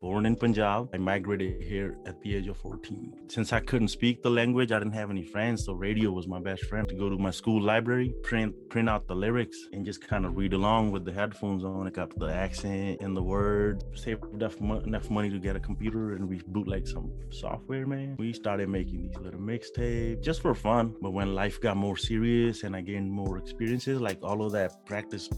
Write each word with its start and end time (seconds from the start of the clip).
born 0.00 0.26
in 0.26 0.36
Punjab. 0.36 0.90
I 0.92 0.98
migrated 0.98 1.62
here 1.62 1.96
at 2.06 2.20
the 2.20 2.36
age 2.36 2.48
of 2.48 2.56
14. 2.58 3.12
Since 3.28 3.52
I 3.52 3.60
couldn't 3.60 3.88
speak 3.88 4.22
the 4.22 4.30
language, 4.30 4.70
I 4.72 4.78
didn't 4.78 4.94
have 4.94 5.10
any 5.10 5.24
friends, 5.24 5.64
so 5.64 5.72
radio 5.72 6.10
was 6.10 6.28
my 6.28 6.40
best 6.40 6.64
friend. 6.64 6.86
To 6.88 6.94
go 6.94 7.08
to 7.08 7.16
my 7.16 7.30
school 7.30 7.62
library, 7.62 8.14
print 8.22 8.54
print 8.68 8.88
out 8.88 9.06
the 9.06 9.14
lyrics, 9.14 9.58
and 9.72 9.84
just 9.84 10.06
kind 10.06 10.26
of 10.26 10.36
read 10.36 10.52
along 10.52 10.92
with 10.92 11.04
the 11.04 11.12
headphones 11.12 11.64
on. 11.64 11.86
I 11.86 11.90
got 11.90 12.16
the 12.18 12.32
accent 12.32 13.00
and 13.00 13.16
the 13.16 13.22
words. 13.22 13.84
Saved 13.94 14.24
enough, 14.34 14.56
enough 14.60 15.10
money 15.10 15.30
to 15.30 15.38
get 15.38 15.56
a 15.56 15.60
computer, 15.60 16.14
and 16.14 16.28
we 16.28 16.40
bootleg 16.46 16.86
some 16.86 17.10
software. 17.30 17.86
Man, 17.86 18.16
we 18.18 18.32
started 18.32 18.68
making 18.68 19.02
these 19.02 19.16
little 19.16 19.40
mixtapes 19.40 20.22
just 20.22 20.42
for 20.42 20.54
fun. 20.54 20.94
But 21.00 21.12
when 21.12 21.34
life 21.34 21.60
got 21.60 21.76
more 21.76 21.96
serious 21.96 22.62
and 22.64 22.76
I 22.76 22.80
gained 22.82 23.10
more 23.10 23.38
experiences, 23.38 24.00
like 24.00 24.18
all 24.22 24.44
of 24.44 24.52
that 24.52 24.84
practice 24.86 25.28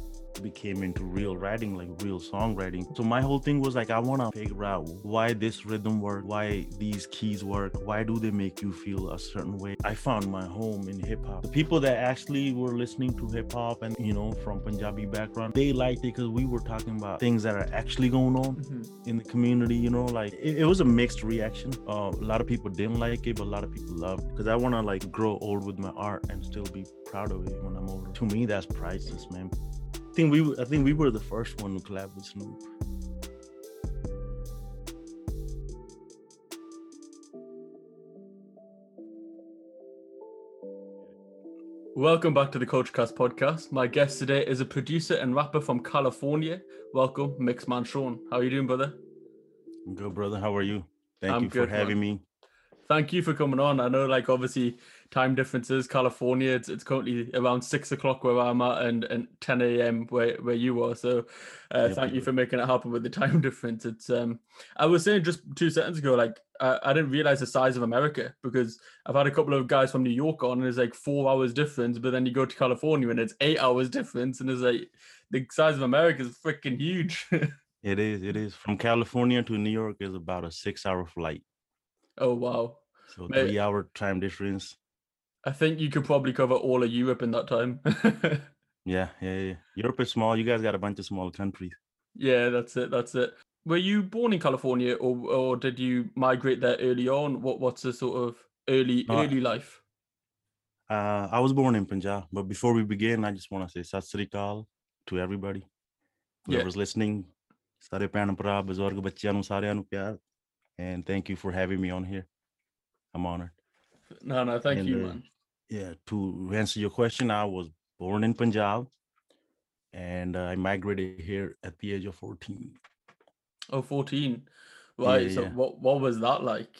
became 0.42 0.82
into 0.82 1.04
real 1.04 1.36
writing, 1.36 1.74
like 1.74 1.88
real 2.02 2.20
songwriting. 2.20 2.96
So 2.96 3.02
my 3.02 3.20
whole 3.20 3.38
thing 3.38 3.60
was 3.60 3.74
like, 3.74 3.90
I 3.90 3.98
want 3.98 4.22
to 4.22 4.38
figure 4.38 4.64
out 4.64 4.88
why 5.02 5.32
this 5.32 5.66
rhythm 5.66 6.00
work, 6.00 6.24
why 6.24 6.66
these 6.78 7.06
keys 7.10 7.44
work, 7.44 7.72
why 7.86 8.02
do 8.02 8.18
they 8.18 8.30
make 8.30 8.62
you 8.62 8.72
feel 8.72 9.10
a 9.10 9.18
certain 9.18 9.58
way. 9.58 9.76
I 9.84 9.94
found 9.94 10.30
my 10.30 10.44
home 10.44 10.88
in 10.88 10.98
hip 11.00 11.24
hop. 11.24 11.42
The 11.42 11.48
people 11.48 11.80
that 11.80 11.96
actually 11.98 12.52
were 12.52 12.76
listening 12.76 13.16
to 13.18 13.28
hip 13.28 13.52
hop 13.52 13.82
and 13.82 13.96
you 13.98 14.12
know 14.12 14.32
from 14.32 14.60
Punjabi 14.60 15.06
background, 15.06 15.54
they 15.54 15.72
liked 15.72 16.00
it 16.00 16.14
because 16.14 16.28
we 16.28 16.44
were 16.44 16.60
talking 16.60 16.96
about 16.96 17.20
things 17.20 17.42
that 17.42 17.54
are 17.54 17.68
actually 17.72 18.08
going 18.08 18.36
on 18.36 18.56
mm-hmm. 18.56 19.08
in 19.08 19.18
the 19.18 19.24
community. 19.24 19.76
You 19.76 19.90
know, 19.90 20.04
like 20.04 20.32
it, 20.34 20.58
it 20.58 20.64
was 20.64 20.80
a 20.80 20.84
mixed 20.84 21.22
reaction. 21.22 21.72
Uh, 21.88 22.10
a 22.14 22.24
lot 22.32 22.40
of 22.40 22.46
people 22.46 22.70
didn't 22.70 22.98
like 22.98 23.26
it, 23.26 23.36
but 23.36 23.44
a 23.44 23.52
lot 23.56 23.64
of 23.64 23.72
people 23.72 23.96
loved 23.96 24.24
it 24.24 24.30
because 24.30 24.46
I 24.46 24.56
want 24.56 24.74
to 24.74 24.82
like 24.82 25.10
grow 25.10 25.38
old 25.40 25.64
with 25.64 25.78
my 25.78 25.90
art 25.90 26.26
and 26.30 26.44
still 26.44 26.64
be 26.64 26.86
proud 27.06 27.32
of 27.32 27.46
it 27.46 27.62
when 27.62 27.76
I'm 27.76 27.88
older. 27.88 28.10
To 28.10 28.24
me, 28.26 28.46
that's 28.46 28.66
priceless, 28.66 29.26
man 29.30 29.50
think 30.18 30.32
we 30.32 30.40
I 30.60 30.64
think 30.64 30.84
we 30.84 30.94
were 30.94 31.12
the 31.12 31.20
first 31.20 31.62
one 31.62 31.78
to 31.78 31.80
collab 31.80 32.12
with 32.16 32.24
Snoop. 32.24 32.60
Welcome 41.94 42.34
back 42.34 42.50
to 42.50 42.58
the 42.58 42.66
Culturecast 42.66 43.14
podcast. 43.14 43.70
My 43.70 43.86
guest 43.86 44.18
today 44.18 44.44
is 44.44 44.60
a 44.60 44.64
producer 44.64 45.14
and 45.14 45.36
rapper 45.36 45.60
from 45.60 45.84
California. 45.84 46.62
Welcome, 46.92 47.36
Mixman 47.38 47.86
Sean. 47.86 48.18
How 48.28 48.38
are 48.38 48.42
you 48.42 48.50
doing, 48.50 48.66
brother? 48.66 48.94
I'm 49.86 49.94
good, 49.94 50.14
brother. 50.14 50.40
How 50.40 50.56
are 50.56 50.62
you? 50.62 50.84
Thank 51.20 51.32
I'm 51.32 51.44
you 51.44 51.50
for 51.50 51.58
good, 51.60 51.68
having 51.68 52.00
man. 52.00 52.14
me. 52.14 52.20
Thank 52.88 53.12
you 53.12 53.22
for 53.22 53.34
coming 53.34 53.60
on. 53.60 53.78
I 53.78 53.88
know, 53.88 54.06
like, 54.06 54.28
obviously, 54.28 54.78
time 55.10 55.34
differences. 55.34 55.86
California, 55.86 56.50
it's, 56.50 56.68
it's 56.68 56.84
currently 56.84 57.30
around 57.34 57.62
six 57.62 57.92
o'clock 57.92 58.24
where 58.24 58.38
I'm 58.38 58.60
at, 58.60 58.82
and, 58.82 59.04
and 59.04 59.28
10 59.40 59.62
a.m. 59.62 60.06
where 60.10 60.36
where 60.36 60.54
you 60.54 60.82
are. 60.84 60.94
So, 60.94 61.24
uh, 61.70 61.88
thank 61.90 62.12
you 62.12 62.20
for 62.20 62.32
making 62.32 62.58
it 62.58 62.66
happen 62.66 62.90
with 62.90 63.02
the 63.02 63.10
time 63.20 63.40
difference. 63.40 63.84
It's 63.84 64.10
um, 64.10 64.40
I 64.76 64.86
was 64.86 65.04
saying 65.04 65.24
just 65.24 65.40
two 65.56 65.70
seconds 65.70 65.98
ago, 65.98 66.14
like 66.14 66.38
I, 66.60 66.78
I 66.82 66.92
didn't 66.92 67.10
realize 67.10 67.40
the 67.40 67.46
size 67.46 67.76
of 67.76 67.82
America 67.82 68.34
because 68.42 68.78
I've 69.06 69.14
had 69.14 69.26
a 69.26 69.30
couple 69.30 69.54
of 69.54 69.66
guys 69.66 69.90
from 69.90 70.02
New 70.02 70.10
York 70.10 70.42
on, 70.42 70.58
and 70.58 70.68
it's 70.68 70.78
like 70.78 70.94
four 70.94 71.30
hours 71.30 71.54
difference, 71.54 71.98
but 71.98 72.10
then 72.10 72.26
you 72.26 72.32
go 72.32 72.46
to 72.46 72.56
California 72.56 73.08
and 73.08 73.20
it's 73.20 73.34
eight 73.40 73.58
hours 73.58 73.88
difference, 73.88 74.40
and 74.40 74.50
it's 74.50 74.60
like 74.60 74.90
the 75.30 75.46
size 75.50 75.76
of 75.76 75.82
America 75.82 76.22
is 76.22 76.36
freaking 76.44 76.78
huge. 76.78 77.26
it 77.82 77.98
is. 77.98 78.22
It 78.22 78.36
is. 78.36 78.54
From 78.54 78.76
California 78.76 79.42
to 79.42 79.56
New 79.56 79.70
York 79.70 79.96
is 80.00 80.14
about 80.14 80.44
a 80.44 80.50
six-hour 80.50 81.06
flight. 81.06 81.42
Oh 82.18 82.34
wow! 82.34 82.78
So 83.14 83.28
three-hour 83.28 83.90
time 83.94 84.20
difference. 84.20 84.76
I 85.45 85.51
think 85.51 85.79
you 85.79 85.89
could 85.89 86.05
probably 86.05 86.33
cover 86.33 86.55
all 86.55 86.83
of 86.83 86.91
Europe 86.91 87.21
in 87.21 87.31
that 87.31 87.47
time. 87.47 87.79
yeah, 88.85 89.09
yeah, 89.21 89.39
yeah. 89.39 89.55
Europe 89.75 89.99
is 89.99 90.11
small. 90.11 90.37
You 90.37 90.43
guys 90.43 90.61
got 90.61 90.75
a 90.75 90.79
bunch 90.79 90.99
of 90.99 91.05
small 91.05 91.31
countries. 91.31 91.73
Yeah, 92.15 92.49
that's 92.49 92.77
it. 92.77 92.91
That's 92.91 93.15
it. 93.15 93.33
Were 93.65 93.77
you 93.77 94.03
born 94.03 94.33
in 94.33 94.39
California, 94.39 94.95
or 94.95 95.15
or 95.31 95.57
did 95.57 95.79
you 95.79 96.09
migrate 96.15 96.61
there 96.61 96.77
early 96.79 97.07
on? 97.09 97.41
What 97.41 97.59
what's 97.59 97.81
the 97.81 97.93
sort 97.93 98.17
of 98.27 98.35
early 98.69 99.05
uh, 99.09 99.23
early 99.23 99.39
life? 99.39 99.81
Uh, 100.89 101.27
I 101.31 101.39
was 101.39 101.53
born 101.53 101.75
in 101.75 101.85
Punjab, 101.85 102.25
but 102.31 102.43
before 102.43 102.73
we 102.73 102.83
begin, 102.83 103.25
I 103.25 103.31
just 103.31 103.51
want 103.51 103.67
to 103.67 103.71
say 103.71 103.83
Sat 103.83 104.05
Sri 104.05 104.27
Akal 104.27 104.65
to 105.07 105.19
everybody. 105.19 105.65
Whoever's 106.45 106.75
yeah. 106.75 106.83
listening, 106.83 107.23
ਸਾਰੇ 107.83 108.07
ਭੈਣ 108.07 108.33
ਭਰਾ 108.35 108.61
ਬਜ਼ੁਰਗ 108.61 108.99
ਬੱਚਿਆਂ 109.03 109.33
ਨੂੰ 109.33 109.43
ਸਾਰਿਆਂ 109.43 109.75
ਨੂੰ 109.75 109.85
ਪਿਆਰ 109.85 110.17
and 110.83 111.05
thank 111.05 111.29
you 111.29 111.35
for 111.41 111.51
having 111.55 111.81
me 111.81 111.89
on 111.95 112.05
here. 112.11 112.23
I'm 113.15 113.25
honored. 113.31 113.56
No, 114.22 114.44
no, 114.44 114.58
thank 114.58 114.80
and, 114.80 114.88
you, 114.88 115.06
uh. 115.06 115.14
Yeah, 115.68 115.92
to 116.06 116.50
answer 116.52 116.80
your 116.80 116.90
question, 116.90 117.30
I 117.30 117.44
was 117.44 117.68
born 117.98 118.24
in 118.24 118.34
Punjab 118.34 118.88
and 119.92 120.36
uh, 120.36 120.40
I 120.40 120.56
migrated 120.56 121.20
here 121.20 121.56
at 121.62 121.78
the 121.78 121.92
age 121.92 122.06
of 122.06 122.14
14. 122.14 122.72
Oh, 123.70 123.82
14. 123.82 124.42
Right. 124.96 125.28
Yeah, 125.28 125.34
so 125.34 125.42
yeah. 125.42 125.48
what 125.50 125.80
what 125.80 126.00
was 126.00 126.18
that 126.20 126.42
like? 126.42 126.74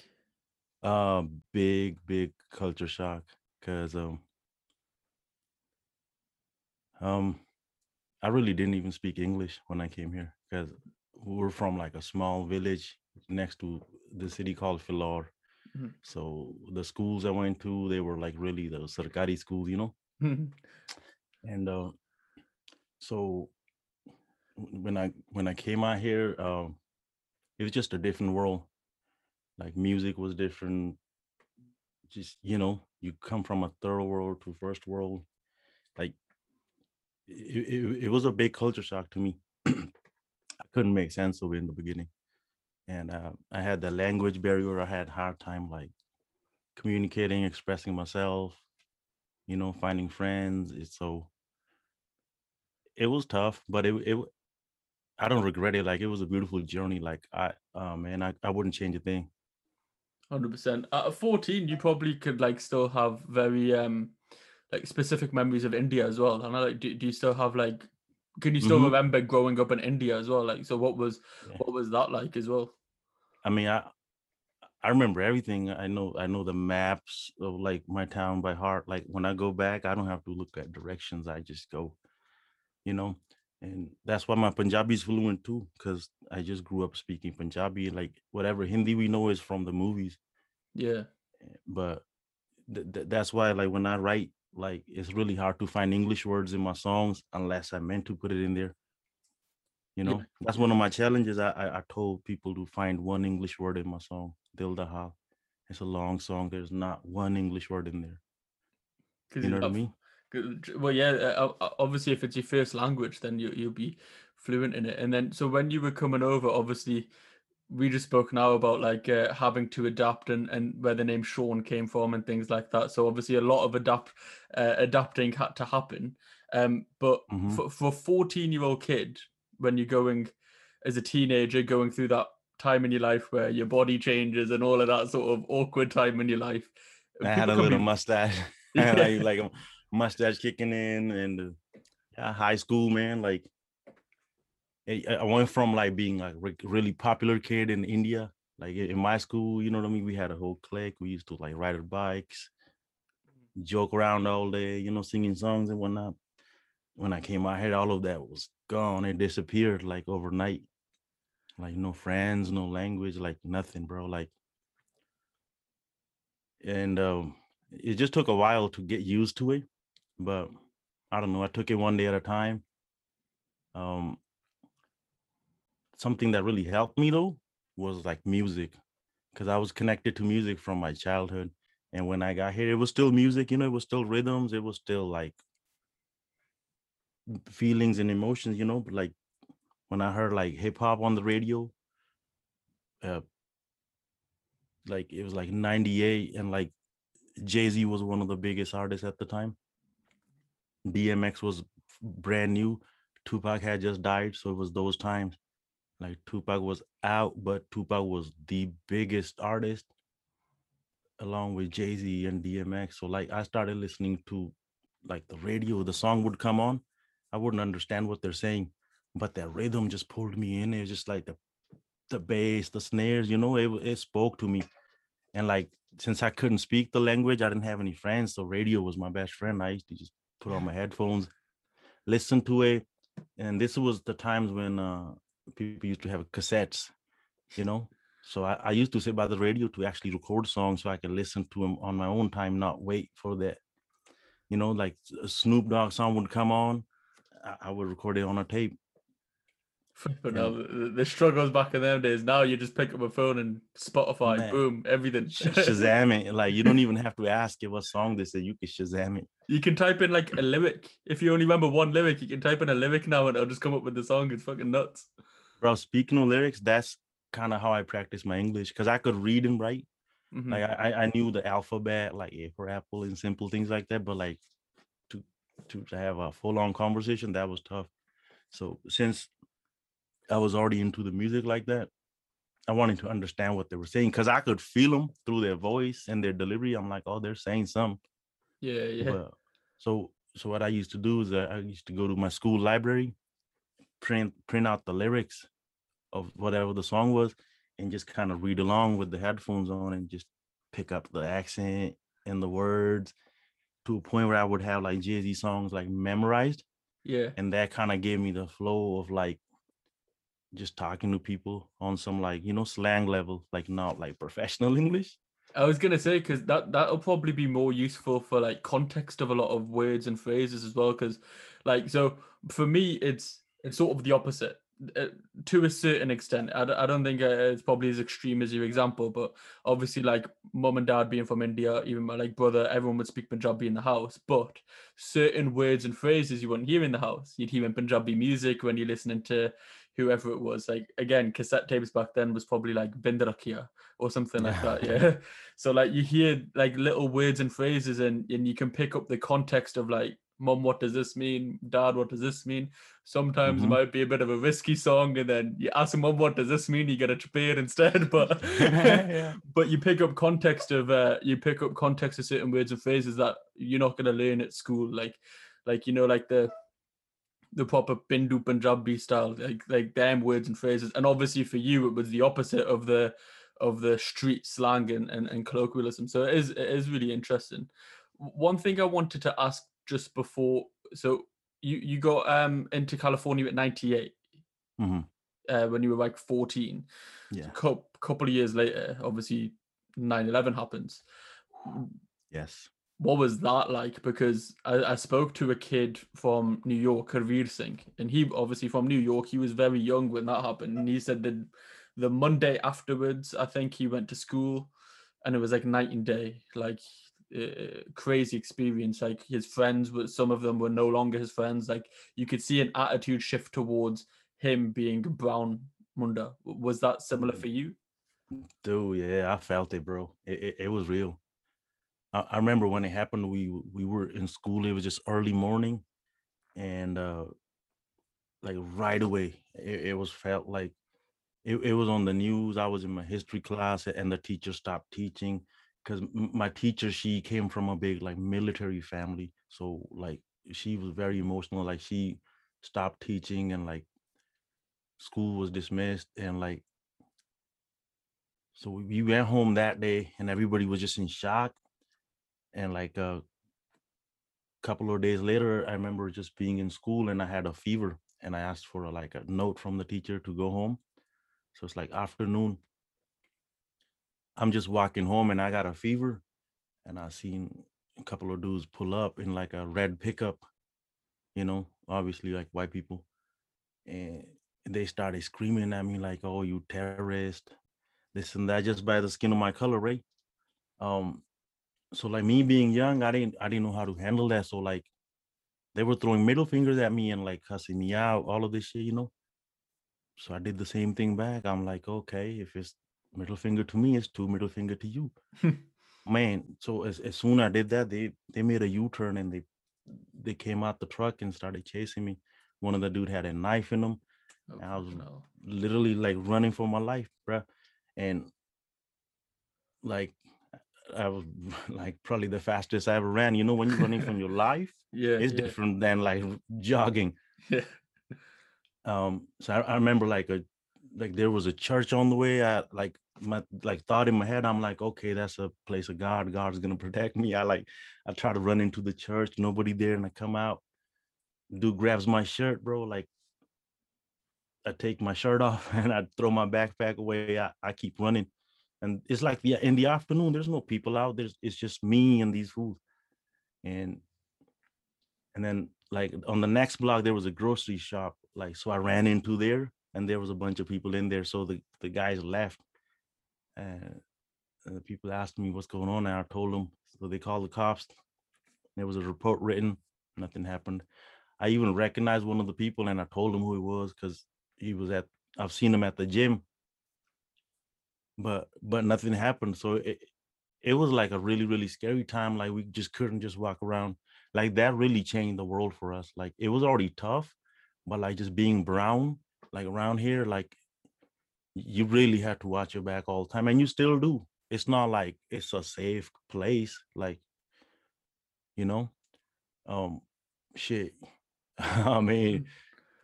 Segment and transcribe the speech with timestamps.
[0.83, 1.23] Uh
[1.53, 3.23] big, big culture shock.
[3.63, 4.21] Cause um
[7.01, 7.39] um
[8.23, 10.69] I really didn't even speak English when I came here because
[11.15, 13.81] we're from like a small village next to
[14.17, 15.27] the city called Phillaur.
[15.77, 15.89] Mm-hmm.
[16.03, 19.95] So the schools I went to, they were like really the Sarkari schools, you know.
[20.23, 20.47] Mm-hmm.
[21.45, 21.91] And uh,
[22.99, 23.49] so
[24.55, 26.77] when I when I came out here, um,
[27.59, 28.63] it was just a different world.
[29.59, 30.97] Like music was different.
[32.11, 35.25] Just you know, you come from a third world to first world.
[35.97, 36.13] Like
[37.27, 39.37] it, it, it was a big culture shock to me.
[39.67, 42.09] I couldn't make sense of it in the beginning
[42.89, 44.81] and uh, I had the language barrier.
[44.81, 45.91] I had hard time like
[46.77, 48.55] communicating, expressing myself,
[49.47, 50.73] you know, finding friends.
[50.73, 51.29] It's so
[52.97, 54.19] it was tough, but it it
[55.19, 55.85] I don't regret it.
[55.85, 56.99] Like it was a beautiful journey.
[56.99, 59.29] Like I oh man, I, I wouldn't change a thing.
[60.31, 60.87] Hundred percent.
[60.91, 64.11] At fourteen, you probably could like still have very um
[64.73, 66.43] like specific memories of India as well.
[66.43, 67.87] And I like do, do you still have like
[68.41, 68.87] can you still mm-hmm.
[68.87, 70.45] remember growing up in India as well?
[70.45, 71.57] Like so what was yeah.
[71.59, 72.73] what was that like as well?
[73.45, 73.85] I mean, I
[74.83, 75.71] I remember everything.
[75.71, 78.89] I know I know the maps of like my town by heart.
[78.89, 81.27] Like when I go back, I don't have to look at directions.
[81.29, 81.95] I just go,
[82.85, 83.17] you know.
[83.61, 87.91] And that's why my Punjabi is fluent too, because I just grew up speaking Punjabi.
[87.91, 90.17] Like whatever Hindi we know is from the movies.
[90.75, 91.03] Yeah.
[91.43, 92.05] Eh, but
[92.73, 96.27] th- th- that's why, like when I write, like it's really hard to find English
[96.27, 98.75] words in my songs unless I meant to put it in there.
[99.97, 100.25] You know, yeah.
[100.43, 101.39] that's one of my challenges.
[101.39, 104.87] I, I, I told people to find one English word in my song, Dil Da
[104.87, 105.13] Haal.
[105.71, 106.49] It's a long song.
[106.49, 108.21] There's not one English word in there.
[109.35, 109.93] You know what I mean?
[110.79, 111.11] Well, yeah.
[111.11, 113.99] Uh, uh, obviously, if it's your first language, then you you'll be
[114.37, 114.99] fluent in it.
[114.99, 117.09] And then, so when you were coming over, obviously,
[117.71, 121.23] we just spoke now about like uh, having to adapt and, and where the name
[121.23, 122.91] Sean came from and things like that.
[122.91, 124.13] So obviously, a lot of adapt
[124.57, 126.17] uh, adapting had to happen.
[126.53, 127.51] Um, but mm-hmm.
[127.51, 129.19] for for fourteen year old kid,
[129.59, 130.29] when you're going
[130.87, 132.27] as a teenager going through that
[132.59, 135.91] time in your life where your body changes and all of that sort of awkward
[135.91, 136.69] time in your life.
[137.23, 137.85] I had a little be...
[137.85, 138.37] mustache.
[138.77, 139.51] Had like, like a
[139.91, 141.55] mustache kicking in and
[142.19, 143.23] uh, high school, man.
[143.23, 143.43] Like
[144.89, 149.19] I went from like being like re- really popular kid in India, like in my
[149.19, 150.05] school, you know what I mean.
[150.05, 150.97] We had a whole clique.
[150.99, 152.51] We used to like ride our bikes,
[153.63, 156.15] joke around all day, you know, singing songs and whatnot.
[156.95, 159.05] When I came out here, all of that was gone.
[159.05, 160.63] It disappeared like overnight.
[161.59, 164.07] Like no friends, no language, like nothing, bro.
[164.07, 164.31] Like,
[166.65, 167.35] and um,
[167.73, 169.65] it just took a while to get used to it,
[170.19, 170.49] but
[171.11, 171.43] I don't know.
[171.43, 172.63] I took it one day at a time.
[173.75, 174.19] Um,
[175.99, 177.37] something that really helped me though
[177.77, 178.73] was like music,
[179.33, 181.51] because I was connected to music from my childhood.
[181.93, 184.53] And when I got here, it was still music, you know, it was still rhythms,
[184.53, 185.35] it was still like
[187.51, 188.81] feelings and emotions, you know.
[188.81, 189.13] But like
[189.89, 191.71] when I heard like hip hop on the radio,
[193.03, 193.21] uh,
[194.87, 196.73] like it was like 98 and like
[197.45, 199.57] Jay-Z was one of the biggest artists at the time.
[200.87, 201.63] DMX was
[202.03, 202.81] brand new.
[203.25, 205.37] Tupac had just died, so it was those times.
[206.01, 209.85] Like Tupac was out, but Tupac was the biggest artist
[211.21, 212.95] along with Jay-Z and DMX.
[212.95, 214.53] So like I started listening to
[215.07, 216.81] like the radio, the song would come on.
[217.33, 218.71] I wouldn't understand what they're saying,
[219.15, 220.73] but that rhythm just pulled me in.
[220.73, 221.37] It was just like the
[222.11, 224.63] the bass, the snares, you know, it it spoke to me.
[225.35, 225.69] And like
[225.99, 229.11] since I couldn't speak the language, I didn't have any friends, so radio was my
[229.11, 229.63] best friend.
[229.63, 231.29] I used to just put on my headphones,
[232.07, 232.87] listen to it.
[233.37, 235.15] And this was the times when uh
[235.57, 236.91] people used to have cassettes,
[237.57, 237.89] you know.
[238.23, 240.99] So I, I used to sit by the radio to actually record songs so I
[240.99, 243.59] could listen to them on my own time, not wait for that.
[244.51, 246.85] You know, like a Snoop Dogg song would come on,
[247.45, 248.79] I, I would record it on a tape.
[250.23, 252.23] But the, the struggles back in them days.
[252.23, 255.29] Now you just pick up a phone and Spotify, man, boom, everything.
[255.29, 256.33] Sh- Shazam it.
[256.33, 258.43] Like you don't even have to ask it what song this is.
[258.43, 259.29] You can Shazam it.
[259.49, 260.89] you can type in like a lyric.
[261.07, 263.49] If you only remember one lyric, you can type in a lyric now and it'll
[263.49, 264.31] just come up with the song.
[264.31, 265.09] It's fucking nuts.
[265.61, 266.97] Bro, speaking of lyrics, that's
[267.33, 269.87] kind of how I practice my English because I could read and write.
[270.35, 270.51] Mhm.
[270.51, 274.05] Like I, I knew the alphabet, like A for apple and simple things like that.
[274.05, 274.39] But like
[275.11, 275.23] to
[275.69, 277.89] to, have a full on conversation, that was tough.
[278.51, 279.29] So since
[280.31, 281.89] I was already into the music like that,
[282.69, 285.57] I wanted to understand what they were saying because I could feel them through their
[285.57, 286.75] voice and their delivery.
[286.75, 287.99] I'm like, oh, they're saying something.
[288.61, 289.11] Yeah, yeah.
[289.11, 289.31] But
[289.79, 292.61] so so what I used to do is I used to go to my school
[292.61, 293.15] library,
[294.01, 295.47] print print out the lyrics
[296.13, 297.35] of whatever the song was,
[297.79, 300.27] and just kind of read along with the headphones on and just
[300.73, 301.95] pick up the accent
[302.27, 303.15] and the words
[303.87, 306.65] to a point where I would have like Z songs like memorized,
[307.05, 307.31] Yeah.
[307.37, 309.39] and that kind of gave me the flow of like
[310.55, 314.77] just talking to people on some like you know slang level, like not like professional
[314.83, 315.17] English.
[315.55, 319.31] I was gonna say because that that'll probably be more useful for like context of
[319.31, 320.93] a lot of words and phrases as well.
[320.93, 321.19] Because,
[321.65, 322.19] like, so
[322.51, 324.57] for me, it's it's sort of the opposite
[324.97, 325.07] uh,
[325.47, 326.51] to a certain extent.
[326.55, 329.33] I, d- I don't think uh, it's probably as extreme as your example, but
[329.65, 333.29] obviously, like mom and dad being from India, even my like brother, everyone would speak
[333.29, 334.19] Punjabi in the house.
[334.29, 334.57] But
[334.97, 337.35] certain words and phrases you wouldn't hear in the house.
[337.37, 339.53] You'd hear in Punjabi music when you're listening to
[339.97, 340.69] whoever it was.
[340.69, 343.69] Like again, cassette tapes back then was probably like Bindrakhia
[343.99, 344.83] or something like that.
[344.89, 345.17] Yeah.
[345.57, 349.09] So like you hear like little words and phrases and, and you can pick up
[349.09, 351.59] the context of like mom, what does this mean?
[351.69, 352.71] Dad, what does this mean?
[353.05, 353.71] Sometimes it Mhm.
[353.71, 356.49] might be a bit of a risky song, and then you ask mom, what does
[356.49, 356.89] this mean?
[356.89, 358.11] You get a beer instead.
[358.11, 359.35] But Yeah.
[359.55, 362.83] but you pick up context of uh you pick up context of certain words and
[362.83, 364.89] phrases that you're not gonna learn at school.
[364.95, 365.17] Like
[365.67, 366.51] like you know, like the
[367.55, 370.93] the proper pendu Punjabi style, like like damn words and phrases.
[370.95, 373.15] And obviously for you, it was the opposite of the
[373.61, 376.07] of the street slang and, and, and colloquialism.
[376.09, 377.69] So it is it is really interesting.
[378.19, 381.23] One thing I wanted to ask just before, so
[381.63, 384.15] you you got um into California at ninety eight.
[384.81, 385.05] Mhm.
[385.49, 386.85] Uh, when you were like 14
[387.33, 387.49] Yeah.
[387.51, 389.55] couple, couple of years later obviously
[389.97, 391.03] 9-11 happens
[392.31, 392.69] Yes.
[392.99, 394.03] what was that like?
[394.03, 398.69] Because I, I spoke to a kid from New York, Harveer Singh, and he obviously
[398.69, 399.29] from New York.
[399.29, 401.47] He was very young when that happened, and he said that
[401.97, 404.69] the Monday afterwards, I think he went to school,
[405.25, 406.81] and it was like night and day, like
[407.37, 409.03] uh, crazy experience.
[409.03, 411.69] Like his friends were, some of them were no longer his friends.
[411.69, 414.07] Like you could see an attitude shift towards
[414.39, 415.61] him being brown
[415.97, 416.33] Munda.
[416.45, 417.41] Was that similar Mhm.
[417.41, 417.75] for you?
[418.63, 420.15] Dude, yeah, I felt it, bro.
[420.27, 421.21] It, it, it was real.
[422.13, 424.67] I, I remember when it happened, we we were in school.
[424.67, 425.83] It was just early morning,
[426.57, 427.27] and uh
[428.43, 430.73] like right away, it, it was felt like
[431.45, 432.57] it, it was on the news.
[432.57, 435.43] I was in my history class, and the teacher stopped teaching
[435.89, 440.21] because my teacher she came from a big like military family, so like
[440.53, 441.65] she was very emotional.
[441.65, 442.19] Like she
[442.63, 443.85] stopped teaching, and like
[444.99, 446.63] school was dismissed and like
[448.53, 451.53] so we went home that day and everybody was just in shock
[452.53, 453.23] and like a
[454.63, 457.97] couple of days later i remember just being in school and i had a fever
[458.23, 460.77] and i asked for a, like a note from the teacher to go home
[461.55, 462.59] so it's like afternoon
[464.39, 466.23] i'm just walking home and i got a fever
[466.87, 467.65] and i seen
[467.99, 470.39] a couple of dudes pull up in like a red pickup
[471.35, 473.05] you know obviously like white people
[473.87, 474.25] and
[474.69, 477.55] they started screaming at me like oh you terrorist
[478.15, 480.03] this and that just by the skin of my color right?
[480.81, 481.23] Um
[481.95, 484.59] so like me being young i didn't i didn't know how to handle that so
[484.59, 484.85] like
[485.75, 488.65] they were throwing middle fingers at me and like cussing me out all of this
[488.65, 489.11] shit you know?
[490.17, 492.75] So i did the same thing back i'm like okay if it's
[493.15, 495.11] middle finger to me is two middle finger to you
[496.07, 499.33] man so as, as soon as i did that they they made a u-turn and
[499.33, 499.43] they
[500.23, 502.19] they came out the truck and started chasing me
[502.61, 504.01] one of the dude had a knife in him
[504.51, 505.23] Oh, I was no.
[505.45, 507.45] literally like running for my life, bruh.
[507.97, 508.31] And
[509.83, 510.15] like
[510.97, 511.25] I was
[511.69, 513.35] like probably the fastest I ever ran.
[513.35, 516.25] You know, when you're running from your life, Yeah, it's yeah, different than like
[516.61, 517.17] jogging.
[517.51, 517.61] yeah.
[518.85, 520.45] Um, so I, I remember like a
[520.99, 522.43] like there was a church on the way.
[522.43, 525.99] I like my like thought in my head, I'm like, okay, that's a place of
[525.99, 526.33] God.
[526.33, 527.35] God's gonna protect me.
[527.35, 527.67] I like
[528.07, 530.63] I try to run into the church, nobody there, and I come out.
[531.57, 532.83] Dude grabs my shirt, bro.
[532.83, 533.07] Like
[534.67, 537.39] I take my shirt off and I throw my backpack away.
[537.39, 538.27] I, I keep running.
[538.83, 541.17] And it's like yeah, in the afternoon, there's no people out.
[541.17, 542.79] There's it's just me and these fools.
[543.65, 544.01] And
[545.35, 548.17] and then like on the next block, there was a grocery shop.
[548.35, 551.25] Like so I ran into there and there was a bunch of people in there.
[551.25, 552.61] So the, the guys left.
[553.57, 554.01] And,
[554.67, 556.07] and the people asked me what's going on.
[556.07, 556.71] And I told them.
[556.99, 557.87] So they called the cops.
[558.77, 559.77] There was a report written.
[560.17, 560.83] Nothing happened.
[561.41, 564.25] I even recognized one of the people and I told him who he was because
[564.57, 565.07] he was at
[565.39, 566.43] I've seen him at the gym.
[568.17, 569.57] But but nothing happened.
[569.57, 570.01] So it
[570.63, 572.37] it was like a really, really scary time.
[572.37, 573.97] Like we just couldn't just walk around.
[574.35, 576.13] Like that really changed the world for us.
[576.17, 577.35] Like it was already tough,
[577.87, 579.19] but like just being brown,
[579.53, 580.57] like around here, like
[581.55, 583.49] you really have to watch your back all the time.
[583.49, 584.27] And you still do.
[584.51, 586.79] It's not like it's a safe place.
[586.95, 587.21] Like,
[588.57, 588.91] you know,
[589.67, 590.01] um
[590.57, 590.95] shit.
[591.59, 592.47] I mean,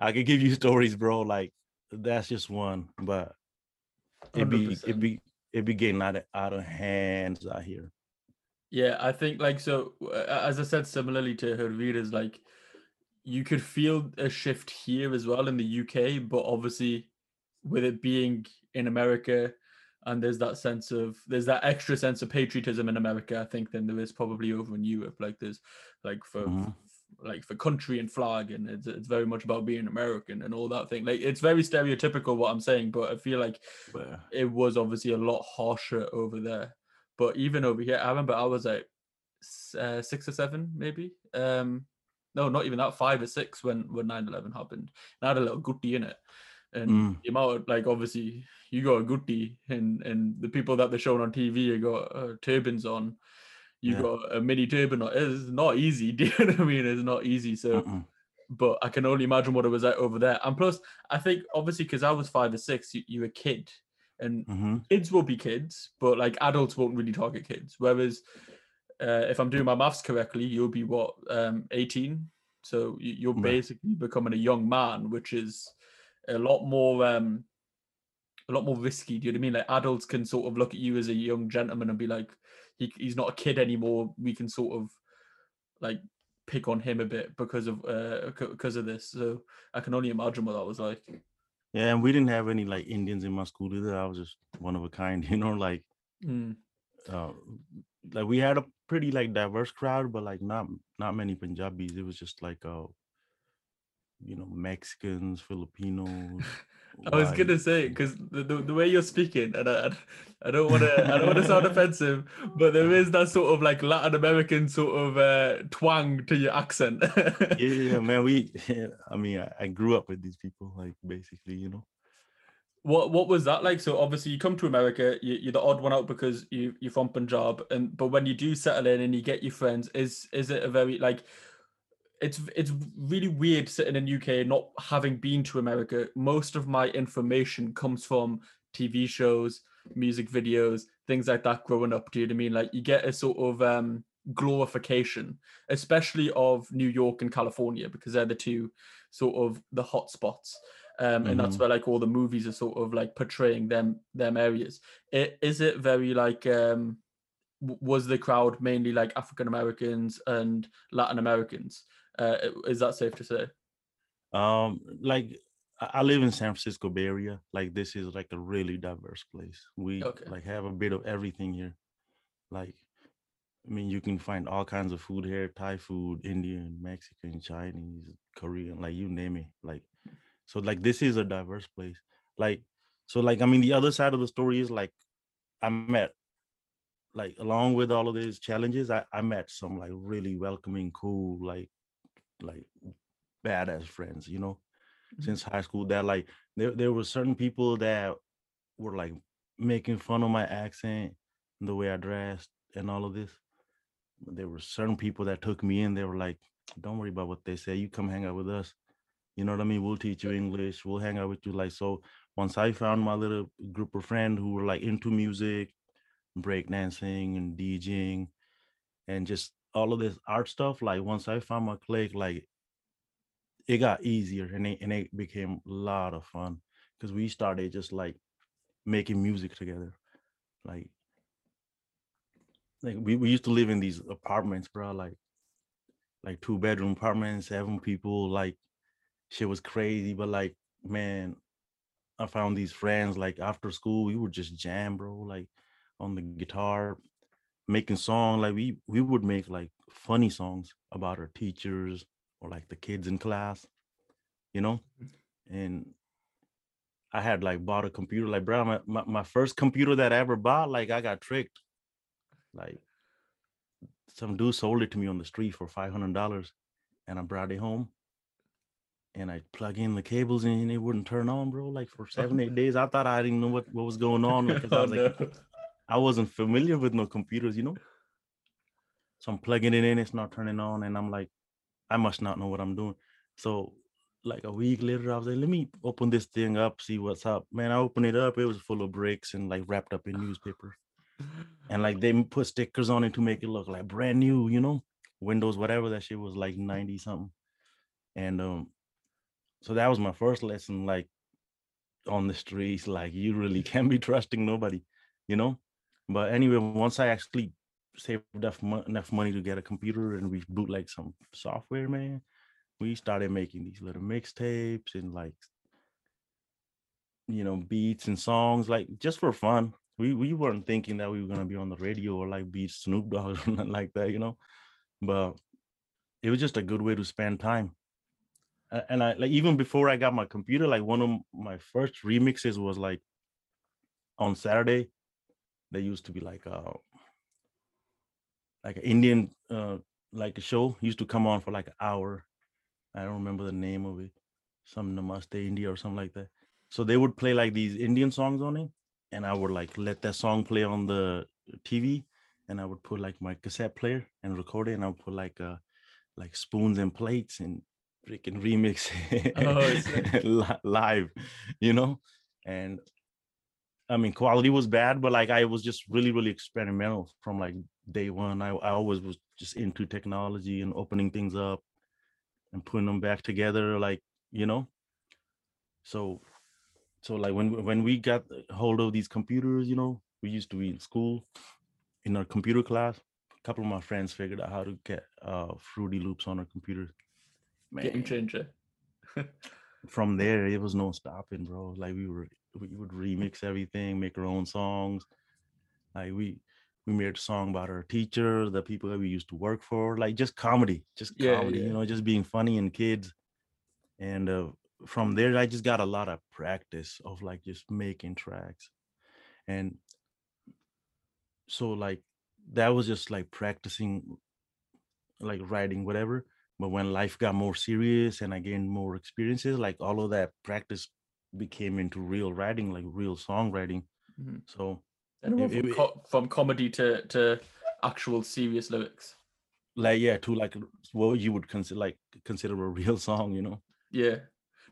[0.00, 1.20] I could give you stories, bro.
[1.20, 1.52] Like
[1.90, 3.32] that's just one, but
[4.34, 4.88] it be 100%.
[4.88, 5.20] it be
[5.52, 7.90] it be getting out of out of hands out here.
[8.70, 12.40] Yeah, I think like so uh, as I said similarly to Hervira's like
[13.24, 17.08] you could feel a shift here as well in the UK, but obviously
[17.62, 19.52] with it being in America
[20.06, 23.70] and there's that sense of there's that extra sense of patriotism in America, I think
[23.70, 25.16] than there is probably over in Europe.
[25.18, 25.60] Like there's
[26.04, 26.74] like for Mhm.
[27.22, 30.68] like for country and flag and it's, it's very much about being American and all
[30.68, 31.04] that thing.
[31.06, 33.62] Like it's very stereotypical what I'm saying, but I feel like
[33.92, 36.76] But it was obviously a lot harsher over there.
[37.16, 38.86] But even over here, I remember I was like
[39.78, 41.14] uh, six or seven, maybe.
[41.32, 41.86] Um,
[42.34, 44.90] no, not even that, five or six when when 9-11 happened.
[45.20, 46.16] And I had a little goodie in it.
[46.72, 47.18] And Mm.
[47.22, 50.98] the amount of, like obviously you got a goodie and and the people that they're
[50.98, 53.16] showing on TV you got uh, turbans on.
[53.80, 54.02] You Yeah.
[54.02, 55.12] got a mini turban on.
[55.14, 56.10] It's not easy.
[56.18, 56.86] Do you know what I mean?
[56.86, 57.54] It's not easy.
[57.56, 57.86] So
[58.50, 60.38] but I can only imagine what it was like over there.
[60.44, 60.78] And plus,
[61.10, 63.70] I think obviously because I was five or six, you, you're a kid,
[64.18, 64.88] and Mhm.
[64.88, 67.76] kids will be kids, but like adults won't really target kids.
[67.78, 68.22] Whereas,
[69.02, 72.30] uh, if I'm doing my maths correctly, you'll be what um 18,
[72.62, 75.68] so you- you're basically becoming a young man, which is
[76.28, 77.44] a lot more um
[78.48, 79.18] a lot more risky.
[79.18, 79.52] Do you know what I mean?
[79.54, 82.30] Like adults can sort of look at you as a young gentleman and be like,
[82.78, 84.14] he, he's not a kid anymore.
[84.20, 84.90] We can sort of
[85.80, 86.00] like
[86.46, 89.08] pick on him a bit because of uh because of this.
[89.10, 91.02] So I can only imagine what that was like.
[91.72, 93.96] Yeah, and we didn't have any like Indians in my school either.
[93.96, 95.82] I was just one of a kind, you know, like
[96.24, 96.56] Mm,
[97.10, 97.32] uh
[98.12, 100.66] like we had a pretty like diverse crowd, but like not
[100.98, 101.96] not many Punjabis.
[101.96, 102.84] It was just like uh
[104.24, 106.42] you know, Mexicans, Filipinos.
[107.12, 109.90] I was gonna say because the, the, the way you're speaking, and I,
[110.42, 112.24] I don't want to I don't want to sound offensive,
[112.56, 116.54] but there is that sort of like Latin American sort of uh, twang to your
[116.54, 117.02] accent.
[117.16, 118.22] yeah, yeah, man.
[118.22, 118.52] We,
[119.10, 121.84] I mean, I, I grew up with these people, like basically, you know.
[122.84, 123.80] What what was that like?
[123.80, 126.92] So obviously you come to America, you, you're the odd one out because you you're
[126.92, 130.28] from Punjab, and but when you do settle in and you get your friends, is
[130.32, 131.24] is it a very like
[132.20, 136.08] it's it's really weird sitting in UK not having been to America.
[136.14, 138.40] Most of my information comes from
[138.74, 139.62] TV shows,
[139.94, 142.10] music videos, things like that growing up.
[142.10, 142.52] Do you know what I mean?
[142.52, 145.38] Like you get a sort of um glorification,
[145.70, 148.70] especially of New York and California, because they're the two
[149.10, 150.58] sort of the hot spots.
[150.98, 151.60] Um, and that's Mhm.
[151.60, 154.80] where like all the movies are sort of like portraying them them areas.
[155.12, 156.98] I- Is it very like um,
[157.60, 161.84] was the crowd mainly like African Americans and Latin Americans?
[162.18, 162.36] Uh,
[162.66, 163.46] is that safe to say?
[164.32, 165.38] Um, like
[165.80, 167.40] I I live in San Francisco Bay Area.
[167.52, 169.60] Like this is like a really diverse place.
[169.76, 170.26] We Okay.
[170.30, 171.76] like have a bit of everything here.
[172.50, 172.74] Like,
[173.66, 178.06] I mean, you can find all kinds of food here: Thai food, Indian, Mexican, Chinese,
[178.36, 179.46] Korean, like you name it.
[179.62, 179.82] Like,
[180.46, 181.96] so like this is a diverse place.
[182.38, 182.62] Like,
[183.06, 184.92] so like I mean, the other side of the story is like
[185.62, 186.12] I met
[187.14, 191.44] like along with all of these challenges, I, I met some like really welcoming, cool,
[191.44, 191.70] like
[192.42, 192.66] like
[193.46, 194.60] badass friends, you know,
[195.12, 195.24] Mhm.
[195.24, 198.16] since high school that like there there were certain people that
[198.78, 199.14] were like
[199.58, 201.14] making fun of my accent
[201.60, 203.32] and the way I dressed and all of this.
[204.20, 206.38] There were certain people that took me in, they were like,
[206.80, 208.74] Don't worry about what they say, you come hang out with us.
[209.36, 209.82] You know what I mean?
[209.82, 211.52] We'll teach you English, we'll hang out with you.
[211.52, 212.02] Like so
[212.36, 215.74] once I found my little group of friends who were like into music,
[216.38, 218.28] breakdancing and DJing
[219.08, 222.46] and just all of this art stuff, like once I found my clique, like
[223.66, 226.60] it got easier and it, and it became a lot of fun
[226.98, 228.16] because we started just like
[228.86, 229.92] making music together.
[230.64, 230.88] Like,
[232.82, 235.16] like we, we used to live in these apartments, bro, like
[236.22, 238.56] like two bedroom apartments, seven people, like
[239.30, 240.54] shit was crazy, but like
[240.84, 241.36] man,
[242.18, 245.48] I found these friends like after school, we would just jam, bro, like
[246.00, 246.98] on the guitar,
[247.68, 248.40] making song.
[248.40, 252.04] Like we we would make like funny songs about our teachers
[252.40, 253.66] or like the kids in class,
[254.52, 254.80] you know?
[255.02, 255.08] Mm.
[255.50, 255.86] And
[257.12, 260.16] I had like bought a computer, like bro, my, my, my first computer that I
[260.16, 261.60] ever bought, like I got tricked.
[262.52, 262.80] Like
[264.08, 266.52] some dude sold it to me on the street for five hundred dollars
[267.08, 267.88] and I brought it home
[269.14, 271.68] and I plug in the cables and it wouldn't turn on, bro.
[271.68, 272.76] Like for seven, eight days.
[272.76, 274.48] I thought I didn't know what, what was going on.
[274.48, 275.30] Like, 'cause I Oh, was like, no.
[275.88, 277.76] I wasn't familiar with no computers, you know.
[279.18, 281.28] So I'm plugging it in, it's not turning on, and I'm like,
[281.90, 282.94] I must not know what I'm doing.
[283.36, 283.72] So
[284.24, 287.26] like a week later, I was like, let me open this thing up, see what's
[287.26, 287.46] up.
[287.52, 290.18] Man, I opened it up, it was full of bricks and like wrapped up in
[290.20, 290.74] newspaper.
[291.70, 294.60] And like they put stickers on it to make it look like brand new, you
[294.60, 294.82] know,
[295.20, 297.30] Windows, whatever that shit was like 90 something.
[298.16, 298.68] And um,
[299.64, 301.08] so that was my first lesson, like
[302.06, 304.82] on the streets, like you really can't be trusting nobody,
[305.26, 305.58] you know.
[306.06, 307.52] But anyway, once I actually
[307.96, 312.20] saved enough, enough money to get a computer and we boot like some software, man,
[312.78, 315.34] we started making these little mixtapes and like
[317.26, 319.72] you know beats and songs, like just for fun.
[319.96, 322.70] We we weren't thinking that we were gonna be on the radio or like beat
[322.70, 324.36] Snoop Dogg or nothing like that, you know.
[325.00, 325.36] But
[326.22, 327.70] it was just a good way to spend time.
[328.88, 332.58] And I like even before I got my computer, like one of my first remixes
[332.58, 333.00] was like
[334.18, 334.88] on Saturday.
[335.70, 336.72] There used to be like a
[338.64, 339.78] like an Indian uh
[340.12, 342.24] like a show used to come on for like an hour.
[342.94, 344.12] I don't remember the name of it.
[344.64, 346.28] Some Namaste India or something like that.
[346.70, 348.70] So they would play like these Indian songs on it,
[349.12, 351.26] and I would like let that song play on the
[351.64, 352.04] TV,
[352.48, 355.14] and I would put like my cassette player and record it, and I would put
[355.14, 355.56] like uh
[356.16, 357.62] like spoons and plates and
[358.08, 358.90] freaking remix
[359.36, 361.10] Oh, live,
[361.60, 362.00] you know,
[362.46, 362.80] and
[363.88, 367.54] I mean quality was bad, but like I was just really really experimental from like
[367.90, 368.42] day one.
[368.42, 371.62] I I always was just into technology and opening things up
[372.52, 374.00] and putting them back together, like
[374.32, 374.68] you know.
[375.84, 376.20] So
[377.02, 380.56] so like when when we got hold of these computers, you know, we used to
[380.56, 381.26] be in school
[382.04, 382.98] in our computer class.
[383.38, 386.46] A couple of my friends figured out how to get uh Fruity Loops on our
[386.46, 386.94] computer.
[387.82, 388.48] Game changer.
[389.88, 391.74] from there it was no stopping, bro.
[391.76, 395.04] Like we were we would remix everything, make our own songs.
[395.94, 396.38] Like we
[396.86, 399.96] we made a song about our teacher, the people that we used to work for,
[399.96, 401.66] like just comedy, just Yeah, comedy, yeah.
[401.66, 403.12] you know, just being funny and kids.
[403.98, 404.46] And uh,
[404.86, 408.68] from there, I just got a lot of practice of like just making tracks.
[409.48, 409.76] And
[411.48, 412.00] so like
[412.52, 414.18] that was just like practicing
[415.20, 416.26] like writing whatever.
[416.58, 420.30] But when life got more serious and I gained more experiences, like all of that
[420.44, 420.88] practice
[421.36, 423.82] became into real writing, like real songwriting.
[424.20, 424.42] Mhm.
[424.46, 424.82] So
[425.22, 427.40] It- from, it- co- from comedy to to
[427.82, 429.16] actual serious lyrics.
[429.76, 430.54] like yeah, to like
[430.92, 433.60] what you would consider like consider a real song, you know.
[433.90, 434.18] Yeah.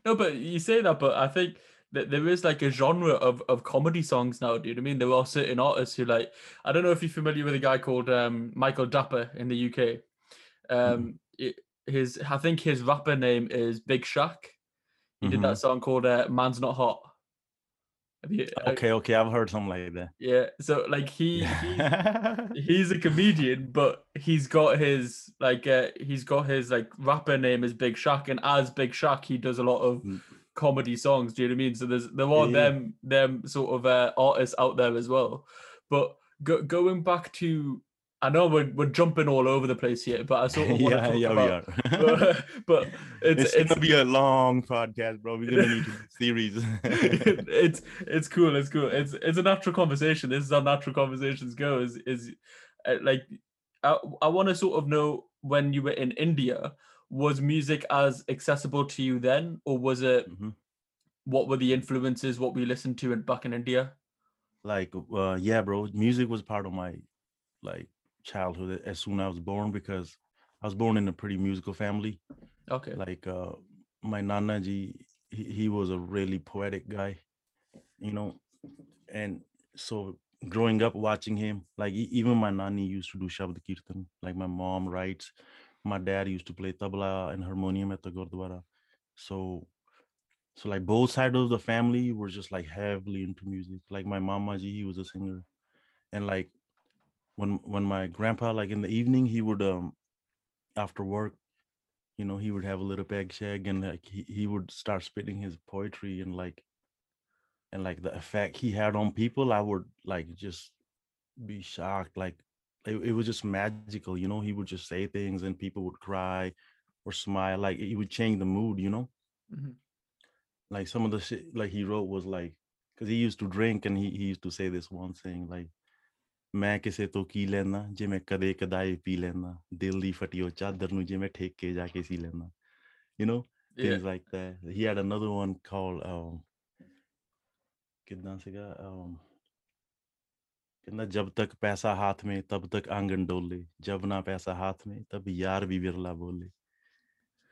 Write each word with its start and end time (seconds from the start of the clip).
No, 0.05 0.15
but 0.15 0.35
you 0.35 0.59
say 0.59 0.81
that, 0.81 0.99
but 0.99 1.15
I 1.15 1.27
think 1.27 1.57
that 1.91 2.09
there 2.09 2.27
is 2.27 2.43
like 2.43 2.61
a 2.61 2.71
genre 2.71 3.13
of, 3.13 3.43
of 3.49 3.63
comedy 3.63 4.01
songs 4.01 4.41
now, 4.41 4.57
dude. 4.57 4.77
I 4.77 4.81
mean, 4.81 4.99
there 4.99 5.11
are 5.11 5.25
certain 5.25 5.59
artists 5.59 5.95
who 5.97 6.05
like 6.05 6.31
I 6.65 6.71
don't 6.71 6.83
know 6.83 6.91
if 6.91 7.01
you're 7.03 7.09
familiar 7.21 7.43
with 7.43 7.53
a 7.55 7.59
guy 7.59 7.77
called 7.77 8.09
um, 8.09 8.51
Michael 8.55 8.87
Dapaah 8.87 9.35
in 9.35 9.47
the 9.49 9.57
UK. 9.67 9.99
Um, 10.69 11.19
it, 11.37 11.55
his 11.87 12.19
I 12.29 12.37
think 12.37 12.59
his 12.61 12.81
rapper 12.81 13.15
name 13.15 13.47
is 13.51 13.79
Big 13.79 14.03
Shaq. 14.03 14.35
He 15.21 15.29
did 15.29 15.39
Mhm. 15.39 15.43
that 15.43 15.57
song 15.57 15.79
called 15.81 16.05
uh, 16.05 16.27
"Man's 16.29 16.59
Not 16.59 16.75
Hot." 16.75 16.99
You, 18.29 18.47
uh, 18.65 18.71
Okay, 18.71 18.91
okay, 18.93 19.15
I've 19.15 19.31
heard 19.33 19.49
something 19.49 19.67
like 19.69 19.93
that. 19.95 20.09
yeah. 20.17 20.45
So 20.61 20.85
like 20.87 21.09
he, 21.09 21.43
he 22.53 22.61
he's 22.61 22.91
a 22.91 22.97
comedian, 22.99 23.69
but 23.71 24.05
he's 24.17 24.47
got 24.47 24.79
his 24.79 25.29
like 25.41 25.67
uh, 25.67 25.87
he's 25.99 26.23
got 26.23 26.45
his 26.45 26.71
like 26.71 26.89
rapper 26.97 27.37
name 27.37 27.63
is 27.65 27.73
Big 27.73 27.95
Shaq, 27.95 28.29
and 28.29 28.39
as 28.43 28.69
Big 28.69 28.91
Shaq, 28.93 29.25
he 29.25 29.37
does 29.37 29.59
a 29.59 29.63
lot 29.63 29.79
of 29.81 30.03
Mm. 30.03 30.21
comedy 30.55 30.95
songs. 30.95 31.33
Do 31.33 31.41
you 31.41 31.49
know 31.49 31.53
what 31.53 31.61
I 31.61 31.65
mean? 31.65 31.75
So 31.75 31.85
there's 31.85 32.09
there 32.11 32.29
are 32.29 32.45
Yeah. 32.47 32.51
them 32.53 32.93
them 33.03 33.45
sort 33.47 33.71
of 33.75 33.85
uh, 33.85 34.13
artists 34.17 34.55
out 34.57 34.77
there 34.77 34.95
as 34.95 35.09
well. 35.09 35.45
But 35.89 36.15
go, 36.43 36.61
going 36.61 37.03
back 37.03 37.33
to, 37.33 37.81
I 38.23 38.29
know 38.29 38.47
we're 38.47 38.71
we're 38.73 38.85
jumping 38.85 39.27
all 39.27 39.49
over 39.49 39.67
the 39.67 39.75
place 39.75 40.01
here, 40.03 40.23
but 40.23 40.41
I 40.41 40.47
sort 40.47 40.71
of 40.71 40.79
want 40.79 40.93
to 40.93 40.95
yeah, 40.95 41.07
talk 41.07 41.19
yeah, 41.19 41.31
about. 41.31 41.67
we 41.91 41.97
are. 41.97 41.99
But, 41.99 42.45
but 42.65 42.87
it's 43.21 43.43
it's, 43.43 43.53
it's 43.53 43.69
gonna 43.69 43.81
be 43.81 43.91
a 43.91 44.05
long 44.05 44.63
podcast, 44.63 45.21
bro. 45.21 45.37
We're 45.37 45.49
gonna 45.49 45.67
need 45.67 45.85
to 45.85 45.91
do 45.91 45.97
series. 46.09 46.63
it's 46.83 47.81
it's 48.07 48.29
cool. 48.29 48.55
It's 48.55 48.69
cool. 48.69 48.87
It's 48.87 49.11
it's 49.13 49.37
a 49.37 49.41
natural 49.43 49.75
conversation. 49.75 50.29
This 50.29 50.45
is 50.45 50.51
how 50.51 50.61
natural 50.61 50.95
conversations 50.95 51.53
go. 51.53 51.81
Is 51.81 51.97
is 52.07 52.31
uh, 52.85 52.95
like 53.01 53.23
I, 53.83 53.97
I 54.21 54.29
want 54.29 54.47
to 54.47 54.55
sort 54.55 54.77
of 54.77 54.87
know 54.87 55.25
when 55.41 55.73
you 55.73 55.81
were 55.81 55.91
in 55.91 56.11
India, 56.11 56.71
was 57.09 57.41
music 57.41 57.85
as 57.91 58.23
accessible 58.29 58.85
to 58.85 59.03
you 59.03 59.19
then, 59.19 59.59
or 59.65 59.77
was 59.77 60.01
it? 60.01 60.31
Mhm. 60.31 60.53
What 61.25 61.49
were 61.49 61.57
the 61.57 61.73
influences? 61.73 62.39
What 62.39 62.55
we 62.55 62.65
listened 62.65 62.97
to 62.99 63.11
in 63.11 63.21
back 63.23 63.43
in 63.43 63.53
India? 63.53 63.91
like 64.65 64.93
uh 65.13 65.37
yeah 65.41 65.61
bro 65.61 65.89
music 65.93 66.29
was 66.29 66.41
part 66.41 66.65
of 66.65 66.71
my 66.71 66.93
like 67.63 67.89
childhood 68.23 68.81
as 68.85 68.99
soon 68.99 69.19
as 69.19 69.25
i 69.25 69.27
was 69.27 69.39
born 69.39 69.71
because 69.71 70.17
i 70.61 70.67
was 70.67 70.75
born 70.75 70.97
in 70.97 71.07
a 71.07 71.13
pretty 71.13 71.37
musical 71.37 71.73
family. 71.73 72.19
Okay. 72.71 72.93
like 72.95 73.27
uh 73.27 73.51
my 74.01 74.21
nana 74.21 74.59
ji 74.59 74.95
he, 75.29 75.43
he 75.43 75.69
was 75.69 75.89
a 75.89 75.99
really 75.99 76.39
poetic 76.39 76.87
guy 76.87 77.17
you 77.99 78.11
know 78.11 78.35
and 79.09 79.41
so 79.75 80.17
growing 80.49 80.81
up 80.81 80.95
watching 80.95 81.37
him 81.37 81.65
like 81.77 81.93
even 81.93 82.37
my 82.37 82.49
nani 82.49 82.85
used 82.85 83.11
to 83.11 83.19
do 83.19 83.27
shabd 83.27 83.59
kirtan 83.67 84.05
like 84.21 84.35
my 84.35 84.47
mom 84.47 84.87
writes 84.87 85.31
my 85.83 85.97
dad 85.97 86.27
used 86.27 86.47
to 86.47 86.53
play 86.53 86.71
tabla 86.71 87.33
and 87.33 87.43
harmonium 87.43 87.91
at 87.91 88.01
the 88.01 88.11
gurdwara. 88.11 88.63
So 89.15 89.67
so 90.55 90.69
like 90.69 90.85
both 90.85 91.11
sides 91.11 91.35
of 91.35 91.49
the 91.49 91.59
family 91.59 92.11
were 92.11 92.29
just 92.29 92.51
like 92.51 92.67
heavily 92.67 93.23
into 93.23 93.45
music. 93.45 93.81
Like 93.89 94.05
my 94.05 94.19
mama 94.19 94.57
ji 94.57 94.71
he 94.71 94.83
was 94.83 94.97
a 94.97 95.05
singer. 95.05 95.43
And 96.11 96.27
like 96.27 96.49
when 97.35 97.59
when 97.63 97.83
my 97.83 98.07
grandpa 98.07 98.51
like 98.51 98.69
in 98.69 98.81
the 98.81 98.87
evening 98.89 99.25
he 99.27 99.41
would 99.41 99.61
um 99.61 99.93
after 100.75 101.03
work 101.03 101.35
you 102.17 102.25
know 102.25 102.37
he 102.37 102.51
would 102.51 102.65
have 102.65 102.79
a 102.79 102.83
little 102.91 103.05
bag 103.05 103.31
shag 103.33 103.67
and 103.67 103.83
like 103.83 104.05
he, 104.05 104.23
he 104.27 104.47
would 104.47 104.71
start 104.71 105.03
spitting 105.03 105.41
his 105.41 105.57
poetry 105.67 106.21
and 106.21 106.35
like 106.35 106.63
and 107.71 107.83
like 107.83 108.01
the 108.01 108.13
effect 108.15 108.57
he 108.57 108.71
had 108.71 108.95
on 108.95 109.11
people 109.11 109.51
i 109.53 109.59
would 109.61 109.85
like 110.05 110.33
just 110.35 110.71
be 111.45 111.61
shocked 111.61 112.17
like 112.17 112.35
it, 112.85 112.95
it 112.97 113.13
was 113.13 113.25
just 113.25 113.43
magical 113.43 114.17
you 114.17 114.27
know 114.27 114.41
he 114.41 114.53
would 114.53 114.67
just 114.67 114.87
say 114.87 115.07
things 115.07 115.25
and 115.43 115.57
people 115.57 115.69
would 115.71 115.99
cry 115.99 116.51
or 117.05 117.11
smile 117.11 117.57
like 117.57 117.77
he 117.77 117.95
would 117.95 118.09
change 118.09 118.39
the 118.39 118.45
mood 118.45 118.79
you 118.79 118.89
know 118.89 119.09
Mhm. 119.53 119.75
like 120.69 120.87
some 120.87 121.05
of 121.05 121.11
the 121.11 121.19
shit 121.19 121.55
like 121.55 121.71
he 121.71 121.83
wrote 121.83 122.07
was 122.07 122.25
like 122.25 122.53
because 122.95 123.09
he 123.09 123.15
used 123.15 123.39
to 123.39 123.47
drink 123.47 123.85
and 123.85 123.97
he, 123.97 124.09
he 124.11 124.23
used 124.25 124.41
to 124.43 124.51
say 124.51 124.69
this 124.69 124.89
one 124.91 125.13
thing 125.13 125.47
like 125.49 125.69
ਮੈਂ 126.55 126.77
ਕਿਸੇ 126.79 127.07
ਤੋਂ 127.07 127.25
ਕੀ 127.25 127.45
ਲੈਣਾ 127.47 127.87
ਜੇ 127.91 128.07
ਮੈਂ 128.07 128.19
ਕਦੇ 128.27 128.53
ਕਦਾਏ 128.53 128.95
ਪੀ 128.95 129.15
ਲੈਣਾ 129.17 129.55
ਦਿਲ 129.73 129.99
ਦੀ 130.01 130.11
ਫਟੀ 130.11 130.41
ਉਹ 130.41 130.49
ਚਾਦਰ 130.49 130.91
ਨੂੰ 130.91 131.05
ਜੇ 131.05 131.17
ਮੈਂ 131.17 131.29
ਠੇਕ 131.33 131.55
ਕੇ 131.57 131.73
ਜਾ 131.73 131.87
ਕੇ 131.87 132.01
ਸੀ 132.03 132.17
ਲੈਣਾ 132.17 132.49
you 133.19 133.27
نو 133.27 133.41
things 133.77 134.03
like 134.07 134.25
that 134.33 134.73
he 134.73 134.83
had 134.87 134.99
another 135.03 135.29
one 135.35 135.53
called 135.69 136.03
um 136.09 136.39
ਕਿੰਨਾ 138.07 138.37
ਸੀਗਾ 138.37 138.67
um 138.87 139.15
ਕਹਿੰਦਾ 140.87 141.05
ਜਬ 141.05 141.29
ਤੱਕ 141.29 141.55
ਪੈਸਾ 141.55 141.95
ਹੱਥ 141.95 142.25
ਮੇ 142.25 142.41
ਤਬ 142.41 142.67
ਤੱਕ 142.67 142.89
ਆਂਗਣ 142.89 143.25
ਡੋਲੇ 143.25 143.65
ਜਬ 143.81 144.05
ਨਾ 144.05 144.21
ਪੈਸਾ 144.21 144.55
ਹੱਥ 144.55 144.87
ਮੇ 144.87 145.03
ਤਬ 145.09 145.27
ਯਾਰ 145.27 145.65
ਵੀ 145.65 145.79
ਵਿਰਲਾ 145.79 146.13
ਬੋਲੇ 146.13 146.49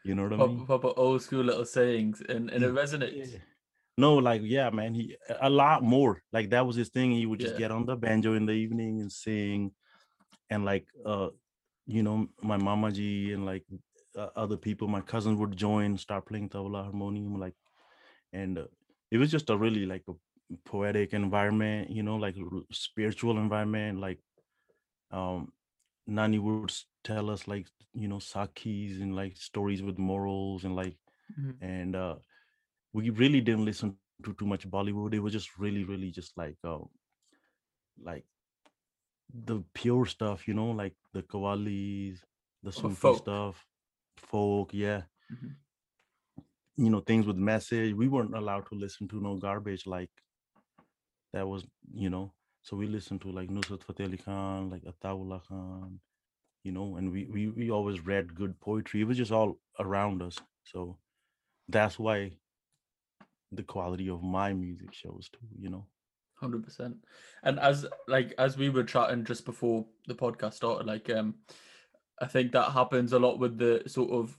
You 0.06 0.16
know 0.16 0.24
what 0.24 0.32
proper, 0.32 0.44
I 0.44 0.54
mean? 0.54 0.66
Proper 0.66 0.92
old 0.98 1.22
school 1.22 1.44
little 1.44 1.66
sayings, 1.66 2.22
and, 2.28 2.50
and 2.50 2.64
it 2.64 2.72
resonates. 2.74 3.34
Yeah. 3.34 3.42
No, 4.02 4.16
like 4.16 4.42
yeah, 4.44 4.70
man. 4.72 4.94
He 4.96 5.16
a 5.42 5.50
lot 5.50 5.84
more. 5.84 6.14
Like 6.34 6.50
that 6.52 6.66
was 6.68 6.76
his 6.76 6.90
thing. 6.90 7.12
He 7.12 7.26
would 7.28 7.40
just 7.40 7.54
Yeah. 7.54 7.62
get 7.62 7.72
on 7.72 7.86
the 7.86 7.96
banjo 7.96 8.34
in 8.34 8.46
the 8.46 8.54
evening 8.54 9.02
and 9.02 9.12
sing, 9.12 9.72
and 10.50 10.66
like 10.66 10.88
uh, 11.06 11.30
you 11.88 12.04
know, 12.04 12.28
my 12.42 12.58
mama 12.58 12.92
ji 12.92 13.34
and 13.34 13.46
like 13.46 13.66
uh, 14.18 14.30
other 14.36 14.58
people, 14.58 14.88
my 14.88 15.02
cousins 15.02 15.38
would 15.40 15.56
join, 15.58 15.98
start 15.98 16.26
playing 16.28 16.50
tabla 16.50 16.84
harmonium, 16.86 17.40
like, 17.40 17.56
and 18.34 18.58
uh, 18.60 18.68
it 19.12 19.18
was 19.18 19.32
just 19.32 19.50
a 19.50 19.58
really 19.58 19.86
like 19.86 20.04
a 20.10 20.14
poetic 20.66 21.14
environment, 21.14 21.90
you 21.92 22.04
know, 22.04 22.18
like 22.18 22.36
spiritual 22.72 23.38
environment. 23.38 24.00
Like, 24.00 24.20
um, 25.12 25.52
Nani 26.08 26.40
would 26.40 26.74
tell 27.04 27.30
us 27.30 27.48
like 27.48 27.68
you 27.94 28.08
know 28.08 28.18
sakhis 28.20 29.02
and 29.02 29.16
like 29.16 29.38
stories 29.38 29.82
with 29.84 29.98
morals 29.98 30.64
and 30.66 30.76
like 30.76 30.98
Mhm. 31.38 31.62
and 31.62 31.96
uh 31.96 32.16
we 32.94 33.10
really 33.10 33.42
didn't 33.42 33.66
listen 33.66 33.96
to 34.24 34.34
too 34.34 34.46
much 34.46 34.70
Bollywood. 34.70 35.14
It 35.14 35.20
was 35.20 35.34
just 35.34 35.58
really, 35.58 35.84
really 35.84 36.12
just 36.12 36.38
like 36.38 36.58
um 36.64 36.90
like 38.04 38.26
the 39.34 39.64
pure 39.74 40.06
stuff, 40.06 40.48
you 40.48 40.54
know, 40.54 40.72
like 40.72 40.94
the 41.14 41.22
qawwalis, 41.24 42.20
the 42.64 42.72
Sufi 42.72 42.96
folk. 42.96 43.18
stuff, 43.18 43.66
folk, 44.18 44.74
yeah. 44.74 45.04
Mhm. 45.32 45.56
You 46.78 46.90
know, 46.90 47.00
things 47.02 47.28
with 47.28 47.38
message. 47.38 47.94
We 47.94 48.08
weren't 48.08 48.36
allowed 48.36 48.66
to 48.68 48.76
listen 48.76 49.08
to 49.10 49.22
no 49.22 49.36
garbage 49.38 49.86
like 49.86 50.10
that 51.34 51.48
was, 51.48 51.66
you 51.94 52.10
know. 52.10 52.34
So 52.64 52.78
we 52.78 52.88
listened 52.88 53.22
to 53.22 53.32
like 53.32 53.50
Nusrat 53.50 53.84
Fateh 53.84 54.04
Ali 54.06 54.18
Khan, 54.18 54.70
like 54.70 54.84
Ataullah 54.84 55.42
Khan, 55.48 56.00
you 56.64 56.72
know, 56.72 56.96
and 56.98 57.12
we, 57.12 57.26
we 57.26 57.50
we 57.50 57.72
always 57.72 58.06
read 58.06 58.36
good 58.36 58.60
poetry. 58.60 59.02
It 59.02 59.08
was 59.08 59.18
just 59.18 59.32
all 59.32 59.60
around 59.80 60.22
us. 60.22 60.38
So 60.64 60.98
that's 61.68 61.98
why 62.00 62.34
the 63.52 63.64
quality 63.64 64.10
of 64.10 64.24
my 64.24 64.54
music 64.54 64.94
shows 64.94 65.30
too, 65.32 65.48
you 65.60 65.70
know. 65.70 65.86
Hundred 66.36 66.64
percent. 66.64 66.98
And 67.44 67.60
as 67.60 67.86
like 68.08 68.34
as 68.38 68.58
we 68.58 68.70
were 68.70 68.84
chatting 68.84 69.24
just 69.26 69.46
before 69.46 69.86
the 70.08 70.16
podcast 70.16 70.54
started, 70.54 70.88
like 70.88 71.10
um, 71.10 71.36
I 72.20 72.26
think 72.28 72.52
that 72.52 72.72
happens 72.72 73.14
a 73.14 73.20
lot 73.20 73.38
with 73.40 73.58
the 73.58 73.84
sort 73.88 74.12
of 74.12 74.38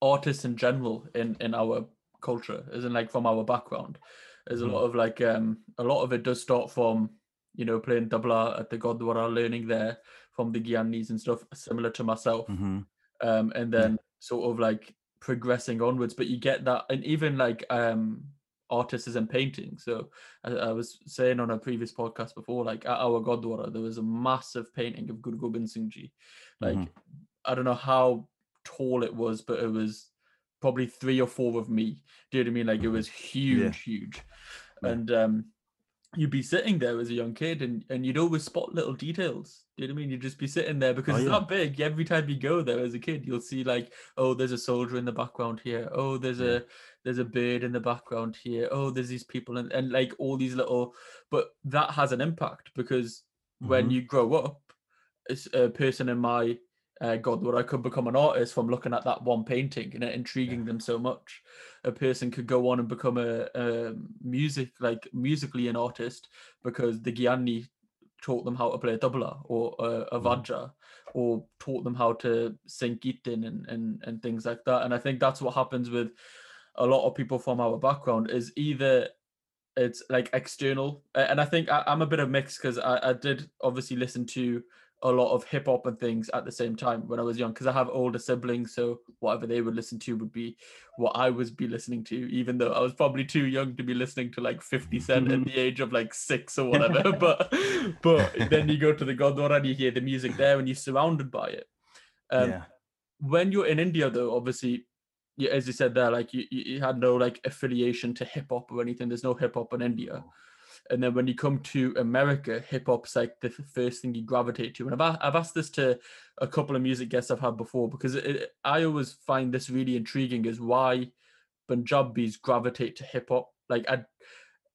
artists 0.00 0.44
in 0.44 0.56
general 0.56 1.08
in 1.14 1.36
in 1.40 1.54
our 1.54 1.86
culture, 2.20 2.64
isn't 2.72 2.92
like 2.92 3.10
from 3.10 3.26
our 3.26 3.42
background. 3.44 3.98
There's 4.46 4.60
a 4.60 4.66
lot 4.66 4.84
of 4.84 4.94
like 4.94 5.20
um, 5.22 5.58
a 5.78 5.84
lot 5.84 6.02
of 6.02 6.12
it 6.12 6.22
does 6.22 6.40
start 6.40 6.70
from 6.70 7.10
you 7.56 7.64
know 7.64 7.80
playing 7.80 8.10
tabla 8.10 8.60
at 8.60 8.70
the 8.70 8.78
Gurdwara, 8.78 9.32
learning 9.32 9.66
there 9.66 9.98
from 10.32 10.52
the 10.52 10.60
Gyanis 10.60 11.10
and 11.10 11.20
stuff, 11.20 11.44
similar 11.54 11.90
to 11.90 12.04
myself. 12.04 12.46
hmm 12.46 12.80
um, 13.22 13.52
and 13.54 13.72
Yeah. 13.72 13.80
then 13.80 13.98
sort 14.18 14.50
of 14.50 14.58
like 14.58 14.94
progressing 15.24 15.80
onwards. 15.80 16.12
But 16.14 16.26
you 16.26 16.36
get 16.36 16.64
that, 16.66 16.84
and 16.90 17.02
even 17.04 17.38
like 17.38 17.64
um, 17.70 18.22
artists 18.68 19.16
and 19.16 19.28
painting. 19.28 19.78
So 19.78 20.10
I, 20.44 20.50
I 20.50 20.72
was 20.72 20.98
saying 21.06 21.40
on 21.40 21.50
a 21.50 21.58
previous 21.58 21.92
podcast 21.92 22.34
before, 22.34 22.62
like 22.64 22.84
at 22.84 22.98
our 22.98 23.20
gurdwara 23.20 23.72
there 23.72 23.82
was 23.82 23.98
a 23.98 24.02
massive 24.02 24.72
painting 24.74 25.08
of 25.10 25.22
Guru 25.22 25.38
Gobind 25.38 25.70
Singh 25.70 25.88
Ji. 25.90 26.12
Like 26.60 26.76
Mhm. 26.76 26.88
I 27.46 27.54
don't 27.54 27.64
know 27.64 27.74
how 27.92 28.28
tall 28.64 29.02
it 29.02 29.14
was, 29.14 29.42
but 29.42 29.60
it 29.60 29.70
was 29.70 30.10
probably 30.60 30.86
three 30.86 31.20
or 31.20 31.26
four 31.26 31.58
of 31.60 31.68
me. 31.68 32.00
Do 32.30 32.38
you 32.38 32.44
know 32.44 32.48
what 32.48 32.52
I 32.52 32.54
mean? 32.54 32.66
Like 32.66 32.82
it 32.82 32.88
Mhm. 32.88 32.92
was 32.92 33.08
huge, 33.08 33.82
huge. 33.82 34.22
Yeah. 34.82 34.90
And 34.90 35.10
um 35.10 35.44
you'd 36.16 36.30
be 36.30 36.42
sitting 36.42 36.78
there 36.78 36.98
as 37.00 37.10
a 37.10 37.14
young 37.14 37.34
kid 37.34 37.62
and, 37.62 37.84
and 37.90 38.04
you'd 38.04 38.18
always 38.18 38.44
spot 38.44 38.74
little 38.74 38.94
details. 38.94 39.64
Do 39.76 39.82
you 39.82 39.88
know 39.88 39.94
what 39.94 39.98
I 39.98 40.02
mean? 40.02 40.10
You'd 40.10 40.22
just 40.22 40.38
be 40.38 40.46
sitting 40.46 40.78
there 40.78 40.94
because 40.94 41.14
Oh, 41.14 41.18
it's 41.18 41.26
yeah. 41.26 41.38
that 41.38 41.48
big. 41.48 41.80
Every 41.80 42.04
time 42.04 42.28
you 42.28 42.36
go 42.38 42.62
there 42.62 42.80
as 42.80 42.94
a 42.94 42.98
kid, 42.98 43.26
you'll 43.26 43.40
see 43.40 43.64
like, 43.64 43.92
oh, 44.16 44.34
there's 44.34 44.52
a 44.52 44.58
soldier 44.58 44.96
in 44.96 45.04
the 45.04 45.12
background 45.12 45.60
here. 45.64 45.88
Oh, 45.92 46.16
there's 46.16 46.40
Yeah. 46.40 46.46
a 46.46 46.62
there's 47.04 47.18
a 47.18 47.24
bird 47.24 47.64
in 47.64 47.72
the 47.72 47.80
background 47.80 48.36
here. 48.42 48.68
Oh, 48.70 48.90
there's 48.90 49.08
these 49.08 49.24
people 49.24 49.58
and, 49.58 49.70
and 49.72 49.92
like 49.92 50.12
all 50.18 50.36
these 50.36 50.54
little 50.54 50.94
but 51.30 51.50
that 51.64 51.90
has 51.90 52.12
an 52.12 52.20
impact 52.20 52.70
because 52.74 53.22
when 53.60 53.88
Mhm. 53.88 53.92
you 53.92 54.02
grow 54.02 54.34
up, 54.34 54.60
as 55.30 55.48
a 55.54 55.68
person 55.68 56.08
in 56.08 56.18
my 56.18 56.58
uh, 57.04 57.16
God, 57.16 57.42
what 57.42 57.54
I 57.54 57.62
could 57.62 57.82
become 57.82 58.08
an 58.08 58.16
artist 58.16 58.54
from 58.54 58.68
looking 58.68 58.94
at 58.94 59.04
that 59.04 59.22
one 59.22 59.44
painting 59.44 59.94
and 59.94 60.02
it 60.02 60.14
intriguing 60.14 60.64
them 60.64 60.80
so 60.80 60.98
much. 60.98 61.42
A 61.84 61.92
person 61.92 62.30
could 62.30 62.46
go 62.46 62.70
on 62.70 62.80
and 62.80 62.88
become 62.88 63.18
a, 63.18 63.46
a 63.54 63.94
music 64.22 64.70
like 64.80 65.06
musically 65.12 65.68
an 65.68 65.76
artist 65.76 66.28
because 66.62 67.02
the 67.02 67.12
Gyani 67.12 67.68
taught 68.22 68.46
them 68.46 68.54
how 68.56 68.70
to 68.70 68.78
play 68.78 68.94
a 68.94 68.98
tabla 68.98 69.42
or 69.44 69.74
uh, 69.78 70.06
a 70.12 70.18
Mhm. 70.18 70.24
vajra 70.24 70.72
or 71.12 71.44
taught 71.58 71.84
them 71.84 71.94
how 71.94 72.14
to 72.14 72.56
sing 72.66 72.98
kirtan 72.98 73.44
and, 73.44 73.66
and 73.68 74.02
and 74.06 74.22
things 74.22 74.46
like 74.46 74.64
that. 74.64 74.82
And 74.84 74.94
I 74.94 74.98
think 74.98 75.20
that's 75.20 75.42
what 75.42 75.54
happens 75.54 75.90
with 75.90 76.12
a 76.76 76.86
lot 76.86 77.06
of 77.06 77.14
people 77.14 77.38
from 77.38 77.60
our 77.60 77.76
background 77.76 78.30
is 78.30 78.50
either 78.56 79.08
it's 79.76 80.02
like 80.08 80.30
external 80.32 81.02
and 81.16 81.40
i 81.40 81.44
think 81.44 81.68
I, 81.68 81.82
i'm 81.88 82.02
a 82.02 82.06
bit 82.06 82.20
of 82.20 82.30
mix 82.30 82.56
because 82.56 82.78
I, 82.78 83.10
I 83.10 83.12
did 83.12 83.50
obviously 83.60 83.96
listen 83.96 84.24
to 84.26 84.62
a 85.04 85.10
lot 85.10 85.34
of 85.34 85.44
hip 85.44 85.66
hop 85.66 85.86
and 85.86 86.00
things 86.00 86.30
at 86.32 86.46
the 86.46 86.50
same 86.50 86.74
time 86.74 87.06
when 87.06 87.20
I 87.20 87.22
was 87.22 87.38
young 87.38 87.52
because 87.52 87.66
I 87.66 87.72
have 87.72 87.90
older 87.90 88.18
siblings, 88.18 88.74
so 88.74 89.00
whatever 89.20 89.46
they 89.46 89.60
would 89.60 89.76
listen 89.76 89.98
to 90.00 90.16
would 90.16 90.32
be 90.32 90.56
what 90.96 91.10
I 91.10 91.28
was 91.28 91.50
be 91.50 91.68
listening 91.68 92.04
to, 92.04 92.16
even 92.32 92.56
though 92.56 92.72
I 92.72 92.80
was 92.80 92.94
probably 92.94 93.24
too 93.24 93.44
young 93.44 93.76
to 93.76 93.82
be 93.82 93.92
listening 93.92 94.32
to 94.32 94.40
like 94.40 94.62
50 94.62 94.98
Cent 95.00 95.30
at 95.30 95.44
the 95.44 95.58
age 95.58 95.80
of 95.80 95.92
like 95.92 96.14
six 96.14 96.58
or 96.58 96.70
whatever. 96.70 97.12
but 97.20 97.52
but 98.02 98.32
then 98.48 98.68
you 98.68 98.78
go 98.78 98.94
to 98.94 99.04
the 99.04 99.14
Gurdwara 99.14 99.58
and 99.58 99.66
you 99.66 99.74
hear 99.74 99.90
the 99.90 100.00
music 100.00 100.36
there 100.38 100.58
and 100.58 100.66
you're 100.66 100.74
surrounded 100.74 101.30
by 101.30 101.48
it. 101.48 101.68
Um, 102.30 102.50
yeah. 102.50 102.62
When 103.20 103.52
you're 103.52 103.66
in 103.66 103.78
India, 103.78 104.08
though, 104.08 104.34
obviously, 104.34 104.86
as 105.50 105.66
you 105.66 105.74
said 105.74 105.94
there, 105.94 106.10
like 106.10 106.32
you, 106.32 106.44
you 106.50 106.80
had 106.80 106.98
no 106.98 107.16
like 107.16 107.40
affiliation 107.44 108.14
to 108.14 108.24
hip 108.24 108.46
hop 108.50 108.72
or 108.72 108.80
anything. 108.80 109.08
There's 109.08 109.22
no 109.22 109.34
hip 109.34 109.54
hop 109.54 109.74
in 109.74 109.82
India. 109.82 110.24
And 110.90 111.02
then 111.02 111.14
when 111.14 111.26
you 111.26 111.34
come 111.34 111.60
to 111.60 111.94
America, 111.98 112.62
hip 112.68 112.86
hop's 112.86 113.16
like 113.16 113.40
the 113.40 113.50
first 113.50 114.02
thing 114.02 114.14
you 114.14 114.22
gravitate 114.22 114.74
to. 114.76 114.88
And 114.88 115.00
I've, 115.00 115.16
I've 115.20 115.36
asked 115.36 115.54
this 115.54 115.70
to 115.70 115.98
a 116.38 116.46
couple 116.46 116.76
of 116.76 116.82
music 116.82 117.08
guests 117.08 117.30
I've 117.30 117.40
had 117.40 117.56
before 117.56 117.88
because 117.88 118.14
it, 118.14 118.52
I 118.64 118.84
always 118.84 119.14
find 119.26 119.52
this 119.52 119.70
really 119.70 119.96
intriguing 119.96 120.44
is 120.44 120.60
why 120.60 121.10
Punjabis 121.68 122.36
gravitate 122.36 122.96
to 122.96 123.04
hip 123.04 123.28
hop. 123.30 123.50
Like, 123.70 123.88
I, 123.88 124.04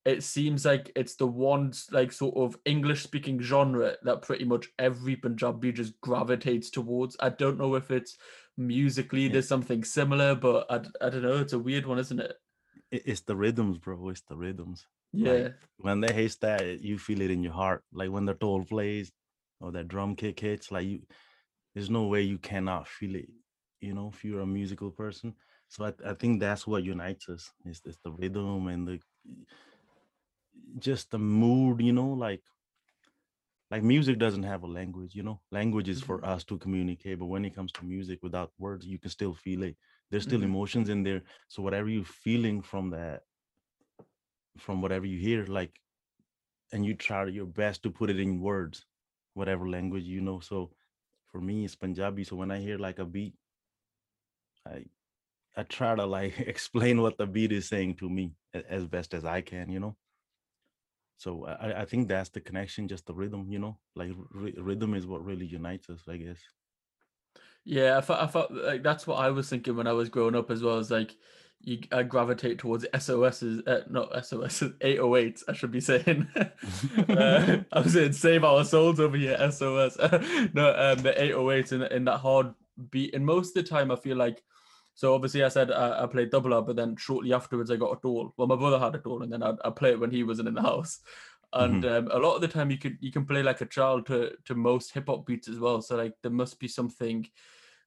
it 0.06 0.24
seems 0.24 0.65
like 0.65 0.91
it's 0.95 1.15
the 1.15 1.28
one 1.28 1.74
like 1.91 2.12
sort 2.12 2.36
of 2.36 2.58
English 2.65 3.04
speaking 3.04 3.39
genre 3.39 3.95
that 4.04 4.24
pretty 4.24 4.45
much 4.45 4.67
every 4.80 5.15
Punjabi 5.15 5.72
just 5.72 6.00
gravitates 6.02 6.72
towards. 6.72 7.15
I 7.19 7.30
don't 7.30 7.60
know 7.60 7.76
if 7.76 7.91
it's 7.91 8.17
musically 8.58 9.24
yeah. 9.24 9.34
there's 9.34 9.48
something 9.48 9.84
similar, 9.84 10.34
but 10.34 10.65
I, 10.72 10.78
I 11.06 11.10
don't 11.10 11.22
know. 11.22 11.38
It's 11.38 11.54
a 11.54 11.60
weird 11.60 11.86
one, 11.86 12.00
isn't 12.00 12.19
it? 12.19 12.34
It's 12.91 13.22
the 13.22 13.36
rhythms, 13.36 13.78
bro. 13.78 14.10
It's 14.10 14.22
the 14.22 14.36
rhythms. 14.36 14.88
Yeah. 15.12 15.32
Like, 15.32 15.56
when 15.78 16.02
they 16.02 16.13
hit 16.13 16.36
that, 16.41 16.82
you 16.82 16.98
feel 16.98 17.22
it 17.22 17.32
in 17.32 17.43
your 17.43 17.54
heart. 17.54 17.84
Like 17.93 18.12
when 18.12 18.26
the 18.26 18.36
dhol 18.36 18.67
plays 18.67 19.12
or 19.60 19.72
that 19.72 19.88
drum 19.88 20.15
kick 20.15 20.39
hits, 20.39 20.72
like 20.72 20.86
you, 20.86 21.02
there's 21.74 21.89
no 21.89 22.04
way 22.08 22.22
you 22.22 22.38
cannot 22.38 22.88
feel 22.88 23.15
it. 23.15 23.30
You 23.80 23.93
know, 23.93 24.12
if 24.13 24.24
you're 24.24 24.41
a 24.41 24.45
musical 24.45 24.91
person. 24.91 25.34
So 25.69 25.86
I, 25.86 25.93
I 26.06 26.13
think 26.13 26.39
that's 26.39 26.67
what 26.67 26.84
unites 26.84 27.30
us. 27.30 27.52
Is 27.65 27.82
it's 27.86 27.98
the 28.04 28.12
rhythm 28.12 28.67
and 28.67 28.88
the 28.88 29.00
just 30.80 31.12
the 31.12 31.19
mood. 31.19 31.82
You 31.82 31.93
know, 31.93 32.10
like 32.10 32.41
like 33.72 33.84
music 33.84 34.17
doesn't 34.17 34.43
have 34.43 34.63
a 34.63 34.67
language. 34.67 35.15
You 35.15 35.24
know, 35.24 35.41
language 35.52 35.88
is 35.88 36.02
for 36.02 36.17
mm-hmm. 36.17 36.30
us 36.30 36.43
to 36.45 36.58
communicate. 36.58 37.19
But 37.19 37.28
when 37.28 37.45
it 37.45 37.56
comes 37.56 37.72
to 37.74 37.86
music, 37.86 38.19
without 38.22 38.52
words, 38.58 38.86
you 38.86 39.00
can 39.00 39.12
still 39.12 39.34
feel 39.34 39.63
it. 39.63 39.78
There's 40.10 40.24
still 40.24 40.39
mm-hmm. 40.39 40.50
emotions 40.50 40.89
in 40.89 41.04
there. 41.04 41.22
So 41.48 41.62
whatever 41.62 41.88
you're 41.88 42.04
feeling 42.04 42.62
from 42.62 42.89
that 42.89 43.22
from 44.57 44.81
whatever 44.81 45.05
you 45.05 45.19
hear 45.19 45.45
like 45.45 45.79
and 46.71 46.85
you 46.85 46.93
try 46.93 47.25
your 47.25 47.45
best 47.45 47.83
to 47.83 47.91
put 47.91 48.09
it 48.09 48.19
in 48.19 48.39
words 48.39 48.85
whatever 49.33 49.69
language 49.69 50.03
you 50.03 50.21
know 50.21 50.39
so 50.39 50.71
for 51.31 51.41
me 51.41 51.65
it's 51.65 51.75
punjabi 51.75 52.23
so 52.23 52.35
when 52.35 52.51
i 52.51 52.59
hear 52.59 52.77
like 52.77 52.99
a 52.99 53.05
beat 53.05 53.33
i 54.67 54.83
i 55.55 55.63
try 55.63 55.95
to 55.95 56.05
like 56.05 56.39
explain 56.53 57.01
what 57.01 57.17
the 57.17 57.25
beat 57.25 57.51
is 57.51 57.67
saying 57.67 57.95
to 57.95 58.09
me 58.09 58.33
as 58.53 58.85
best 58.85 59.13
as 59.13 59.25
i 59.25 59.41
can 59.41 59.69
you 59.69 59.79
know? 59.79 59.95
So 61.17 61.45
i, 61.45 61.81
I 61.81 61.85
think 61.85 62.07
that's 62.07 62.29
the 62.29 62.41
connection 62.41 62.88
just 62.88 63.05
the 63.05 63.13
rhythm 63.13 63.47
you 63.49 63.59
know? 63.59 63.77
Like 63.95 64.12
rhythm 64.31 64.93
is 64.93 65.05
what 65.05 65.23
really 65.23 65.45
unites 65.45 65.89
us 65.89 66.01
i 66.07 66.17
guess. 66.17 66.39
Yeah 67.65 67.97
i 67.97 68.01
thought, 68.01 68.21
I 68.21 68.27
thought 68.27 68.53
like 68.53 68.83
that's 68.83 69.05
what 69.05 69.19
i 69.19 69.29
was 69.29 69.49
thinking 69.49 69.75
when 69.75 69.88
i 69.88 69.93
was 69.93 70.09
growing 70.09 70.35
up 70.35 70.49
as 70.49 70.63
well 70.63 70.77
as 70.77 70.89
like 70.89 71.15
you 71.62 71.80
uh, 71.91 72.04
gravitate 72.04 72.60
towards 72.60 72.86
SOSs, 72.98 73.62
uh, 73.67 73.82
not 73.89 74.13
SOSs, 74.26 74.72
808s, 74.82 75.43
I 75.48 75.54
should 75.54 75.72
be 75.72 75.82
saying. 75.82 76.28
uh, 76.36 77.58
I 77.72 77.80
was 77.80 77.93
saying 77.93 78.13
save 78.13 78.43
our 78.43 78.63
souls 78.63 79.00
over 79.00 79.17
here, 79.17 79.38
SOS. 79.52 79.98
no, 80.54 80.74
um, 80.76 81.02
the 81.04 81.13
808s 81.17 81.72
in, 81.74 81.82
in 81.84 82.06
that 82.06 82.19
hard 82.19 82.54
beat. 82.89 83.13
And 83.13 83.26
most 83.26 83.56
of 83.56 83.63
the 83.63 83.69
time, 83.69 83.91
I 83.91 83.98
feel 83.98 84.17
like, 84.17 84.41
so 84.93 85.13
obviously 85.13 85.43
I 85.43 85.50
said 85.50 85.72
I, 85.72 86.04
I 86.04 86.08
played 86.08 86.32
tabla, 86.32 86.65
but 86.65 86.76
then 86.76 86.95
shortly 86.98 87.34
afterwards 87.34 87.72
I 87.72 87.76
got 87.76 87.93
a 87.93 87.98
Dhol. 87.98 88.32
Well, 88.38 88.48
my 88.48 88.56
brother 88.56 88.80
had 88.80 88.95
a 88.95 89.00
Dhol, 89.00 89.24
and 89.24 89.32
then 89.32 89.43
I'd, 89.43 89.56
I'd 89.63 89.76
play 89.76 89.91
it 89.91 90.00
when 90.00 90.12
he 90.12 90.24
wasn't 90.24 90.48
in 90.48 90.54
the 90.54 90.62
house. 90.62 91.00
And 91.52 91.84
mm-hmm. 91.84 92.08
um, 92.08 92.12
a 92.12 92.24
lot 92.24 92.36
of 92.36 92.41
the 92.41 92.48
time, 92.48 92.69
you 92.69 92.78
could 92.78 92.98
you 93.00 93.12
can 93.12 93.26
play 93.26 93.41
like 93.41 93.62
a 93.62 93.65
child 93.65 94.06
to 94.08 94.32
to 94.45 94.56
most 94.56 94.93
hip 94.93 95.08
hop 95.08 95.26
beats 95.26 95.48
as 95.48 95.58
well. 95.58 95.82
So 95.82 95.95
like 95.98 96.13
there 96.22 96.32
must 96.32 96.60
be 96.60 96.67
something 96.67 97.28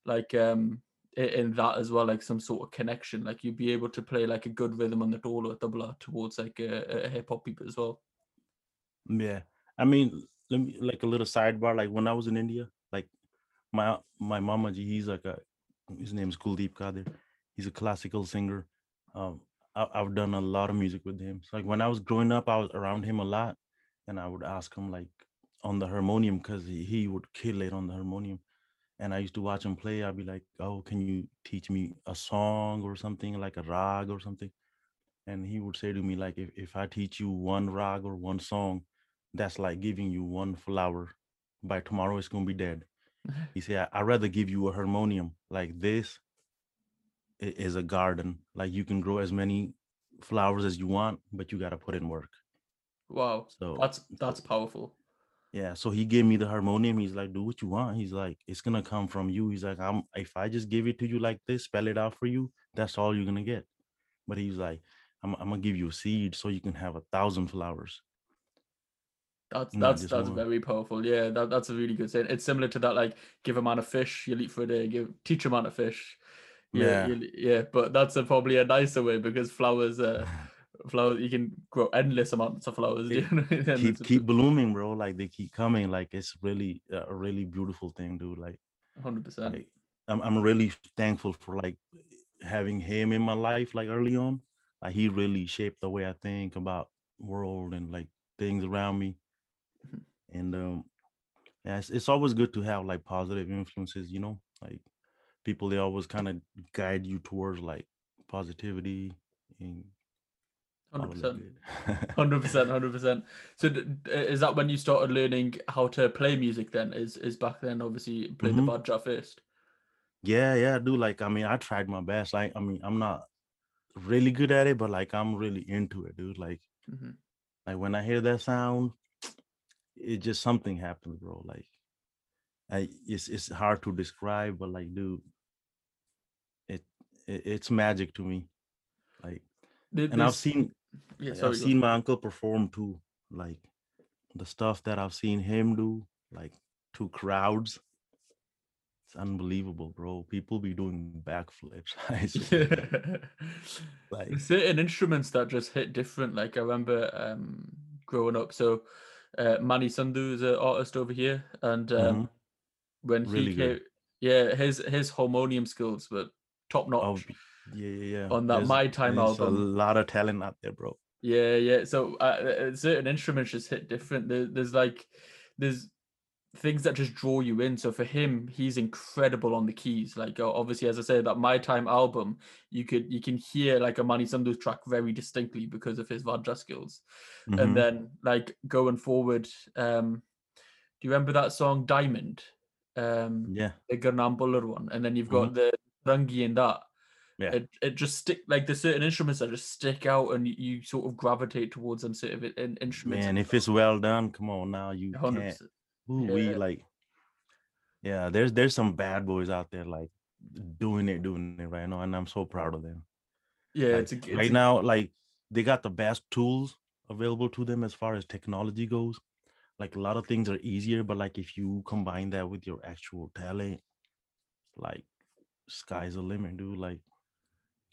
like 0.05 0.35
um 0.35 0.83
in 1.16 1.53
that 1.55 1.79
as 1.79 1.90
well, 1.90 2.07
like 2.07 2.22
some 2.22 2.40
sort 2.40 2.62
of 2.62 2.70
connection. 2.70 3.25
Like 3.25 3.44
you'd 3.44 3.57
be 3.57 3.72
able 3.72 3.88
to 3.90 4.03
play 4.03 4.27
like 4.27 4.46
a 4.46 4.51
good 4.51 4.79
rhythm 4.79 5.03
on 5.03 5.11
the 5.11 5.18
dhol 5.18 5.46
or 5.46 5.57
tabla 5.57 5.98
towards 6.01 6.38
like 6.38 6.59
a, 6.59 7.05
a 7.05 7.09
hip 7.09 7.29
hop 7.29 7.44
people 7.44 7.66
as 7.68 7.77
well. 7.77 8.01
Yeah, 9.09 9.40
I 9.79 9.85
mean, 9.85 10.22
let 10.51 10.61
me 10.61 10.77
like 10.81 11.03
a 11.03 11.07
little 11.07 11.27
sidebar. 11.27 11.77
Like 11.77 11.90
when 11.90 12.09
I 12.09 12.12
was 12.12 12.27
in 12.27 12.37
India, 12.37 12.68
like 12.92 13.09
my 13.72 13.98
my 14.18 14.40
mama, 14.40 14.72
he's 14.72 15.09
like 15.09 15.25
a 15.25 15.38
his 15.98 16.14
name 16.14 16.29
is 16.29 16.37
Kuldeep 16.37 16.75
Kadir. 16.75 17.05
He's 17.57 17.66
a 17.66 17.70
classical 17.70 18.25
singer. 18.25 18.66
Um, 19.14 19.40
I, 19.75 19.87
I've 19.94 20.14
done 20.14 20.35
a 20.35 20.40
lot 20.40 20.70
of 20.70 20.77
music 20.77 21.03
with 21.05 21.20
him. 21.20 21.40
So 21.42 21.57
like 21.57 21.66
when 21.66 21.83
I 21.83 21.88
was 21.88 22.01
growing 22.01 22.33
up, 22.33 22.48
I 22.48 22.57
was 22.57 22.70
around 22.72 23.05
him 23.05 23.20
a 23.20 23.25
lot, 23.25 23.57
and 24.09 24.18
I 24.18 24.29
would 24.29 24.42
ask 24.42 24.75
him 24.75 24.90
like 24.90 25.09
on 25.62 25.79
the 25.79 25.87
harmonium 25.87 26.38
because 26.38 26.66
he, 26.66 26.85
he 26.85 27.09
would 27.09 27.33
kill 27.35 27.62
it 27.62 27.72
on 27.72 27.87
the 27.87 27.92
harmonium 27.92 28.40
and 28.98 29.14
I 29.14 29.18
used 29.18 29.35
to 29.35 29.42
watch 29.42 29.64
him 29.64 29.76
play. 29.76 30.02
I'd 30.02 30.16
be 30.16 30.24
like, 30.24 30.44
"Oh, 30.61 30.83
can 30.83 31.00
you 31.00 31.28
teach 31.44 31.70
me 31.70 31.94
a 32.07 32.14
song 32.14 32.83
or 32.83 32.96
something 32.96 33.38
like 33.40 33.57
a 33.57 33.62
rag 33.62 34.11
or 34.11 34.20
something?" 34.20 34.50
And 35.26 35.46
he 35.46 35.61
would 35.61 35.76
say 35.76 35.92
to 35.92 36.02
me, 36.02 36.16
like, 36.16 36.38
"If 36.38 36.50
if 36.57 36.76
I 36.76 36.87
teach 36.87 37.20
you 37.20 37.31
one 37.31 37.70
rag 37.70 38.05
or 38.05 38.16
one 38.16 38.40
song, 38.40 38.85
that's 39.35 39.59
like 39.59 39.81
giving 39.81 40.11
you 40.11 40.24
one 40.24 40.55
flower. 40.57 41.16
By 41.62 41.81
tomorrow, 41.81 42.18
it's 42.18 42.28
gonna 42.28 42.46
be 42.46 42.55
dead." 42.55 42.87
he 43.55 43.61
said, 43.61 43.88
"I'd 43.92 44.02
rather 44.02 44.28
give 44.28 44.50
you 44.50 44.68
a 44.68 44.72
harmonium 44.72 45.37
like 45.50 45.81
this. 45.81 46.20
It 47.38 47.59
is 47.59 47.76
a 47.76 47.83
garden. 47.83 48.38
Like 48.55 48.72
you 48.72 48.87
can 48.87 49.02
grow 49.02 49.18
as 49.18 49.33
many 49.33 49.74
flowers 50.22 50.64
as 50.64 50.78
you 50.78 50.87
want, 50.87 51.20
but 51.31 51.52
you 51.52 51.59
gotta 51.59 51.76
put 51.76 51.94
in 51.94 52.09
work." 52.09 52.31
Wow. 53.09 53.46
So 53.48 53.76
that's 53.78 54.00
that's 54.18 54.40
powerful. 54.40 54.94
Yeah, 55.53 55.75
so 55.75 55.91
he 55.91 56.07
gave 56.07 56.25
me 56.25 56.37
the 56.37 56.49
harmonium. 56.49 56.99
He's 56.99 57.15
like, 57.15 57.33
do 57.33 57.43
what 57.43 57.61
you 57.61 57.69
want. 57.69 57.97
He's 57.99 58.12
like, 58.12 58.38
it's 58.47 58.62
gonna 58.62 58.83
come 58.83 59.07
from 59.07 59.29
you. 59.29 59.51
He's 59.51 59.65
like, 59.65 59.79
I'm 59.79 60.05
if 60.15 60.35
I 60.35 60.49
just 60.49 60.71
give 60.71 60.87
it 60.87 60.99
to 61.01 61.07
you 61.07 61.19
like 61.19 61.41
this, 61.47 61.65
spell 61.65 61.88
it 61.88 61.99
out 61.99 62.15
for 62.19 62.27
you, 62.27 62.51
that's 62.75 62.97
all 62.97 63.15
you're 63.15 63.27
gonna 63.27 63.43
get. 63.43 63.67
But 64.27 64.38
he's 64.38 64.57
like, 64.57 64.81
I'm, 65.23 65.35
I'm 65.35 65.51
gonna 65.51 65.61
give 65.61 65.77
you 65.77 65.88
a 65.88 65.93
seed 65.93 66.35
so 66.35 66.49
you 66.49 66.61
can 66.61 66.73
have 66.75 66.97
a 66.97 67.03
thousand 67.12 67.49
flowers. 67.49 68.01
That's 69.51 69.75
that's 69.77 70.07
that's 70.07 70.31
very 70.31 70.61
powerful. 70.61 71.05
Yeah, 71.05 71.29
that, 71.29 71.51
that's 71.51 71.69
a 71.69 71.75
really 71.75 71.95
good 71.95 72.11
saying. 72.11 72.27
It's 72.31 72.45
similar 72.45 72.69
to 72.69 72.79
that, 72.79 72.95
like 72.95 73.15
give 73.45 73.59
a 73.59 73.62
man 73.62 73.79
a 73.79 73.83
fish, 73.83 74.25
you'll 74.27 74.41
eat 74.41 74.51
for 74.51 74.62
a 74.62 74.67
day. 74.67 74.88
Give 74.88 75.11
teach 75.23 75.45
a 75.45 75.51
man 75.51 75.67
a 75.67 75.71
fish. 75.71 76.17
Yeah, 76.73 77.09
yeah, 77.09 77.27
yeah. 77.35 77.62
But 77.71 77.93
that's 77.93 78.17
a, 78.17 78.23
probably 78.23 78.57
a 78.57 78.65
nicer 78.65 79.03
way 79.03 79.19
because 79.19 79.51
flowers. 79.51 80.01
Uh, 80.01 80.27
flowers 80.88 81.21
you 81.21 81.31
can 81.31 81.53
grow 81.71 81.87
endless 81.88 82.33
amounts 82.33 82.66
of 82.66 82.75
flowers. 82.75 83.09
Keep 83.77 84.05
keep 84.05 84.23
blooming 84.23 84.73
bro. 84.73 84.92
Like 84.92 85.16
they 85.16 85.29
keep 85.29 85.53
coming. 85.53 85.90
Like 85.90 86.09
it's 86.12 86.35
really 86.42 86.83
a 86.90 87.14
really 87.14 87.45
beautiful 87.45 87.90
thing 87.90 88.18
dude. 88.18 88.38
Like 88.38 88.59
100% 89.03 89.53
like, 89.53 89.68
I'm, 90.09 90.21
I'm 90.23 90.42
really 90.42 90.73
thankful 90.97 91.33
for 91.33 91.57
like 91.57 91.77
having 92.42 92.81
him 92.81 93.12
in 93.12 93.23
my 93.23 93.35
life 93.35 93.75
like 93.75 93.88
early 93.88 94.16
on. 94.16 94.40
Like 94.83 94.95
he 94.95 95.09
really 95.09 95.47
shaped 95.47 95.81
the 95.81 95.88
way 95.88 96.09
i 96.09 96.12
think 96.12 96.57
about 96.57 96.88
world 97.21 97.73
and 97.73 97.92
like 97.92 98.09
things 98.38 98.64
around 98.64 98.99
me. 98.99 99.16
Mm-hmm. 99.87 100.38
and 100.38 100.55
um 100.55 100.85
yeah 101.64 101.79
it's, 101.79 101.90
it's 101.90 102.09
always 102.09 102.35
good 102.35 102.55
to 102.55 102.62
have 102.62 102.85
like 102.85 103.05
positive 103.05 103.51
influences 103.51 104.11
you 104.11 104.21
know? 104.21 104.38
Like 104.61 104.81
people 105.45 105.68
they 105.68 105.79
always 105.79 106.07
kind 106.07 106.29
of 106.29 106.37
guide 106.73 107.07
you 107.07 107.18
towards 107.18 107.61
like 107.61 107.87
positivity 108.29 109.12
and 109.61 109.85
Hundred 110.92 111.11
percent, 111.11 111.42
hundred 112.16 112.42
percent, 112.42 112.68
hundred 112.68 112.92
percent. 112.92 113.24
So, 113.57 113.70
is 114.07 114.40
that 114.40 114.55
when 114.55 114.68
you 114.68 114.76
started 114.76 115.11
learning 115.11 115.55
how 115.68 115.88
to 115.88 116.11
play 116.11 116.37
music? 116.37 116.70
Then 116.70 116.92
is 116.92 117.16
is 117.16 117.38
back 117.38 117.62
then 117.62 117.81
obviously 117.81 118.28
playing 118.28 118.57
mm-hmm. 118.57 118.66
the 118.66 118.78
bajra 118.78 119.02
first. 119.02 119.40
Yeah, 120.22 120.55
yeah, 120.55 120.76
I 120.76 120.78
do. 120.78 120.96
Like, 120.96 121.22
I 121.22 121.28
mean, 121.28 121.46
I 121.46 121.57
tried 121.57 121.88
my 121.88 122.02
best. 122.02 122.35
Like, 122.35 122.52
I 122.55 122.61
mean, 122.61 122.81
I'm 122.85 122.98
not 122.98 123.24
really 123.96 124.31
good 124.31 124.52
at 124.52 124.66
it, 124.66 124.76
but 124.76 124.90
like, 124.90 125.14
I'm 125.14 125.35
really 125.35 125.64
into 125.66 126.05
it, 126.05 126.16
dude. 126.16 126.38
Like, 126.38 126.61
mm-hmm. 126.90 127.11
like 127.66 127.78
when 127.78 127.94
I 127.94 128.02
hear 128.02 128.20
that 128.20 128.42
sound, 128.42 128.90
it 129.96 130.18
just 130.18 130.42
something 130.42 130.76
happens, 130.76 131.20
bro. 131.20 131.42
Like, 131.44 131.66
I 132.70 132.88
it's 133.09 133.28
it's 133.28 133.50
hard 133.50 133.83
to 133.85 133.92
describe, 133.92 134.59
but 134.59 134.68
like, 134.68 134.94
dude, 134.94 135.22
it, 136.68 136.85
it 137.26 137.42
it's 137.46 137.70
magic 137.70 138.14
to 138.14 138.24
me. 138.24 138.46
Like, 139.24 139.42
and 139.94 140.22
I've 140.22 140.35
seen 140.35 140.72
yeah, 141.18 141.35
sorry, 141.35 141.50
I've 141.50 141.57
seen 141.57 141.78
my 141.78 141.92
uncle 141.92 142.16
perform 142.16 142.68
too. 142.68 143.00
Like 143.31 143.59
the 144.35 144.46
stuff 144.46 144.83
that 144.85 144.98
I've 144.98 145.14
seen 145.14 145.40
him 145.40 145.76
do, 145.76 146.07
like 146.33 146.52
to 146.94 147.09
crowds. 147.09 147.78
It's 149.07 149.16
unbelievable, 149.16 149.90
bro. 149.90 150.22
People 150.24 150.59
be 150.59 150.74
doing 150.74 151.22
backflips. 151.24 151.94
like 154.11 154.38
certain 154.38 154.78
instruments 154.78 155.31
that 155.31 155.48
just 155.48 155.72
hit 155.72 155.92
different. 155.92 156.35
Like 156.35 156.57
I 156.57 156.61
remember 156.61 157.11
um 157.12 157.76
growing 158.07 158.37
up. 158.37 158.52
So 158.52 158.83
Uh, 159.38 159.57
Manni 159.61 159.88
Sandhu 159.88 160.35
is 160.35 160.42
an 160.42 160.57
artist 160.57 160.96
over 160.96 161.12
here, 161.14 161.44
and 161.62 161.90
um, 161.92 162.22
Mhm. 162.22 162.28
when 163.02 163.24
Really 163.24 163.52
he 163.52 163.57
came, 163.57 163.78
yeah, 164.20 164.55
his 164.55 164.78
his 164.88 165.11
harmonium 165.11 165.66
skills 165.66 166.11
were 166.11 166.26
top 166.68 166.87
Oh, 166.88 167.16
notch. 167.16 167.26
Yeah, 167.75 167.88
yeah, 167.88 168.18
yeah. 168.18 168.29
On 168.31 168.46
that 168.48 168.55
There's- 168.57 168.68
My 168.68 168.87
Time 168.87 169.16
there's 169.16 169.40
album. 169.40 169.57
a 169.57 169.59
lot 169.59 169.96
of 169.96 170.07
talent 170.07 170.42
out 170.42 170.57
there, 170.62 170.72
bro. 170.72 170.96
Yeah, 171.22 171.57
yeah. 171.57 171.85
So 171.85 172.16
uh, 172.20 172.25
uh, 172.25 172.75
certain 172.77 173.07
instruments 173.07 173.53
just 173.53 173.68
hit 173.70 173.88
different. 173.88 174.29
There, 174.29 174.46
there's 174.46 174.75
like 174.75 175.07
there's 175.59 175.88
things 176.57 176.83
that 176.83 176.94
just 176.94 177.14
draw 177.14 177.40
you 177.40 177.61
in. 177.61 177.77
So 177.77 177.92
for 177.92 178.05
him, 178.05 178.48
he's 178.48 178.77
incredible 178.77 179.55
on 179.55 179.64
the 179.64 179.72
keys. 179.72 180.16
Like 180.16 180.40
uh, 180.40 180.51
obviously, 180.53 180.88
as 180.88 180.98
I 180.98 181.03
said, 181.03 181.25
that 181.27 181.37
My 181.38 181.59
Time 181.59 181.87
album, 181.87 182.38
you 182.70 182.85
could 182.85 183.12
you 183.12 183.20
can 183.20 183.37
hear 183.37 183.79
like 183.79 183.98
a 183.98 184.03
Manni 184.03 184.25
Sandhu 184.25 184.59
track 184.61 184.79
very 184.88 185.12
distinctly 185.12 185.66
because 185.66 185.98
of 186.01 186.09
his 186.09 186.25
Vajra 186.25 186.57
skills. 186.57 187.01
Mhm. 187.48 187.61
And 187.62 187.77
then 187.77 188.11
like 188.25 188.57
going 188.66 188.96
forward, 188.96 189.48
um, 189.77 190.22
do 190.57 191.09
you 191.09 191.11
remember 191.11 191.33
that 191.33 191.53
song 191.53 191.87
Diamond? 191.87 192.42
Um, 192.96 193.46
yeah, 193.55 193.70
the 193.88 193.96
Gurnam 193.96 194.37
Bhullar 194.37 194.64
one, 194.64 194.88
and 194.92 195.05
then 195.05 195.14
you've 195.16 195.31
got 195.31 195.55
the 195.55 195.72
Rangi 196.05 196.40
in 196.44 196.55
that. 196.55 196.81
Yeah. 197.42 197.52
It, 197.52 197.68
it 197.83 197.94
just 197.96 198.16
stick 198.18 198.40
like 198.46 198.66
there's 198.66 198.81
certain 198.81 199.02
instruments 199.02 199.40
that 199.40 199.50
just 199.50 199.70
stick 199.72 200.07
out 200.07 200.31
and 200.31 200.46
you, 200.46 200.55
you 200.57 200.83
sort 200.85 201.07
of 201.07 201.16
gravitate 201.16 201.72
towards 201.72 202.02
them 202.02 202.14
sort 202.14 202.33
of 202.35 202.44
in, 202.44 202.76
instruments. 202.81 203.26
man. 203.26 203.37
If 203.38 203.52
it's 203.55 203.68
well 203.68 203.98
done, 203.98 204.31
come 204.31 204.48
on 204.50 204.70
now, 204.70 204.92
you 204.92 205.12
can't. 205.12 205.35
percent. 205.37 205.70
Ooh, 206.11 206.33
we 206.35 206.55
like, 206.55 206.85
yeah. 208.02 208.28
There's 208.28 208.52
there's 208.52 208.74
some 208.74 208.92
bad 208.94 209.26
boys 209.26 209.50
out 209.50 209.70
there 209.70 209.85
like 209.85 210.09
doing 210.78 211.09
it, 211.09 211.22
doing 211.22 211.57
it 211.59 211.68
right 211.70 211.88
now, 211.88 212.00
and 212.02 212.14
I'm 212.14 212.26
so 212.26 212.44
proud 212.44 212.74
of 212.74 212.83
them. 212.83 213.02
Yeah, 213.74 213.88
Like, 213.94 214.02
it's 214.02 214.12
a, 214.12 214.16
it's 214.16 214.28
right 214.35 214.50
a- 214.50 214.52
now, 214.52 214.81
like 214.81 215.11
they 215.50 215.62
got 215.62 215.83
the 215.83 215.90
best 215.90 216.22
tools 216.31 216.76
available 217.11 217.48
to 217.50 217.64
them 217.64 217.85
as 217.85 217.94
far 217.94 218.14
as 218.14 218.24
technology 218.24 218.87
goes. 218.87 219.18
Like 219.78 219.96
a 219.96 220.00
lot 220.00 220.16
of 220.16 220.26
things 220.26 220.48
are 220.48 220.59
easier, 220.62 221.02
but 221.02 221.16
like 221.16 221.38
if 221.38 221.57
you 221.57 221.83
combine 221.87 222.31
that 222.31 222.48
with 222.48 222.66
your 222.66 222.78
actual 222.85 223.31
talent, 223.35 223.81
like 224.76 225.05
sky's 225.68 226.14
the 226.14 226.20
limit, 226.22 226.57
dude. 226.57 226.78
Like 226.78 226.98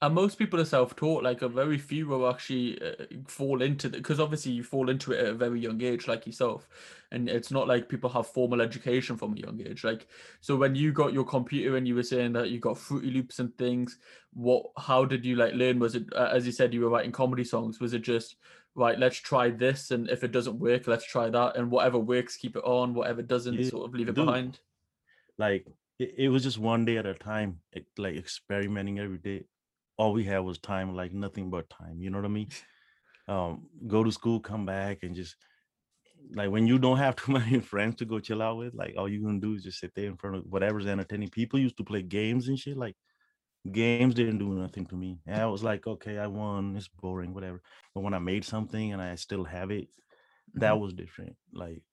and 0.01 0.15
most 0.15 0.37
people 0.37 0.59
are 0.59 0.65
self-taught. 0.65 1.23
Like 1.23 1.41
a 1.41 1.49
very 1.49 1.77
few 1.77 2.07
will 2.07 2.29
actually 2.29 2.81
uh, 2.81 3.05
fall 3.27 3.61
into 3.61 3.89
because 3.89 4.19
obviously 4.19 4.53
you 4.53 4.63
fall 4.63 4.89
into 4.89 5.11
it 5.11 5.19
at 5.19 5.27
a 5.27 5.33
very 5.33 5.59
young 5.59 5.81
age, 5.81 6.07
like 6.07 6.25
yourself, 6.25 6.69
and 7.11 7.27
it's 7.29 7.51
not 7.51 7.67
like 7.67 7.89
people 7.89 8.09
have 8.11 8.27
formal 8.27 8.61
education 8.61 9.17
from 9.17 9.33
a 9.33 9.39
young 9.39 9.59
age. 9.61 9.83
Like 9.83 10.07
so, 10.39 10.55
when 10.55 10.75
you 10.75 10.91
got 10.93 11.11
your 11.13 11.25
computer 11.25 11.75
and 11.75 11.87
you 11.87 11.95
were 11.95 12.03
saying 12.03 12.33
that 12.33 12.49
you 12.49 12.59
got 12.59 12.77
Fruity 12.77 13.11
Loops 13.11 13.39
and 13.39 13.55
things, 13.57 13.97
what? 14.33 14.67
How 14.77 15.03
did 15.05 15.25
you 15.25 15.35
like 15.35 15.53
learn? 15.53 15.79
Was 15.79 15.95
it 15.95 16.05
uh, 16.15 16.29
as 16.31 16.45
you 16.45 16.51
said 16.53 16.73
you 16.73 16.81
were 16.81 16.89
writing 16.89 17.11
comedy 17.11 17.43
songs? 17.43 17.79
Was 17.79 17.93
it 17.93 18.01
just 18.01 18.37
right? 18.75 18.97
Let's 18.97 19.17
try 19.17 19.49
this, 19.49 19.91
and 19.91 20.09
if 20.09 20.23
it 20.23 20.31
doesn't 20.31 20.59
work, 20.59 20.87
let's 20.87 21.05
try 21.05 21.29
that, 21.29 21.57
and 21.57 21.69
whatever 21.69 21.99
works, 21.99 22.37
keep 22.37 22.55
it 22.55 22.63
on. 22.63 22.93
Whatever 22.93 23.21
doesn't, 23.21 23.55
Yeah, 23.55 23.69
sort 23.69 23.87
of 23.89 23.93
leave 23.95 24.07
it 24.07 24.15
dude. 24.15 24.25
behind. 24.25 24.59
like 25.37 25.65
it, 25.97 26.13
it 26.17 26.29
was 26.29 26.43
just 26.43 26.57
one 26.57 26.85
day 26.85 26.97
at 26.97 27.05
a 27.05 27.13
time 27.13 27.59
it, 27.73 27.85
like 27.97 28.15
experimenting 28.15 28.99
every 28.99 29.17
day 29.17 29.43
all 29.99 30.13
we 30.13 30.25
had 30.25 30.39
was 30.39 30.59
time 30.59 30.95
like 30.95 31.13
nothing 31.13 31.51
but 31.51 31.69
time 31.69 32.01
you 32.01 32.11
know 32.11 32.19
what 32.19 32.25
i 32.25 32.29
mean? 32.39 32.49
Um 33.29 33.69
go 33.87 34.03
to 34.03 34.11
school 34.11 34.39
come 34.41 34.65
back 34.65 35.03
and 35.03 35.15
just 35.15 35.37
like 36.35 36.49
when 36.51 36.67
you 36.67 36.79
don't 36.79 36.97
have 36.97 37.15
too 37.21 37.33
many 37.33 37.59
friends 37.59 37.95
to 37.97 38.05
go 38.05 38.19
chill 38.19 38.41
out 38.41 38.57
with 38.57 38.73
like 38.73 38.95
all 38.97 39.09
you 39.09 39.23
gonna 39.23 39.39
do 39.39 39.53
is 39.55 39.63
just 39.63 39.79
sit 39.79 39.93
there 39.95 40.07
in 40.07 40.17
front 40.17 40.37
of 40.37 40.43
whatever's 40.45 40.85
entertaining. 40.87 41.29
People 41.29 41.59
used 41.59 41.77
to 41.77 41.83
play 41.83 42.01
games 42.01 42.47
and 42.47 42.59
shit 42.59 42.77
like 42.77 42.95
games 43.71 44.15
didn't 44.15 44.39
do 44.39 44.49
nothing 44.53 44.85
to 44.87 44.95
me. 44.95 45.19
And 45.27 45.41
i 45.41 45.47
was 45.47 45.63
like 45.63 45.87
okay 45.87 46.17
i 46.19 46.27
won 46.27 46.75
it's 46.77 46.87
boring 46.89 47.33
whatever. 47.33 47.61
But 47.95 48.01
when 48.01 48.15
i 48.15 48.19
made 48.19 48.45
something 48.45 48.93
and 48.93 49.01
i 49.01 49.15
still 49.15 49.45
have 49.45 49.71
it 49.71 49.89
that 50.55 50.73
Mhm. 50.73 50.79
was 50.79 50.93
different 50.93 51.37
like 51.53 51.83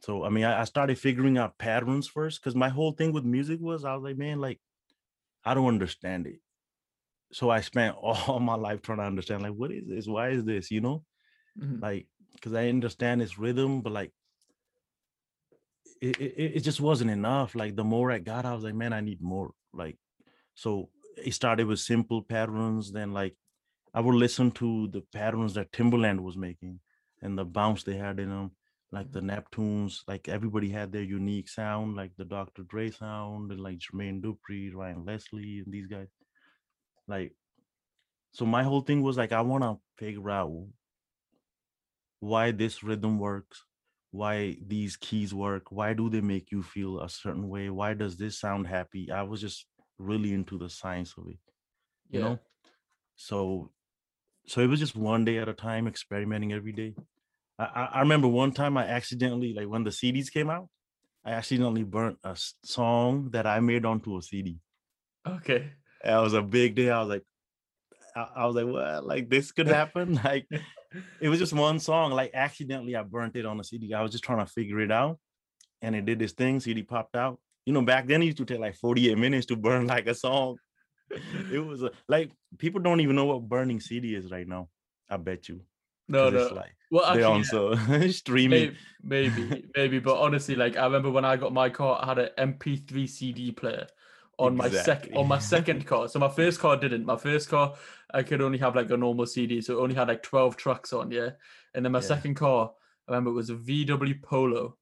so 0.00 0.24
i 0.24 0.30
mean 0.30 0.44
i, 0.44 0.62
I 0.62 0.64
started 0.64 0.98
figuring 0.98 1.38
out 1.38 1.58
patterns 1.58 2.08
first 2.08 2.40
because 2.40 2.54
my 2.56 2.70
whole 2.70 2.92
thing 2.92 3.12
with 3.12 3.24
music 3.24 3.60
was 3.60 3.84
i 3.84 3.94
was 3.94 4.04
like 4.04 4.18
man 4.18 4.40
like 4.40 4.60
i 5.44 5.54
don't 5.54 5.68
understand 5.68 6.26
it 6.26 6.40
so 7.32 7.50
i 7.50 7.60
spent 7.60 7.96
all 8.00 8.40
my 8.40 8.54
life 8.54 8.82
trying 8.82 8.98
to 8.98 9.04
understand 9.04 9.42
like 9.42 9.52
what 9.52 9.70
is 9.70 9.86
this? 9.86 10.06
Why 10.06 10.30
is 10.30 10.44
this? 10.44 10.70
You 10.70 10.80
know? 10.80 11.04
Mhm. 11.58 11.82
like 11.82 12.06
because 12.34 12.54
i 12.54 12.68
understand 12.68 13.20
its 13.20 13.38
rhythm 13.38 13.80
but 13.80 13.92
like 13.92 14.12
it, 16.00 16.16
it, 16.20 16.52
it 16.56 16.60
just 16.60 16.80
wasn't 16.80 17.10
enough. 17.10 17.54
Like 17.56 17.74
the 17.74 17.84
more 17.84 18.10
i 18.12 18.18
got 18.18 18.44
i 18.44 18.54
was 18.54 18.64
like 18.64 18.74
man 18.74 18.92
i 18.92 19.00
need 19.00 19.20
more. 19.20 19.50
Like 19.72 19.96
so 20.54 20.90
it 21.16 21.34
started 21.34 21.66
with 21.66 21.80
simple 21.80 22.22
patterns 22.22 22.92
then 22.92 23.12
like 23.12 23.34
i 23.94 24.00
would 24.00 24.14
listen 24.14 24.50
to 24.52 24.88
the 24.88 25.02
patterns 25.12 25.54
that 25.54 25.72
Timbaland 25.72 26.20
was 26.20 26.36
making 26.36 26.78
and 27.22 27.36
the 27.36 27.44
bounce 27.44 27.82
they 27.82 27.96
had 27.96 28.20
in 28.20 28.28
them 28.30 28.52
like 28.92 29.10
the 29.12 29.20
neptunes 29.20 30.02
like 30.06 30.28
everybody 30.28 30.68
had 30.70 30.92
their 30.92 31.02
unique 31.02 31.48
sound 31.48 31.96
like 31.96 32.12
the 32.16 32.24
dr 32.24 32.62
dre 32.64 32.90
sound 32.90 33.50
and 33.50 33.60
like 33.60 33.78
jermaine 33.78 34.22
dupri 34.22 34.72
ryan 34.74 35.04
leslie 35.04 35.58
and 35.58 35.72
these 35.72 35.86
guys 35.86 36.08
like 37.08 37.34
so 38.32 38.46
my 38.46 38.62
whole 38.62 38.80
thing 38.80 39.02
was 39.02 39.16
like 39.18 39.32
i 39.32 39.40
want 39.40 39.62
to 39.64 39.78
figure 39.98 40.30
out 40.30 40.52
why 42.20 42.50
this 42.50 42.82
rhythm 42.82 43.18
works 43.18 43.64
why 44.10 44.56
these 44.66 44.96
keys 44.96 45.34
work 45.34 45.70
why 45.70 45.92
do 45.92 46.08
they 46.08 46.20
make 46.20 46.50
you 46.50 46.62
feel 46.62 47.00
a 47.00 47.08
certain 47.08 47.48
way 47.48 47.68
why 47.70 47.92
does 47.94 48.16
this 48.16 48.38
sound 48.38 48.66
happy 48.66 49.10
i 49.10 49.22
was 49.22 49.40
just 49.40 49.66
really 49.98 50.32
into 50.32 50.56
the 50.58 50.68
science 50.68 51.14
of 51.18 51.28
it 51.28 51.38
you 52.10 52.18
Yeah. 52.18 52.20
know 52.20 52.38
so 53.16 53.72
so 54.46 54.60
it 54.62 54.68
was 54.68 54.80
just 54.80 54.96
one 54.96 55.24
day 55.24 55.38
at 55.38 55.48
a 55.48 55.54
time 55.54 55.88
experimenting 55.88 56.52
every 56.52 56.72
day 56.72 56.94
I, 57.58 57.64
I 57.66 57.84
I 57.86 58.00
remember 58.00 58.28
one 58.28 58.52
time 58.52 58.76
i 58.78 58.86
accidentally 58.86 59.54
like 59.54 59.68
when 59.68 59.84
the 59.84 59.90
cds 59.90 60.32
came 60.32 60.50
out 60.50 60.68
i 61.24 61.32
accidentally 61.32 61.84
burnt 61.84 62.18
a 62.24 62.36
song 62.64 63.30
that 63.32 63.46
i 63.46 63.60
made 63.60 63.86
onto 63.86 64.16
a 64.18 64.22
cd 64.22 64.60
Okay. 65.26 65.77
That 66.04 66.18
was 66.18 66.34
a 66.34 66.42
big 66.42 66.74
day 66.74 66.90
i 66.90 67.00
was 67.00 67.08
like 67.08 67.22
i, 68.16 68.28
I 68.36 68.46
was 68.46 68.56
like 68.56 68.66
well 68.66 69.02
like 69.02 69.28
this 69.28 69.52
could 69.52 69.66
happen? 69.80 70.20
Like 70.24 70.46
it 71.20 71.28
was 71.28 71.38
just 71.38 71.52
one 71.52 71.78
song 71.78 72.12
like 72.12 72.30
accidentally 72.32 72.96
i 72.96 73.02
burnt 73.02 73.36
it 73.36 73.44
on 73.44 73.60
a 73.60 73.64
cd 73.64 73.92
i 73.92 74.00
was 74.00 74.10
just 74.10 74.24
trying 74.24 74.44
to 74.44 74.50
figure 74.50 74.80
it 74.80 74.90
out 74.90 75.18
and 75.82 75.94
it 75.94 76.06
did 76.06 76.18
this 76.18 76.32
thing 76.32 76.60
cd 76.60 76.82
popped 76.82 77.14
out. 77.14 77.38
You 77.66 77.74
know 77.74 77.82
back 77.82 78.06
then 78.06 78.22
it 78.22 78.26
used 78.26 78.38
to 78.38 78.46
take 78.46 78.58
like 78.58 78.74
48 78.76 79.18
minutes 79.18 79.46
to 79.46 79.56
burn 79.56 79.86
like 79.94 80.06
a 80.06 80.14
song. 80.14 80.56
It 81.52 81.58
was 81.58 81.82
a, 81.82 81.90
like 82.08 82.30
people 82.56 82.80
don't 82.80 83.00
even 83.00 83.16
know 83.16 83.26
what 83.26 83.48
burning 83.48 83.80
cd 83.80 84.14
is 84.14 84.30
right 84.30 84.48
now 84.48 84.68
i 85.10 85.16
bet 85.18 85.48
you 85.48 85.60
No, 86.08 86.30
no. 86.30 86.48
like 86.54 86.74
well, 86.90 87.14
they're 87.14 87.26
actually, 87.26 87.34
on 87.34 87.44
so 87.44 88.08
streaming. 88.08 88.74
Maybe, 89.02 89.28
maybe, 89.36 89.64
maybe, 89.76 89.98
but 89.98 90.18
honestly, 90.18 90.54
like 90.54 90.76
I 90.76 90.84
remember 90.84 91.10
when 91.10 91.24
I 91.24 91.36
got 91.36 91.52
my 91.52 91.68
car, 91.68 91.98
I 92.00 92.06
had 92.06 92.18
an 92.18 92.30
MP3 92.38 93.06
CD 93.08 93.52
player 93.52 93.86
on 94.38 94.56
my 94.56 94.68
second 94.70 95.16
on 95.16 95.26
my 95.28 95.38
second 95.54 95.86
car. 95.86 96.08
So 96.08 96.18
my 96.18 96.28
first 96.28 96.60
car 96.60 96.76
didn't. 96.76 97.04
My 97.04 97.16
first 97.16 97.48
car, 97.48 97.74
I 98.14 98.22
could 98.22 98.40
only 98.40 98.58
have 98.58 98.76
like 98.76 98.90
a 98.90 98.96
normal 98.96 99.26
CD, 99.26 99.60
so 99.60 99.78
it 99.78 99.82
only 99.82 99.94
had 99.94 100.08
like 100.08 100.22
twelve 100.22 100.56
tracks 100.56 100.92
on, 100.92 101.10
yeah. 101.10 101.30
And 101.74 101.84
then 101.84 101.92
my 101.92 101.98
Yeah. 101.98 102.04
second 102.06 102.34
car, 102.34 102.70
I 103.08 103.12
remember 103.12 103.30
it 103.30 103.34
was 103.34 103.50
a 103.50 103.54
VW 103.56 104.22
Polo. 104.22 104.76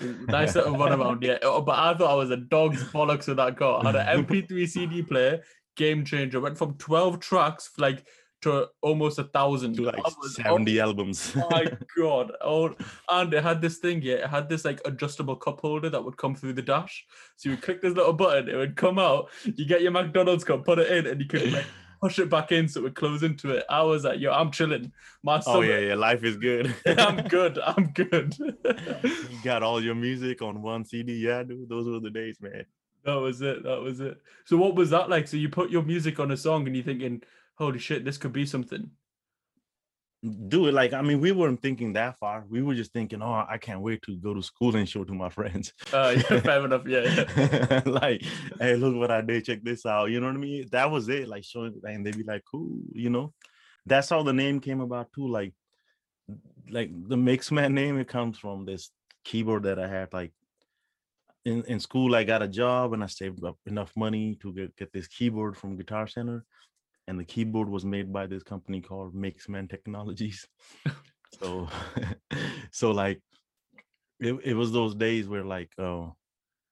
It 0.00 0.06
was 0.06 0.28
a 0.28 0.30
Nice 0.30 0.54
little 0.54 0.74
runaround, 0.74 1.22
yeah. 1.24 1.38
Oh, 1.42 1.62
But 1.62 1.78
I 1.78 1.94
thought 1.94 2.10
I 2.10 2.14
was 2.14 2.30
a 2.30 2.36
dog's 2.36 2.82
bollocks 2.84 3.26
with 3.28 3.38
that 3.38 3.56
car. 3.56 3.80
I 3.84 3.86
had 3.90 3.96
an 3.96 4.24
MP3 4.26 4.68
CD 4.68 5.02
player, 5.02 5.42
game 5.76 6.04
changer. 6.04 6.40
Went 6.40 6.58
from 6.58 6.74
twelve 6.74 7.20
tracks 7.20 7.70
like 7.78 8.06
to 8.42 8.68
almost 8.82 9.18
a 9.18 9.24
thousand. 9.24 9.76
to 9.76 9.82
like 9.84 9.96
I 9.96 10.00
was- 10.00 10.38
oh 10.40 10.42
70 10.42 10.80
albums. 10.80 11.34
my 11.50 11.64
god. 11.96 12.32
Oh 12.40 12.74
and 13.10 13.32
it 13.34 13.42
had 13.42 13.60
this 13.62 13.78
thing 13.78 14.02
yeah 14.02 14.14
it 14.24 14.28
had 14.28 14.48
this 14.48 14.64
like 14.64 14.80
adjustable 14.84 15.36
cup 15.36 15.60
holder 15.60 15.88
that 15.90 16.04
would 16.04 16.16
come 16.16 16.34
through 16.34 16.52
the 16.54 16.62
dash. 16.62 17.04
So 17.36 17.48
you 17.48 17.54
would 17.56 17.62
click 17.62 17.80
this 17.82 17.94
little 17.94 18.12
button 18.12 18.48
it 18.48 18.56
would 18.56 18.76
come 18.76 18.98
out 18.98 19.30
you 19.44 19.64
get 19.66 19.82
your 19.82 19.92
mcdonald's 19.92 20.44
cup 20.44 20.64
put 20.64 20.78
it 20.78 20.90
in 20.90 21.06
and 21.06 21.20
you 21.20 21.26
could 21.26 21.52
like 21.52 21.66
push 22.00 22.18
it 22.18 22.28
back 22.28 22.50
in 22.50 22.66
so 22.66 22.80
it 22.80 22.82
would 22.82 22.94
close 22.96 23.22
into 23.22 23.50
it. 23.52 23.64
I 23.70 23.82
was 23.82 24.02
like 24.04 24.18
yo 24.18 24.32
i'm 24.32 24.50
chilling. 24.50 24.92
My 25.22 25.40
oh 25.46 25.60
yeah 25.60 25.78
yeah 25.78 25.94
life 25.94 26.24
is 26.24 26.36
good. 26.36 26.74
I'm 26.86 27.26
good 27.36 27.58
i'm 27.64 27.92
good. 27.94 28.34
You 28.38 29.38
got 29.44 29.62
all 29.62 29.82
your 29.82 29.94
music 29.94 30.42
on 30.42 30.62
one 30.62 30.84
cd 30.84 31.12
yeah 31.14 31.42
dude 31.44 31.68
those 31.68 31.86
were 31.86 32.00
the 32.00 32.10
days 32.10 32.38
man. 32.40 32.64
That 33.04 33.14
was 33.14 33.40
it 33.42 33.62
that 33.64 33.80
was 33.80 34.00
it. 34.00 34.16
So 34.44 34.56
what 34.56 34.74
was 34.76 34.90
that 34.90 35.08
like? 35.10 35.26
So 35.26 35.36
you 35.36 35.48
put 35.48 35.70
your 35.70 35.82
music 35.82 36.20
on 36.20 36.30
a 36.30 36.36
song 36.36 36.66
and 36.66 36.76
you're 36.76 36.84
thinking 36.84 37.20
holy 37.56 37.78
shit 37.78 38.04
this 38.04 38.18
could 38.18 38.32
be 38.32 38.46
something. 38.46 38.90
Do 40.48 40.68
it 40.68 40.74
like 40.74 40.92
i 40.92 41.02
mean 41.02 41.20
we 41.20 41.32
weren't 41.32 41.60
thinking 41.60 41.94
that 41.94 42.16
far. 42.18 42.44
We 42.48 42.62
were 42.62 42.74
just 42.74 42.92
thinking 42.92 43.22
oh 43.22 43.44
i 43.48 43.58
can't 43.58 43.80
wait 43.80 44.02
to 44.02 44.16
go 44.16 44.34
to 44.34 44.42
school 44.42 44.76
and 44.76 44.88
show 44.88 45.04
to 45.04 45.12
my 45.12 45.28
friends. 45.38 45.72
Uh 45.92 46.14
yeah 46.16 46.40
fair 46.48 46.64
enough 46.64 46.86
yeah, 46.86 47.26
yeah. 47.36 47.82
like 47.86 48.22
hey 48.60 48.76
look 48.76 48.94
what 48.94 49.10
i 49.10 49.20
did 49.20 49.44
check 49.44 49.62
this 49.62 49.84
out. 49.84 50.10
You 50.10 50.20
know 50.20 50.26
what 50.26 50.36
i 50.36 50.38
mean? 50.38 50.68
That 50.70 50.90
was 50.90 51.08
it 51.08 51.28
like 51.28 51.44
showing 51.44 51.80
and 51.84 52.06
they'd 52.06 52.16
be 52.16 52.24
like 52.24 52.42
cool 52.50 52.78
you 52.92 53.10
know? 53.10 53.32
That's 53.84 54.10
how 54.10 54.22
the 54.22 54.32
name 54.32 54.60
came 54.60 54.80
about 54.80 55.12
too 55.12 55.26
like 55.26 55.54
like 56.70 56.90
the 57.08 57.16
mixman 57.16 57.72
name 57.72 57.98
it 57.98 58.08
comes 58.08 58.38
from 58.38 58.64
this 58.64 58.90
keyboard 59.24 59.64
that 59.64 59.78
i 59.78 59.86
had 59.86 60.12
like 60.12 60.32
in, 61.44 61.62
in 61.64 61.80
school 61.80 62.14
i 62.14 62.24
got 62.24 62.42
a 62.42 62.48
job 62.48 62.92
and 62.92 63.02
i 63.02 63.06
saved 63.06 63.44
up 63.44 63.58
enough 63.66 63.92
money 63.96 64.38
to 64.40 64.52
get, 64.52 64.76
get 64.76 64.92
this 64.92 65.08
keyboard 65.08 65.56
from 65.56 65.76
guitar 65.76 66.06
center 66.06 66.44
and 67.08 67.18
the 67.18 67.24
keyboard 67.24 67.68
was 67.68 67.84
made 67.84 68.12
by 68.12 68.26
this 68.26 68.42
company 68.42 68.80
called 68.80 69.14
mixman 69.14 69.68
technologies 69.68 70.46
so 71.40 71.68
so 72.70 72.90
like 72.90 73.20
it, 74.20 74.34
it 74.44 74.54
was 74.54 74.72
those 74.72 74.94
days 74.94 75.28
where 75.28 75.44
like 75.44 75.70
uh 75.78 76.06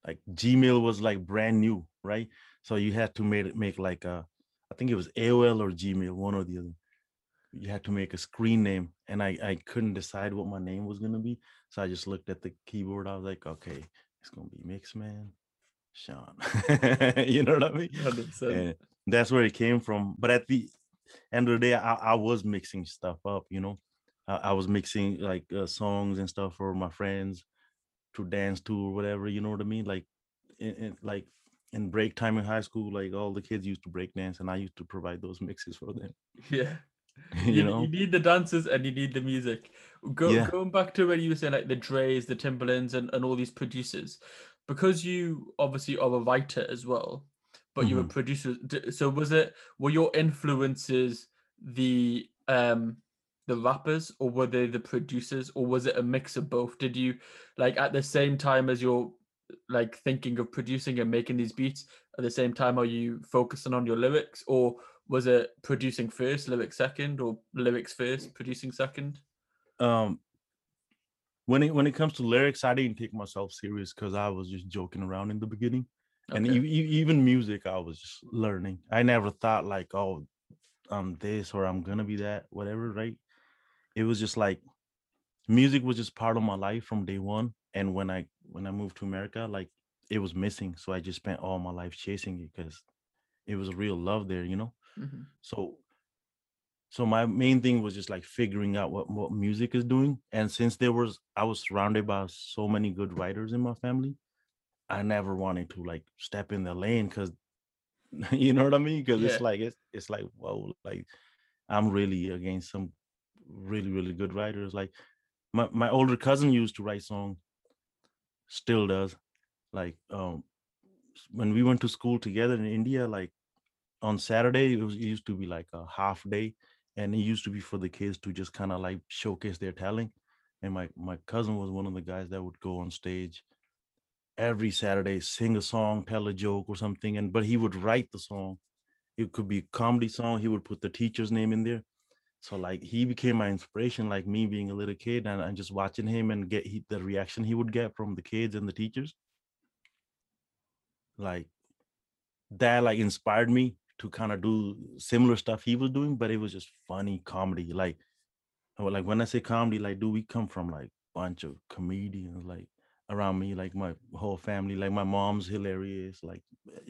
like 0.06 0.18
Gmail 0.32 0.80
was 0.80 1.00
like 1.00 1.24
brand 1.24 1.60
new, 1.60 1.86
right? 2.02 2.28
So 2.62 2.76
you 2.76 2.92
had 2.92 3.14
to 3.16 3.24
make 3.24 3.46
it 3.46 3.56
make 3.56 3.78
like 3.78 4.04
a 4.04 4.24
I 4.72 4.74
think 4.76 4.90
it 4.90 4.94
was 4.94 5.08
AOL 5.16 5.60
or 5.60 5.70
Gmail, 5.70 6.12
one 6.12 6.34
or 6.34 6.44
the 6.44 6.58
other. 6.58 6.72
You 7.52 7.68
had 7.68 7.82
to 7.84 7.90
make 7.90 8.14
a 8.14 8.18
screen 8.18 8.62
name, 8.62 8.92
and 9.08 9.22
I 9.22 9.36
I 9.42 9.58
couldn't 9.66 9.94
decide 9.94 10.32
what 10.32 10.46
my 10.46 10.58
name 10.58 10.86
was 10.86 10.98
gonna 10.98 11.18
be, 11.18 11.38
so 11.68 11.82
I 11.82 11.88
just 11.88 12.06
looked 12.06 12.30
at 12.30 12.40
the 12.40 12.52
keyboard. 12.66 13.08
I 13.08 13.16
was 13.16 13.24
like, 13.24 13.44
okay, 13.44 13.84
it's 14.20 14.30
gonna 14.30 14.48
be 14.48 14.72
Mixman, 14.72 15.28
Sean. 15.92 16.34
you 17.26 17.42
know 17.42 17.54
what 17.54 17.64
I 17.64 17.72
mean? 17.72 17.88
100%. 17.88 18.42
And 18.42 18.74
that's 19.06 19.30
where 19.30 19.44
it 19.44 19.54
came 19.54 19.80
from. 19.80 20.14
But 20.18 20.30
at 20.30 20.46
the 20.46 20.68
end 21.32 21.48
of 21.48 21.60
the 21.60 21.66
day, 21.66 21.74
I, 21.74 21.94
I 21.94 22.14
was 22.14 22.44
mixing 22.44 22.84
stuff 22.84 23.18
up. 23.24 23.44
You 23.50 23.60
know, 23.60 23.78
I, 24.28 24.36
I 24.36 24.52
was 24.52 24.68
mixing 24.68 25.18
like 25.20 25.44
uh, 25.52 25.66
songs 25.66 26.18
and 26.18 26.28
stuff 26.28 26.54
for 26.56 26.74
my 26.74 26.90
friends 26.90 27.44
to 28.16 28.24
dance 28.24 28.60
to 28.62 28.88
or 28.88 28.92
whatever. 28.94 29.28
You 29.28 29.40
know 29.40 29.50
what 29.50 29.60
I 29.60 29.64
mean? 29.64 29.84
Like, 29.84 30.04
in, 30.58 30.74
in, 30.74 30.96
like 31.02 31.26
in 31.72 31.90
break 31.90 32.14
time 32.14 32.38
in 32.38 32.44
high 32.44 32.60
school, 32.60 32.92
like 32.92 33.14
all 33.14 33.32
the 33.32 33.42
kids 33.42 33.66
used 33.66 33.82
to 33.84 33.88
break 33.88 34.12
dance, 34.14 34.40
and 34.40 34.50
I 34.50 34.56
used 34.56 34.76
to 34.76 34.84
provide 34.84 35.22
those 35.22 35.40
mixes 35.48 35.76
for 35.76 35.92
them. 35.92 36.14
Yeah. 36.50 36.72
you, 37.44 37.52
You, 37.52 37.64
know? 37.64 37.82
you 37.82 37.88
need 37.88 38.12
the 38.12 38.18
dances 38.18 38.66
and 38.66 38.84
you 38.84 38.92
need 38.92 39.12
the 39.12 39.20
music. 39.20 39.70
Go, 40.14 40.30
Yeah. 40.30 40.48
Going 40.50 40.70
back 40.70 40.94
to 40.94 41.08
when 41.08 41.20
you 41.20 41.30
were 41.30 41.36
saying 41.36 41.52
like 41.52 41.68
the 41.68 41.76
Dre's, 41.76 42.26
the 42.26 42.36
Timbalands, 42.36 42.94
and, 42.94 43.10
and 43.12 43.24
all 43.24 43.36
these 43.36 43.50
producers, 43.50 44.18
because 44.66 45.04
you 45.04 45.52
obviously 45.58 45.98
are 45.98 46.14
a 46.14 46.18
writer 46.18 46.66
as 46.70 46.86
well, 46.86 47.26
but 47.80 47.88
you 47.88 47.96
were 47.96 48.04
Mhm. 48.04 48.10
producers. 48.10 48.58
So 48.98 49.08
was 49.08 49.32
it 49.32 49.54
were 49.78 49.88
your 49.88 50.10
influences 50.14 51.28
the 51.62 52.28
um 52.46 52.98
the 53.46 53.56
rappers 53.56 54.12
or 54.18 54.28
were 54.28 54.46
they 54.46 54.66
the 54.66 54.78
producers 54.78 55.50
or 55.54 55.64
was 55.64 55.86
it 55.86 55.96
a 55.96 56.02
mix 56.02 56.36
of 56.36 56.50
both? 56.50 56.76
Did 56.76 56.94
you 56.94 57.14
like 57.56 57.78
at 57.78 57.94
the 57.94 58.02
same 58.02 58.36
time 58.36 58.68
as 58.68 58.82
you're 58.82 59.10
like 59.70 59.96
thinking 59.96 60.38
of 60.38 60.52
producing 60.52 60.98
and 61.00 61.10
making 61.10 61.38
these 61.38 61.54
beats 61.54 61.86
at 62.18 62.22
the 62.22 62.30
same 62.30 62.52
time 62.52 62.78
are 62.78 62.84
you 62.84 63.22
focusing 63.22 63.72
on 63.72 63.86
your 63.86 63.96
lyrics 63.96 64.44
or 64.46 64.76
was 65.08 65.26
it 65.26 65.50
producing 65.62 66.10
first 66.10 66.48
lyrics 66.48 66.76
second 66.76 67.18
or 67.20 67.38
lyrics 67.54 67.92
first 67.94 68.32
producing 68.34 68.70
second 68.70 69.18
um 69.80 70.20
when 71.46 71.64
it 71.64 71.74
when 71.74 71.88
it 71.88 71.96
comes 71.96 72.12
to 72.12 72.22
lyrics 72.22 72.62
i 72.62 72.74
didn't 72.74 72.96
take 72.96 73.12
myself 73.12 73.50
serious 73.50 73.92
because 73.92 74.14
i 74.14 74.28
was 74.28 74.48
just 74.48 74.68
joking 74.68 75.02
around 75.02 75.32
in 75.32 75.40
the 75.40 75.46
beginning 75.46 75.84
and 76.34 76.46
Okay. 76.46 76.54
e- 76.56 76.88
even 77.00 77.24
music 77.24 77.66
i 77.66 77.78
was 77.78 77.98
just 77.98 78.24
learning 78.32 78.78
i 78.90 79.02
never 79.02 79.30
thought 79.30 79.64
like 79.64 79.94
oh 79.94 80.26
i'm 80.90 81.14
this 81.16 81.54
or 81.54 81.64
i'm 81.66 81.82
gonna 81.82 82.04
be 82.04 82.16
that 82.16 82.46
whatever 82.50 82.92
right 82.92 83.16
it 83.96 84.04
was 84.04 84.20
just 84.20 84.36
like 84.36 84.60
music 85.48 85.82
was 85.82 85.96
just 85.96 86.14
part 86.14 86.36
of 86.36 86.42
my 86.42 86.54
life 86.54 86.84
from 86.84 87.04
day 87.04 87.18
one 87.18 87.54
and 87.74 87.94
when 87.94 88.10
i 88.10 88.26
when 88.52 88.66
i 88.66 88.70
moved 88.70 88.96
to 88.96 89.04
america 89.04 89.46
like 89.50 89.68
it 90.10 90.18
was 90.18 90.34
missing 90.34 90.74
so 90.76 90.92
i 90.92 91.00
just 91.00 91.16
spent 91.16 91.40
all 91.40 91.58
my 91.58 91.70
life 91.72 91.96
chasing 91.96 92.40
it 92.40 92.50
because 92.54 92.82
it 93.46 93.56
was 93.56 93.68
a 93.68 93.76
real 93.76 93.96
love 93.96 94.28
there 94.28 94.44
you 94.44 94.56
know 94.56 94.72
Mhm. 94.96 95.26
so 95.42 95.78
so 96.88 97.06
my 97.06 97.26
main 97.26 97.60
thing 97.60 97.82
was 97.82 97.94
just 97.94 98.10
like 98.10 98.24
figuring 98.24 98.76
out 98.76 98.90
what, 98.90 99.10
what 99.10 99.32
music 99.32 99.74
is 99.74 99.84
doing 99.84 100.18
and 100.32 100.50
since 100.50 100.76
there 100.76 100.92
was 100.92 101.18
i 101.36 101.44
was 101.44 101.60
surrounded 101.60 102.06
by 102.06 102.24
so 102.28 102.68
many 102.68 102.90
good 102.90 103.16
writers 103.16 103.52
in 103.52 103.60
my 103.60 103.74
family 103.74 104.14
i 104.90 105.02
never 105.02 105.34
wanted 105.36 105.70
to 105.70 105.84
like 105.84 106.04
step 106.18 106.52
in 106.52 106.64
the 106.64 106.74
lane 106.74 107.08
because 107.08 107.32
you 108.32 108.52
know 108.52 108.64
what 108.64 108.74
i 108.74 108.78
mean? 108.78 109.02
Because 109.04 109.22
Yeah. 109.22 109.28
it's 109.30 109.40
like 109.40 109.60
it's, 109.60 109.76
it's 109.92 110.10
like 110.10 110.24
whoa 110.36 110.72
like 110.84 111.06
i'm 111.68 111.90
really 111.90 112.30
against 112.30 112.70
some 112.70 112.92
really 113.48 113.90
really 113.90 114.12
good 114.12 114.32
writers. 114.32 114.74
Like 114.74 114.92
my, 115.52 115.68
my 115.72 115.90
older 115.90 116.16
cousin 116.16 116.52
used 116.52 116.76
to 116.76 116.82
write 116.82 117.02
songs 117.02 117.38
still 118.48 118.86
does. 118.86 119.16
Like 119.72 119.96
um 120.10 120.44
when 121.30 121.52
we 121.52 121.62
went 121.62 121.80
to 121.80 121.88
school 121.88 122.18
together 122.18 122.54
in 122.54 122.64
india 122.66 123.06
like 123.06 123.30
on 124.02 124.18
saturday 124.18 124.74
it, 124.74 124.82
was, 124.82 124.94
it 124.94 125.02
used 125.02 125.26
to 125.26 125.36
be 125.36 125.46
like 125.46 125.66
a 125.72 125.84
half 125.86 126.22
day 126.28 126.54
and 126.96 127.14
it 127.14 127.18
used 127.18 127.44
to 127.44 127.50
be 127.50 127.60
for 127.60 127.78
the 127.78 127.88
kids 127.88 128.18
to 128.18 128.32
just 128.32 128.52
kind 128.52 128.72
of 128.72 128.80
like 128.80 129.00
showcase 129.08 129.58
their 129.58 129.72
talent. 129.72 130.12
And 130.62 130.74
my 130.74 130.88
my 130.96 131.16
cousin 131.26 131.56
was 131.56 131.70
one 131.70 131.86
of 131.86 131.94
the 131.94 132.02
guys 132.02 132.28
that 132.30 132.42
would 132.42 132.60
go 132.60 132.78
on 132.80 132.90
stage 132.90 133.44
every 134.38 134.70
saturday 134.70 135.20
sing 135.20 135.56
a 135.56 135.62
song 135.62 136.04
tell 136.04 136.28
a 136.28 136.32
joke 136.32 136.64
or 136.68 136.76
something 136.76 137.18
and 137.18 137.32
but 137.32 137.44
he 137.44 137.56
would 137.56 137.74
write 137.74 138.10
the 138.10 138.18
song. 138.18 138.58
It 139.16 139.32
could 139.32 139.48
be 139.48 139.58
a 139.58 139.66
comedy 139.72 140.08
song 140.08 140.38
he 140.38 140.48
would 140.48 140.64
put 140.64 140.80
the 140.80 140.88
teacher's 140.88 141.30
name 141.30 141.52
in 141.52 141.62
there. 141.62 141.82
So 142.40 142.56
like 142.56 142.82
he 142.82 143.04
became 143.04 143.36
my 143.36 143.48
inspiration 143.48 144.08
like 144.08 144.26
me 144.26 144.46
being 144.46 144.70
a 144.70 144.74
little 144.74 144.94
kid 144.94 145.26
and, 145.26 145.42
and 145.42 145.56
just 145.56 145.70
watching 145.70 146.06
him 146.06 146.30
and 146.30 146.48
get 146.48 146.66
he, 146.66 146.84
the 146.88 147.02
reaction 147.02 147.44
he 147.44 147.54
would 147.54 147.70
get 147.70 147.94
from 147.94 148.14
the 148.14 148.22
kids 148.22 148.54
and 148.54 148.66
the 148.66 148.72
teachers. 148.72 149.14
Like 151.18 151.48
that 152.52 152.82
like 152.82 152.98
inspired 152.98 153.50
me 153.50 153.76
to 153.98 154.08
kind 154.08 154.32
of 154.32 154.40
do 154.40 154.76
similar 154.98 155.36
stuff 155.36 155.62
he 155.62 155.76
was 155.76 155.90
doing 155.90 156.16
but 156.16 156.30
it 156.30 156.38
was 156.38 156.52
just 156.52 156.72
funny 156.88 157.20
comedy 157.24 157.72
like 157.72 157.98
like 158.78 159.04
when 159.04 159.20
i 159.20 159.24
say 159.24 159.40
comedy 159.40 159.78
like 159.78 160.00
do 160.00 160.08
we 160.08 160.22
come 160.22 160.48
from 160.48 160.70
like 160.70 160.90
bunch 161.14 161.44
of 161.44 161.54
comedians 161.68 162.44
like 162.46 162.66
around 163.10 163.38
me 163.38 163.54
like 163.54 163.74
my 163.74 163.92
whole 164.14 164.36
family 164.36 164.76
like 164.76 164.92
my 164.92 165.04
mom's 165.04 165.46
hilarious 165.46 166.22
like 166.22 166.42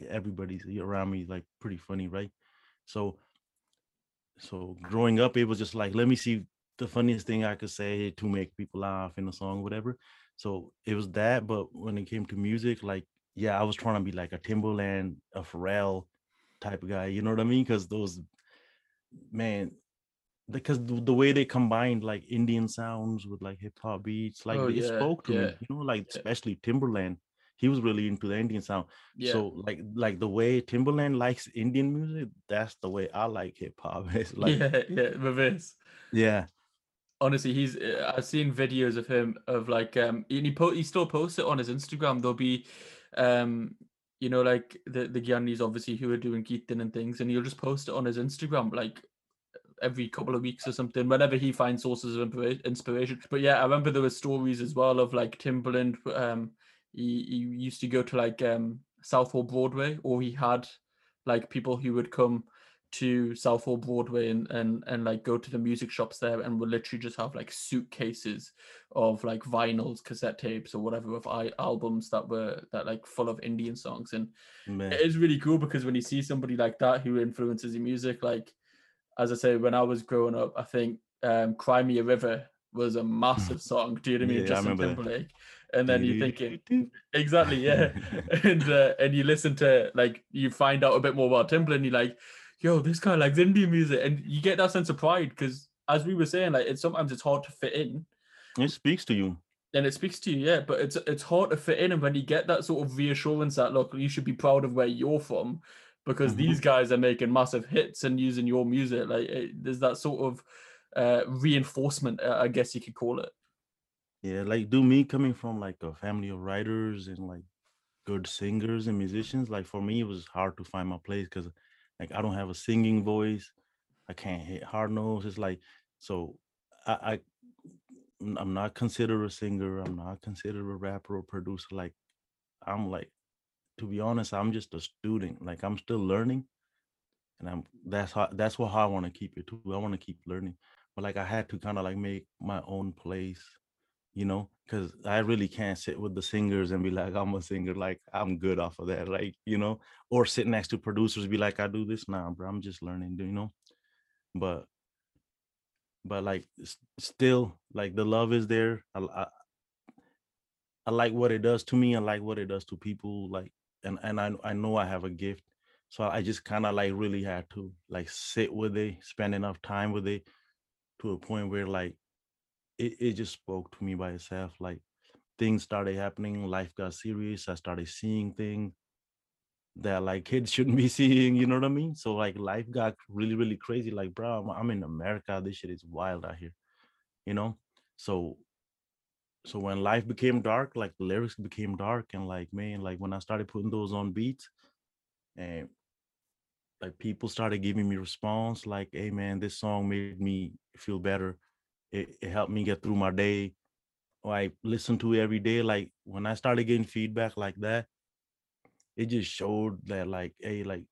everybody's 0.09 0.65
around 0.79 1.09
me 1.09 1.25
like 1.27 1.43
pretty 1.59 1.77
funny 1.77 2.07
right? 2.07 2.31
So 2.85 3.17
so 4.39 4.75
growing 4.81 5.19
up 5.19 5.37
it 5.37 5.45
was 5.45 5.57
just 5.57 5.75
like 5.75 5.93
let 5.95 6.07
me 6.07 6.15
see 6.15 6.43
the 6.77 6.87
funniest 6.87 7.27
thing 7.27 7.45
i 7.45 7.53
could 7.53 7.69
say 7.69 8.09
to 8.11 8.27
make 8.27 8.55
people 8.57 8.79
laugh 8.81 9.11
in 9.17 9.27
a 9.27 9.33
song 9.33 9.63
whatever. 9.63 9.97
So 10.37 10.71
it 10.85 10.95
was 10.95 11.09
that 11.11 11.45
but 11.45 11.75
when 11.75 11.97
it 11.97 12.05
came 12.05 12.25
to 12.27 12.35
music 12.35 12.81
like 12.83 13.05
yeah 13.35 13.59
i 13.59 13.63
was 13.63 13.75
trying 13.75 13.95
to 13.95 14.01
be 14.01 14.11
like 14.11 14.33
a 14.33 14.39
Timbaland 14.39 15.15
a 15.35 15.41
pharrell 15.41 16.05
type 16.59 16.83
of 16.83 16.89
guy 16.89 17.07
you 17.07 17.21
know 17.21 17.31
what 17.31 17.39
i 17.39 17.43
mean? 17.43 17.63
Because 17.63 17.87
those 17.87 18.19
man 19.31 19.71
because 20.51 20.79
the, 20.85 21.01
the 21.01 21.13
way 21.13 21.31
they 21.31 21.45
combined 21.45 22.03
like 22.03 22.23
indian 22.29 22.67
sounds 22.67 23.25
with 23.25 23.41
like 23.41 23.59
hip 23.59 23.77
hop 23.81 24.03
beats 24.03 24.45
like 24.45 24.59
Oh, 24.59 24.67
it 24.67 24.75
yeah, 24.75 24.87
spoke 24.87 25.23
to 25.25 25.33
yeah, 25.33 25.39
me 25.39 25.53
you 25.61 25.67
know 25.75 25.81
like 25.81 26.01
yeah. 26.07 26.13
especially 26.15 26.55
Timbaland 26.57 27.17
he 27.57 27.67
was 27.67 27.79
really 27.81 28.07
into 28.07 28.27
the 28.27 28.37
indian 28.37 28.61
sound. 28.61 28.85
So 29.31 29.53
like 29.67 29.79
like 29.93 30.19
the 30.19 30.27
way 30.27 30.61
Timbaland 30.61 31.17
likes 31.17 31.47
indian 31.53 31.93
music 31.93 32.29
that's 32.49 32.75
the 32.81 32.89
way 32.89 33.07
i 33.13 33.25
like 33.25 33.55
hip 33.57 33.79
hop 33.79 34.07
it's 34.15 34.33
like 34.35 34.57
yeah 34.59 34.81
yeah 34.89 35.09
reverse 35.17 35.75
yeah. 36.11 36.45
Honestly 37.19 37.53
he's 37.53 37.77
uh, 37.77 38.13
i've 38.17 38.25
seen 38.25 38.51
videos 38.51 38.97
of 38.97 39.05
him 39.05 39.35
of 39.47 39.69
like 39.69 39.95
um 39.95 40.25
and 40.29 40.45
he 40.47 40.51
po- 40.51 40.71
he 40.73 40.81
still 40.81 41.05
posts 41.05 41.37
it 41.37 41.45
on 41.45 41.57
his 41.59 41.69
instagram. 41.69 42.19
There'll 42.19 42.33
be 42.33 42.65
um 43.15 43.75
you 44.19 44.29
know 44.29 44.41
like 44.41 44.75
the 44.87 45.07
the 45.07 45.21
Gyannis 45.21 45.61
obviously 45.61 45.95
who 45.97 46.11
are 46.11 46.17
doing 46.17 46.43
Kirtan 46.43 46.81
and 46.81 46.91
things 46.91 47.21
and 47.21 47.29
he'll 47.29 47.43
just 47.43 47.57
post 47.57 47.89
it 47.89 47.93
on 47.93 48.05
his 48.05 48.17
instagram 48.17 48.73
like 48.73 49.01
every 49.81 50.07
couple 50.07 50.35
of 50.35 50.41
weeks 50.41 50.67
or 50.67 50.71
something 50.71 51.07
whenever 51.07 51.35
he 51.35 51.51
finds 51.51 51.83
sources 51.83 52.15
of 52.15 52.33
inspiration 52.65 53.19
but 53.29 53.41
yeah 53.41 53.59
i 53.59 53.63
remember 53.63 53.91
there 53.91 54.01
were 54.01 54.09
stories 54.09 54.61
as 54.61 54.75
well 54.75 54.99
of 54.99 55.13
like 55.13 55.37
Timbaland 55.37 55.95
um 56.15 56.51
he, 56.93 57.25
he 57.29 57.35
used 57.37 57.81
to 57.81 57.87
go 57.87 58.03
to 58.03 58.17
like 58.17 58.41
um 58.41 58.79
southall 59.01 59.43
broadway 59.43 59.97
or 60.03 60.21
he 60.21 60.31
had 60.31 60.67
like 61.25 61.49
people 61.49 61.77
who 61.77 61.93
would 61.93 62.11
come 62.11 62.43
to 62.91 63.33
Southall 63.35 63.77
Broadway 63.77 64.29
and, 64.29 64.49
and 64.51 64.83
and 64.87 65.05
like 65.05 65.23
go 65.23 65.37
to 65.37 65.49
the 65.51 65.57
music 65.57 65.89
shops 65.89 66.17
there 66.17 66.41
and 66.41 66.59
would 66.59 66.69
literally 66.69 67.01
just 67.01 67.17
have 67.17 67.35
like 67.35 67.51
suitcases 67.51 68.51
of 68.93 69.23
like 69.23 69.41
vinyls, 69.43 70.03
cassette 70.03 70.37
tapes, 70.37 70.75
or 70.75 70.79
whatever 70.79 71.15
of 71.15 71.25
I- 71.27 71.51
albums 71.57 72.09
that 72.09 72.27
were 72.27 72.61
that 72.73 72.85
like 72.85 73.05
full 73.05 73.29
of 73.29 73.39
Indian 73.41 73.75
songs. 73.75 74.13
And 74.13 74.27
man 74.67 74.91
it 74.91 75.01
is 75.01 75.17
really 75.17 75.39
cool 75.39 75.57
because 75.57 75.85
when 75.85 75.95
you 75.95 76.01
see 76.01 76.21
somebody 76.21 76.57
like 76.57 76.77
that 76.79 77.01
who 77.01 77.19
influences 77.19 77.73
your 77.73 77.83
music, 77.83 78.23
like 78.23 78.51
as 79.21 79.31
I 79.31 79.35
say, 79.35 79.55
when 79.55 79.73
I 79.73 79.81
was 79.81 80.01
growing 80.01 80.35
up, 80.35 80.53
I 80.57 80.63
think 80.63 80.97
um 81.23 81.55
Cry 81.55 81.83
Me 81.83 81.99
a 81.99 82.03
River 82.03 82.49
was 82.73 82.95
a 82.95 83.03
massive 83.03 83.61
song. 83.61 83.99
Do 84.01 84.11
you 84.11 84.17
know 84.17 84.25
what 84.25 84.31
I 84.31 84.33
mean? 84.33 84.41
Yeah, 84.43 84.47
Justin 84.47 84.77
that. 84.77 84.85
Timberlake. 84.87 85.27
And 85.73 85.87
then 85.87 86.03
you're 86.03 86.19
thinking, 86.19 86.91
exactly 87.13 87.65
yeah 87.65 87.91
and 88.43 88.69
uh, 88.69 88.93
and 88.99 89.15
you 89.15 89.23
listen 89.23 89.55
to 89.55 89.89
like 89.95 90.21
you 90.31 90.49
find 90.49 90.83
out 90.83 90.95
a 90.95 90.99
bit 90.99 91.15
more 91.15 91.27
about 91.27 91.49
Timbaland 91.49 91.85
you're 91.85 91.93
like 91.93 92.17
yo 92.59 92.79
this 92.79 92.99
guy 92.99 93.15
likes 93.15 93.37
Indian 93.37 93.71
music 93.71 94.01
and 94.03 94.21
you 94.25 94.41
get 94.41 94.57
that 94.57 94.71
sense 94.71 94.89
of 94.89 94.97
pride 94.97 95.29
because 95.29 95.69
as 95.87 96.05
we 96.05 96.13
were 96.13 96.25
saying 96.25 96.51
like 96.51 96.67
it's 96.67 96.81
sometimes 96.81 97.13
it's 97.13 97.21
hard 97.21 97.43
to 97.43 97.51
fit 97.51 97.71
in 97.71 98.05
it 98.59 98.69
speaks 98.69 99.05
to 99.05 99.13
you 99.13 99.37
and 99.73 99.85
it 99.85 99.93
speaks 99.93 100.19
to 100.19 100.31
you 100.31 100.45
yeah 100.45 100.59
but 100.59 100.81
it's 100.81 100.97
it's 101.07 101.23
hard 101.23 101.49
to 101.49 101.55
fit 101.55 101.79
in 101.79 101.93
and 101.93 102.01
when 102.01 102.15
you 102.15 102.21
get 102.21 102.47
that 102.47 102.65
sort 102.65 102.85
of 102.85 102.97
reassurance 102.97 103.55
that 103.55 103.73
look 103.73 103.93
you 103.93 104.09
should 104.09 104.25
be 104.25 104.33
proud 104.33 104.65
of 104.65 104.73
where 104.73 104.87
you're 104.87 105.21
from 105.21 105.61
because 106.05 106.33
Mhm. 106.33 106.37
these 106.37 106.59
guys 106.59 106.91
are 106.91 106.97
making 106.97 107.31
massive 107.31 107.65
hits 107.65 108.03
and 108.03 108.19
using 108.19 108.47
your 108.47 108.65
music 108.65 109.07
like 109.07 109.29
it, 109.29 109.63
there's 109.63 109.79
that 109.79 109.97
sort 109.97 110.21
of 110.21 110.43
uh 110.95 111.21
reinforcement 111.27 112.19
uh, 112.21 112.39
I 112.41 112.47
guess 112.47 112.73
you 112.75 112.81
could 112.81 112.95
call 112.95 113.19
it 113.19 113.29
yeah 114.21 114.43
like 114.43 114.69
do 114.69 114.83
me 114.83 115.03
coming 115.03 115.33
from 115.33 115.59
like 115.59 115.77
a 115.83 115.93
family 115.93 116.29
of 116.29 116.39
writers 116.39 117.07
and 117.07 117.19
like 117.27 117.43
good 118.05 118.27
singers 118.27 118.87
and 118.87 118.97
musicians 118.97 119.49
like 119.49 119.65
for 119.65 119.81
me 119.81 119.99
it 120.01 120.07
was 120.07 120.25
hard 120.27 120.57
to 120.57 120.63
find 120.63 120.89
my 120.89 120.97
place 121.03 121.25
because 121.25 121.47
like 121.99 122.11
i 122.11 122.21
don't 122.21 122.33
have 122.33 122.49
a 122.49 122.55
singing 122.55 123.03
voice 123.03 123.51
i 124.09 124.13
can't 124.13 124.41
hit 124.41 124.63
hard 124.63 124.91
notes 124.91 125.25
it's 125.25 125.37
like 125.37 125.59
so 125.99 126.37
I 126.87 127.19
I'm 128.21 128.53
not 128.53 128.73
considered 128.75 129.23
a 129.23 129.29
singer. 129.29 129.79
I'm 129.79 129.95
not 129.95 130.21
considered 130.21 130.61
a 130.61 130.75
rapper 130.75 131.17
or 131.17 131.23
producer. 131.23 131.67
Like 131.71 131.93
I'm 132.65 132.89
like, 132.89 133.11
to 133.79 133.87
be 133.87 133.99
honest, 133.99 134.33
I'm 134.33 134.51
just 134.51 134.73
a 134.73 134.81
student. 134.81 135.43
Like 135.43 135.63
I'm 135.63 135.77
still 135.77 135.99
learning, 135.99 136.45
and 137.39 137.49
I'm 137.49 137.63
that's 137.85 138.11
how 138.11 138.29
that's 138.31 138.59
what 138.59 138.71
how 138.71 138.83
I 138.83 138.85
want 138.85 139.05
to 139.05 139.11
keep 139.11 139.37
it 139.37 139.47
too. 139.47 139.61
I 139.65 139.77
want 139.77 139.93
to 139.93 139.97
keep 139.97 140.19
learning, 140.25 140.55
but 140.95 141.03
like 141.03 141.17
I 141.17 141.25
had 141.25 141.49
to 141.49 141.59
kind 141.59 141.77
of 141.77 141.83
like 141.83 141.97
make 141.97 142.25
my 142.39 142.61
own 142.67 142.93
place, 142.93 143.41
you 144.13 144.25
know, 144.25 144.49
because 144.65 144.93
I 145.05 145.19
really 145.19 145.47
can't 145.47 145.77
sit 145.77 145.99
with 145.99 146.15
the 146.15 146.21
singers 146.21 146.71
and 146.71 146.83
be 146.83 146.91
like 146.91 147.15
I'm 147.15 147.33
a 147.35 147.41
singer. 147.41 147.73
Like 147.75 148.01
I'm 148.13 148.37
good 148.37 148.59
off 148.59 148.79
of 148.79 148.87
that, 148.87 149.07
like 149.07 149.35
you 149.45 149.57
know, 149.57 149.79
or 150.09 150.25
sit 150.25 150.47
next 150.47 150.69
to 150.69 150.77
producers 150.77 151.27
be 151.27 151.37
like 151.37 151.59
I 151.59 151.67
do 151.67 151.85
this 151.85 152.07
now, 152.07 152.29
bro. 152.35 152.47
I'm 152.47 152.61
just 152.61 152.83
learning, 152.83 153.17
you 153.19 153.25
know, 153.25 153.51
but 154.35 154.65
but 156.03 156.23
like 156.23 156.45
still 156.99 157.57
like 157.73 157.95
the 157.95 158.05
love 158.05 158.33
is 158.33 158.47
there. 158.47 158.83
I, 158.95 158.99
I 158.99 159.27
I 160.85 160.91
like 160.91 161.13
what 161.13 161.31
it 161.31 161.41
does 161.41 161.63
to 161.65 161.75
me. 161.75 161.95
I 161.95 161.99
like 161.99 162.21
what 162.21 162.39
it 162.39 162.47
does 162.47 162.65
to 162.65 162.77
people. 162.77 163.29
Like, 163.29 163.51
and 163.83 163.99
and 164.03 164.19
I 164.19 164.31
I 164.43 164.53
know 164.53 164.75
I 164.77 164.85
have 164.85 165.03
a 165.03 165.09
gift, 165.09 165.43
so 165.89 166.03
I 166.03 166.21
just 166.21 166.43
kind 166.43 166.65
of 166.65 166.75
like 166.75 166.91
really 166.95 167.23
had 167.23 167.49
to 167.51 167.71
like 167.89 168.09
sit 168.09 168.53
with 168.53 168.77
it, 168.77 168.97
spend 169.01 169.35
enough 169.35 169.61
time 169.61 169.91
with 169.91 170.07
it 170.07 170.27
to 171.01 171.11
a 171.11 171.17
point 171.17 171.49
where 171.49 171.67
like 171.67 171.95
it 172.77 172.93
it 172.99 173.13
just 173.13 173.33
spoke 173.33 173.75
to 173.77 173.83
me 173.83 173.95
by 173.95 174.11
itself. 174.11 174.53
Like 174.59 174.79
things 175.37 175.63
started 175.63 175.95
happening, 175.95 176.45
life 176.45 176.73
got 176.75 176.93
serious. 176.93 177.49
I 177.49 177.55
started 177.55 177.87
seeing 177.87 178.33
things 178.33 178.73
that 179.77 180.03
like 180.03 180.25
kids 180.25 180.51
shouldn't 180.53 180.77
be 180.77 180.87
seeing. 180.87 181.35
You 181.35 181.47
know 181.47 181.55
what 181.55 181.65
I 181.65 181.69
mean? 181.69 181.95
So 181.95 182.15
like 182.15 182.37
life 182.37 182.69
got 182.69 182.95
really 183.09 183.35
really 183.35 183.57
crazy. 183.57 183.91
Like, 183.91 184.13
bro, 184.13 184.39
I'm, 184.39 184.49
I'm 184.49 184.71
in 184.71 184.83
America. 184.83 185.41
This 185.43 185.57
shit 185.57 185.71
is 185.71 185.83
wild 185.85 186.25
out 186.25 186.37
here. 186.37 186.53
You 187.25 187.33
know, 187.33 187.57
so 187.97 188.37
so 189.45 189.59
when 189.59 189.81
life 189.81 190.07
became 190.07 190.41
dark 190.41 190.75
like 190.75 190.93
the 190.97 191.05
lyrics 191.05 191.35
became 191.35 191.75
dark 191.75 192.09
and 192.13 192.27
like 192.27 192.47
man 192.53 192.81
like 192.81 192.99
when 192.99 193.13
i 193.13 193.19
started 193.19 193.47
putting 193.47 193.71
those 193.71 193.93
on 193.93 194.11
beats 194.11 194.49
and 195.37 195.67
like 196.81 196.97
people 196.97 197.29
started 197.29 197.61
giving 197.61 197.87
me 197.87 197.95
response 197.95 198.65
like 198.65 198.89
hey 198.91 199.11
man 199.11 199.39
this 199.39 199.57
song 199.57 199.87
made 199.87 200.19
me 200.19 200.51
feel 200.77 200.99
better. 200.99 201.37
It, 201.91 202.15
it 202.21 202.31
helped 202.31 202.51
me 202.51 202.63
get 202.63 202.81
through 202.81 202.95
my 202.95 203.11
day. 203.11 203.53
Or 204.23 204.33
i 204.33 204.51
listen 204.63 204.97
to 204.99 205.15
every 205.15 205.39
day 205.39 205.61
like 205.63 205.89
when 206.03 206.27
i 206.27 206.35
started 206.35 206.65
getting 206.65 206.83
feedback 206.83 207.37
like 207.37 207.55
that 207.55 207.87
it 208.95 209.07
just 209.07 209.31
showed 209.31 209.79
that 209.87 210.07
like 210.07 210.33
hey 210.39 210.63
like 210.63 210.83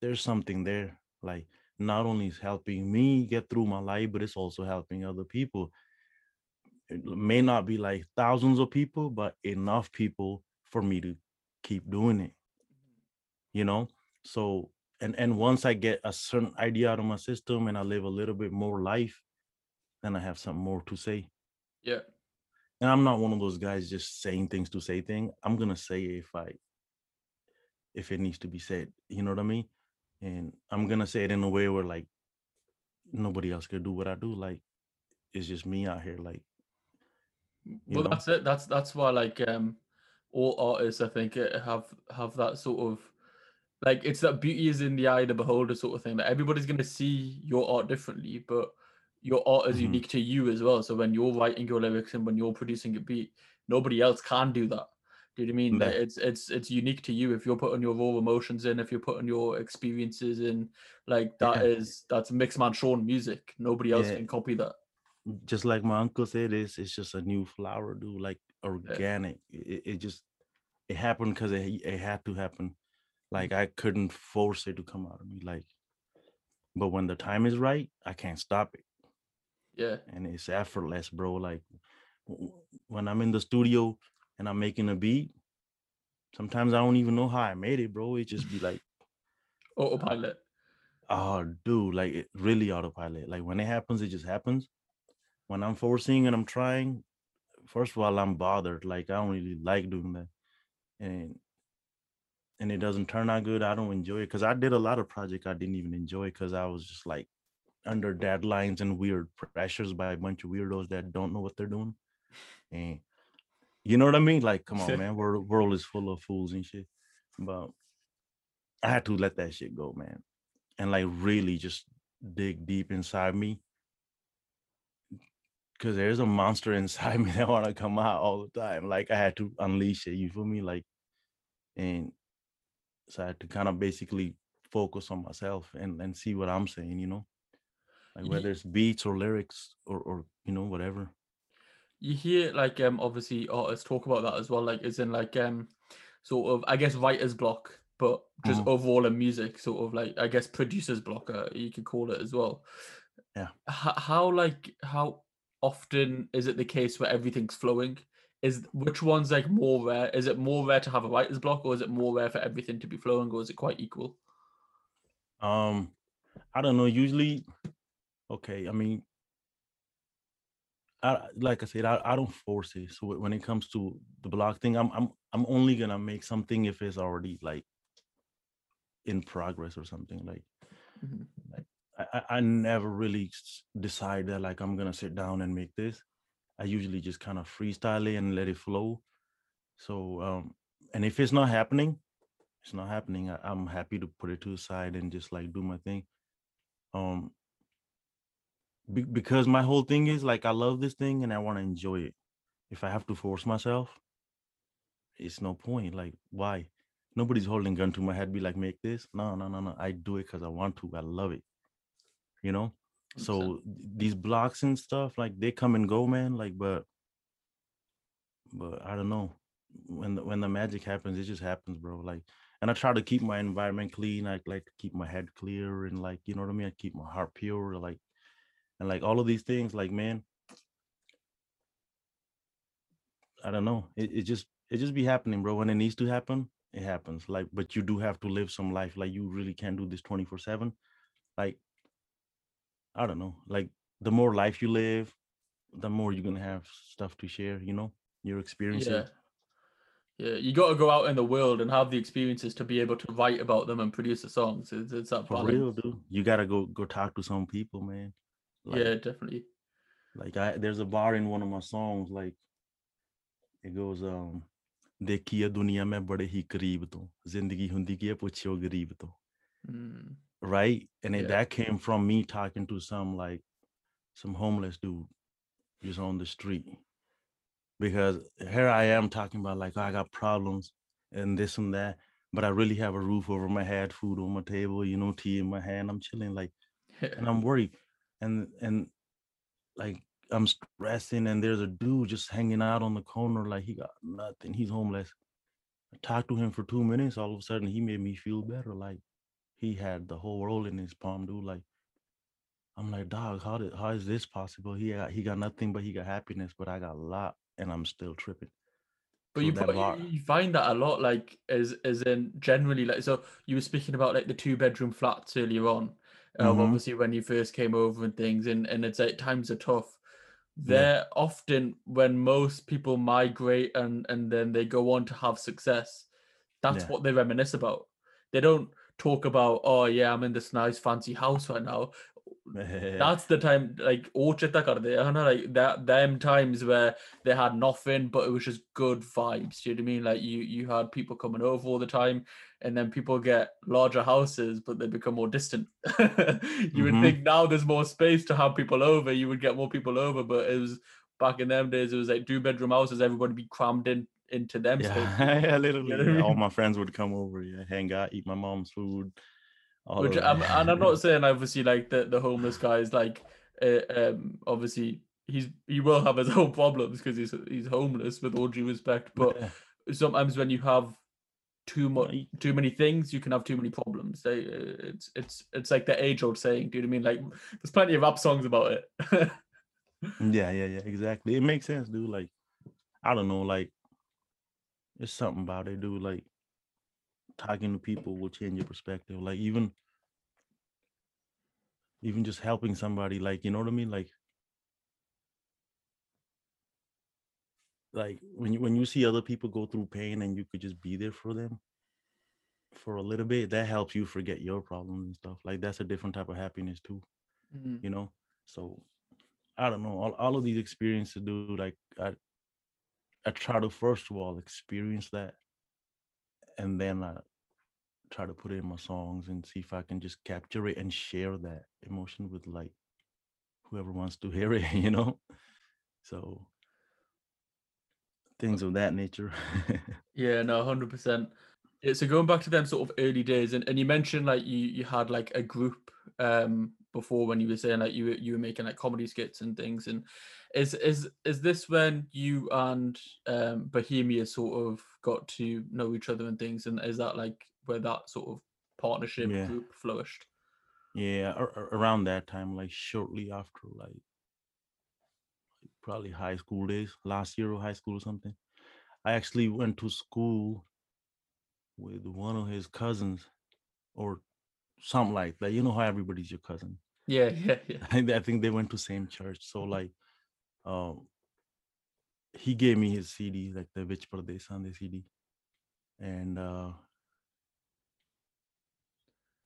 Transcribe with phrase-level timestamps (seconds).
[0.00, 0.98] there's something there.
[1.22, 1.46] Like
[1.78, 5.70] not only is helping me get through my life but it's also helping other people
[6.92, 11.16] it may not be like thousands of people, but enough people for me to
[11.62, 13.58] keep doing it, mm-hmm.
[13.58, 13.88] you know?
[14.24, 14.70] So
[15.00, 18.04] and and once I get a certain idea out of my system and I live
[18.04, 19.20] a little bit more life,
[20.02, 21.28] then I have something more to say.
[21.82, 22.00] Yeah.
[22.80, 25.76] And I'm not one of those guys just saying things to say thing I'm gonna
[25.76, 26.52] say if I
[27.94, 28.92] if it needs to be said.
[29.08, 29.64] You know what I mean?
[30.20, 32.06] And I'm gonna say it in a way where like
[33.12, 34.34] nobody else could do what I do.
[34.34, 34.60] Like
[35.34, 36.18] it's just me out here.
[36.18, 36.42] Like
[37.86, 38.10] Well, know?
[38.10, 38.44] that's it.
[38.44, 39.76] That's that's why like um
[40.32, 43.12] all artists I think uh, have have that sort of
[43.84, 46.16] like it's that beauty is in the eye of the beholder sort of thing.
[46.16, 48.70] That everybody's gonna see your art differently, but
[49.22, 49.82] your art is Mhm.
[49.82, 50.82] unique to you as well.
[50.82, 53.32] So when you're writing your lyrics and when you're producing a beat,
[53.68, 54.88] nobody else can do that.
[55.36, 55.78] Do you know what I mean?
[55.78, 56.02] Like, Yeah.
[56.02, 59.00] it's it's it's unique to you if you're putting your raw emotions in, if you're
[59.00, 60.70] putting your experiences in,
[61.06, 61.64] like that Yeah.
[61.64, 63.54] is that's Mixman Sean music.
[63.58, 64.16] Nobody else Yeah.
[64.16, 64.74] can copy that.
[65.44, 68.20] Just like my uncle said, it's it's just a new flower, dude.
[68.20, 69.38] Like organic.
[69.50, 70.22] It, it just
[70.88, 72.70] it happened because it it had to happen.
[72.70, 72.74] Mm.
[73.30, 75.40] Like I couldn't force it to come out of me.
[75.44, 75.64] Like,
[76.76, 78.84] but when the time is right, I can't stop it,
[79.76, 79.96] Yeah.
[80.12, 81.34] and it's effortless, bro.
[81.34, 81.62] Like
[82.88, 83.96] when I'm in the studio
[84.38, 85.30] and I'm making a beat,
[86.34, 88.16] sometimes I don't even know how I made it, bro.
[88.16, 88.80] It just be like,
[89.76, 90.36] Autopilot.
[91.08, 93.28] oh, dude, like it really autopilot.
[93.28, 94.68] Like when it happens, it just happens.
[95.52, 97.04] When I'm forcing and I'm trying,
[97.66, 98.86] first of all, I'm bothered.
[98.86, 100.28] Like I don't really like doing that,
[100.98, 101.38] and
[102.58, 103.62] and it doesn't turn out good.
[103.62, 106.28] I don't enjoy it because I did a lot of projects I didn't even enjoy
[106.30, 107.28] because I was just like
[107.84, 111.66] under deadlines and weird pressures by a bunch of weirdos that don't know what they're
[111.66, 111.94] doing,
[112.72, 113.00] and
[113.84, 114.40] you know what I mean.
[114.40, 116.86] Like, come on, man, world world is full of fools and shit.
[117.38, 117.68] But
[118.82, 120.22] I had to let that shit go, man,
[120.78, 121.84] and like really just
[122.32, 123.60] dig deep inside me
[125.82, 128.88] because there's a monster inside me that want to come out all the time.
[128.88, 130.14] Like I had to unleash it.
[130.14, 130.62] You feel me?
[130.62, 130.84] Like,
[131.76, 132.12] and
[133.10, 134.36] so I had to kind of basically
[134.70, 136.98] focus on myself and and see what I'm saying.
[137.00, 137.26] You know,
[138.16, 141.10] like whether it's beats or lyrics or or you know whatever.
[142.00, 145.36] you hear like um obviously artists talk about that as well like is in like
[145.36, 145.68] um
[146.22, 148.66] sort of i guess writer's block but just Mhm.
[148.66, 152.20] overall in music sort of like i guess producer's block uh, you could call it
[152.20, 152.64] as well
[153.36, 153.48] Yeah.
[153.68, 155.22] How like how
[155.62, 157.98] often is it the case where everything's flowing
[158.42, 161.64] is which one's like more rare is it more rare to have a writer's block
[161.64, 164.18] or is it more rare for everything to be flowing or is it quite equal
[165.40, 165.94] Um,
[166.54, 166.86] I don't know.
[166.86, 167.44] Usually,
[168.30, 168.68] okay.
[168.68, 169.04] I mean,
[171.02, 172.92] I like I said, I, I don't force it.
[172.92, 176.64] So when it comes to the block thing, I'm I'm I'm only gonna make something
[176.66, 177.64] if it's already like
[179.04, 180.24] in progress or something.
[180.24, 180.44] Like
[181.02, 181.26] Mhm.
[181.56, 181.62] I,
[182.12, 183.30] I I never really
[183.78, 186.02] decide that like I'm gonna sit down and make this.
[186.58, 189.00] I usually just kind of freestyle it and let it flow.
[189.78, 190.54] So um,
[190.94, 191.98] and if it's not happening,
[192.62, 193.30] it's not happening.
[193.30, 196.04] I, I'm happy to put it to the side and just like do my thing.
[196.94, 197.32] Um,
[198.92, 201.62] be, because my whole thing is like I love this thing and I want to
[201.62, 202.14] enjoy it.
[202.70, 203.90] If I have to force myself,
[205.18, 205.94] it's no point.
[205.94, 206.66] Like why?
[207.14, 208.32] Nobody's holding gun to my head.
[208.32, 209.06] Be like, make this.
[209.12, 209.74] No, no, no, no.
[209.78, 210.90] I do it because I want to.
[210.94, 211.42] I love it.
[212.42, 212.72] You know.
[213.16, 216.36] So these blocks and stuff, like they come and go, man.
[216.36, 216.84] Like, but
[218.52, 219.36] but I don't know.
[219.86, 222.00] When the when the magic happens, it just happens, bro.
[222.00, 222.22] Like,
[222.60, 224.26] and I try to keep my environment clean.
[224.26, 226.66] I like to keep my head clear and like, you know what I mean?
[226.66, 227.98] I keep my heart pure, like,
[228.80, 230.22] and like all of these things, like, man.
[233.44, 233.86] I don't know.
[233.96, 235.56] It, it just it just be happening, bro.
[235.56, 237.28] When it needs to happen, it happens.
[237.28, 238.96] Like, but you do have to live some life.
[238.96, 240.72] Like, you really can't do this 24-7.
[241.36, 241.58] Like,
[242.94, 243.68] I don't know, like
[244.00, 245.14] the more life you live,
[245.72, 248.92] the more you're gonna have stuff to share, you know, your experiences.
[248.92, 249.04] Yeah.
[250.18, 252.80] Yeah, you got to go out in the world and have the experiences to be
[252.80, 254.70] able to write about them and produce the songs.
[254.70, 255.50] It's, it's that balance.
[255.50, 255.96] For real, dude.
[256.10, 258.12] You gotta go go talk to some people, man.
[258.64, 259.44] Like, yeah, definitely.
[260.14, 262.10] Like I, there's a bar in one of my songs.
[262.10, 262.34] Like
[263.64, 264.42] it goes, um,
[265.02, 268.12] ਦੇਖੀ kia dunia ਮੈਂ ਬੜੇ ਹੀ ਕਰੀਬ ਤੋਂ ਜ਼ਿੰਦਗੀ ਹੁੰਦੀ ਕੀ
[270.42, 270.88] right?
[271.02, 271.22] And Yeah.
[271.28, 273.42] that came from me talking to some like
[274.14, 275.06] some homeless dude
[275.82, 276.66] just on the street.
[277.80, 278.18] Because
[278.50, 280.72] here I am talking about like oh, I got problems
[281.12, 281.98] and this and that,
[282.32, 285.12] but I really have a roof over my head, food on my table, you know,
[285.12, 285.90] tea in my hand.
[285.90, 286.52] I'm chilling like
[287.16, 287.76] and I'm worried.
[288.20, 288.86] And and
[289.76, 293.74] like I'm stressing and there's a dude just hanging out on the corner like he
[293.74, 294.54] got nothing.
[294.54, 295.12] He's homeless.
[295.94, 297.18] I talked to him for two minutes.
[297.18, 298.74] All of a sudden he made me feel better.
[298.74, 298.98] Like
[299.62, 301.44] he had the whole world in his palm, dude.
[301.44, 301.62] Like
[302.76, 304.74] I'm like, dog, how did how is this possible?
[304.74, 307.72] He got he got nothing, but he got happiness, but I got a lot, and
[307.72, 308.50] I'm still tripping.
[309.34, 313.02] But So you, bar- you find that a lot, like as as in generally, like
[313.02, 315.94] so you were speaking about like the two bedroom flats earlier on.
[316.38, 316.60] Um, Mhm.
[316.60, 319.96] obviously when you first came over and things, and and it's like times are tough.
[320.64, 320.66] Yeah.
[320.66, 326.06] They're often when most people migrate and and then they go on to have success.
[326.62, 326.88] That's Yeah.
[326.88, 327.88] what they reminisce about.
[328.32, 328.70] They don't
[329.02, 331.92] talk about, oh yeah, I'm in this nice fancy house right now.
[332.98, 336.94] That's the time, like, oh, chetta kar de, hai na, like that, them times where
[337.24, 339.62] they had nothing, but it was just good vibes.
[339.62, 340.04] Do you know what I mean?
[340.04, 342.24] Like, you you had people coming over all the time,
[342.60, 345.68] and then people get larger houses, but they become more distant.
[345.98, 347.00] you would Mhm.
[347.00, 350.22] think now there's more space to have people over, you would get more people over,
[350.22, 350.78] but it was
[351.18, 354.58] back in them days, it was like two bedroom houses, everybody be crammed in into
[354.58, 355.92] them yeah, yeah, literally.
[355.92, 356.22] what I yeah.
[356.22, 359.12] All my friends would come over, yeah, hang out, eat my mom's food.
[359.98, 363.22] Which I'm, and I'm not saying obviously like the, the homeless guy is like
[363.60, 368.36] uh, um obviously he's he will have his own problems because he's he's homeless with
[368.36, 369.48] all due respect but Yeah.
[369.92, 370.94] sometimes when you have
[371.66, 375.44] too much too many things you can have too many problems they uh, it's it's
[375.52, 377.94] it's like the age old saying do you know what I mean like there's plenty
[377.94, 379.30] of rap songs about it
[380.20, 381.36] Yeah, yeah, yeah, exactly.
[381.36, 382.08] It makes sense, dude.
[382.08, 382.28] Like,
[383.02, 383.70] I don't know, like,
[385.02, 386.02] it's something about it, dude.
[386.02, 386.24] Like,
[387.36, 389.20] talking to people will change your perspective.
[389.20, 389.72] Like, even,
[392.02, 393.90] even just helping somebody, like, you know what I mean?
[393.90, 394.10] Like,
[397.92, 400.80] like when you when you see other people go through pain and you could just
[400.80, 401.60] be there for them
[402.74, 405.38] for a little bit, that helps you forget your problems and stuff.
[405.44, 407.02] Like, that's a different type of happiness too.
[407.56, 407.82] Mhm.
[407.84, 408.12] you know
[408.46, 408.80] so
[409.58, 412.14] i don't know all, all of these experiences dude like i
[413.26, 415.34] i try to first of all experience that
[416.58, 417.16] and then i
[418.10, 420.76] try to put it in my songs and see if i can just capture it
[420.76, 422.72] and share that emotion with like
[423.64, 425.18] whoever wants to hear it you know
[426.02, 426.46] so
[428.38, 429.32] things of that nature
[430.14, 431.30] Yeah, no, hundred percent.
[431.82, 434.44] Yeah, so going back to them sort of early days, and, and you mentioned like
[434.44, 438.12] you you had like a group um before when you were saying like you were
[438.14, 440.04] you were making like comedy skits and things, and
[440.54, 446.08] is is is this when you and um Bohemia sort of got to know each
[446.08, 448.40] other and things, and is that like where that sort of
[448.80, 449.46] partnership Yeah.
[449.46, 450.26] group flourished?
[450.94, 453.96] yeah ar- ar- around that time like shortly after like
[455.82, 458.34] probably high school days last year of high school or something
[459.06, 460.66] i actually went to school
[461.78, 463.24] with one of his cousins
[463.94, 464.20] or
[464.82, 466.76] something like that you know how everybody's your cousin
[467.06, 468.16] Yeah, yeah, yeah.
[468.16, 469.90] i think they went to same church so like
[470.64, 471.08] um
[472.32, 475.04] he gave me his cd like the Vich Pardesan De cd
[476.00, 476.72] and uh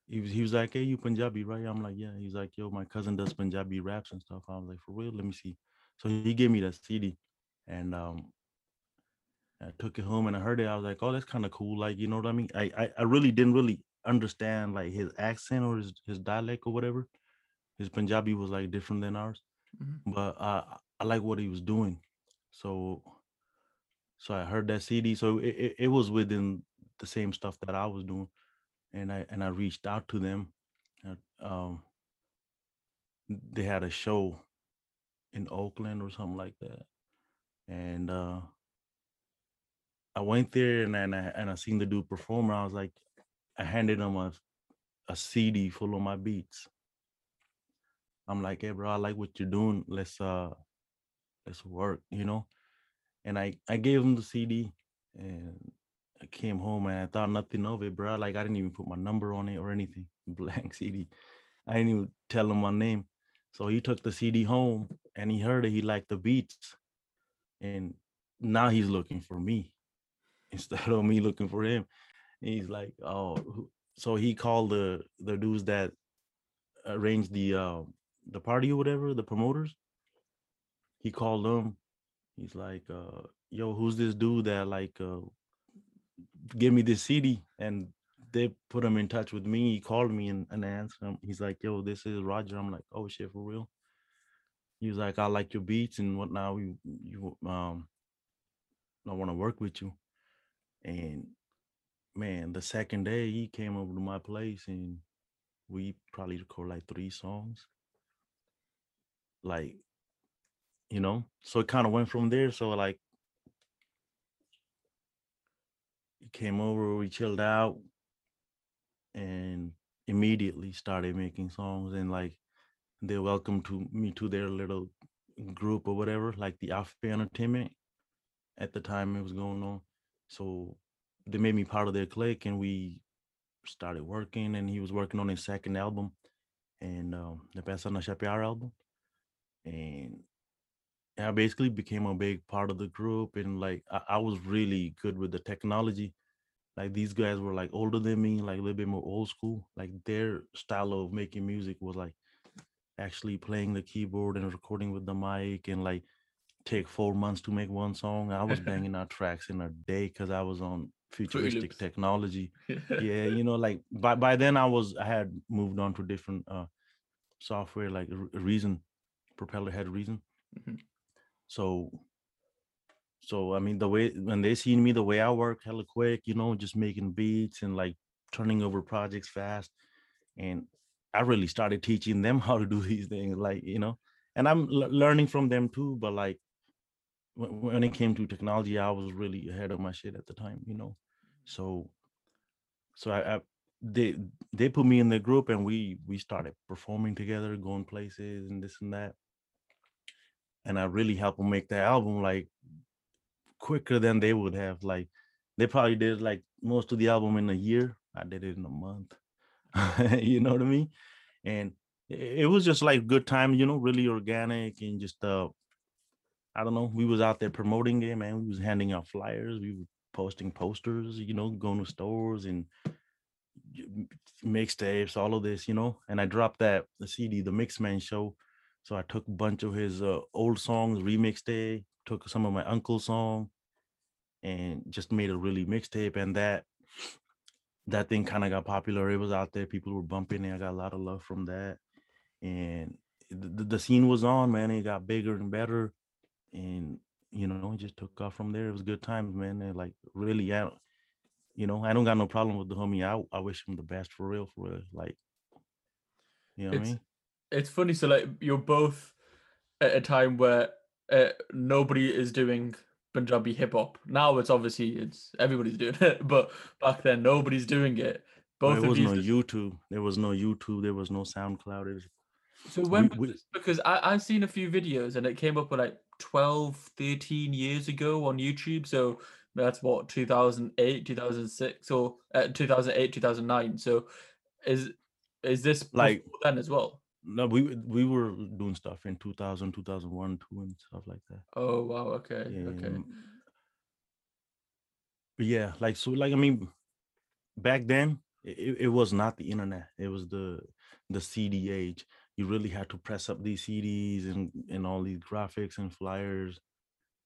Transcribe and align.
he 0.09 0.20
was 0.20 0.30
he 0.30 0.43
was 0.43 0.53
like, 0.53 0.72
Hey, 0.72 0.82
you 0.82 0.97
Punjabi, 0.97 1.45
right? 1.45 1.64
I'm 1.66 1.82
like, 1.82 1.97
Yeah. 1.97 2.12
He's 2.18 2.34
like, 2.34 2.57
Yo, 2.57 2.70
my 2.70 2.84
cousin 2.84 3.16
does 3.16 3.32
Punjabi 3.32 3.80
raps 3.80 4.12
and 4.12 4.22
stuff. 4.22 4.45
I 4.49 4.57
was 4.57 4.68
like, 4.68 4.80
For 4.80 4.93
real? 4.93 5.12
Let 5.12 5.24
me 5.24 5.32
see. 5.32 5.57
So 5.99 6.09
he 6.09 6.34
gave 6.34 6.51
me 6.51 6.61
that 6.61 6.76
CD 6.76 7.16
and 7.66 7.95
um 7.95 8.32
I 9.61 9.72
took 9.78 9.99
it 9.99 10.05
home 10.05 10.26
and 10.28 10.37
I 10.37 10.41
heard 10.41 10.61
it. 10.61 10.66
I 10.66 10.76
was 10.76 10.84
like, 10.84 11.03
Oh, 11.03 11.12
that's 11.12 11.24
kind 11.24 11.45
of 11.45 11.51
cool. 11.51 11.78
Like, 11.78 11.99
you 11.99 12.07
know 12.07 12.16
what 12.16 12.26
I 12.26 12.32
mean? 12.32 12.49
I, 12.55 12.70
I 12.78 12.91
I 12.99 13.03
really 13.03 13.32
didn't 13.32 13.55
really 13.55 13.80
understand 14.07 14.74
like 14.74 14.92
his 14.92 15.12
accent 15.18 15.64
or 15.64 15.78
his, 15.78 15.92
his 16.07 16.18
dialect 16.18 16.64
or 16.66 16.72
whatever. 16.72 17.09
His 17.78 17.88
Punjabi 17.88 18.34
was 18.34 18.50
like 18.50 18.70
different 18.70 19.02
than 19.02 19.16
ours. 19.16 19.42
Mhm. 19.82 20.00
But 20.14 20.40
uh, 20.40 20.64
I 21.00 21.04
like 21.04 21.22
what 21.22 21.38
he 21.38 21.48
was 21.48 21.61
doing. 21.61 22.00
So 22.50 23.02
so 24.18 24.34
I 24.34 24.44
heard 24.44 24.68
that 24.68 24.82
CD. 24.82 25.14
So 25.14 25.38
it, 25.38 25.54
it, 25.57 25.76
it 25.78 25.88
was 25.88 26.11
within 26.11 26.62
the 26.98 27.07
same 27.07 27.32
stuff 27.32 27.59
that 27.61 27.74
I 27.74 27.86
was 27.86 28.04
doing. 28.04 28.28
And 28.92 29.12
I 29.12 29.26
and 29.30 29.44
I 29.44 29.48
reached 29.48 29.86
out 29.86 30.09
to 30.09 30.18
them. 30.18 30.52
uh, 31.07 31.16
Um 31.40 31.82
they 33.28 33.62
had 33.64 33.82
a 33.82 33.90
show 33.90 34.40
in 35.32 35.48
Oakland 35.50 36.02
or 36.02 36.11
something 36.11 36.36
like 36.36 36.57
that. 36.61 36.86
And 37.68 38.11
uh 38.11 38.40
I 40.14 40.20
went 40.22 40.50
there 40.52 40.82
and 40.82 40.96
and 40.96 41.14
I, 41.14 41.18
and 41.36 41.50
I 41.50 41.54
seen 41.54 41.78
the 41.78 41.86
dude 41.86 42.09
perform. 42.09 42.46
And 42.46 42.54
I 42.59 42.64
was 42.64 42.72
like, 42.72 42.92
I 43.59 43.64
handed 43.64 44.00
him 44.00 44.16
a 44.16 44.32
a 45.09 45.16
CD 45.16 45.70
full 45.70 45.94
of 45.94 46.02
my 46.02 46.16
beats. 46.16 46.68
I'm 48.28 48.42
like, 48.42 48.62
hey 48.62 48.70
bro, 48.72 48.90
I 48.90 48.96
like 48.96 49.16
what 49.16 49.38
you're 49.38 49.48
doing. 49.48 49.84
Let's 49.86 50.20
uh 50.20 50.50
let's 51.46 51.64
work, 51.64 52.00
you 52.11 52.24
know. 52.24 52.46
And 53.24 53.38
I 53.38 53.54
I 53.68 53.76
gave 53.76 54.00
him 54.00 54.16
the 54.16 54.22
CD 54.22 54.72
and 55.16 55.72
I 56.20 56.26
came 56.26 56.59
home 56.59 56.86
and 56.86 56.98
I 56.98 57.07
thought 57.07 57.30
nothing 57.30 57.66
of 57.66 57.82
it, 57.82 57.94
bro. 57.94 58.16
Like 58.16 58.36
I 58.36 58.42
didn't 58.42 58.57
even 58.57 58.70
put 58.70 58.88
my 58.88 58.96
number 58.96 59.32
on 59.32 59.48
it 59.48 59.59
or 59.59 59.70
anything. 59.70 60.07
Blank 60.26 60.74
CD. 60.74 61.09
I 61.66 61.74
didn't 61.74 61.90
even 61.90 62.11
tell 62.28 62.50
him 62.50 62.59
my 62.59 62.70
name. 62.72 63.04
So 63.52 63.68
he 63.68 63.80
took 63.80 64.02
the 64.02 64.12
CD 64.12 64.44
home 64.44 64.88
and 65.14 65.30
he 65.30 65.40
heard 65.40 65.64
it. 65.64 65.70
He 65.70 65.82
liked 65.82 66.09
the 66.09 66.16
beats, 66.16 66.76
and 67.61 67.94
now 68.38 68.68
he's 68.68 68.88
looking 68.88 69.20
for 69.20 69.38
me 69.40 69.72
instead 70.52 70.88
of 70.88 71.04
me 71.04 71.20
looking 71.20 71.48
for 71.48 71.64
him. 71.64 71.86
And 72.47 72.55
he's 72.55 72.68
like, 72.68 72.92
oh, 73.05 73.68
so 73.97 74.14
he 74.14 74.34
called 74.36 74.70
the 74.70 75.03
the 75.18 75.36
dudes 75.36 75.64
that 75.64 75.90
arranged 76.86 77.32
the 77.32 77.55
uh, 77.57 77.80
the 78.30 78.38
party 78.38 78.70
or 78.70 78.76
whatever, 78.76 79.14
the 79.14 79.24
promoters. 79.24 79.74
He 81.01 81.11
called 81.11 81.44
them. 81.44 81.76
He's 82.36 82.55
like, 82.55 82.84
uh, 82.88 83.22
yo, 83.51 83.74
who's 83.74 83.97
this 83.97 84.14
dude 84.14 84.44
that 84.44 84.68
like 84.68 84.97
uh, 85.01 85.22
give 86.57 86.72
me 86.72 86.82
this 86.82 87.03
CD? 87.03 87.42
And 87.59 87.88
they 88.30 88.53
put 88.70 88.84
him 88.84 88.97
in 88.97 89.09
touch 89.09 89.32
with 89.32 89.44
me. 89.44 89.72
He 89.74 89.80
called 89.80 90.12
me 90.12 90.28
and, 90.28 90.47
and 90.53 90.64
answered 90.64 91.05
him. 91.05 91.18
He's 91.22 91.40
like, 91.40 91.64
yo, 91.64 91.82
this 91.82 92.07
is 92.07 92.22
Roger. 92.22 92.59
I'm 92.59 92.70
like, 92.70 92.84
oh 92.92 93.09
shit, 93.09 93.32
for 93.32 93.42
real. 93.42 93.68
He 94.78 94.88
was 94.88 94.99
like, 94.99 95.18
I 95.18 95.26
like 95.26 95.53
your 95.53 95.64
beats 95.64 95.99
and 95.99 96.16
whatnot. 96.16 96.59
You 96.59 96.76
you 96.84 97.36
um 97.44 97.88
I 99.09 99.14
want 99.14 99.32
to 99.32 99.34
work 99.34 99.61
with 99.61 99.82
you. 99.82 99.94
And 100.84 101.26
man, 102.17 102.53
the 102.53 102.62
second 102.62 103.05
day 103.05 103.31
he 103.31 103.49
came 103.49 103.77
over 103.77 103.93
to 103.93 104.01
my 104.01 104.19
place 104.19 104.64
and 104.69 104.99
we 105.69 105.95
probably 106.12 106.39
recorded 106.39 106.71
like 106.71 106.87
three 106.87 107.11
songs. 107.11 107.67
Like, 109.43 109.77
you 110.91 111.01
know, 111.01 111.25
so 111.43 111.61
it 111.61 111.69
kind 111.69 111.87
of 111.87 111.93
went 111.93 112.09
from 112.09 112.29
there. 112.31 112.51
So 112.51 112.71
like 112.71 112.99
he 116.21 116.29
came 116.33 116.61
over, 116.61 116.97
we 116.97 117.09
chilled 117.09 117.41
out, 117.41 117.79
and 119.14 119.73
immediately 120.07 120.73
started 120.73 121.17
making 121.17 121.51
songs 121.51 121.95
and 121.95 122.11
like 122.11 122.37
they 123.03 123.19
welcomed 123.19 123.64
to 123.64 123.89
me 123.93 124.12
to 124.12 124.29
their 124.29 124.49
little 124.49 124.89
group 125.55 125.89
or 125.89 125.95
whatever, 125.95 126.35
like 126.37 126.59
the 126.61 126.71
Alpha 126.71 126.95
Entertainment 127.05 127.73
at 128.59 128.73
the 128.73 128.81
time 128.81 129.17
it 129.17 129.23
was 129.23 129.33
going 129.33 129.62
on. 129.62 129.81
So 130.29 130.77
they 131.27 131.39
made 131.39 131.55
me 131.55 131.64
part 131.64 131.89
of 131.89 131.95
their 131.95 132.07
clique 132.07 132.47
and 132.47 132.59
we 132.59 133.01
started 133.66 134.03
working 134.03 134.55
and 134.57 134.70
he 134.70 134.81
was 134.81 134.93
working 134.93 135.18
on 135.18 135.29
his 135.29 135.45
second 135.45 135.77
album 135.77 136.12
and 136.81 137.14
um 137.14 137.41
the 137.55 137.62
the 137.62 138.01
Shapiar 138.01 138.43
album. 138.43 138.72
And 139.64 140.20
I 141.18 141.31
basically 141.33 141.70
became 141.70 142.07
a 142.07 142.14
big 142.14 142.47
part 142.47 142.70
of 142.70 142.79
the 142.79 142.89
group 142.89 143.37
and 143.37 143.59
like 143.61 143.83
I, 143.91 144.01
I 144.11 144.18
was 144.18 144.39
really 144.47 144.95
good 145.03 145.18
with 145.18 145.33
the 145.33 145.41
technology 145.41 146.14
like 146.77 146.93
these 146.93 147.14
guys 147.14 147.39
were 147.39 147.55
like 147.55 147.70
older 147.72 147.99
than 147.99 148.20
me, 148.20 148.39
like 148.39 148.59
a 148.59 148.62
little 148.62 148.77
bit 148.77 148.89
more 148.89 149.03
old 149.03 149.29
school. 149.29 149.66
Like 149.77 149.91
their 150.05 150.43
style 150.55 150.93
of 150.93 151.12
making 151.12 151.47
music 151.47 151.79
was 151.81 151.97
like 151.97 152.12
actually 152.99 153.39
playing 153.39 153.72
the 153.72 153.83
keyboard 153.83 154.37
and 154.37 154.53
recording 154.53 154.93
with 154.93 155.07
the 155.07 155.14
mic 155.14 155.68
and 155.68 155.83
like 155.83 156.03
take 156.66 156.87
four 156.87 157.14
months 157.14 157.41
to 157.43 157.51
make 157.51 157.70
one 157.70 157.95
song. 157.95 158.31
I 158.31 158.45
was 158.45 158.61
banging 158.68 158.95
out 158.95 159.09
tracks 159.09 159.49
in 159.49 159.61
a 159.62 159.70
day 159.70 160.09
because 160.09 160.31
I 160.31 160.43
was 160.43 160.61
on 160.61 160.93
futuristic 161.17 161.77
technology. 161.79 162.53
yeah, 162.69 163.25
you 163.25 163.43
know, 163.43 163.57
like 163.57 163.81
by 163.91 164.14
by 164.14 164.37
then 164.37 164.57
I 164.57 164.67
was 164.67 164.95
I 164.97 165.05
had 165.05 165.33
moved 165.49 165.79
on 165.79 165.95
to 165.95 166.03
different 166.03 166.45
uh 166.49 166.67
software 167.39 167.91
like 167.91 168.09
Reason, 168.33 168.81
Propellerhead 169.39 169.93
Reason. 169.93 170.21
Mm-hmm. 170.59 170.77
So 171.49 171.91
so 173.23 173.55
I 173.55 173.59
mean, 173.59 173.79
the 173.79 173.89
way 173.89 174.11
when 174.11 174.43
they 174.43 174.55
seen 174.55 174.83
me, 174.83 174.93
the 174.93 175.03
way 175.03 175.21
I 175.21 175.31
work, 175.31 175.61
hella 175.64 175.85
quick, 175.85 176.23
you 176.27 176.35
know, 176.35 176.55
just 176.55 176.77
making 176.77 177.12
beats 177.12 177.62
and 177.62 177.75
like 177.75 177.97
turning 178.33 178.62
over 178.62 178.83
projects 178.83 179.29
fast, 179.29 179.71
and 180.37 180.67
I 181.14 181.21
really 181.21 181.47
started 181.47 181.83
teaching 181.83 182.23
them 182.23 182.39
how 182.47 182.59
to 182.59 182.67
do 182.67 182.81
these 182.81 183.07
things, 183.07 183.37
like 183.37 183.62
you 183.64 183.79
know, 183.79 183.99
and 184.35 184.49
I'm 184.49 184.69
l- 184.71 184.93
learning 184.93 185.29
from 185.29 185.49
them 185.49 185.69
too. 185.69 185.97
But 185.97 186.12
like 186.12 186.39
when, 187.35 187.61
when 187.61 187.85
it 187.85 187.95
came 187.95 188.14
to 188.14 188.27
technology, 188.27 188.79
I 188.79 188.91
was 188.91 189.12
really 189.12 189.49
ahead 189.49 189.71
of 189.71 189.81
my 189.81 189.93
shit 189.93 190.14
at 190.14 190.27
the 190.27 190.35
time, 190.35 190.61
you 190.67 190.75
know. 190.75 190.97
So, 191.47 191.90
so 192.94 193.11
I, 193.11 193.36
I 193.36 193.40
they 193.82 194.16
they 194.53 194.68
put 194.68 194.86
me 194.86 195.01
in 195.01 195.09
the 195.09 195.18
group 195.18 195.49
and 195.49 195.64
we 195.64 195.99
we 196.07 196.18
started 196.18 196.55
performing 196.68 197.14
together, 197.14 197.57
going 197.57 197.84
places 197.84 198.49
and 198.49 198.62
this 198.62 198.76
and 198.80 198.92
that. 198.92 199.14
And 200.64 200.78
I 200.78 200.84
really 200.84 201.14
helped 201.14 201.38
them 201.38 201.49
make 201.49 201.68
the 201.68 201.76
album. 201.76 202.22
Like 202.22 202.49
quicker 203.59 203.99
than 203.99 204.20
they 204.20 204.32
would 204.32 204.55
have. 204.55 204.82
Like 204.82 205.09
they 205.57 205.66
probably 205.66 205.97
did 205.97 206.20
like 206.20 206.42
most 206.62 206.92
of 206.92 206.99
the 206.99 207.09
album 207.09 207.36
in 207.36 207.51
a 207.51 207.55
year. 207.55 207.97
I 208.14 208.24
did 208.24 208.44
it 208.44 208.57
in 208.57 208.64
a 208.64 208.68
month. 208.68 209.12
you 210.22 210.40
know 210.40 210.53
what 210.53 210.62
I 210.62 210.66
mean? 210.66 210.90
And 211.44 211.72
it 212.09 212.49
was 212.49 212.64
just 212.64 212.82
like 212.82 213.07
good 213.07 213.26
time, 213.26 213.55
you 213.55 213.66
know, 213.66 213.76
really 213.76 214.09
organic 214.09 214.80
and 214.80 215.01
just 215.01 215.22
uh 215.24 215.49
I 216.55 216.64
don't 216.64 216.74
know. 216.74 216.90
We 216.92 217.05
was 217.05 217.20
out 217.20 217.38
there 217.38 217.51
promoting 217.51 218.03
it, 218.03 218.16
man. 218.16 218.40
We 218.40 218.49
was 218.49 218.59
handing 218.59 218.92
out 218.92 219.09
flyers, 219.09 219.59
we 219.61 219.72
were 219.72 219.84
posting 220.17 220.51
posters, 220.51 221.19
you 221.19 221.35
know, 221.35 221.51
going 221.51 221.85
to 221.85 221.91
stores 221.91 222.47
and 222.47 222.64
mixtapes, 224.45 225.17
all 225.17 225.35
of 225.35 225.43
this, 225.43 225.69
you 225.69 225.75
know. 225.75 225.99
And 226.09 226.21
I 226.21 226.25
dropped 226.25 226.61
that 226.61 226.87
the 226.99 227.07
CD, 227.07 227.43
the 227.43 227.51
Mixman 227.51 228.01
show. 228.01 228.35
So 228.83 228.97
I 228.97 229.03
took 229.03 229.29
a 229.29 229.33
bunch 229.45 229.62
of 229.62 229.75
his 229.75 230.01
uh, 230.01 230.21
old 230.33 230.59
songs, 230.59 231.01
remixed 231.01 231.49
it, 231.49 231.85
took 232.07 232.29
some 232.29 232.47
of 232.47 232.53
my 232.53 232.64
uncle's 232.64 233.05
song 233.05 233.51
and 234.43 234.83
just 234.89 235.12
made 235.12 235.31
a 235.31 235.37
really 235.37 235.64
mixtape 235.64 236.17
and 236.17 236.37
that 236.37 236.64
that 237.89 238.09
thing 238.09 238.25
kind 238.25 238.45
of 238.45 238.51
got 238.51 238.64
popular 238.64 239.11
it 239.11 239.17
was 239.17 239.33
out 239.33 239.53
there 239.53 239.67
people 239.67 239.93
were 239.93 240.03
bumping 240.03 240.45
it 240.45 240.55
i 240.55 240.59
got 240.59 240.71
a 240.71 240.83
lot 240.83 240.93
of 240.93 241.01
love 241.01 241.23
from 241.23 241.45
that 241.47 241.79
and 242.43 242.97
the, 243.31 243.64
the 243.64 243.79
scene 243.79 244.09
was 244.09 244.23
on 244.23 244.53
man 244.53 244.71
it 244.71 244.83
got 244.83 245.07
bigger 245.07 245.35
and 245.35 245.51
better 245.51 245.93
and 246.53 246.99
you 247.37 247.47
know 247.47 247.72
it 247.72 247.80
just 247.80 247.97
took 247.97 248.20
off 248.20 248.34
from 248.34 248.53
there 248.53 248.68
it 248.68 248.72
was 248.72 248.82
good 248.82 249.03
times 249.03 249.34
man 249.34 249.61
and 249.62 249.76
like 249.76 249.93
really 250.14 250.45
yeah 250.45 250.68
you 251.55 251.66
know 251.66 251.84
i 251.84 251.93
don't 251.93 252.05
got 252.05 252.16
no 252.16 252.26
problem 252.26 252.57
with 252.57 252.68
the 252.68 252.74
homie 252.74 253.05
i, 253.05 253.37
I 253.37 253.41
wish 253.41 253.64
him 253.66 253.76
the 253.76 253.82
best 253.82 254.12
for 254.12 254.28
real 254.28 254.49
for 254.55 254.70
real 254.70 254.80
like 254.93 255.16
you 256.57 256.70
know 256.70 256.76
it's, 256.76 256.89
i 256.89 256.93
mean 256.93 257.01
it's 257.51 257.70
funny 257.70 257.95
so 257.95 258.09
like 258.09 258.28
you're 258.41 258.59
both 258.59 259.12
at 259.80 259.95
a 259.95 260.01
time 260.01 260.37
where 260.37 260.70
uh, 261.12 261.28
nobody 261.53 262.09
is 262.09 262.32
doing 262.32 262.74
Punjabi 263.14 263.55
hip 263.55 263.72
hop. 263.72 263.99
Now 264.07 264.39
it's 264.39 264.51
obviously 264.51 264.91
it's 264.91 265.30
everybody's 265.39 265.78
doing 265.78 265.97
it, 266.01 266.26
but 266.26 266.51
back 266.80 267.03
then 267.03 267.22
nobody's 267.22 267.66
doing 267.66 267.99
it. 267.99 268.22
Both 268.59 268.80
there 268.80 268.91
was 268.91 268.99
no 268.99 269.12
YouTube. 269.12 269.76
There 269.91 270.03
was 270.03 270.18
no 270.18 270.30
YouTube. 270.30 270.82
There 270.82 270.95
was 270.95 271.11
no 271.11 271.20
SoundCloud. 271.20 271.95
Was... 271.95 272.09
So 272.70 272.82
when 272.82 273.11
we, 273.16 273.28
we... 273.28 273.34
because 273.53 273.80
I 273.84 274.01
I've 274.03 274.22
seen 274.22 274.43
a 274.43 274.49
few 274.49 274.70
videos 274.70 275.16
and 275.16 275.26
it 275.26 275.37
came 275.37 275.57
up 275.57 275.70
with 275.70 275.80
like 275.80 275.97
12, 276.19 276.91
13 276.97 277.53
years 277.53 277.89
ago 277.89 278.27
on 278.27 278.39
YouTube. 278.39 278.87
So 278.87 279.21
that's 279.55 279.83
what 279.83 280.09
2008, 280.09 281.07
2006, 281.07 281.91
or 281.91 282.17
uh, 282.35 282.49
2008, 282.49 283.12
2009. 283.12 283.79
So 283.79 284.07
is 284.67 284.91
is 285.43 285.62
this 285.62 285.89
like 285.93 286.25
then 286.43 286.59
as 286.59 286.69
well? 286.69 287.01
No, 287.25 287.47
we 287.47 287.77
we 287.87 288.05
were 288.05 288.31
doing 288.57 288.75
stuff 288.75 289.05
in 289.05 289.17
2000, 289.17 289.73
2001, 289.73 290.39
two 290.39 290.61
and 290.61 290.75
stuff 290.79 291.03
like 291.07 291.19
that. 291.31 291.41
Oh 291.57 291.83
wow, 291.85 292.09
okay, 292.19 292.47
yeah, 292.51 292.69
okay. 292.71 292.97
But 295.37 295.47
yeah, 295.47 295.73
like 295.81 295.97
so, 295.97 296.12
like 296.12 296.33
I 296.33 296.37
mean, 296.37 296.69
back 297.57 297.87
then 297.87 298.21
it, 298.45 298.77
it 298.81 298.89
was 298.89 299.12
not 299.12 299.37
the 299.37 299.51
internet. 299.51 299.89
It 299.99 300.09
was 300.09 300.29
the 300.29 300.61
the 301.11 301.21
CD 301.21 301.71
age. 301.71 302.07
You 302.37 302.47
really 302.47 302.68
had 302.68 302.89
to 302.91 302.99
press 302.99 303.28
up 303.28 303.43
these 303.43 303.62
CDs 303.62 304.26
and 304.26 304.53
and 304.70 304.87
all 304.87 305.03
these 305.03 305.18
graphics 305.18 305.78
and 305.78 305.93
flyers, 305.93 306.61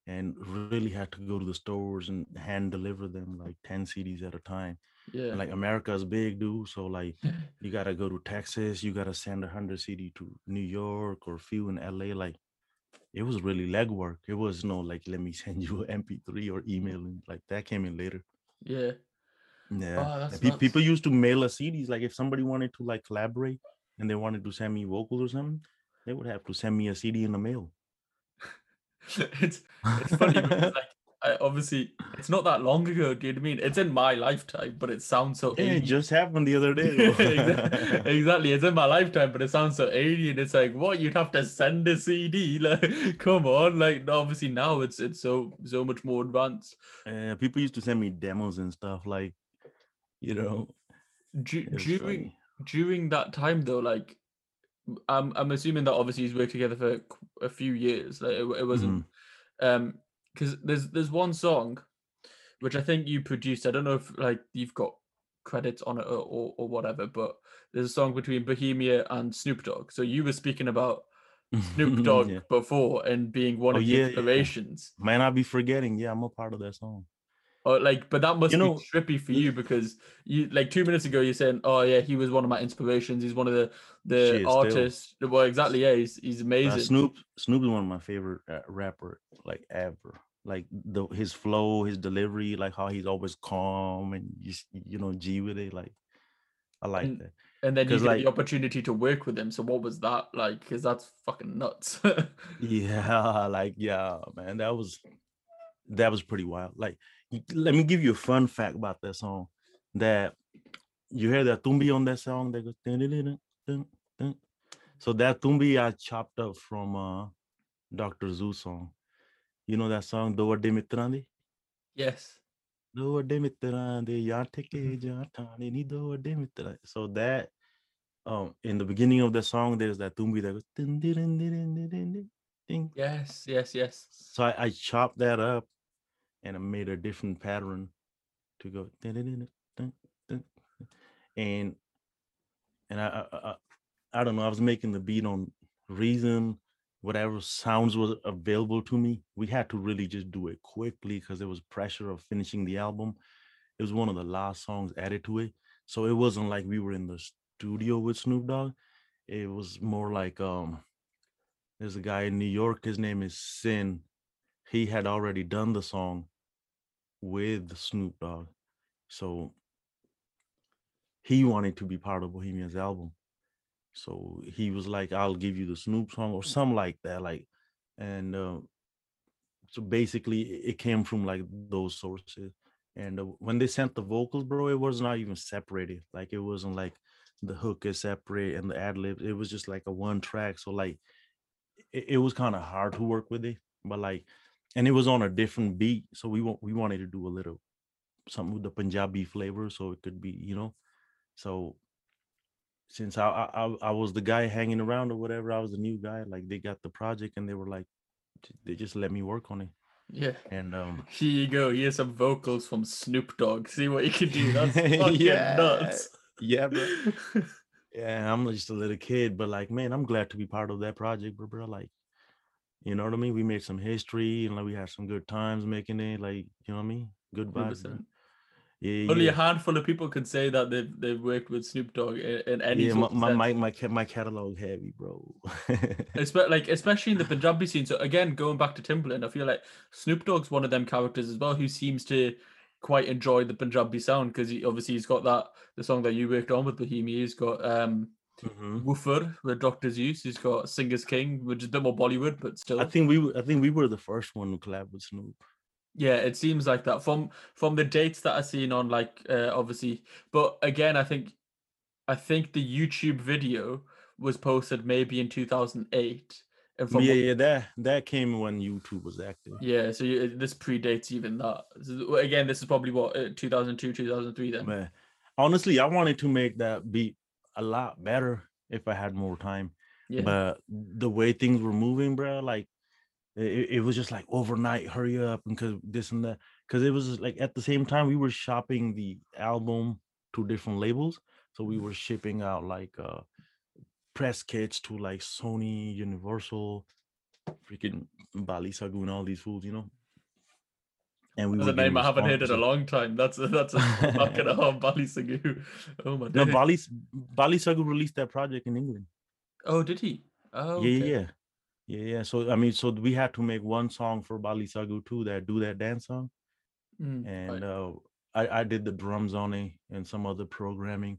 and 0.07 0.35
really 0.47 0.89
had 0.89 1.11
to 1.13 1.19
go 1.19 1.37
to 1.37 1.45
the 1.45 1.53
stores 1.53 2.09
and 2.09 2.25
hand 2.37 2.71
deliver 2.71 3.07
them 3.07 3.39
like 3.43 3.55
ten 3.63 3.85
CDs 3.85 4.23
at 4.23 4.35
a 4.35 4.39
time. 4.39 4.77
Yeah. 5.11 5.29
And 5.29 5.39
like 5.39 5.51
America's 5.51 6.05
big, 6.05 6.39
dude. 6.39 6.69
So 6.69 6.85
like 6.87 7.15
you 7.61 7.71
gotta 7.71 7.93
go 7.93 8.09
to 8.09 8.21
Texas, 8.23 8.83
you 8.83 8.93
gotta 8.93 9.13
send 9.13 9.43
a 9.43 9.47
hundred 9.47 9.79
CD 9.79 10.11
to 10.15 10.31
New 10.47 10.61
York 10.61 11.27
or 11.27 11.37
few 11.37 11.69
in 11.69 11.75
LA. 11.75 12.15
Like 12.15 12.37
it 13.13 13.23
was 13.23 13.41
really 13.41 13.67
legwork. 13.67 14.17
It 14.27 14.33
was 14.33 14.63
no 14.63 14.79
like 14.79 15.03
let 15.07 15.19
me 15.19 15.31
send 15.43 15.61
you 15.61 15.83
an 15.83 16.03
MP3 16.03 16.51
or 16.51 16.63
email 16.67 16.95
and 16.95 17.21
like 17.27 17.41
that 17.49 17.65
came 17.65 17.85
in 17.85 17.97
later. 17.97 18.23
Yeah. 18.63 18.91
Yeah. 19.69 20.27
Oh, 20.33 20.37
pe- 20.37 20.57
people 20.57 20.81
used 20.81 21.03
to 21.05 21.09
mail 21.09 21.43
us 21.43 21.57
CDs. 21.57 21.89
Like 21.89 22.01
if 22.01 22.13
somebody 22.13 22.43
wanted 22.43 22.73
to 22.75 22.83
like 22.83 23.03
collaborate 23.05 23.59
and 24.01 24.09
they 24.09 24.15
wanted 24.15 24.43
to 24.43 24.51
send 24.51 24.73
me 24.73 24.83
vocals 24.83 25.21
or 25.21 25.29
something, 25.29 25.61
They 26.05 26.13
would 26.13 26.27
have 26.27 26.43
to 26.45 26.53
send 26.53 26.75
me 26.75 26.87
a 26.89 26.95
CD 26.95 27.23
in 27.23 27.31
the 27.31 27.37
mail. 27.37 27.71
it's 29.41 29.61
it's 30.01 30.15
funny 30.15 30.41
because 30.41 30.73
like 30.75 30.89
I, 31.23 31.37
obviously 31.39 31.93
it's 32.17 32.29
not 32.29 32.43
that 32.45 32.63
long 32.63 32.87
ago. 32.87 33.13
Do 33.13 33.27
you 33.27 33.33
know 33.33 33.39
I 33.39 33.43
mean? 33.43 33.59
It's 33.61 33.77
in 33.77 33.93
my 33.93 34.15
lifetime, 34.15 34.75
but 34.79 34.89
it 34.89 35.03
sounds 35.03 35.39
so. 35.39 35.53
Yeah, 35.55 35.73
it 35.73 35.83
just 35.83 36.09
happened 36.09 36.47
the 36.47 36.55
other 36.55 36.73
day. 36.81 36.89
exactly, 36.89 38.17
exactly. 38.17 38.53
It's 38.53 38.63
in 38.63 38.73
my 38.73 38.85
lifetime, 38.85 39.31
but 39.31 39.43
it 39.43 39.51
sounds 39.51 39.77
so 39.77 39.89
alien. 39.91 40.39
It's 40.39 40.55
like 40.55 40.73
what 40.73 40.99
you'd 40.99 41.15
have 41.15 41.31
to 41.31 41.45
send 41.45 41.87
a 41.87 41.97
CD. 41.97 42.57
Like, 42.57 43.19
come 43.19 43.45
on. 43.45 43.77
Like, 43.77 44.09
obviously 44.09 44.47
now 44.47 44.81
it's 44.81 44.99
it's 44.99 45.21
so 45.21 45.55
so 45.63 45.85
much 45.85 46.03
more 46.03 46.23
advanced. 46.23 46.75
Uh, 47.05 47.35
people 47.35 47.61
used 47.61 47.75
to 47.75 47.81
send 47.81 47.99
me 47.99 48.09
demos 48.09 48.57
and 48.57 48.73
stuff 48.73 49.05
like, 49.05 49.33
you 50.21 50.33
know, 50.33 50.67
Du- 51.43 51.59
it 51.59 51.73
was 51.73 51.83
during 51.83 51.99
funny. 51.99 52.37
During 52.65 53.09
that 53.09 53.33
time 53.33 53.61
though, 53.61 53.79
like, 53.79 54.17
I'm 55.07 55.31
I'm 55.35 55.51
assuming 55.51 55.83
that 55.85 55.93
obviously 55.93 56.23
he's 56.23 56.35
worked 56.35 56.51
together 56.51 56.75
for 56.75 57.01
a 57.45 57.49
few 57.49 57.73
years. 57.73 58.21
Like, 58.21 58.33
it, 58.33 58.43
it 58.59 58.67
wasn't 58.67 59.05
Mhm. 59.61 59.67
um 59.67 59.93
because 60.33 60.57
there's 60.63 60.89
there's 60.89 61.11
one 61.11 61.33
song 61.33 61.77
which 62.61 62.75
I 62.75 62.81
think 62.81 63.07
you 63.07 63.21
produced. 63.21 63.65
I 63.65 63.71
don't 63.71 63.83
know 63.83 63.95
if 63.95 64.17
like 64.17 64.39
you've 64.53 64.73
got 64.73 64.93
credits 65.43 65.81
on 65.81 65.97
it 65.97 66.05
or, 66.05 66.19
or, 66.19 66.53
or 66.57 66.67
whatever, 66.69 67.07
but 67.07 67.35
there's 67.73 67.87
a 67.87 67.93
song 67.93 68.13
between 68.13 68.45
Bohemia 68.45 69.05
and 69.09 69.35
Snoop 69.35 69.63
Dogg. 69.63 69.91
So 69.91 70.03
you 70.03 70.23
were 70.23 70.33
speaking 70.33 70.67
about 70.67 71.03
Snoop 71.73 72.03
Dogg 72.03 72.29
Yeah. 72.29 72.39
before 72.49 73.05
and 73.07 73.31
being 73.31 73.57
one 73.59 73.75
Oh, 73.75 73.79
of 73.79 73.85
the 73.85 73.91
yeah, 73.91 73.97
yeah. 73.99 74.05
inspirations. 74.07 74.93
Man, 74.99 75.21
I 75.21 75.29
be 75.31 75.43
forgetting. 75.43 75.97
Yeah, 75.97 76.11
I'm 76.11 76.23
a 76.23 76.29
part 76.29 76.53
of 76.53 76.59
that 76.59 76.75
song. 76.75 77.05
Or 77.63 77.79
like, 77.79 78.09
but 78.09 78.21
that 78.23 78.37
must 78.37 78.53
You 78.53 78.57
know, 78.57 78.73
be 78.73 78.81
trippy 78.91 79.21
for 79.21 79.33
you 79.33 79.51
because 79.51 79.97
you 80.25 80.47
like 80.49 80.71
two 80.71 80.83
minutes 80.83 81.05
ago 81.05 81.21
you're 81.21 81.35
saying, 81.35 81.61
"Oh 81.63 81.81
yeah, 81.81 81.99
he 82.01 82.15
was 82.15 82.31
one 82.31 82.43
of 82.43 82.49
my 82.49 82.59
inspirations. 82.59 83.21
He's 83.21 83.35
one 83.35 83.47
of 83.47 83.53
the 83.53 83.69
the 84.05 84.15
Shit, 84.31 84.41
still. 84.41 84.57
artists." 84.57 85.15
Well, 85.21 85.43
exactly. 85.43 85.83
Yeah, 85.83 85.93
he's 85.93 86.15
he's 86.17 86.41
Uh, 86.41 86.45
amazing. 86.45 86.79
Snoop 86.81 87.13
Snoop 87.37 87.61
is 87.61 87.67
one 87.69 87.83
of 87.83 87.87
my 87.89 87.99
favorite 87.99 88.41
uh, 88.49 88.61
rapper 88.67 89.21
like 89.45 89.63
ever. 89.69 90.19
Like 90.43 90.65
the 90.71 91.05
his 91.09 91.33
flow, 91.33 91.83
his 91.83 91.99
delivery, 91.99 92.55
like 92.55 92.73
how 92.75 92.87
he's 92.87 93.05
always 93.05 93.35
calm 93.35 94.13
and 94.13 94.25
just 94.41 94.65
you 94.73 94.97
know 94.97 95.13
G 95.13 95.41
with 95.41 95.59
it. 95.59 95.71
Like 95.71 95.93
I 96.81 96.87
like 96.87 97.03
And- 97.05 97.19
that. 97.19 97.31
and 97.61 97.77
then 97.77 97.87
you 97.91 97.97
get 97.99 98.05
like- 98.07 98.23
the 98.23 98.27
opportunity 98.27 98.81
to 98.81 98.91
work 98.91 99.27
with 99.27 99.37
him. 99.37 99.51
So 99.51 99.61
what 99.61 99.83
was 99.83 99.99
that 99.99 100.29
like? 100.33 100.61
Because 100.61 100.81
that's 100.81 101.11
fucking 101.27 101.59
nuts. 101.59 101.99
Yeah, 102.59 103.45
like 103.51 103.75
yeah, 103.77 104.17
man, 104.35 104.57
that 104.57 104.75
was 104.75 104.99
that 105.91 106.11
was 106.11 106.21
pretty 106.21 106.43
wild. 106.43 106.73
Like, 106.75 106.97
let 107.53 107.73
me 107.73 107.83
give 107.83 108.03
you 108.03 108.11
a 108.11 108.15
fun 108.15 108.47
fact 108.47 108.75
about 108.75 109.01
that 109.01 109.15
song. 109.15 109.47
That 109.95 110.33
you 111.09 111.29
hear 111.29 111.43
that 111.43 111.63
tumbi 111.63 111.93
on 111.93 112.05
that 112.05 112.19
song 112.19 112.51
that 112.51 112.63
goes. 112.63 112.75
Dun, 112.85 112.99
dun, 112.99 113.85
dun, 114.19 114.35
so 114.97 115.13
that 115.13 115.41
tumbi 115.41 115.81
I 115.81 115.91
chopped 115.91 116.39
up 116.39 116.55
from 116.55 116.95
uh, 116.95 117.25
Dr. 117.93 118.31
Zeus 118.31 118.59
song. 118.59 118.91
You 119.67 119.77
know 119.77 119.89
that 119.89 120.03
song 120.03 120.35
Do 120.35 120.55
Dimitrandi? 120.55 121.25
Yes. 121.95 122.39
Do 122.93 123.23
Dimitrandi, 123.23 124.27
Yateke 124.27 125.01
Jatani, 125.01 125.27
mm-hmm. 125.37 125.73
Nido 125.73 126.17
Dimitrandi. 126.17 126.77
So 126.85 127.07
that 127.07 127.49
um 128.25 128.53
in 128.63 128.77
the 128.77 128.85
beginning 128.85 129.21
of 129.21 129.33
the 129.33 129.41
song 129.41 129.77
there's 129.77 129.97
that 129.97 130.15
tumbi 130.15 130.41
that 130.41 130.53
goes 130.53 130.65
ding, 130.75 130.99
ding, 130.99 132.91
yes 132.95 133.45
yes 133.47 133.73
yes 133.73 134.07
so 134.11 134.43
I, 134.43 134.65
I 134.65 134.69
chopped 134.69 135.17
that 135.17 135.39
up 135.39 135.65
and 136.43 136.55
I 136.55 136.59
made 136.59 136.89
a 136.89 136.97
different 136.97 137.39
pattern 137.39 137.89
to 138.61 138.69
go 138.69 138.87
and 141.37 141.75
and 142.89 143.01
I, 143.01 143.25
I 143.31 143.37
I 143.37 143.55
I 144.13 144.23
don't 144.23 144.35
know 144.35 144.45
I 144.45 144.49
was 144.49 144.61
making 144.61 144.91
the 144.91 144.99
beat 144.99 145.25
on 145.25 145.51
Reason 145.89 146.57
whatever 147.01 147.41
sounds 147.41 147.97
was 147.97 148.15
available 148.23 148.81
to 148.83 148.97
me. 148.97 149.21
We 149.35 149.47
had 149.47 149.69
to 149.69 149.77
really 149.77 150.07
just 150.07 150.31
do 150.31 150.47
it 150.47 150.61
quickly 150.61 151.19
because 151.19 151.39
there 151.39 151.47
was 151.47 151.59
pressure 151.59 152.09
of 152.11 152.21
finishing 152.21 152.63
the 152.63 152.77
album. 152.77 153.15
It 153.79 153.83
was 153.83 153.93
one 153.93 154.09
of 154.09 154.15
the 154.15 154.23
last 154.23 154.63
songs 154.63 154.93
added 154.97 155.23
to 155.25 155.39
it. 155.39 155.53
So 155.87 156.05
it 156.05 156.13
wasn't 156.13 156.49
like 156.49 156.65
we 156.65 156.79
were 156.79 156.93
in 156.93 157.07
the 157.07 157.19
studio 157.59 157.97
with 157.97 158.17
Snoop 158.17 158.47
Dogg. 158.47 158.73
It 159.27 159.49
was 159.49 159.81
more 159.81 160.13
like 160.13 160.39
um 160.39 160.79
there's 161.79 161.95
a 161.95 162.01
guy 162.01 162.23
in 162.23 162.37
New 162.37 162.45
York 162.45 162.85
his 162.85 162.99
name 162.99 163.23
is 163.23 163.37
Sin. 163.37 164.01
He 164.69 164.85
had 164.85 165.07
already 165.07 165.43
done 165.43 165.73
the 165.73 165.81
song 165.81 166.25
with 167.21 167.75
Snoop 167.77 168.15
Dogg. 168.19 168.47
So 169.07 169.53
he 171.23 171.43
wanted 171.43 171.77
to 171.77 171.85
be 171.85 171.97
part 171.97 172.23
of 172.23 172.33
Bohemia's 172.33 172.75
album. 172.75 173.11
So 173.93 174.41
he 174.55 174.71
was 174.71 174.87
like, 174.87 175.11
I'll 175.13 175.35
give 175.35 175.57
you 175.57 175.65
the 175.65 175.75
Snoop 175.75 176.11
song 176.11 176.33
or 176.33 176.43
something 176.43 176.75
like 176.75 176.97
that. 177.03 177.21
Like, 177.21 177.45
and 177.97 178.35
uh, 178.35 178.59
so 179.69 179.81
basically 179.81 180.41
it 180.41 180.77
came 180.77 181.03
from 181.03 181.25
like 181.25 181.43
those 181.69 181.99
sources. 181.99 182.51
And 182.95 183.19
uh, 183.19 183.23
when 183.39 183.57
they 183.57 183.67
sent 183.67 183.95
the 183.95 184.01
vocals, 184.01 184.43
bro, 184.43 184.67
it 184.69 184.79
was 184.79 185.01
not 185.01 185.17
even 185.17 185.35
separated. 185.35 186.01
Like 186.13 186.29
it 186.31 186.39
wasn't 186.39 186.75
like 186.75 186.93
the 187.41 187.53
hook 187.53 187.85
is 187.85 188.01
separate 188.01 188.55
and 188.55 188.69
the 188.69 188.77
ad 188.77 188.97
lib. 188.97 189.21
It 189.21 189.33
was 189.33 189.49
just 189.49 189.67
like 189.67 189.83
a 189.87 189.91
one 189.91 190.21
track. 190.21 190.59
So 190.59 190.71
like 190.71 190.99
it, 191.93 192.05
it 192.09 192.17
was 192.17 192.33
kind 192.33 192.55
of 192.55 192.61
hard 192.61 192.93
to 192.93 193.03
work 193.03 193.29
with 193.29 193.45
it. 193.45 193.57
But 193.85 193.99
like 193.99 194.25
and 194.75 194.87
it 194.87 194.91
was 194.91 195.07
on 195.07 195.21
a 195.21 195.29
different 195.29 195.77
beat 195.77 196.05
so 196.13 196.29
we 196.29 196.41
want 196.41 196.59
we 196.61 196.73
wanted 196.73 196.97
to 196.99 197.07
do 197.07 197.27
a 197.27 197.35
little 197.37 197.59
something 198.29 198.53
with 198.53 198.63
the 198.63 198.69
punjabi 198.69 199.23
flavor 199.23 199.69
so 199.69 199.91
it 199.91 200.01
could 200.01 200.21
be 200.21 200.29
you 200.31 200.55
know 200.55 200.73
so 201.35 201.75
since 202.87 203.17
I, 203.17 203.27
I 203.53 203.75
I- 203.81 203.91
was 203.91 204.13
the 204.13 204.21
guy 204.21 204.47
hanging 204.47 204.81
around 204.81 205.11
or 205.11 205.15
whatever 205.15 205.51
i 205.51 205.59
was 205.59 205.71
the 205.71 205.77
new 205.77 205.97
guy 205.97 206.23
like 206.27 206.47
they 206.47 206.57
got 206.59 206.81
the 206.83 206.89
project 206.89 207.33
and 207.37 207.47
they 207.47 207.53
were 207.53 207.67
like 207.67 207.85
they 208.65 208.75
just 208.75 208.95
let 208.95 209.11
me 209.11 209.21
work 209.21 209.51
on 209.51 209.61
it 209.61 209.69
Yeah. 210.09 210.33
and 210.51 210.75
um 210.75 211.03
Here 211.19 211.31
you 211.31 211.47
go. 211.47 211.71
Here's 211.71 211.95
some 211.95 212.13
vocals 212.13 212.67
from 212.67 212.83
Snoop 212.85 213.37
Dogg. 213.37 213.69
See 213.69 213.87
what 213.87 214.03
you 214.05 214.11
can 214.11 214.29
do. 214.29 214.51
That's 214.57 214.73
fucking 214.73 215.25
nuts. 215.61 216.09
yeah 216.41 216.67
bro 216.67 216.85
yeah 217.93 218.33
i'm 218.33 218.49
just 218.51 218.69
a 218.69 218.73
little 218.73 218.97
kid 218.97 219.37
but 219.37 219.47
like 219.49 219.69
man 219.69 219.91
i'm 219.93 220.05
glad 220.11 220.29
to 220.31 220.37
be 220.37 220.47
part 220.47 220.71
of 220.71 220.79
that 220.79 220.95
project 220.95 221.37
bro, 221.37 221.45
bro 221.47 221.65
like 221.65 221.89
you 222.83 222.95
know 222.95 223.03
what 223.03 223.13
i 223.13 223.17
mean 223.17 223.33
we 223.33 223.43
made 223.43 223.63
some 223.63 223.77
history 223.77 224.45
and 224.45 224.55
like 224.55 224.65
we 224.65 224.73
had 224.73 224.89
some 224.89 225.07
good 225.07 225.27
times 225.27 225.65
making 225.65 225.99
it 225.99 226.19
like 226.19 226.45
you 226.65 226.73
know 226.73 226.75
what 226.75 226.83
i 226.83 226.85
mean 226.85 227.09
good 227.33 227.51
vibes 227.51 227.83
yeah 227.85 227.91
Only 228.83 229.25
yeah. 229.25 229.31
a 229.31 229.35
handful 229.35 229.77
of 229.77 229.85
people 229.85 230.09
can 230.09 230.25
say 230.25 230.49
that 230.49 230.71
they've 230.71 230.91
they've 230.99 231.21
worked 231.21 231.51
with 231.51 231.65
Snoop 231.65 231.93
Dogg 231.93 232.17
in, 232.17 232.41
in 232.47 232.61
any 232.63 232.85
yeah, 232.85 232.95
my 232.95 233.09
my, 233.11 233.31
my 233.31 233.53
my 233.53 233.73
my 233.87 234.05
catalog 234.05 234.57
heavy, 234.57 234.91
bro. 234.97 235.35
Espe- 236.15 236.49
like 236.49 236.67
especially 236.67 237.11
in 237.11 237.19
the 237.19 237.25
Punjabi 237.25 237.67
scene. 237.67 237.85
So 237.85 237.97
again, 237.97 238.33
going 238.33 238.57
back 238.57 238.73
to 238.75 238.81
Timbaland, 238.81 239.23
I 239.23 239.29
feel 239.29 239.45
like 239.45 239.61
Snoop 239.91 240.25
Dogg's 240.25 240.49
one 240.49 240.63
of 240.63 240.71
them 240.71 240.87
characters 240.87 241.29
as 241.29 241.37
well 241.37 241.53
who 241.53 241.67
seems 241.67 242.03
to 242.05 242.33
quite 242.81 243.05
enjoy 243.05 243.43
the 243.43 243.53
Punjabi 243.53 243.99
sound 243.99 244.33
because 244.33 244.49
he 244.49 244.65
obviously 244.65 244.95
he's 244.95 245.05
got 245.05 245.23
that 245.25 245.45
the 245.77 245.83
song 245.83 246.01
that 246.01 246.13
you 246.13 246.27
worked 246.27 246.49
on 246.49 246.65
with 246.65 246.77
Bohemia. 246.77 247.19
He's 247.19 247.35
got 247.35 247.63
um 247.63 248.07
Mhm. 248.43 248.83
Woofer 248.83 249.37
with 249.43 249.59
Doctor 249.59 249.89
Zeus. 249.91 250.23
He's 250.23 250.37
got 250.37 250.69
Singh 250.69 250.91
Is 250.91 251.05
Kinng, 251.05 251.43
which 251.43 251.59
is 251.63 251.67
a 251.67 251.71
bit 251.71 251.83
more 251.83 251.95
Bollywood, 251.95 252.39
but 252.39 252.57
still. 252.57 252.79
I 252.79 252.85
think 252.85 253.07
we 253.07 253.17
were- 253.19 253.37
I 253.37 253.41
think 253.41 253.61
we 253.61 253.69
were 253.69 253.87
the 253.87 253.97
first 253.97 254.35
one 254.35 254.51
to 254.51 254.57
collab 254.57 254.91
with 254.91 255.03
Snoop. 255.03 255.35
Yeah, 255.95 256.15
it 256.15 256.37
seems 256.37 256.65
like 256.67 256.83
that 256.85 257.03
from 257.03 257.29
from 257.55 257.75
the 257.75 257.83
dates 257.83 258.21
that 258.21 258.35
I've 258.35 258.45
seen 258.45 258.71
on 258.71 258.87
like 258.89 259.21
uh, 259.29 259.51
obviously, 259.53 260.03
but 260.31 260.57
again, 260.61 260.95
I 260.97 261.03
think 261.03 261.33
I 262.07 262.15
think 262.15 262.53
the 262.53 262.63
YouTube 262.79 263.19
video 263.21 263.83
was 264.17 264.37
posted 264.37 264.85
maybe 264.85 265.19
in 265.19 265.27
2008, 265.29 266.41
and 266.79 266.89
from 266.89 267.03
yeah, 267.03 267.09
what- 267.11 267.17
yeah, 267.19 267.33
that 267.35 267.67
that 267.77 268.05
came 268.05 268.39
when 268.39 268.59
YouTube 268.61 269.03
was 269.03 269.19
active. 269.19 269.53
yeah, 269.61 269.91
so 269.91 270.03
you, 270.05 270.35
this 270.37 270.53
predates 270.53 271.11
even 271.11 271.37
that. 271.39 271.65
So, 271.81 272.15
again, 272.15 272.47
this 272.47 272.59
is 272.59 272.65
probably 272.65 272.91
what 272.91 273.15
uh, 273.17 273.29
2002, 273.35 273.93
2003 273.93 274.51
then. 274.51 274.65
Man, 274.65 274.89
honestly, 275.37 275.77
I 275.79 275.85
wanted 275.85 276.17
to 276.19 276.27
make 276.29 276.57
that 276.59 276.89
beat 276.91 277.15
a 277.55 277.61
lot 277.61 278.03
better 278.03 278.43
if 278.69 278.87
I 278.87 278.93
had 278.93 279.13
more 279.15 279.37
time. 279.37 279.71
Yeah, 280.09 280.21
But 280.23 280.61
the 280.69 281.09
way 281.09 281.33
things 281.33 281.61
were 281.61 281.73
moving, 281.73 282.15
bro, 282.15 282.39
like 282.39 282.67
it, 283.35 283.69
it 283.69 283.79
was 283.81 283.95
just 283.95 284.11
like 284.11 284.25
overnight, 284.27 284.87
hurry 284.87 285.23
up, 285.23 285.41
and 285.45 285.57
cause 285.57 285.75
this 285.83 286.11
and 286.11 286.23
that. 286.25 286.39
Cause 286.69 286.83
it 286.83 286.91
was 286.91 287.19
like 287.19 287.39
at 287.39 287.53
the 287.55 287.61
same 287.61 287.85
time 287.85 288.07
we 288.07 288.15
were 288.15 288.29
shopping 288.29 288.93
the 288.93 289.17
album 289.37 289.99
to 290.33 290.45
different 290.47 290.79
labels. 290.79 291.19
So 291.53 291.63
we 291.63 291.77
were 291.77 291.93
shipping 291.93 292.41
out 292.41 292.63
like 292.63 292.93
uh 292.99 293.21
press 294.13 294.43
kits 294.43 294.79
to 294.81 294.97
like 294.97 295.21
Sony, 295.21 295.95
Universal, 295.95 296.85
freaking 297.69 298.07
Bally 298.35 298.71
Sagoo 298.71 299.01
and 299.01 299.09
all 299.09 299.23
these 299.23 299.39
fools, 299.39 299.63
you 299.65 299.71
know. 299.71 299.89
And 301.37 301.51
we 301.51 301.57
that's 301.57 301.69
a 301.69 301.73
name 301.73 301.95
I 301.95 302.03
haven't 302.03 302.25
heard 302.25 302.41
in 302.41 302.51
a 302.51 302.57
long 302.57 302.85
time. 302.85 303.15
That's 303.15 303.37
a, 303.37 303.47
that's 303.47 303.73
a 303.73 303.79
fucking 304.19 304.47
oh, 304.49 304.73
Bally 304.73 305.05
Sagoo. 305.05 305.63
Oh 306.05 306.17
my 306.17 306.27
god. 306.27 306.35
No. 306.35 306.45
Bally 306.53 306.77
Bally 307.13 307.57
Sagoo 307.57 307.85
released 307.85 308.15
that 308.15 308.29
project 308.29 308.67
in 308.67 308.75
England. 308.75 309.05
Oh, 309.65 309.81
did 309.81 309.99
he? 309.99 310.23
Oh, 310.53 310.83
Yeah, 310.83 310.97
okay. 310.97 311.11
yeah, 311.11 311.25
yeah, 311.87 312.15
yeah. 312.17 312.23
So 312.23 312.51
I 312.51 312.55
mean, 312.55 312.73
so 312.73 312.89
we 312.89 313.13
had 313.13 313.33
to 313.35 313.41
make 313.41 313.63
one 313.63 313.89
song 313.89 314.23
for 314.23 314.37
Bally 314.37 314.67
Sagoo 314.67 315.05
too 315.05 315.23
that 315.23 315.45
do 315.47 315.59
that 315.61 315.77
dance 315.77 316.07
song, 316.07 316.29
Mm, 317.01 317.25
right. 317.25 317.33
and 317.33 317.63
uh, 317.63 317.91
I 318.35 318.59
I 318.59 318.63
did 318.65 318.83
the 318.83 318.91
drums 318.91 319.33
on 319.33 319.53
it 319.53 319.71
and 319.89 320.05
some 320.05 320.25
other 320.25 320.45
programming, 320.45 321.17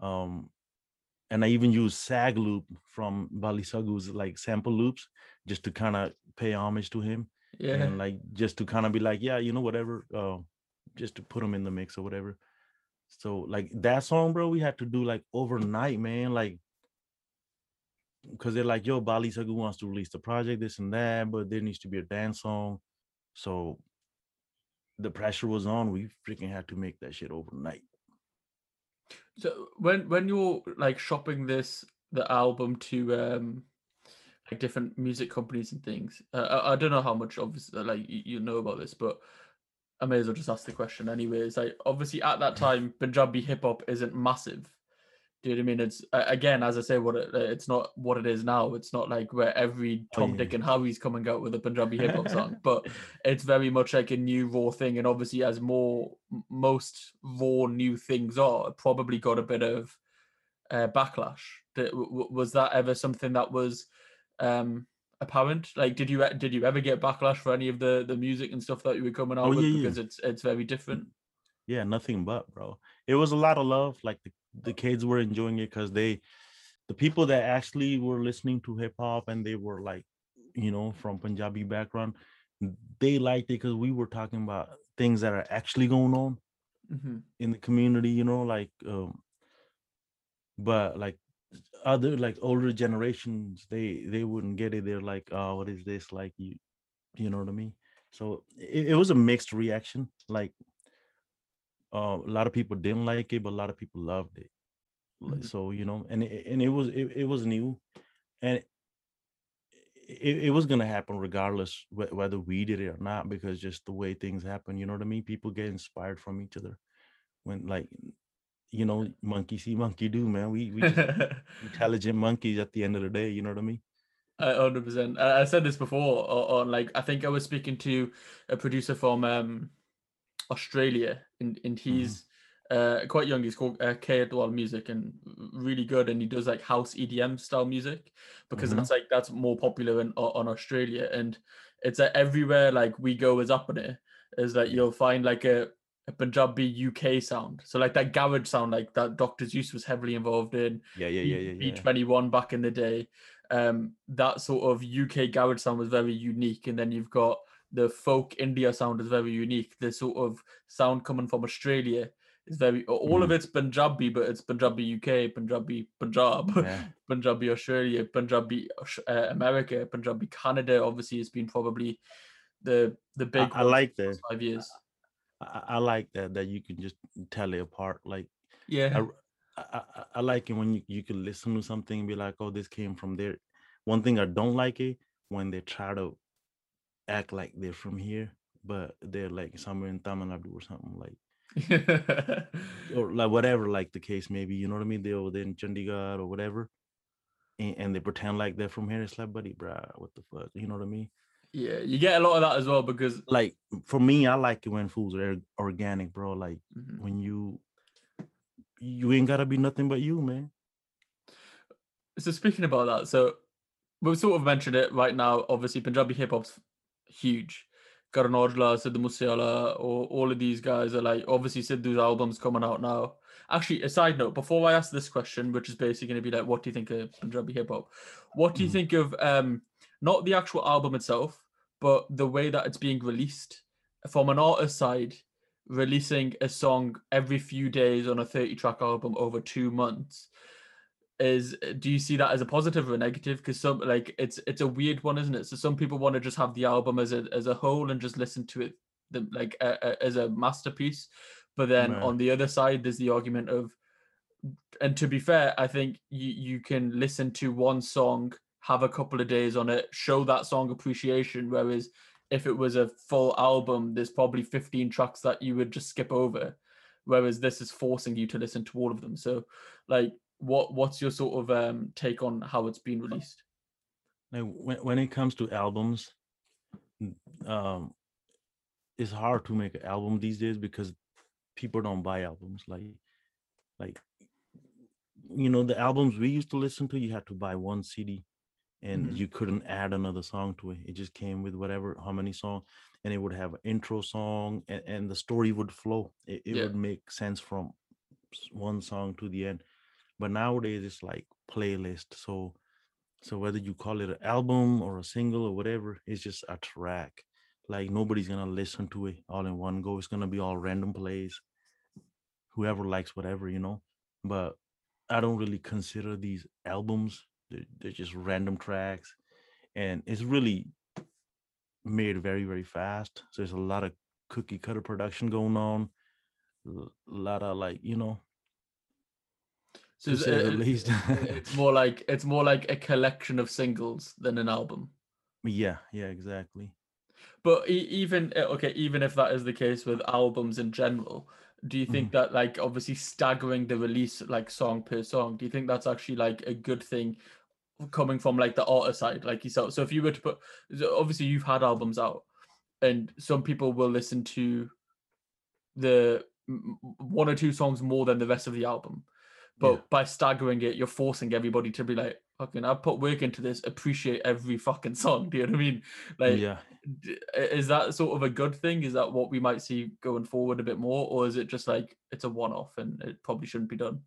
um, 0.00 0.48
and 1.30 1.44
I 1.44 1.48
even 1.48 1.72
used 1.72 1.98
Sag 1.98 2.38
Loop 2.38 2.64
from 2.88 3.28
Bally 3.30 3.62
Sagoo's 3.62 4.08
like 4.08 4.38
sample 4.38 4.72
loops 4.72 5.06
just 5.46 5.62
to 5.64 5.70
kind 5.70 5.96
of 5.96 6.12
pay 6.36 6.52
homage 6.54 6.88
to 6.90 7.00
him 7.02 7.28
Yeah. 7.58 7.74
and 7.74 7.98
like 7.98 8.16
just 8.32 8.58
to 8.58 8.64
kind 8.64 8.86
of 8.86 8.92
be 8.92 8.98
like, 8.98 9.20
yeah, 9.22 9.38
you 9.38 9.52
know, 9.52 9.60
whatever, 9.60 10.06
uh, 10.14 10.38
just 10.96 11.14
to 11.16 11.22
put 11.22 11.40
them 11.40 11.54
in 11.54 11.64
the 11.64 11.70
mix 11.70 11.96
or 11.98 12.02
whatever. 12.02 12.38
So 13.08 13.40
like 13.48 13.70
that 13.74 14.04
song, 14.04 14.32
bro, 14.32 14.48
we 14.48 14.60
had 14.60 14.78
to 14.78 14.86
do 14.86 15.04
like 15.04 15.22
overnight, 15.32 16.00
man. 16.00 16.32
Like, 16.32 16.58
because 18.30 18.54
they're 18.54 18.64
like, 18.64 18.86
yo, 18.86 19.00
Bally 19.00 19.30
Sagoo 19.30 19.54
wants 19.54 19.78
to 19.78 19.88
release 19.88 20.08
the 20.08 20.18
project, 20.18 20.60
this 20.60 20.78
and 20.78 20.92
that, 20.92 21.30
but 21.30 21.50
there 21.50 21.60
needs 21.60 21.80
to 21.80 21.88
be 21.88 21.98
a 21.98 22.02
dance 22.02 22.42
song. 22.42 22.78
So 23.34 23.78
the 24.98 25.10
pressure 25.10 25.46
was 25.48 25.66
on. 25.66 25.90
We 25.90 26.08
freaking 26.28 26.50
had 26.50 26.68
to 26.68 26.76
make 26.76 26.98
that 27.00 27.14
shit 27.14 27.30
overnight. 27.30 27.82
So 29.38 29.68
when 29.76 30.08
when 30.08 30.28
you're 30.28 30.62
like 30.76 30.98
shopping 30.98 31.46
this 31.46 31.84
the 32.12 32.30
album 32.30 32.76
to 32.76 33.14
um 33.14 33.62
like 34.52 34.60
different 34.60 34.96
music 34.98 35.30
companies 35.30 35.72
and 35.72 35.82
things, 35.82 36.20
uh, 36.34 36.36
I, 36.38 36.72
I 36.72 36.76
don't 36.76 36.90
know 36.90 37.02
how 37.02 37.14
much 37.14 37.38
obviously 37.38 37.82
like 37.82 38.08
you, 38.08 38.22
you 38.24 38.40
know 38.40 38.58
about 38.58 38.78
this, 38.78 38.94
but 38.94 39.18
I 40.00 40.06
may 40.06 40.18
as 40.18 40.26
well 40.26 40.34
just 40.36 40.48
ask 40.48 40.64
the 40.64 40.72
question 40.72 41.08
anyways. 41.08 41.56
Like 41.56 41.76
obviously 41.86 42.22
at 42.22 42.40
that 42.40 42.56
time, 42.66 42.92
Punjabi 43.00 43.40
hip 43.40 43.62
hop 43.62 43.82
isn't 43.88 44.14
massive. 44.14 44.68
Do 45.42 45.50
you 45.50 45.56
know 45.56 45.60
what 45.60 45.64
I 45.64 45.66
mean? 45.66 45.80
It's 45.80 46.04
uh, 46.12 46.24
again, 46.26 46.62
as 46.62 46.78
I 46.78 46.82
say, 46.82 46.98
what 46.98 47.16
it, 47.16 47.34
uh, 47.34 47.38
it's 47.38 47.66
not 47.66 47.90
what 47.96 48.16
it 48.16 48.26
is 48.26 48.44
now. 48.44 48.74
It's 48.74 48.92
not 48.92 49.08
like 49.08 49.32
where 49.32 49.56
every 49.58 50.06
Oh, 50.14 50.20
Tom, 50.20 50.30
yeah. 50.30 50.36
Dick, 50.36 50.54
and 50.54 50.62
Harry's 50.62 51.00
coming 51.00 51.28
out 51.28 51.40
with 51.40 51.54
a 51.56 51.58
Punjabi 51.58 51.98
hip 51.98 52.14
hop 52.14 52.28
song, 52.28 52.58
but 52.62 52.86
it's 53.24 53.42
very 53.42 53.68
much 53.68 53.92
like 53.92 54.12
a 54.12 54.16
new 54.16 54.46
raw 54.46 54.70
thing. 54.70 54.98
And 54.98 55.06
obviously, 55.06 55.42
as 55.42 55.60
more 55.60 56.12
most 56.48 57.12
raw 57.24 57.66
new 57.66 57.96
things 57.96 58.38
are, 58.38 58.68
it 58.68 58.76
probably 58.76 59.18
got 59.18 59.40
a 59.40 59.42
bit 59.42 59.62
of 59.62 59.96
uh, 60.70 60.86
backlash. 60.88 61.42
Did, 61.74 61.90
w- 61.90 62.08
w- 62.08 62.28
was 62.30 62.52
that 62.52 62.72
ever 62.72 62.94
something 62.94 63.32
that 63.32 63.50
was 63.50 63.86
um, 64.38 64.86
apparent? 65.20 65.70
Like, 65.76 65.96
did 65.96 66.10
you 66.10 66.26
did 66.36 66.52
you 66.52 66.64
ever 66.64 66.80
get 66.80 67.00
backlash 67.00 67.36
for 67.36 67.52
any 67.54 67.68
of 67.68 67.78
the 67.78 68.04
the 68.06 68.16
music 68.16 68.52
and 68.52 68.62
stuff 68.62 68.82
that 68.84 68.96
you 68.96 69.04
were 69.04 69.10
coming 69.10 69.38
out 69.38 69.48
Oh, 69.48 69.52
with 69.52 69.64
yeah, 69.64 69.70
yeah. 69.70 69.82
because 69.82 69.98
it's 69.98 70.18
it's 70.22 70.42
very 70.42 70.64
different? 70.64 71.08
Yeah, 71.66 71.84
nothing 71.84 72.24
but, 72.24 72.52
bro. 72.52 72.78
It 73.06 73.14
was 73.14 73.32
a 73.32 73.36
lot 73.36 73.56
of 73.58 73.66
love. 73.66 73.96
Like 74.02 74.18
the, 74.24 74.32
the 74.62 74.72
kids 74.72 75.04
were 75.04 75.20
enjoying 75.20 75.58
it 75.58 75.70
because 75.70 75.92
they, 75.92 76.20
the 76.88 76.94
people 76.94 77.26
that 77.26 77.44
actually 77.44 77.98
were 77.98 78.22
listening 78.22 78.60
to 78.62 78.76
hip 78.76 78.94
hop 78.98 79.28
and 79.28 79.46
they 79.46 79.54
were 79.54 79.80
like, 79.80 80.04
you 80.54 80.70
know, 80.70 80.92
from 80.92 81.18
Punjabi 81.18 81.62
background, 81.62 82.16
they 82.98 83.18
liked 83.18 83.50
it 83.50 83.54
because 83.54 83.74
we 83.74 83.90
were 83.92 84.06
talking 84.06 84.42
about 84.42 84.70
things 84.98 85.20
that 85.20 85.32
are 85.32 85.46
actually 85.50 85.86
going 85.86 86.14
on 86.14 86.38
hmm 86.90 87.18
in 87.40 87.50
the 87.52 87.58
community, 87.58 88.10
you 88.10 88.24
know, 88.24 88.42
like, 88.42 88.70
um, 88.86 89.20
but 90.58 90.98
like 90.98 91.18
other 91.84 92.16
like 92.16 92.38
older 92.42 92.72
generations, 92.72 93.66
they 93.70 94.04
they 94.06 94.24
wouldn't 94.24 94.56
get 94.56 94.74
it. 94.74 94.84
They're 94.84 95.00
like, 95.00 95.28
oh, 95.32 95.56
what 95.56 95.68
is 95.68 95.84
this? 95.84 96.12
Like 96.12 96.34
you, 96.38 96.56
you 97.16 97.30
know 97.30 97.38
what 97.38 97.48
I 97.48 97.52
mean? 97.52 97.74
So 98.10 98.44
it, 98.58 98.88
it 98.88 98.94
was 98.96 99.10
a 99.10 99.14
mixed 99.14 99.52
reaction. 99.52 100.08
Like 100.28 100.52
uh, 101.94 102.18
a 102.26 102.30
lot 102.30 102.46
of 102.46 102.52
people 102.52 102.76
didn't 102.76 103.04
like 103.04 103.32
it, 103.32 103.42
but 103.42 103.50
a 103.50 103.56
lot 103.56 103.70
of 103.70 103.76
people 103.76 104.00
loved 104.00 104.38
it. 104.38 104.50
Mhm. 105.22 105.44
So 105.44 105.70
you 105.72 105.84
know, 105.84 106.06
and 106.08 106.22
it, 106.22 106.46
and 106.46 106.62
it 106.62 106.68
was 106.68 106.88
it, 106.88 107.12
it 107.16 107.24
was 107.24 107.46
new, 107.46 107.78
and 108.42 108.62
it, 110.08 110.44
it 110.44 110.50
was 110.50 110.66
gonna 110.66 110.86
happen 110.86 111.16
regardless 111.18 111.86
wh- 111.90 112.12
whether 112.12 112.38
we 112.38 112.64
did 112.64 112.80
it 112.80 112.88
or 112.88 112.98
not, 112.98 113.28
because 113.28 113.60
just 113.60 113.84
the 113.86 113.92
way 113.92 114.14
things 114.14 114.42
happen. 114.42 114.76
You 114.78 114.86
know 114.86 114.92
what 114.92 115.02
I 115.02 115.06
mean? 115.06 115.22
People 115.22 115.50
get 115.50 115.66
inspired 115.66 116.20
from 116.20 116.42
each 116.42 116.56
other 116.56 116.76
when 117.44 117.66
like 117.66 117.88
you 118.72 118.84
know 118.84 119.06
monkey 119.22 119.58
see 119.58 119.76
monkey 119.76 120.08
do 120.08 120.28
man 120.28 120.50
we 120.50 120.72
we 120.72 120.82
just 120.82 121.04
intelligent 121.60 122.18
monkeys 122.18 122.58
at 122.58 122.72
the 122.72 122.82
end 122.84 122.96
of 122.96 123.02
the 123.02 123.10
day 123.10 123.28
you 123.28 123.42
know 123.42 123.50
what 123.50 123.58
i 123.58 123.62
mean 123.62 123.80
hundred 124.40 124.84
percent. 124.84 125.18
I 125.20 125.44
said 125.44 125.62
this 125.62 125.76
before 125.76 126.28
on 126.28 126.68
like 126.68 126.90
I 126.96 127.00
think 127.00 127.24
I 127.24 127.28
was 127.28 127.44
speaking 127.44 127.76
to 127.78 128.10
a 128.48 128.56
producer 128.56 128.94
from 128.94 129.22
um 129.24 129.70
Australia, 130.50 131.22
and 131.40 131.60
and 131.64 131.78
he's 131.78 132.24
uh 132.70 133.00
quite 133.08 133.28
young. 133.28 133.42
He's 133.44 133.56
called 133.56 133.80
uh, 133.80 133.94
K 133.94 134.26
Adwal 134.26 134.52
Music, 134.52 134.88
and 134.88 135.12
really 135.52 135.84
good. 135.84 136.08
And 136.08 136.20
he 136.20 136.26
does 136.26 136.46
like 136.46 136.62
house 136.62 136.94
EDM 136.94 137.38
style 137.38 137.64
music 137.64 138.12
because 138.50 138.72
Mhm. 138.72 138.76
that's 138.76 138.90
like 138.90 139.04
that's 139.10 139.30
more 139.30 139.56
popular 139.56 140.00
in 140.00 140.12
on 140.16 140.48
Australia, 140.48 141.08
and 141.12 141.38
it's 141.82 142.00
uh, 142.00 142.10
everywhere. 142.14 142.72
Like 142.72 142.98
we 142.98 143.14
go 143.14 143.38
as 143.40 143.50
up 143.50 143.70
in 143.70 143.78
it 143.78 143.96
is 144.38 144.54
that 144.54 144.70
you'll 144.70 144.92
find 144.92 145.24
like 145.24 145.44
a, 145.44 145.68
a 146.08 146.12
Punjabi 146.12 146.88
UK 146.88 147.22
sound. 147.22 147.62
So 147.64 147.78
like 147.78 147.94
that 147.94 148.12
garage 148.12 148.48
sound, 148.48 148.72
like 148.72 148.92
that 148.94 149.16
Dr. 149.16 149.46
Zeus 149.46 149.72
was 149.72 149.84
heavily 149.84 150.14
involved 150.14 150.54
in. 150.54 150.80
yeah 150.96 151.08
yeah 151.08 151.22
yeah 151.22 151.36
yeah, 151.36 151.52
yeah. 151.52 151.72
B21 151.72 152.30
back 152.30 152.52
in 152.52 152.62
the 152.62 152.70
day. 152.70 153.08
Um, 153.50 153.92
that 154.08 154.40
sort 154.40 154.64
of 154.64 154.82
UK 154.82 155.30
garage 155.30 155.60
sound 155.60 155.78
was 155.78 155.88
very 155.88 156.12
unique, 156.12 156.66
and 156.66 156.78
then 156.78 156.90
you've 156.90 157.10
got 157.10 157.38
the 157.72 157.88
folk 157.88 158.34
India 158.38 158.72
sound 158.72 159.00
is 159.00 159.08
very 159.08 159.30
unique. 159.30 159.74
The 159.80 159.92
sort 159.92 160.16
of 160.16 160.42
sound 160.68 161.04
coming 161.04 161.28
from 161.28 161.44
Australia 161.44 162.10
is 162.46 162.56
very 162.56 162.84
all 162.86 163.22
of 163.22 163.30
it's 163.30 163.46
Punjabi, 163.46 164.08
but 164.08 164.28
it's 164.28 164.40
Punjabi 164.40 164.94
UK, 164.96 165.34
Punjabi 165.34 165.88
Punjab, 166.00 166.52
Yeah. 166.56 166.84
Punjabi 167.08 167.50
Australia, 167.50 168.04
Punjabi 168.04 168.68
uh, 169.06 169.26
America, 169.30 169.86
Punjabi 169.86 170.26
Canada. 170.26 170.82
Obviously, 170.82 171.20
it's 171.20 171.30
been 171.30 171.46
probably 171.46 172.00
the 172.62 172.96
the 173.16 173.24
I, 173.24 173.28
big 173.28 173.48
I 173.52 173.62
one 173.62 173.70
like 173.70 173.96
for 173.96 174.02
the 174.02 174.08
that 174.08 174.08
past 174.08 174.20
five 174.30 174.42
years. 174.42 174.70
I, 175.42 175.64
I 175.76 175.78
like 175.78 176.08
that 176.14 176.34
that 176.34 176.48
you 176.48 176.62
can 176.62 176.80
just 176.80 176.96
tell 177.30 177.52
it 177.54 177.60
apart 177.60 178.00
like 178.04 178.26
Yeah, 178.68 178.88
I, 178.94 179.00
I, 179.56 179.64
I- 179.96 180.04
I 180.16 180.20
like 180.20 180.50
it 180.50 180.54
when 180.54 180.74
you, 180.74 180.82
you 180.88 181.02
can 181.04 181.24
listen 181.24 181.54
to 181.56 181.62
something 181.62 182.00
and 182.00 182.08
be 182.08 182.14
like 182.14 182.36
oh 182.40 182.50
this 182.50 182.68
came 182.68 182.94
from 182.94 183.16
there. 183.16 183.36
One 183.84 184.02
thing 184.02 184.18
i 184.18 184.24
don't 184.26 184.54
like 184.54 184.80
it 184.80 184.98
when 185.28 185.50
they 185.50 185.60
try 185.60 185.94
to 185.94 186.16
act 187.08 187.32
like 187.32 187.52
they're 187.56 187.72
from 187.72 187.96
here 187.98 188.32
but 188.64 188.96
they're 189.02 189.30
like 189.30 189.58
somewhere 189.58 189.90
in 189.90 190.00
tamil 190.00 190.28
nadu 190.28 190.52
or 190.58 190.62
something 190.62 190.96
like 191.04 191.18
or 192.96 193.12
like 193.12 193.30
whatever 193.30 193.68
like 193.68 193.92
the 193.92 194.00
case 194.00 194.30
maybe 194.30 194.54
you 194.54 194.68
know 194.68 194.74
what 194.74 194.82
i 194.82 194.84
mean? 194.92 195.02
They're 195.02 195.16
over 195.16 195.30
there 195.30 195.42
in 195.42 195.54
chandigarh 195.54 196.18
or 196.18 196.26
whatever 196.26 196.70
and, 197.58 197.74
and 197.78 197.94
they 197.94 198.00
pretend 198.00 198.38
like 198.38 198.56
they're 198.56 198.68
from 198.68 198.88
here 198.90 199.02
it's 199.02 199.18
like 199.18 199.32
buddy 199.32 199.54
bruh, 199.54 199.90
what 199.96 200.14
the 200.14 200.22
fuck? 200.30 200.50
You 200.54 200.66
know 200.66 200.76
what 200.76 200.82
i 200.84 200.86
mean 200.96 201.10
yeah. 201.52 201.78
You 201.80 201.98
get 201.98 202.20
a 202.20 202.24
lot 202.24 202.36
of 202.36 202.40
that 202.42 202.58
as 202.58 202.66
well 202.66 202.82
because 202.82 203.20
like 203.26 203.56
for 203.84 204.00
me 204.00 204.26
i 204.26 204.34
like 204.34 204.64
it 204.66 204.70
when 204.70 204.88
foods 204.88 205.14
are 205.14 205.36
organic 205.58 206.12
bro 206.12 206.32
like 206.32 206.58
Mhm. 206.76 206.98
when 207.00 207.18
you 207.18 207.60
you 208.80 209.12
ain't 209.12 209.28
gotta 209.28 209.46
be 209.46 209.58
nothing 209.58 209.88
but 209.88 210.00
you 210.00 210.20
man 210.20 210.50
So 212.18 212.30
speaking 212.30 212.64
about 212.66 212.86
that, 212.86 213.08
so 213.08 213.36
we've 214.02 214.18
sort 214.18 214.36
of 214.36 214.42
mentioned 214.44 214.76
it 214.76 214.92
right 214.92 215.16
now. 215.16 215.46
Obviously, 215.48 215.80
Punjabi 215.80 216.14
hip 216.14 216.30
hop's 216.30 216.60
huge. 217.06 217.66
Karan 218.12 218.32
Aujla, 218.32 218.76
Sidhu 218.76 218.98
Moosewala, 218.98 219.74
or 219.80 220.04
all 220.06 220.30
of 220.30 220.38
these 220.38 220.60
guys 220.60 220.94
are 220.94 221.00
like 221.00 221.24
obviously 221.26 221.62
Sidhu's 221.62 221.96
album's 221.98 222.38
coming 222.38 222.62
out 222.62 222.82
now. 222.82 223.14
Actually, 223.48 223.82
a 223.82 223.88
side 223.88 224.18
note 224.18 224.34
before 224.34 224.68
I 224.68 224.74
ask 224.74 224.90
this 224.92 225.08
question, 225.08 225.52
which 225.52 225.70
is 225.70 225.74
basically 225.74 226.08
going 226.08 226.22
to 226.22 226.30
be 226.30 226.36
like, 226.36 226.46
what 226.46 226.62
do 226.62 226.68
you 226.68 226.74
think 226.74 226.90
of 226.90 227.10
Punjabi 227.18 227.54
hip 227.54 227.68
hop? 227.70 227.90
What 228.34 228.54
do 228.54 228.62
you 228.62 228.68
Mhm. 228.68 228.72
think 228.72 228.92
of 228.92 229.14
um 229.18 229.62
not 230.02 230.24
the 230.26 230.34
actual 230.34 230.68
album 230.68 230.94
itself, 230.94 231.41
but 231.82 232.06
the 232.10 232.26
way 232.26 232.48
that 232.48 232.66
it's 232.66 232.78
being 232.78 233.00
released 233.00 233.62
from 234.08 234.28
an 234.28 234.38
artist 234.38 234.78
side, 234.78 235.14
releasing 235.68 236.34
a 236.40 236.48
song 236.48 236.96
every 237.10 237.38
few 237.38 237.68
days 237.68 238.08
on 238.08 238.20
a 238.20 238.24
30 238.24 238.54
track 238.54 238.78
album 238.80 239.14
over 239.18 239.40
two 239.40 239.70
months? 239.70 240.28
is 241.20 241.56
do 241.78 241.90
you 241.90 241.98
see 241.98 242.16
that 242.16 242.32
as 242.32 242.40
a 242.40 242.46
positive 242.46 242.90
or 242.90 242.94
a 242.94 242.98
negative 242.98 243.38
because 243.38 243.60
some 243.60 243.78
like 243.78 244.14
it's 244.18 244.40
it's 244.46 244.60
a 244.60 244.66
weird 244.66 245.02
one 245.04 245.18
isn't 245.18 245.36
it 245.36 245.46
so 245.46 245.54
some 245.54 245.76
people 245.76 245.98
want 245.98 246.14
to 246.14 246.20
just 246.20 246.36
have 246.36 246.52
the 246.54 246.64
album 246.64 246.98
as 246.98 247.12
a 247.12 247.24
as 247.32 247.46
a 247.46 247.54
whole 247.54 247.90
and 247.90 248.00
just 248.00 248.16
listen 248.16 248.44
to 248.46 248.62
it 248.62 248.72
the, 249.12 249.26
like 249.30 249.56
a, 249.60 249.76
a, 249.82 250.02
as 250.02 250.16
a 250.16 250.28
masterpiece 250.30 251.08
but 251.56 251.68
then 251.68 251.92
Right. 251.92 252.02
on 252.02 252.16
the 252.16 252.30
other 252.30 252.48
side 252.48 252.82
there's 252.82 252.98
the 252.98 253.10
argument 253.10 253.48
of 253.50 253.70
and 254.80 254.96
to 254.96 255.06
be 255.06 255.20
fair 255.20 255.54
i 255.58 255.66
think 255.66 256.00
you 256.10 256.30
you 256.30 256.60
can 256.60 256.98
listen 256.98 257.30
to 257.30 257.52
one 257.52 257.80
song 257.80 258.32
have 258.62 258.82
a 258.82 258.88
couple 258.88 259.20
of 259.20 259.28
days 259.28 259.56
on 259.56 259.68
it 259.68 259.88
show 259.92 260.24
that 260.24 260.46
song 260.46 260.70
appreciation 260.70 261.50
whereas 261.50 261.90
if 262.30 262.46
it 262.46 262.56
was 262.56 262.76
a 262.76 262.88
full 263.08 263.34
album 263.38 263.92
there's 263.94 264.10
probably 264.10 264.42
15 264.42 264.88
tracks 264.88 265.20
that 265.20 265.42
you 265.42 265.54
would 265.56 265.70
just 265.70 265.88
skip 265.88 266.12
over 266.12 266.56
whereas 267.04 267.40
this 267.40 267.60
is 267.60 267.70
forcing 267.70 268.16
you 268.16 268.26
to 268.26 268.38
listen 268.38 268.64
to 268.64 268.78
all 268.78 268.90
of 268.90 269.00
them. 269.00 269.16
So 269.16 269.44
like 269.88 270.12
what 270.38 270.74
what's 270.74 271.00
your 271.00 271.10
sort 271.10 271.50
of 271.50 271.56
um 271.56 271.92
take 271.94 272.22
on 272.22 272.40
how 272.40 272.66
it's 272.66 272.78
been 272.78 273.00
released? 273.00 273.42
Like 274.32 274.44
when, 274.44 274.76
when 274.78 274.98
it 274.98 275.10
comes 275.10 275.34
to 275.36 275.50
albums 275.50 276.12
um 277.46 277.92
it's 278.98 279.10
hard 279.10 279.44
to 279.46 279.54
make 279.54 279.74
an 279.74 279.82
album 279.82 280.20
these 280.20 280.38
days 280.38 280.58
because 280.58 280.92
people 281.56 281.80
don't 281.80 282.02
buy 282.02 282.22
albums. 282.22 282.62
Like 282.68 282.82
like 283.78 283.98
you 285.34 285.50
know 285.50 285.62
the 285.62 285.78
albums 285.78 286.18
we 286.18 286.28
used 286.28 286.50
to 286.50 286.56
listen 286.56 286.88
to 286.88 286.98
you 286.98 287.12
had 287.12 287.26
to 287.26 287.34
buy 287.34 287.54
one 287.54 287.82
cd 287.82 288.22
and 288.82 289.10
Mhm. 289.10 289.16
you 289.16 289.28
couldn't 289.28 289.64
add 289.66 289.92
another 289.92 290.22
song 290.22 290.54
to 290.56 290.72
it. 290.72 290.78
It 290.86 290.92
just 290.94 291.14
came 291.14 291.42
with 291.42 291.54
whatever 291.54 291.96
how 292.04 292.12
many 292.12 292.32
song 292.32 292.62
and 293.04 293.12
it 293.14 293.18
would 293.18 293.32
have 293.34 293.54
an 293.54 293.60
intro 293.64 294.00
song 294.02 294.62
and, 294.68 294.82
and 294.86 295.10
the 295.10 295.16
story 295.16 295.52
would 295.52 295.72
flow. 295.72 296.12
It, 296.26 296.42
it 296.46 296.54
Yeah. 296.54 296.62
would 296.62 296.74
make 296.74 297.10
sense 297.10 297.40
from 297.40 297.72
one 298.52 298.80
song 298.82 299.14
to 299.16 299.28
the 299.28 299.46
end. 299.46 299.62
But 300.18 300.30
nowadays 300.32 300.84
it's 300.84 301.02
like 301.02 301.26
playlist. 301.50 302.14
So 302.14 302.54
so 303.22 303.38
whether 303.38 303.58
you 303.58 303.74
call 303.74 304.00
it 304.02 304.10
an 304.10 304.22
album 304.22 304.82
or 304.82 304.98
a 304.98 305.04
single 305.04 305.44
or 305.46 305.56
whatever 305.56 306.00
it's 306.06 306.22
just 306.22 306.44
a 306.48 306.56
track. 306.58 307.24
Like 307.68 307.90
nobody's 307.90 308.28
gonna 308.28 308.46
listen 308.50 308.88
to 308.90 309.06
it 309.06 309.18
all 309.28 309.46
in 309.46 309.58
one 309.58 309.82
go. 309.82 309.98
It's 309.98 310.08
gonna 310.08 310.28
be 310.28 310.40
all 310.40 310.56
random 310.58 310.92
plays. 310.92 311.40
Whoever 312.50 312.84
likes 312.84 313.16
whatever 313.16 313.48
you 313.48 313.58
know? 313.58 313.82
But 314.24 314.56
i 315.10 315.20
don't 315.20 315.36
really 315.38 315.58
consider 315.58 316.16
these 316.16 316.46
albums 316.64 317.26
they're, 317.52 317.66
they're 317.80 317.92
just 317.92 318.14
random 318.14 318.56
tracks 318.56 319.14
and 319.76 320.02
it's 320.06 320.22
really 320.22 320.66
made 321.84 322.20
very 322.22 322.44
very 322.44 322.62
fast 322.62 323.22
so 323.30 323.42
there's 323.42 323.52
a 323.52 323.56
lot 323.56 323.84
of 323.84 323.92
cookie 324.28 324.58
cutter 324.58 324.80
production 324.80 325.28
going 325.30 325.56
on 325.56 325.88
a 326.66 326.70
lot 327.06 327.42
of 327.42 327.56
like 327.56 327.80
you 327.82 327.96
know 327.96 328.18
So 329.98 330.12
to 330.12 330.16
it's, 330.16 330.26
it- 330.26 330.58
least. 330.58 330.90
it's 331.28 331.56
more 331.56 331.72
like 331.72 332.04
it's 332.08 332.24
more 332.24 332.42
like 332.44 332.70
a 332.70 332.76
collection 332.76 333.38
of 333.38 333.50
singles 333.50 334.14
than 334.18 334.38
an 334.38 334.48
album. 334.48 334.90
yeah 335.44 335.76
yeah 335.92 336.06
exactly. 336.06 336.70
But 337.44 337.68
even 337.68 338.32
uh, 338.36 338.54
okay, 338.54 338.72
even 338.72 339.02
if 339.02 339.14
that 339.14 339.32
is 339.32 339.44
the 339.44 339.52
case 339.52 339.84
with 339.84 340.00
albums 340.08 340.58
in 340.58 340.72
general, 340.72 341.28
do 341.66 341.78
you 341.78 341.86
think 341.86 342.10
that 342.12 342.32
like 342.32 342.58
obviously 342.58 342.94
staggering 342.94 343.66
the 343.66 343.76
release 343.76 344.22
like 344.22 344.50
song 344.50 344.82
per 344.82 345.02
song, 345.02 345.36
do 345.36 345.44
you 345.44 345.50
think 345.50 345.66
that's 345.66 345.86
actually 345.86 346.16
like 346.16 346.42
a 346.46 346.54
good 346.54 346.82
thing 346.82 347.16
coming 347.90 348.18
from 348.18 348.36
like 348.36 348.54
the 348.54 348.64
artist 348.64 349.00
side, 349.00 349.24
like 349.24 349.44
yourself? 349.44 349.72
So 349.72 349.82
if 349.82 349.92
you 349.92 350.02
were 350.02 350.12
to 350.12 350.20
put, 350.20 350.38
obviously 350.96 351.26
you've 351.26 351.42
had 351.42 351.62
albums 351.62 351.98
out, 351.98 352.22
and 352.80 353.12
some 353.18 353.42
people 353.42 353.72
will 353.72 353.90
listen 353.90 354.24
to 354.24 354.68
the 355.76 356.24
one 356.98 357.28
or 357.28 357.34
two 357.34 357.52
songs 357.52 357.82
more 357.82 358.04
than 358.04 358.18
the 358.18 358.26
rest 358.26 358.46
of 358.46 358.54
the 358.54 358.64
album. 358.64 359.04
But 359.58 359.72
Yeah. 359.72 359.80
by 359.90 360.04
staggering 360.04 360.62
it, 360.62 360.76
you're 360.76 360.86
forcing 360.86 361.34
everybody 361.34 361.70
to 361.72 361.84
be 361.84 361.94
like, 361.94 362.20
fucking, 362.38 362.64
I 362.64 362.74
put 362.74 362.98
work 362.98 363.22
into 363.22 363.42
this, 363.42 363.62
appreciate 363.64 364.22
every 364.24 364.58
fucking 364.58 364.96
song. 364.96 365.28
Do 365.30 365.38
you 365.38 365.46
know 365.46 365.52
what 365.52 365.60
I 365.60 365.62
mean? 365.62 365.82
Like, 366.18 366.38
yeah 366.38 366.58
is 367.34 367.68
that 367.68 367.94
sort 367.94 368.16
of 368.16 368.22
a 368.22 368.30
good 368.30 368.54
thing? 368.54 368.82
Is 368.82 368.92
that 368.94 369.12
what 369.12 369.30
we 369.30 369.38
might 369.38 369.62
see 369.62 369.92
going 370.00 370.24
forward 370.24 370.60
a 370.60 370.64
bit 370.64 370.78
more, 370.78 371.06
or 371.08 371.26
is 371.26 371.36
it 371.36 371.46
just 371.46 371.68
like 371.68 371.96
it's 372.10 372.24
a 372.24 372.28
one-off 372.28 372.76
and 372.78 373.00
it 373.02 373.22
probably 373.22 373.46
shouldn't 373.46 373.70
be 373.70 373.76
done? 373.76 374.00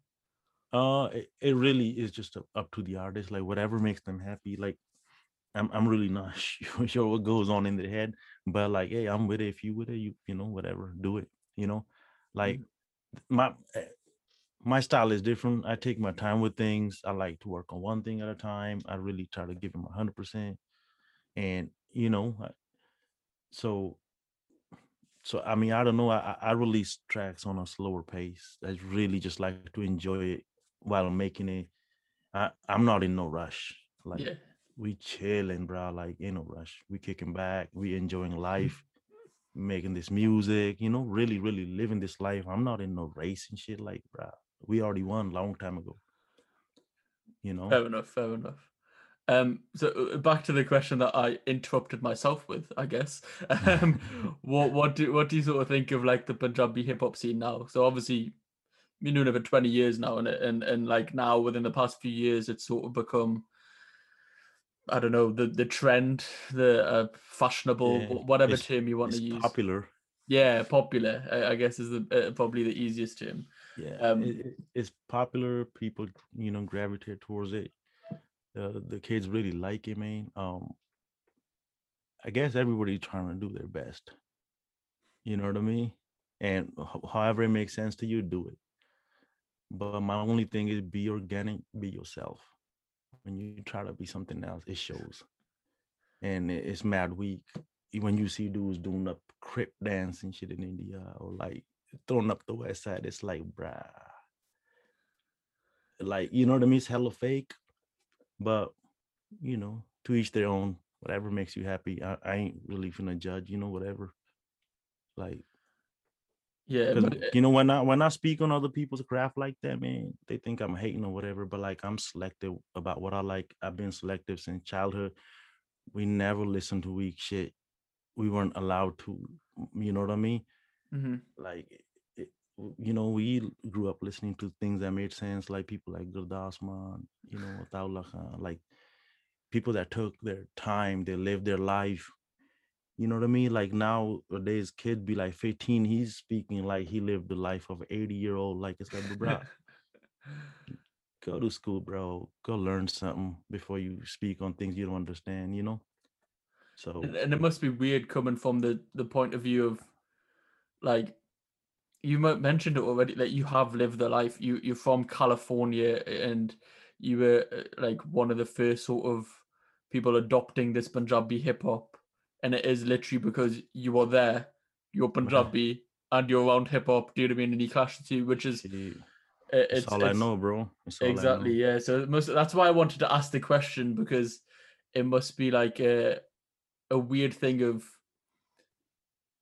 Uh, 0.73 1.09
it, 1.13 1.27
it 1.41 1.55
really 1.55 1.89
is 1.89 2.11
just 2.11 2.35
up, 2.37 2.45
up 2.55 2.71
to 2.71 2.83
the 2.83 2.97
artist. 2.97 3.31
Like 3.31 3.43
whatever 3.43 3.79
makes 3.79 4.01
them 4.03 4.19
happy. 4.19 4.57
Like, 4.57 4.77
I'm 5.55 5.69
I'm 5.73 5.87
really 5.87 6.09
not 6.09 6.35
sure, 6.37 6.87
sure 6.87 7.07
what 7.07 7.23
goes 7.23 7.49
on 7.49 7.65
in 7.65 7.77
their 7.77 7.89
head, 7.89 8.15
but 8.47 8.71
like, 8.71 8.89
hey, 8.89 9.07
I'm 9.07 9.27
with 9.27 9.41
it. 9.41 9.49
If 9.49 9.63
you 9.63 9.75
with 9.75 9.89
it, 9.89 9.97
you 9.97 10.15
you 10.27 10.35
know 10.35 10.45
whatever, 10.47 10.93
do 10.99 11.17
it. 11.17 11.27
You 11.57 11.67
know, 11.67 11.85
like 12.33 12.61
my 13.29 13.53
eh, 13.75 13.85
my 14.63 14.81
style 14.81 15.11
is 15.11 15.21
different. 15.21 15.65
I 15.65 15.75
take 15.75 15.99
my 15.99 16.11
time 16.13 16.41
with 16.41 16.57
things. 16.57 17.01
I 17.05 17.11
like 17.11 17.39
to 17.41 17.49
work 17.49 17.73
on 17.73 17.81
one 17.81 18.03
thing 18.03 18.21
at 18.21 18.29
a 18.29 18.35
time. 18.35 18.81
I 18.87 18.95
really 18.95 19.27
try 19.27 19.45
to 19.45 19.55
give 19.55 19.73
them 19.73 19.85
a 19.89 19.93
hundred 19.93 20.15
percent, 20.15 20.57
and 21.35 21.71
you 21.93 22.09
know, 22.09 22.35
I- 22.41 22.51
so 23.51 23.97
so 25.23 25.41
I 25.41 25.55
mean, 25.55 25.71
I 25.71 25.83
don't 25.83 25.97
know. 25.97 26.09
I 26.09 26.37
I 26.41 26.51
release 26.51 26.99
tracks 27.09 27.45
on 27.45 27.57
a 27.57 27.65
slower 27.65 28.03
pace. 28.03 28.57
I 28.63 28.77
really 28.85 29.19
just 29.19 29.39
like 29.39 29.71
to 29.73 29.81
enjoy 29.81 30.23
it 30.25 30.43
while 30.85 31.09
making 31.09 31.49
it. 31.49 31.67
I 32.33 32.51
I'm 32.69 32.85
not 32.85 33.03
in 33.03 33.15
no 33.15 33.27
rush. 33.27 33.75
Like 34.05 34.21
yeah, 34.21 34.33
we 34.77 34.95
chilling, 34.95 35.65
bro. 35.65 35.91
Like 35.91 36.19
in 36.19 36.35
no 36.35 36.45
rush. 36.47 36.83
We 36.89 36.99
kicking 36.99 37.33
back. 37.33 37.69
We 37.73 37.95
enjoying 37.95 38.37
life, 38.37 38.83
making 39.53 39.93
this 39.93 40.11
music. 40.11 40.77
You 40.79 40.89
know, 40.89 41.01
really, 41.01 41.39
really 41.39 41.65
living 41.65 41.99
this 41.99 42.19
life. 42.19 42.45
I'm 42.47 42.63
not 42.63 42.81
in 42.81 42.95
no 42.95 43.11
race 43.15 43.47
and 43.49 43.59
shit. 43.59 43.79
Like, 43.79 44.03
bro, 44.13 44.29
we 44.65 44.81
already 44.81 45.03
won 45.03 45.31
long 45.31 45.55
time 45.55 45.77
ago. 45.77 45.97
You 47.43 47.53
know. 47.53 47.69
fair 47.69 47.85
enough, 47.85 48.07
fair 48.07 48.33
enough. 48.33 48.71
Um, 49.27 49.61
so 49.75 49.87
uh, 49.87 50.17
back 50.17 50.43
to 50.45 50.51
the 50.51 50.63
question 50.63 50.99
that 50.99 51.15
I 51.15 51.39
interrupted 51.47 52.03
myself 52.03 52.47
with, 52.47 52.71
I 52.77 52.85
guess. 52.85 53.21
Um, 53.65 53.99
what 54.41 54.71
what 54.71 54.95
do 54.95 55.11
what 55.11 55.29
do 55.29 55.35
you 55.37 55.41
sort 55.43 55.61
of 55.61 55.67
think 55.67 55.91
of 55.91 56.03
like 56.03 56.25
the 56.25 56.33
Punjabi 56.33 56.83
hip 56.83 57.01
hop 57.01 57.15
scene 57.15 57.39
now? 57.39 57.65
So 57.69 57.85
obviously, 57.85 58.33
been 59.01 59.13
doing 59.15 59.27
it 59.27 59.33
for 59.33 59.39
twenty 59.39 59.69
years 59.69 59.99
now, 59.99 60.17
and 60.17 60.27
and 60.27 60.63
and 60.63 60.87
like 60.87 61.13
now 61.13 61.39
within 61.39 61.63
the 61.63 61.71
past 61.71 62.01
few 62.01 62.11
years, 62.11 62.49
it's 62.49 62.65
sort 62.65 62.85
of 62.85 62.93
become. 62.93 63.45
I 64.87 64.99
don't 64.99 65.11
know 65.11 65.31
the 65.31 65.47
the 65.47 65.65
trend, 65.65 66.25
the 66.51 66.85
uh, 66.85 67.07
fashionable, 67.19 68.01
Yeah, 68.01 68.17
whatever 68.25 68.57
term 68.57 68.87
you 68.87 68.97
want 68.97 69.13
to 69.13 69.17
use. 69.19 69.41
popular. 69.41 69.89
Yeah, 70.27 70.63
popular. 70.63 71.27
I, 71.31 71.51
I 71.51 71.55
guess 71.55 71.79
is 71.79 71.89
the 71.91 72.07
uh, 72.29 72.31
probably 72.31 72.63
the 72.63 72.73
easiest 72.79 73.19
term. 73.19 73.47
Yeah, 73.75 73.97
Um, 73.99 74.21
it, 74.21 74.45
it- 74.45 74.59
it's 74.73 74.91
popular. 75.07 75.63
People, 75.65 76.07
you 76.35 76.51
know, 76.51 76.63
gravitate 76.63 77.21
towards 77.21 77.53
it. 77.53 77.71
The 78.53 78.83
the 78.85 78.99
kids 78.99 79.29
really 79.29 79.51
like 79.53 79.87
it, 79.87 79.97
man. 79.97 80.31
Um, 80.35 80.75
I 82.25 82.29
guess 82.29 82.55
everybody 82.55 82.99
trying 82.99 83.29
to 83.29 83.35
do 83.47 83.53
their 83.57 83.67
best. 83.69 84.11
You 85.25 85.35
know 85.37 85.47
what 85.47 85.57
I 85.57 85.61
mean? 85.61 85.93
And 86.39 86.71
however 87.11 87.43
it 87.43 87.49
makes 87.49 87.73
sense 87.73 87.95
to 87.97 88.05
you, 88.05 88.21
do 88.21 88.47
it. 88.47 88.57
But 89.71 90.01
my 90.01 90.15
only 90.15 90.45
thing 90.45 90.69
is 90.69 90.81
be 90.81 91.09
organic, 91.09 91.59
be 91.77 91.89
yourself. 91.89 92.39
When 93.23 93.37
you 93.39 93.61
try 93.63 93.83
to 93.83 93.93
be 93.93 94.05
something 94.05 94.43
else, 94.43 94.63
it 94.67 94.77
shows. 94.77 95.23
And 96.21 96.51
it's 96.51 96.83
mad 96.83 97.13
weak 97.13 97.41
when 97.99 98.17
you 98.17 98.27
see 98.27 98.49
dudes 98.49 98.77
doing 98.77 99.07
up 99.07 99.19
crip 99.41 99.73
dance 99.83 100.23
and 100.23 100.33
shit 100.33 100.51
in 100.51 100.63
India 100.63 101.01
or 101.17 101.31
like 101.31 101.63
throwing 102.07 102.31
up 102.31 102.43
the 102.45 102.53
west 102.53 102.83
side. 102.83 103.05
It's 103.05 103.23
like, 103.23 103.43
bruh. 103.43 103.83
Like, 105.99 106.29
you 106.31 106.45
know 106.45 106.53
what 106.53 106.63
I 106.63 106.65
mean? 106.65 106.77
It's 106.77 106.87
hella 106.87 107.11
fake. 107.11 107.53
But, 108.39 108.73
you 109.41 109.57
know, 109.57 109.83
to 110.05 110.15
each 110.15 110.31
their 110.31 110.47
own. 110.47 110.77
Whatever 111.01 111.29
makes 111.29 111.55
you 111.55 111.63
happy. 111.63 112.01
I, 112.01 112.17
I 112.23 112.35
ain't 112.35 112.61
really 112.65 112.91
finna 112.91 113.17
judge, 113.17 113.49
you 113.49 113.57
know, 113.57 113.69
whatever. 113.69 114.13
Like, 115.17 115.41
Yeah, 116.67 116.93
but 116.95 117.13
you 117.33 117.41
eh 117.41 117.41
know, 117.41 117.49
when 117.49 117.69
I 117.69 117.81
when 117.81 118.01
I 118.01 118.09
speak 118.09 118.41
on 118.41 118.51
other 118.51 118.69
people's 118.69 119.01
craft 119.01 119.37
like 119.37 119.55
that, 119.61 119.79
man, 119.79 120.17
they 120.27 120.37
think 120.37 120.61
I'm 120.61 120.75
hating 120.75 121.05
or 121.05 121.13
whatever. 121.13 121.45
But 121.45 121.59
like 121.59 121.81
I'm 121.83 121.97
selective 121.97 122.53
about 122.75 123.01
what 123.01 123.13
I 123.13 123.21
like. 123.21 123.53
I've 123.61 123.75
been 123.75 123.91
selective 123.91 124.39
since 124.39 124.63
childhood. 124.63 125.11
We 125.93 126.05
never 126.05 126.45
listened 126.45 126.83
to 126.83 126.93
weak 126.93 127.15
shit. 127.19 127.53
We 128.15 128.29
weren't 128.29 128.57
allowed 128.57 128.97
to. 128.99 129.29
You 129.75 129.91
know 129.93 130.01
what 130.01 130.11
I 130.11 130.15
mean? 130.15 130.41
mhm. 130.93 131.21
like 131.37 131.67
eh, 131.71 132.21
eh, 132.21 132.23
it, 132.23 132.29
you 132.79 132.93
know 132.93 133.09
we 133.09 133.41
grew 133.69 133.89
up 133.89 133.97
listening 134.01 134.35
to 134.35 134.51
things 134.59 134.81
that 134.81 134.91
made 134.91 135.13
sense 135.13 135.49
like 135.49 135.67
people 135.67 135.93
like 135.93 136.11
Gurdas 136.11 136.61
Maan, 136.61 137.07
you 137.29 137.39
know 137.39 137.67
Khan, 137.71 138.35
like 138.39 138.59
people 139.51 139.73
that 139.73 139.91
took 139.91 140.15
their 140.21 140.45
time 140.55 141.03
they 141.03 141.15
lived 141.15 141.45
their 141.45 141.57
life 141.57 142.11
you 142.97 143.07
know 143.07 143.15
what 143.15 143.23
i 143.23 143.27
mean? 143.27 143.53
Like 143.53 143.73
nowadays 143.73 144.71
kid 144.71 145.05
be 145.05 145.15
like 145.15 145.33
15 145.33 145.85
he's 145.85 146.15
speaking 146.15 146.63
like 146.63 146.87
he 146.87 146.99
lived 146.99 147.29
the 147.29 147.35
life 147.35 147.69
of 147.69 147.83
80 147.89 148.15
year 148.15 148.35
old 148.35 148.61
like 148.61 148.77
it's 148.79 148.93
like 148.93 149.03
bro 149.17 149.39
go 151.25 151.39
to 151.39 151.49
school 151.49 151.79
bro. 151.79 152.29
Go 152.43 152.55
learn 152.55 152.87
something 152.87 153.35
before 153.49 153.79
you 153.79 153.99
speak 154.05 154.41
on 154.41 154.53
things 154.53 154.77
you 154.77 154.85
don't 154.85 154.95
understand 154.95 155.55
you 155.55 155.63
know? 155.63 155.81
So 156.75 157.01
and, 157.03 157.15
and 157.15 157.33
it 157.33 157.41
must 157.41 157.61
be 157.61 157.69
weird 157.69 158.07
coming 158.07 158.35
from 158.35 158.59
the 158.59 158.79
the 158.93 159.05
point 159.05 159.33
of 159.33 159.41
view 159.41 159.65
of 159.65 159.81
like 160.81 161.15
you 162.03 162.19
mentioned 162.19 162.77
it 162.77 162.83
already 162.83 163.15
that 163.15 163.31
you 163.31 163.43
have 163.45 163.73
lived 163.73 163.97
the 163.97 164.09
life. 164.09 164.37
You 164.39 164.59
you're 164.61 164.75
from 164.75 165.05
california 165.05 166.03
and 166.05 166.55
you 166.99 167.17
were 167.17 167.45
uh, 167.51 167.81
like 167.81 168.01
one 168.01 168.31
of 168.31 168.37
the 168.37 168.45
first 168.45 168.85
sort 168.85 169.05
of 169.05 169.27
people 169.91 170.15
adopting 170.17 170.73
this 170.73 170.87
punjabi 170.87 171.39
hip 171.39 171.63
hop 171.63 171.94
and 172.45 172.53
it 172.53 172.65
is 172.73 172.85
literally 172.85 173.21
because 173.29 173.53
you 173.73 173.91
were 173.97 174.05
there 174.05 174.39
you're 174.93 175.09
punjabi 175.17 175.81
and 176.11 176.29
you're 176.29 176.45
around 176.47 176.67
hip 176.67 176.85
hop 176.93 177.13
do 177.15 177.21
you 177.23 177.27
know 177.27 177.33
what 177.33 177.41
i 177.41 177.45
mean? 177.45 177.53
And 177.53 177.61
you 177.61 177.69
clash 177.75 177.97
the 177.99 178.21
which 178.21 178.45
is 178.45 178.63
it- 178.65 178.73
it- 178.73 178.97
it's, 179.51 179.83
it's 179.83 179.87
all 179.91 180.05
i 180.05 180.11
know 180.13 180.35
bro. 180.37 180.69
It's 180.87 181.01
I 181.01 181.05
know. 181.07 181.11
exactly 181.13 181.53
yeah 181.65 181.79
so 181.79 182.05
must 182.15 182.27
that's 182.39 182.53
why 182.57 182.67
i 182.67 182.71
wanted 182.81 182.99
to 182.99 183.11
ask 183.17 183.31
the 183.31 183.39
question 183.51 183.93
because 184.01 184.41
it 184.93 185.05
must 185.15 185.37
be 185.41 185.49
like 185.61 185.79
a 185.79 186.19
a 186.91 186.97
weird 187.13 187.33
thing 187.43 187.61
of 187.71 187.83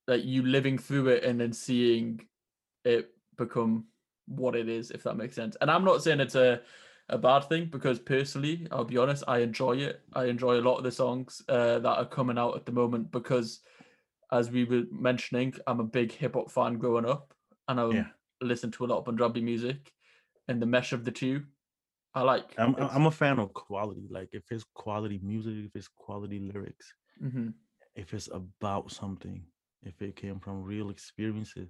like 0.07 0.23
you 0.25 0.43
living 0.43 0.77
through 0.77 1.07
it 1.15 1.23
and 1.23 1.39
then 1.41 1.53
seeing 1.53 2.25
it 2.85 3.11
become 3.37 3.85
what 4.27 4.55
it 4.55 4.69
is 4.69 4.91
if 4.91 5.03
that 5.03 5.17
makes 5.17 5.35
sense. 5.35 5.57
And 5.61 5.69
i'm 5.71 5.85
not 5.89 6.03
saying 6.03 6.19
it's 6.21 6.35
a 6.35 6.61
a 7.09 7.17
bad 7.17 7.41
thing 7.49 7.65
because 7.65 7.99
personally 7.99 8.65
i'll 8.71 8.85
be 8.85 8.97
honest 8.97 9.23
i 9.27 9.39
enjoy 9.39 9.73
it 9.73 10.01
i 10.13 10.25
enjoy 10.25 10.55
a 10.59 10.61
lot 10.67 10.77
of 10.77 10.83
the 10.83 10.91
songs 10.91 11.41
uh, 11.49 11.79
that 11.79 11.97
are 11.97 12.05
coming 12.05 12.37
out 12.37 12.55
at 12.55 12.65
the 12.65 12.71
moment 12.71 13.11
because 13.11 13.61
as 14.31 14.49
we 14.51 14.63
were 14.63 14.83
mentioning 14.91 15.53
i'm 15.67 15.79
a 15.79 15.83
big 15.83 16.11
hip-hop 16.11 16.49
fan 16.49 16.77
growing 16.77 17.05
up 17.05 17.33
and 17.67 17.79
i 17.79 17.85
Yeah. 17.91 18.07
listen 18.41 18.71
to 18.71 18.85
a 18.85 18.87
lot 18.87 18.99
of 18.99 19.05
punjabi 19.05 19.41
music 19.41 19.93
and 20.47 20.61
the 20.61 20.65
mesh 20.65 20.93
of 20.93 21.03
the 21.05 21.11
two 21.11 21.43
i 22.15 22.21
like 22.21 22.55
I'm 22.57 22.73
It's- 22.75 22.95
I'm 22.95 23.05
a 23.05 23.11
fan 23.11 23.39
of 23.39 23.53
quality. 23.53 24.07
Like 24.09 24.29
if 24.33 24.51
it's 24.51 24.65
quality 24.75 25.19
music, 25.23 25.55
if 25.65 25.75
it's 25.75 25.87
quality 25.87 26.39
lyrics, 26.39 26.93
Mhm. 27.19 27.53
if 27.95 28.13
it's 28.13 28.27
about 28.31 28.91
something, 28.91 29.45
if 29.83 30.01
it 30.01 30.15
came 30.15 30.39
from 30.39 30.63
real 30.63 30.89
experiences, 30.89 31.69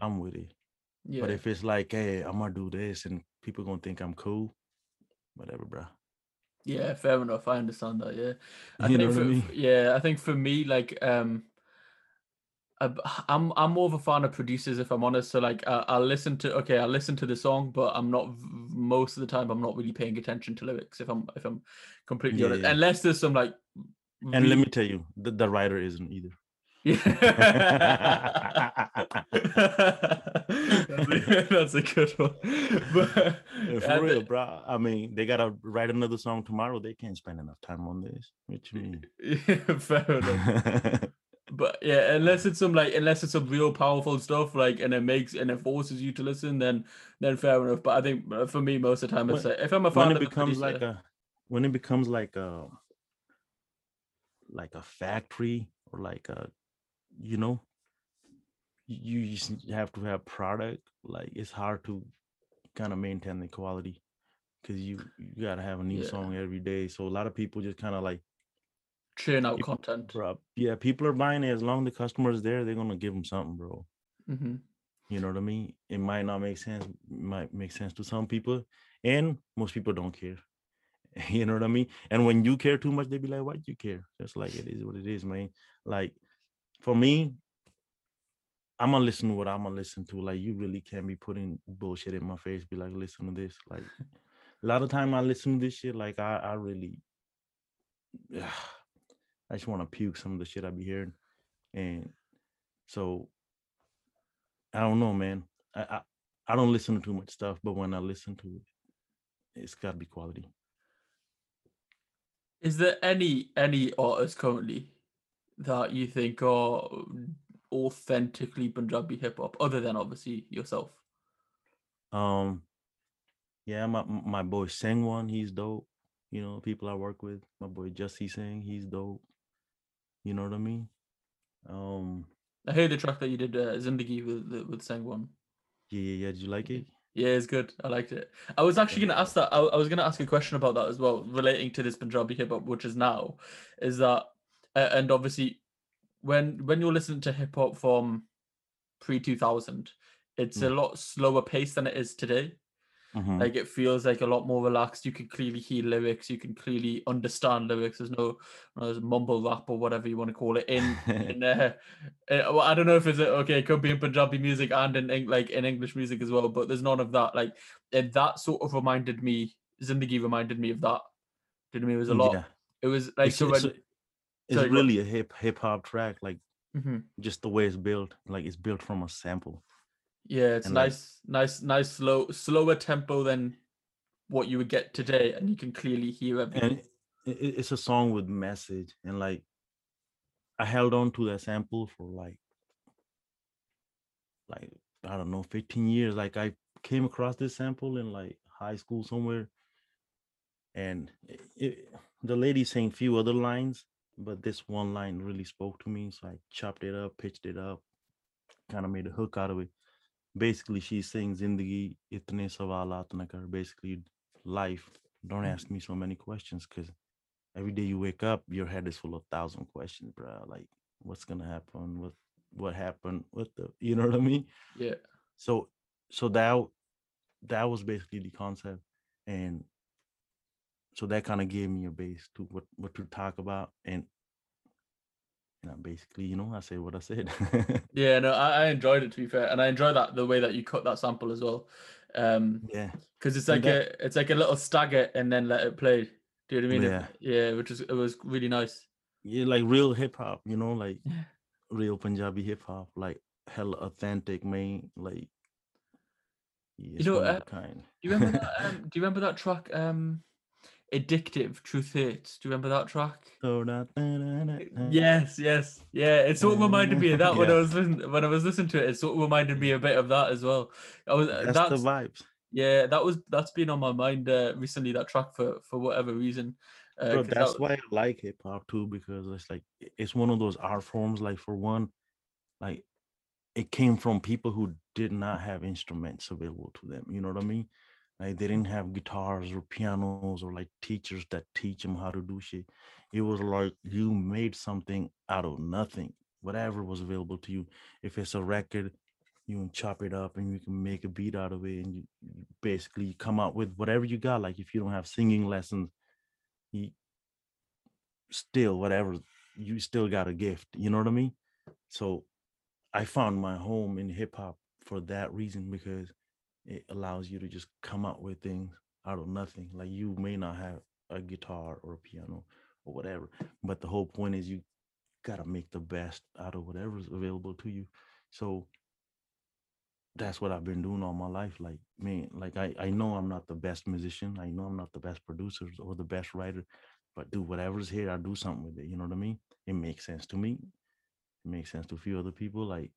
I'm 0.00 0.18
with 0.20 0.34
it. 0.34 0.52
Yeah. 1.08 1.22
But 1.22 1.30
if 1.30 1.46
it's 1.46 1.62
like, 1.64 1.92
hey, 1.92 2.22
I'm 2.22 2.38
gonna 2.38 2.52
do 2.54 2.70
this 2.70 3.04
and 3.06 3.22
people 3.42 3.64
gonna 3.64 3.78
think 3.78 4.00
I'm 4.00 4.14
cool, 4.14 4.54
whatever, 5.34 5.64
bro. 5.64 5.84
Yeah, 6.64 6.94
fair 6.94 7.22
enough. 7.22 7.46
I 7.46 7.58
understand 7.58 8.00
that. 8.00 8.16
Yeah, 8.16 8.32
I 8.80 8.88
You 8.88 8.98
think 8.98 9.12
for, 9.12 9.20
I 9.20 9.24
mean? 9.24 9.42
yeah, 9.52 9.94
I 9.94 10.00
think 10.00 10.18
for 10.18 10.34
me, 10.34 10.64
like, 10.64 10.98
um, 11.02 11.44
I'm 12.78 13.52
I'm 13.56 13.72
more 13.72 13.86
of 13.86 13.94
a 13.94 13.98
fan 13.98 14.24
of 14.24 14.32
producers 14.32 14.78
if 14.78 14.90
I'm 14.90 15.02
honest. 15.02 15.30
So 15.30 15.38
like, 15.38 15.66
I, 15.66 15.84
I'll 15.88 16.04
listen 16.04 16.36
to 16.38 16.54
okay, 16.56 16.76
I'll 16.78 16.88
listen 16.88 17.16
to 17.16 17.26
the 17.26 17.34
song, 17.36 17.70
but 17.70 17.92
I'm 17.96 18.10
not 18.10 18.36
most 18.38 19.16
of 19.16 19.22
the 19.22 19.26
time 19.26 19.50
I'm 19.50 19.62
not 19.62 19.76
really 19.76 19.92
paying 19.92 20.18
attention 20.18 20.54
to 20.56 20.66
lyrics 20.66 21.00
if 21.00 21.08
I'm 21.08 21.26
if 21.36 21.44
I'm 21.46 21.62
completely 22.06 22.40
Yeah, 22.40 22.46
honest. 22.48 22.62
yeah. 22.62 22.70
Unless 22.72 23.02
there's 23.02 23.20
some 23.20 23.32
like, 23.32 23.54
And 24.32 24.48
let 24.50 24.58
me 24.58 24.64
tell 24.66 24.84
you, 24.84 25.06
the, 25.16 25.30
the 25.30 25.48
writer 25.48 25.78
isn't 25.78 26.12
either. 26.12 26.30
Yeah. 26.86 26.94
that's, 31.50 31.74
a, 31.74 31.82
good 31.82 32.10
one. 32.16 32.34
But, 32.94 33.42
For 33.82 34.00
real, 34.00 34.22
bro. 34.22 34.60
I 34.64 34.78
mean, 34.78 35.12
they 35.16 35.26
gotta 35.26 35.52
write 35.64 35.90
another 35.90 36.16
song 36.16 36.44
tomorrow. 36.44 36.78
They 36.78 36.94
can't 36.94 37.16
spend 37.16 37.40
enough 37.40 37.60
time 37.60 37.88
on 37.88 38.02
this. 38.02 38.30
What 38.46 38.72
you 38.72 38.80
mean? 38.80 39.04
yeah, 39.48 39.78
fair 39.78 40.06
enough. 40.08 41.04
But 41.50 41.78
yeah, 41.82 42.12
unless 42.12 42.46
it's 42.46 42.60
some 42.60 42.72
like 42.72 42.94
unless 42.94 43.24
it's 43.24 43.32
some 43.32 43.48
real 43.48 43.72
powerful 43.72 44.20
stuff, 44.20 44.54
like 44.54 44.78
and 44.78 44.94
it 44.94 45.02
makes 45.02 45.34
and 45.34 45.50
it 45.50 45.60
forces 45.60 46.00
you 46.00 46.12
to 46.12 46.22
listen, 46.22 46.60
then 46.60 46.84
then 47.18 47.36
fair 47.36 47.66
enough. 47.66 47.82
But 47.82 47.98
I 47.98 48.00
think 48.02 48.32
uh, 48.32 48.46
for 48.46 48.62
me, 48.62 48.78
most 48.78 49.02
of 49.02 49.10
the 49.10 49.16
time, 49.16 49.28
it's 49.30 49.42
When- 49.42 49.54
like 49.54 49.64
if 49.64 49.72
I'm 49.72 49.86
a 49.86 49.90
fan 49.90 50.08
when 50.08 50.16
of 50.16 50.22
it 50.22 50.24
the 50.24 50.30
becomes 50.30 50.58
like 50.58 50.82
a 50.82 51.02
when 51.48 51.64
it 51.64 51.72
becomes 51.72 52.06
like 52.06 52.36
a 52.36 52.68
like 54.48 54.76
a 54.76 54.82
factory 54.82 55.68
or 55.92 56.00
like 56.00 56.28
a 56.28 56.48
you 57.20 57.36
know 57.36 57.60
you 58.88 59.26
just 59.26 59.68
have 59.70 59.92
to 59.92 60.00
have 60.04 60.24
product 60.24 60.82
like 61.04 61.30
it's 61.34 61.50
hard 61.50 61.82
to 61.84 62.04
kind 62.74 62.92
of 62.92 62.98
maintain 62.98 63.40
the 63.40 63.48
quality 63.48 64.02
because 64.62 64.80
you 64.80 64.98
you 65.18 65.42
gotta 65.44 65.62
have 65.62 65.80
a 65.80 65.84
new 65.84 66.02
Yeah. 66.02 66.08
song 66.08 66.36
every 66.36 66.60
day 66.60 66.86
so 66.88 67.06
a 67.06 67.08
lot 67.08 67.26
of 67.26 67.34
people 67.34 67.62
just 67.62 67.78
kind 67.78 67.94
of 67.94 68.02
like 68.04 68.20
churn 69.18 69.46
out 69.46 69.60
content. 69.60 70.12
bro 70.12 70.38
yeah 70.54 70.74
people 70.74 71.06
are 71.06 71.12
buying 71.12 71.42
it 71.42 71.50
as 71.50 71.62
long 71.62 71.86
as 71.86 71.92
the 71.92 71.98
customer 71.98 72.30
is 72.30 72.42
there 72.42 72.64
they're 72.64 72.74
gonna 72.74 72.96
give 72.96 73.12
them 73.14 73.24
something 73.24 73.56
bro. 73.56 73.86
Hmm 74.28 74.56
you 75.08 75.20
know 75.20 75.28
what 75.28 75.36
i 75.36 75.40
mean? 75.40 75.72
It 75.88 75.98
might 75.98 76.22
not 76.22 76.38
make 76.40 76.58
sense 76.58 76.84
might 77.08 77.54
make 77.54 77.70
sense 77.70 77.92
to 77.94 78.04
some 78.04 78.26
people 78.26 78.62
and 79.04 79.38
most 79.56 79.72
people 79.74 79.92
don't 79.92 80.10
care. 80.12 80.36
You 81.30 81.46
know 81.46 81.54
what 81.54 81.62
i 81.62 81.68
mean? 81.68 81.86
And 82.10 82.26
when 82.26 82.44
you 82.44 82.56
care 82.56 82.76
too 82.76 82.92
much 82.92 83.08
they 83.08 83.18
be 83.18 83.28
like 83.28 83.42
why 83.42 83.54
do 83.54 83.62
you 83.66 83.76
care? 83.76 84.02
Just 84.20 84.36
like 84.36 84.54
it 84.54 84.66
is 84.68 84.84
what 84.84 84.96
it 84.96 85.06
is 85.06 85.24
man. 85.24 85.50
Like 85.84 86.12
for 86.80 86.94
me 86.94 87.32
i'm 88.78 88.92
gonna 88.92 89.04
listen 89.04 89.28
to 89.28 89.34
what 89.34 89.48
i'm 89.48 89.62
gonna 89.62 89.74
listen 89.74 90.04
to 90.04 90.20
like 90.20 90.40
you 90.40 90.54
really 90.54 90.80
can't 90.80 91.06
be 91.06 91.16
putting 91.16 91.58
bullshit 91.66 92.14
in 92.14 92.24
my 92.24 92.36
face 92.36 92.64
be 92.64 92.76
like 92.76 92.92
listen 92.92 93.26
to 93.26 93.32
this 93.32 93.54
like 93.70 93.82
a 94.62 94.66
lot 94.66 94.82
of 94.82 94.88
time 94.88 95.14
i 95.14 95.20
listen 95.20 95.58
to 95.58 95.64
this 95.66 95.74
shit 95.74 95.94
like 95.94 96.18
i 96.18 96.36
i 96.36 96.52
really 96.54 96.96
i 98.36 99.54
just 99.54 99.66
want 99.66 99.82
to 99.82 99.86
puke 99.86 100.16
some 100.16 100.32
of 100.32 100.38
the 100.38 100.44
shit 100.44 100.64
i 100.64 100.70
be 100.70 100.84
hearing 100.84 101.12
and 101.74 102.10
so 102.86 103.28
I 104.76 104.80
don't 104.80 105.00
know, 105.00 105.14
man. 105.14 105.42
I, 105.74 105.80
I 105.80 106.00
I 106.48 106.56
don't 106.56 106.72
listen 106.72 106.94
to 106.94 107.00
too 107.00 107.14
much 107.14 107.30
stuff, 107.30 107.58
but 107.64 107.72
when 107.72 107.94
I 107.94 107.98
listen 107.98 108.36
to 108.36 108.56
it, 108.56 108.62
it's 109.60 109.74
got 109.74 109.92
to 109.92 109.98
be 109.98 110.04
quality. 110.04 110.48
Is 112.60 112.76
there 112.76 112.96
any 113.02 113.48
any 113.56 113.92
artists 113.98 114.38
currently 114.38 114.86
that 115.58 115.92
you 115.92 116.06
think 116.06 116.42
are 116.42 116.88
authentically 117.72 118.68
Punjabi 118.68 119.16
hip 119.16 119.38
hop, 119.38 119.56
other 119.60 119.80
than 119.80 119.96
obviously 119.96 120.46
yourself? 120.50 120.90
Um, 122.12 122.62
yeah, 123.66 123.86
my 123.86 124.04
my 124.04 124.42
boy 124.42 124.66
Sing 124.66 125.04
one, 125.04 125.28
he's 125.28 125.50
dope. 125.50 125.86
You 126.30 126.42
know, 126.42 126.60
people 126.60 126.88
I 126.88 126.94
work 126.94 127.22
with, 127.22 127.42
my 127.60 127.66
boy 127.68 127.90
Jussie 127.90 128.30
Singh, 128.30 128.62
he's 128.62 128.84
dope. 128.84 129.22
You 130.24 130.34
know 130.34 130.42
what 130.42 130.54
I 130.54 130.58
mean? 130.58 130.88
Um, 131.68 132.26
I 132.66 132.72
heard 132.72 132.90
the 132.90 132.96
track 132.96 133.20
that 133.20 133.28
you 133.28 133.36
did, 133.36 133.56
uh, 133.56 133.76
Zindagi, 133.76 134.24
with 134.24 134.66
with 134.68 134.82
Sangwan. 134.82 135.28
yeah, 135.90 136.00
yeah, 136.00 136.26
yeah. 136.26 136.32
Did 136.32 136.42
you 136.42 136.48
like 136.48 136.70
it? 136.70 136.86
Yeah, 137.14 137.28
it's 137.28 137.46
good. 137.46 137.72
I 137.82 137.88
liked 137.88 138.12
it. 138.12 138.30
I 138.58 138.62
was 138.62 138.76
actually 138.76 139.06
gonna 139.06 139.18
ask 139.20 139.34
that. 139.34 139.48
I, 139.52 139.58
I 139.58 139.76
was 139.76 139.88
gonna 139.88 140.02
ask 140.02 140.20
a 140.20 140.26
question 140.26 140.56
about 140.56 140.74
that 140.74 140.88
as 140.88 140.98
well, 140.98 141.24
relating 141.24 141.70
to 141.72 141.82
this 141.82 141.96
Punjabi 141.96 142.34
hip 142.34 142.50
hop, 142.50 142.64
which 142.64 142.84
is 142.84 142.94
now, 142.94 143.36
is 143.80 143.98
that, 143.98 144.24
uh, 144.76 144.90
and 144.92 145.10
obviously, 145.10 145.60
when 146.20 146.64
when 146.66 146.80
you're 146.80 146.92
listening 146.92 147.22
to 147.22 147.32
hip 147.32 147.54
hop 147.54 147.76
from 147.76 148.24
pre 149.00 149.18
two 149.18 149.36
thousand, 149.36 149.90
it's 150.36 150.62
a 150.62 150.70
lot 150.70 150.98
slower 150.98 151.42
pace 151.42 151.74
than 151.74 151.86
it 151.86 151.96
is 151.96 152.14
today. 152.14 152.52
Mhm. 153.16 153.40
Like 153.40 153.56
it 153.56 153.66
feels 153.66 154.04
like 154.04 154.20
a 154.20 154.26
lot 154.26 154.46
more 154.46 154.62
relaxed. 154.62 155.06
You 155.06 155.12
can 155.12 155.26
clearly 155.28 155.58
hear 155.58 155.82
lyrics. 155.82 156.28
You 156.28 156.36
can 156.36 156.54
clearly 156.54 157.02
understand 157.06 157.68
lyrics. 157.68 157.96
There's 157.96 158.10
no, 158.10 158.36
there's 158.76 159.00
mumble 159.00 159.42
rap 159.42 159.64
or 159.68 159.78
whatever 159.78 160.06
you 160.06 160.18
want 160.18 160.28
to 160.28 160.34
call 160.34 160.58
it 160.58 160.68
in. 160.68 160.96
in 161.06 161.42
uh, 161.42 161.72
uh, 162.30 162.42
well, 162.52 162.60
I 162.60 162.74
don't 162.74 162.84
know 162.84 162.96
if 162.96 163.06
it's 163.06 163.18
okay. 163.18 163.60
It 163.60 163.66
could 163.66 163.80
be 163.80 163.92
in 163.92 163.98
Punjabi 163.98 164.36
music 164.36 164.70
and 164.70 164.96
in 164.96 165.26
like 165.26 165.48
in 165.48 165.64
English 165.64 165.96
music 165.96 166.20
as 166.20 166.30
well. 166.30 166.48
But 166.50 166.68
there's 166.68 166.82
none 166.82 167.00
of 167.00 167.12
that. 167.12 167.34
Like 167.34 167.56
and 167.90 168.12
that 168.12 168.38
sort 168.38 168.60
of 168.60 168.74
reminded 168.74 169.22
me. 169.22 169.56
Zindagi 169.82 170.22
reminded 170.22 170.58
me 170.58 170.70
of 170.70 170.82
that. 170.82 171.00
Did 171.72 171.84
me? 171.84 171.94
It 171.94 171.96
was 171.96 172.10
a 172.10 172.14
lot. 172.14 172.34
Yeah. 172.34 172.44
It 172.82 172.88
was 172.88 173.10
like 173.16 173.28
It's, 173.28 173.36
so 173.36 173.52
it's, 173.54 173.64
when. 173.64 173.72
It's 174.48 174.56
sorry, 174.58 174.70
really 174.70 174.98
a 175.00 175.04
hip 175.04 175.32
hip 175.38 175.58
hop 175.58 175.84
track, 175.84 176.16
like 176.22 176.38
Mhm. 176.76 177.04
just 177.20 177.42
the 177.42 177.48
way 177.48 177.66
it's 177.66 177.76
built. 177.76 178.14
Like 178.26 178.44
it's 178.44 178.56
built 178.56 178.82
from 178.82 179.02
a 179.02 179.08
sample. 179.08 179.64
Yeah, 180.26 180.56
it's 180.56 180.66
and, 180.66 180.74
like- 180.74 180.90
nice, 180.90 181.20
nice, 181.26 181.62
nice, 181.62 181.92
slow, 181.92 182.28
slower 182.30 182.74
tempo 182.74 183.22
than 183.22 183.56
what 184.28 184.48
you 184.48 184.58
would 184.58 184.68
get 184.68 184.92
today, 184.92 185.32
and 185.34 185.48
you 185.48 185.56
can 185.56 185.72
clearly 185.72 186.10
hear 186.10 186.40
everything. 186.40 186.70
and 186.70 186.78
it, 187.26 187.36
it- 187.40 187.54
it's 187.58 187.72
a 187.72 187.76
song 187.76 188.10
with 188.12 188.26
message 188.28 188.94
and 189.04 189.18
like 189.18 189.42
i 190.58 190.64
held 190.64 190.94
on 190.94 191.10
to 191.10 191.26
that 191.26 191.40
sample 191.40 191.86
for 191.86 192.06
like 192.08 192.38
like 194.48 194.70
i 195.04 195.16
don't 195.16 195.30
know 195.30 195.42
15 195.42 195.86
years 195.86 196.14
like 196.14 196.36
i 196.36 196.52
came 196.82 197.04
across 197.04 197.36
this 197.36 197.56
sample 197.56 197.98
in 197.98 198.12
like 198.12 198.38
high 198.48 198.76
school 198.76 199.02
somewhere 199.02 199.48
and 200.74 201.10
it, 201.28 201.40
it, 201.56 201.94
the 202.22 202.36
lady 202.36 202.64
sang 202.64 202.90
few 202.90 203.16
other 203.16 203.34
lines 203.34 203.84
but 204.18 204.42
this 204.42 204.68
one 204.68 204.94
line 204.94 205.18
really 205.20 205.44
spoke 205.44 205.78
to 205.82 205.88
me 205.88 206.10
so 206.10 206.28
i 206.28 206.38
chopped 206.50 206.84
it 206.84 206.94
up 206.94 207.16
pitched 207.18 207.46
it 207.46 207.56
up 207.58 207.82
kind 208.70 208.84
of 208.84 208.90
made 208.90 209.06
a 209.06 209.10
hook 209.10 209.36
out 209.36 209.50
of 209.50 209.60
it. 209.60 209.68
Basically 210.36 210.80
she 210.80 211.02
sings 211.02 211.40
zindagi 211.40 211.94
itne 212.12 212.46
savalat 212.48 213.12
na 213.14 213.24
kar 213.26 213.46
basically 213.46 214.02
life. 214.44 214.90
Don't 215.26 215.44
Mhm. 215.44 215.52
ask 215.54 215.70
me 215.70 215.80
so 215.80 215.94
many 215.94 216.14
questions 216.14 216.66
because 216.66 216.92
every 217.56 217.72
day 217.72 217.82
you 217.82 217.98
wake 217.98 218.22
up 218.22 218.42
your 218.48 218.66
head 218.66 218.86
is 218.88 218.98
full 218.98 219.14
of 219.14 219.24
thousand 219.30 219.66
questions 219.72 220.12
bro 220.14 220.44
like 220.46 220.66
what's 221.02 221.24
gonna 221.24 221.44
happen? 221.46 222.00
What 222.00 222.12
what 222.52 222.74
happened? 222.74 223.24
What 223.30 223.54
the 223.56 223.70
you 223.80 223.94
know 223.96 224.06
what 224.06 224.14
i 224.16 224.18
mean? 224.18 224.46
Yeah, 224.74 224.96
so 225.36 225.68
so 226.10 226.28
that 226.28 226.66
that 227.48 227.64
was 227.64 227.82
basically 227.82 228.20
the 228.20 228.30
concept 228.30 228.80
and 229.26 229.64
so 230.96 231.06
that 231.06 231.24
kind 231.24 231.40
of 231.42 231.48
gave 231.48 231.68
me 231.68 231.86
a 231.86 231.90
base 231.90 232.28
to 232.34 232.42
what 232.50 232.64
what 232.76 232.94
to 232.94 233.04
talk 233.04 233.38
about 233.38 233.70
and 233.84 234.04
and 235.62 235.72
I 235.72 235.74
basically 235.80 236.24
you 236.24 236.36
know 236.36 236.52
i 236.54 236.60
said 236.60 236.78
what 236.78 236.94
i 236.94 237.00
said 237.00 237.28
yeah. 237.92 238.18
No, 238.18 238.32
I, 238.32 238.64
I 238.64 238.66
enjoyed 238.66 239.02
it 239.02 239.12
to 239.12 239.18
be 239.18 239.26
fair, 239.26 239.46
and 239.50 239.60
I 239.60 239.66
enjoy 239.68 239.92
that 239.92 240.14
the 240.14 240.26
way 240.26 240.40
that 240.40 240.54
you 240.54 240.62
cut 240.62 240.84
that 240.84 240.98
sample 240.98 241.32
as 241.32 241.40
well. 241.40 241.66
Um, 242.14 242.62
yeah 242.72 242.90
because 243.18 243.36
it's 243.36 243.48
like 243.48 243.66
a 243.66 244.04
it's 244.04 244.16
like 244.16 244.30
a 244.30 244.34
little 244.34 244.56
stagger 244.56 245.10
and 245.14 245.32
then 245.32 245.48
let 245.48 245.66
it 245.66 245.76
play. 245.76 246.08
Do 246.48 246.56
you 246.56 246.62
know 246.62 246.68
what 246.68 246.76
I 246.76 246.78
mean? 246.78 246.90
Yeah. 246.90 246.98
It- 246.98 247.16
yeah, 247.20 247.52
which 247.52 247.70
is 247.70 247.80
it 247.80 247.92
was 247.92 248.16
really 248.24 248.48
nice. 248.48 248.86
yeah 249.24 249.44
like 249.44 249.64
real 249.66 249.92
hip-hop 249.92 250.40
you 250.44 250.56
know 250.56 250.72
like 250.72 250.98
real 251.70 251.96
punjabi 251.96 252.42
hip-hop 252.42 252.88
like 252.94 253.20
hell 253.48 253.72
authentic 253.74 254.44
man 254.44 254.90
like 254.96 255.28
yeah, 256.78 256.96
it's 256.98 257.06
know, 257.06 257.18
uh, 257.18 257.40
kind 257.40 257.82
Do 258.02 258.08
you 258.08 258.14
remember 258.14 258.38
that? 258.38 258.52
Um, 258.64 258.74
do 258.82 258.90
you 258.94 259.02
remember 259.02 259.20
that 259.20 259.36
track? 259.36 259.70
Um, 259.72 260.22
addictive, 260.92 261.62
truth 261.62 261.92
hurts. 261.92 262.38
Do 262.38 262.48
you 262.48 262.50
remember 262.50 262.68
that 262.68 262.88
track? 262.88 263.32
So 263.40 263.64
da- 263.64 263.84
da- 263.96 264.44
da-. 264.44 264.88
Yes, 264.90 265.38
yes, 265.38 265.80
yeah. 265.92 266.20
It 266.20 266.38
sort 266.38 266.54
of 266.54 266.60
reminded 266.60 266.98
me 267.00 267.12
of 267.12 267.18
that 267.18 267.36
when 267.36 267.50
I 267.50 267.54
Yeah. 267.54 267.58
was 267.60 267.74
listening. 267.74 268.10
When 268.10 268.24
I 268.24 268.28
was 268.28 268.44
listening 268.44 268.68
to 268.68 268.82
it, 268.82 268.90
it 268.90 268.98
sort 268.98 269.14
of 269.16 269.22
reminded 269.22 269.58
me 269.58 269.72
a 269.72 269.78
bit 269.78 269.96
of 269.96 270.08
that 270.08 270.30
as 270.32 270.42
well. 270.42 270.70
I 271.06 271.14
was 271.14 271.28
uh, 271.28 271.42
that's, 271.44 271.58
that's, 271.58 271.82
the 271.82 271.88
vibes 271.88 272.22
yeah, 272.52 272.86
that 272.86 273.04
was 273.04 273.18
that's 273.28 273.50
been 273.50 273.70
on 273.70 273.80
my 273.80 273.92
mind 273.92 274.28
uh, 274.28 274.54
recently. 274.56 274.92
That 274.92 275.08
track 275.08 275.34
for 275.34 275.60
for 275.62 275.78
whatever 275.78 276.14
reason. 276.14 276.56
Uh, 276.98 277.12
Bro, 277.12 277.22
that's 277.24 277.52
that- 277.52 277.60
why 277.60 277.74
I 277.74 277.78
like 277.90 278.20
hip 278.20 278.40
hop 278.42 278.66
too, 278.68 278.86
because 278.86 279.26
it's 279.26 279.50
like 279.50 279.62
it's 279.98 280.14
one 280.14 280.30
of 280.30 280.38
those 280.38 280.56
art 280.56 280.82
forms. 280.82 281.20
Like 281.20 281.38
for 281.38 281.54
one, 281.54 281.90
like 282.60 282.84
it 283.54 283.70
came 283.70 283.96
from 283.96 284.20
people 284.20 284.52
who 284.52 284.74
did 284.94 285.12
not 285.12 285.40
have 285.40 285.64
instruments 285.64 286.30
available 286.30 286.72
to 286.80 286.86
them. 286.86 287.04
You 287.10 287.20
know 287.20 287.28
what 287.28 287.42
I 287.42 287.46
mean? 287.46 287.68
Like 288.18 288.38
they 288.38 288.48
didn't 288.48 288.68
have 288.68 288.92
guitars 288.92 289.52
or 289.52 289.60
pianos 289.60 290.42
or 290.42 290.52
like 290.52 290.68
teachers 290.80 291.26
that 291.30 291.44
teach 291.54 291.82
them 291.82 291.96
how 291.96 292.10
to 292.10 292.22
do 292.22 292.40
shit. 292.40 292.66
It 293.12 293.20
was 293.20 293.40
like 293.40 293.74
you 293.84 294.12
made 294.12 294.54
something 294.54 295.10
out 295.28 295.44
of 295.44 295.58
nothing, 295.58 296.12
whatever 296.42 296.82
was 296.82 297.00
available 297.00 297.38
to 297.38 297.52
you. 297.52 297.66
If 298.02 298.16
it's 298.18 298.34
a 298.34 298.42
record, 298.42 298.92
you 299.46 299.56
can 299.58 299.70
chop 299.70 300.02
it 300.02 300.12
up 300.12 300.36
and 300.36 300.50
you 300.50 300.58
can 300.58 300.82
make 300.82 301.04
a 301.04 301.08
beat 301.08 301.34
out 301.34 301.52
of 301.52 301.64
it 301.64 301.84
and 301.84 301.94
you, 301.94 302.02
you 302.20 302.46
basically 302.62 303.14
come 303.18 303.38
out 303.38 303.54
with 303.54 303.72
whatever 303.76 304.04
you 304.04 304.18
got 304.18 304.42
like 304.42 304.58
if 304.58 304.74
you 304.74 304.80
don't 304.80 304.92
have 304.92 305.06
singing 305.06 305.46
lessons 305.46 305.88
you 306.72 306.90
still 308.30 308.76
whatever 308.78 309.14
you 309.56 309.78
still 309.78 310.08
got 310.08 310.28
a 310.28 310.32
gift 310.32 310.66
you 310.76 310.90
know 310.90 310.98
what 310.98 311.06
i 311.06 311.10
mean 311.10 311.32
so 311.88 312.24
i 312.92 313.04
found 313.04 313.36
my 313.36 313.56
home 313.56 313.98
in 313.98 314.10
hip 314.10 314.34
hop 314.34 314.56
for 314.84 315.00
that 315.00 315.32
reason 315.32 315.70
because 315.70 316.08
it 316.66 316.84
allows 316.90 317.30
you 317.30 317.38
to 317.38 317.48
just 317.48 317.66
come 317.82 318.04
out 318.06 318.22
with 318.22 318.40
things 318.40 318.70
out 319.06 319.18
of 319.18 319.28
nothing 319.28 319.68
like 319.72 319.88
you 319.88 320.14
may 320.18 320.36
not 320.36 320.56
have 320.56 320.80
a 321.10 321.20
guitar 321.20 321.78
or 321.82 321.94
a 321.94 321.98
piano 321.98 322.44
or 322.84 322.94
whatever 322.94 323.28
but 323.62 323.80
the 323.80 323.86
whole 323.86 324.06
point 324.06 324.34
is 324.34 324.48
you 324.48 324.60
got 325.24 325.36
to 325.36 325.44
make 325.44 325.70
the 325.70 325.80
best 325.80 326.22
out 326.40 326.54
of 326.54 326.66
whatever's 326.66 327.06
available 327.12 327.54
to 327.54 327.68
you 327.68 327.86
so 328.30 328.66
that's 330.16 330.40
what 330.40 330.50
I've 330.50 330.64
been 330.64 330.82
doing 330.82 331.02
all 331.02 331.12
my 331.12 331.28
life. 331.28 331.54
Like, 331.60 331.78
man, 331.98 332.28
like 332.32 332.56
I, 332.56 332.74
I 332.78 332.90
know 332.90 333.14
I'm 333.14 333.28
not 333.28 333.46
the 333.46 333.54
best 333.54 333.86
musician. 333.86 334.38
I 334.40 334.46
know 334.48 334.64
I'm 334.64 334.76
not 334.76 334.92
the 334.92 334.98
best 334.98 335.24
producer 335.26 335.66
or 335.78 335.94
the 335.94 336.04
best 336.04 336.34
writer, 336.34 336.64
but 337.14 337.30
do 337.30 337.42
whatever's 337.42 337.88
here, 337.88 338.10
I 338.10 338.16
do 338.16 338.34
something 338.34 338.64
with 338.64 338.78
it. 338.78 338.86
You 338.86 338.96
know 338.96 339.04
what 339.04 339.12
I 339.12 339.16
mean? 339.16 339.38
It 339.66 339.74
makes 339.74 340.06
sense 340.06 340.26
to 340.26 340.36
me. 340.36 340.58
It 341.44 341.48
makes 341.48 341.70
sense 341.70 341.86
to 341.88 341.96
a 341.96 341.98
few 341.98 342.18
other 342.18 342.32
people. 342.32 342.66
Like, 342.66 342.90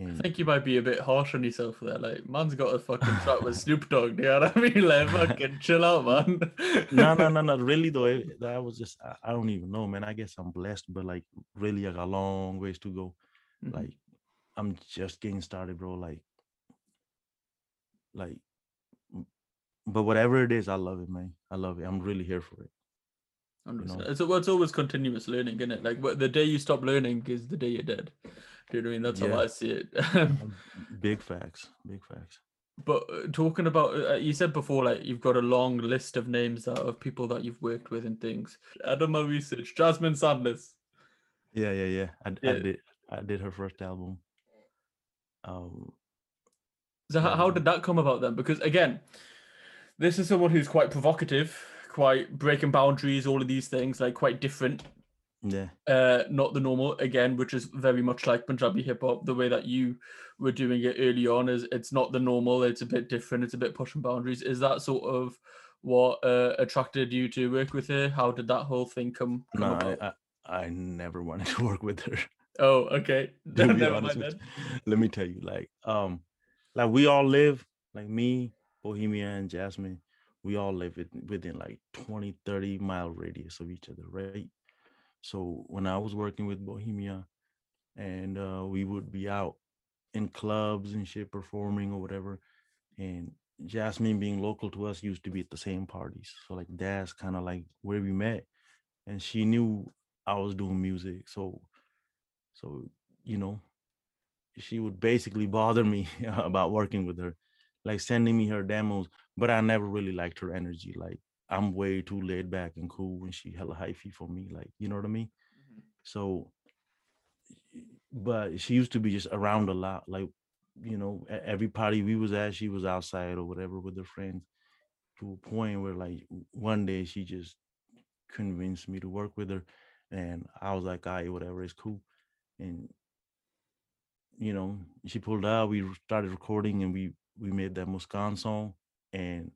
I 0.00 0.12
think 0.22 0.38
you 0.38 0.44
might 0.44 0.64
be 0.64 0.76
a 0.76 0.82
bit 0.82 1.00
harsh 1.00 1.34
on 1.34 1.42
yourself 1.42 1.78
there. 1.82 1.98
Like, 1.98 2.28
man's 2.28 2.54
got 2.54 2.72
a 2.72 2.78
fucking 2.78 3.16
track 3.24 3.40
with 3.40 3.56
Snoop 3.56 3.88
Dogg. 3.88 4.18
You 4.18 4.26
know 4.26 4.40
what 4.40 4.56
I 4.56 4.60
mean? 4.60 4.84
Like, 4.88 5.08
fucking 5.08 5.58
chill 5.60 5.84
out, 5.84 6.04
man. 6.04 6.40
no, 6.92 7.14
no, 7.14 7.28
no, 7.28 7.40
no. 7.42 7.56
Really 7.56 7.90
though, 7.90 8.04
it, 8.04 8.38
that 8.40 8.62
was 8.62 8.78
just 8.78 8.96
I, 9.04 9.16
I, 9.24 9.32
don't 9.32 9.50
even 9.50 9.72
know, 9.72 9.88
man. 9.88 10.04
I 10.04 10.12
guess 10.12 10.36
I'm 10.38 10.52
blessed, 10.52 10.84
but 10.88 11.04
like, 11.04 11.24
really, 11.56 11.86
I 11.86 11.90
got 11.90 12.04
a 12.04 12.06
long 12.06 12.60
ways 12.60 12.78
to 12.80 12.90
go. 12.90 13.14
Mm-hmm. 13.64 13.76
Like, 13.76 13.96
I'm 14.56 14.76
just 14.88 15.20
getting 15.20 15.42
started, 15.42 15.78
bro. 15.78 15.94
Like, 15.94 16.20
like, 18.14 18.36
but 19.84 20.04
whatever 20.04 20.44
it 20.44 20.52
is, 20.52 20.68
I 20.68 20.76
love 20.76 21.00
it, 21.00 21.08
man. 21.08 21.32
I 21.50 21.56
love 21.56 21.80
it. 21.80 21.84
I'm 21.84 21.98
really 21.98 22.24
here 22.24 22.40
for 22.40 22.62
it. 22.62 22.70
You 23.66 23.72
know? 23.72 24.00
It's, 24.06 24.20
it's 24.20 24.48
always 24.48 24.72
continuous 24.72 25.28
learning, 25.28 25.56
isn't 25.56 25.72
it? 25.72 25.82
Like 25.82 26.00
the 26.18 26.28
day 26.28 26.44
you 26.44 26.58
stop 26.58 26.82
learning 26.82 27.24
is 27.26 27.48
the 27.48 27.56
day 27.56 27.68
you're 27.68 27.82
dead. 27.82 28.10
Do 28.70 28.76
you 28.76 28.82
know 28.82 28.88
what 28.88 28.92
I 28.92 28.98
mean? 28.98 29.02
That's 29.02 29.20
yeah. 29.20 29.28
how 29.28 29.40
I 29.40 29.46
see 29.46 29.70
it. 29.70 30.40
big 31.00 31.22
facts. 31.22 31.68
Big 31.88 32.00
facts. 32.04 32.40
But 32.84 33.04
uh, 33.12 33.28
talking 33.32 33.66
about, 33.66 33.94
uh, 33.94 34.14
you 34.14 34.32
said 34.32 34.52
before, 34.52 34.84
like 34.84 35.04
you've 35.04 35.20
got 35.20 35.36
a 35.36 35.42
long 35.42 35.78
list 35.78 36.16
of 36.16 36.28
names 36.28 36.64
that, 36.66 36.78
of 36.78 37.00
people 37.00 37.26
that 37.28 37.44
you've 37.44 37.60
worked 37.62 37.90
with 37.90 38.06
and 38.06 38.20
things. 38.20 38.58
I 38.86 38.94
done 38.94 39.12
my 39.12 39.20
research. 39.20 39.74
Jasmine 39.74 40.14
Sandlas. 40.14 40.74
Yeah, 41.54 41.72
yeah, 41.72 41.86
yeah. 41.86 42.08
I, 42.24 42.34
yeah. 42.42 42.50
I 42.50 42.58
did. 42.58 42.76
I 43.10 43.20
did 43.22 43.40
her 43.40 43.50
first 43.50 43.80
album. 43.80 44.18
Um. 45.44 45.92
So 47.10 47.20
how, 47.20 47.36
how 47.36 47.50
did 47.50 47.64
that 47.64 47.82
come 47.82 47.98
about 47.98 48.20
then? 48.20 48.34
Because 48.34 48.60
again, 48.60 49.00
this 49.98 50.18
is 50.18 50.28
someone 50.28 50.50
who's 50.50 50.68
quite 50.68 50.90
provocative, 50.90 51.58
quite 51.88 52.38
breaking 52.38 52.70
boundaries, 52.70 53.26
all 53.26 53.40
of 53.40 53.48
these 53.48 53.68
things, 53.68 53.98
like 53.98 54.14
quite 54.14 54.42
different 54.42 54.82
yeah. 55.42 55.68
Uh, 55.86 56.24
not 56.30 56.54
the 56.54 56.60
normal 56.60 56.96
again, 56.98 57.36
which 57.36 57.54
is 57.54 57.66
very 57.66 58.02
much 58.02 58.26
like 58.26 58.46
Punjabi 58.46 58.82
hip 58.82 59.02
hop. 59.02 59.24
The 59.24 59.34
way 59.34 59.48
that 59.48 59.66
you 59.66 59.96
were 60.38 60.52
doing 60.52 60.82
it 60.82 60.96
early 60.98 61.26
on 61.26 61.48
is 61.48 61.66
it's 61.72 61.92
not 61.92 62.12
the 62.12 62.20
normal. 62.20 62.62
It's 62.64 62.82
a 62.82 62.86
bit 62.86 63.08
different. 63.08 63.44
It's 63.44 63.54
a 63.54 63.58
bit 63.58 63.74
pushing 63.74 64.02
boundaries. 64.02 64.42
Is 64.42 64.58
that 64.60 64.82
sort 64.82 65.04
of 65.04 65.38
what 65.82 66.18
uh, 66.24 66.54
attracted 66.58 67.12
you 67.12 67.28
to 67.30 67.52
work 67.52 67.72
with 67.72 67.88
her? 67.88 68.08
How 68.08 68.32
did 68.32 68.48
that 68.48 68.64
whole 68.64 68.86
thing 68.86 69.12
come? 69.12 69.44
come 69.56 69.68
no, 69.68 69.76
about? 69.76 70.02
I, 70.02 70.12
I, 70.46 70.64
I 70.64 70.68
never 70.70 71.22
wanted 71.22 71.46
to 71.56 71.64
work 71.64 71.82
with 71.82 72.00
her. 72.00 72.18
Oh, 72.58 72.86
okay. 72.86 73.30
never 73.44 74.00
mind 74.00 74.40
Let 74.86 74.98
me 74.98 75.08
tell 75.08 75.26
you, 75.26 75.40
like, 75.42 75.70
um, 75.84 76.20
like 76.74 76.90
we 76.90 77.06
all 77.06 77.26
live, 77.26 77.64
like 77.94 78.08
me, 78.08 78.52
Bohemia, 78.82 79.28
and 79.28 79.48
Jasmine. 79.48 80.00
We 80.42 80.56
all 80.56 80.72
live 80.72 80.98
within 81.28 81.58
like 81.58 81.80
20, 81.92 82.34
30 82.46 82.78
mile 82.78 83.10
radius 83.10 83.60
of 83.60 83.70
each 83.70 83.88
other, 83.88 84.04
right? 84.10 84.46
So 85.22 85.64
when 85.66 85.86
I 85.86 85.98
was 85.98 86.14
working 86.14 86.46
with 86.46 86.64
Bohemia, 86.64 87.26
and 87.96 88.38
uh, 88.38 88.64
we 88.64 88.84
would 88.84 89.10
be 89.10 89.28
out 89.28 89.56
in 90.14 90.28
clubs 90.28 90.94
and 90.94 91.06
shit 91.06 91.30
performing 91.30 91.92
or 91.92 92.00
whatever, 92.00 92.40
and 92.98 93.32
Jasmine 93.66 94.20
being 94.20 94.40
local 94.40 94.70
to 94.70 94.86
us 94.86 95.02
used 95.02 95.24
to 95.24 95.30
be 95.30 95.40
at 95.40 95.50
the 95.50 95.56
same 95.56 95.86
parties. 95.86 96.32
So 96.46 96.54
like 96.54 96.68
that's 96.70 97.12
kind 97.12 97.36
of 97.36 97.44
like 97.44 97.64
where 97.82 98.00
we 98.00 98.12
met, 98.12 98.46
and 99.06 99.20
she 99.20 99.44
knew 99.44 99.92
I 100.26 100.34
was 100.34 100.54
doing 100.54 100.80
music. 100.80 101.28
So, 101.28 101.60
so 102.54 102.84
you 103.24 103.38
know, 103.38 103.60
she 104.58 104.78
would 104.78 105.00
basically 105.00 105.46
bother 105.46 105.84
me 105.84 106.08
about 106.26 106.72
working 106.72 107.06
with 107.06 107.18
her, 107.18 107.36
like 107.84 108.00
sending 108.00 108.36
me 108.36 108.48
her 108.48 108.62
demos. 108.62 109.08
But 109.36 109.50
I 109.50 109.60
never 109.60 109.84
really 109.84 110.12
liked 110.12 110.40
her 110.40 110.54
energy. 110.54 110.94
Like 110.96 111.18
I'm 111.50 111.74
way 111.74 112.02
too 112.02 112.20
laid 112.20 112.50
back 112.50 112.72
and 112.76 112.90
cool 112.90 113.18
when 113.18 113.32
she 113.32 113.52
hella 113.52 113.74
hyphy 113.74 114.12
for 114.12 114.28
me. 114.28 114.48
Like, 114.52 114.70
you 114.78 114.88
know 114.88 114.96
what 114.96 115.04
I 115.04 115.08
mean? 115.08 115.28
Mm-hmm. 115.28 115.80
So, 116.02 116.52
but 118.12 118.60
she 118.60 118.74
used 118.74 118.92
to 118.92 119.00
be 119.00 119.10
just 119.10 119.28
around 119.32 119.68
a 119.68 119.74
lot. 119.74 120.04
Like, 120.08 120.28
you 120.80 120.98
know, 120.98 121.26
every 121.28 121.68
party 121.68 122.02
we 122.02 122.16
was 122.16 122.32
at, 122.32 122.54
she 122.54 122.68
was 122.68 122.84
outside 122.84 123.38
or 123.38 123.44
whatever 123.44 123.80
with 123.80 123.96
her 123.96 124.04
friends. 124.04 124.42
To 125.20 125.32
a 125.32 125.48
point 125.48 125.82
where, 125.82 125.94
like, 125.94 126.26
one 126.52 126.86
day 126.86 127.04
she 127.04 127.24
just 127.24 127.56
convinced 128.32 128.88
me 128.88 129.00
to 129.00 129.08
work 129.08 129.32
with 129.36 129.50
her, 129.50 129.64
and 130.12 130.46
I 130.60 130.74
was 130.74 130.84
like, 130.84 131.06
"All 131.08 131.14
right, 131.14 131.32
whatever, 131.32 131.64
it's 131.64 131.72
cool." 131.72 132.00
And 132.60 132.88
you 134.38 134.52
know, 134.52 134.78
she 135.06 135.18
pulled 135.18 135.44
out. 135.44 135.70
We 135.70 135.84
started 136.04 136.30
recording, 136.30 136.84
and 136.84 136.92
we 136.94 137.14
we 137.36 137.50
made 137.50 137.74
that 137.74 137.88
Muskan 137.88 138.38
song, 138.38 138.74
and 139.12 139.50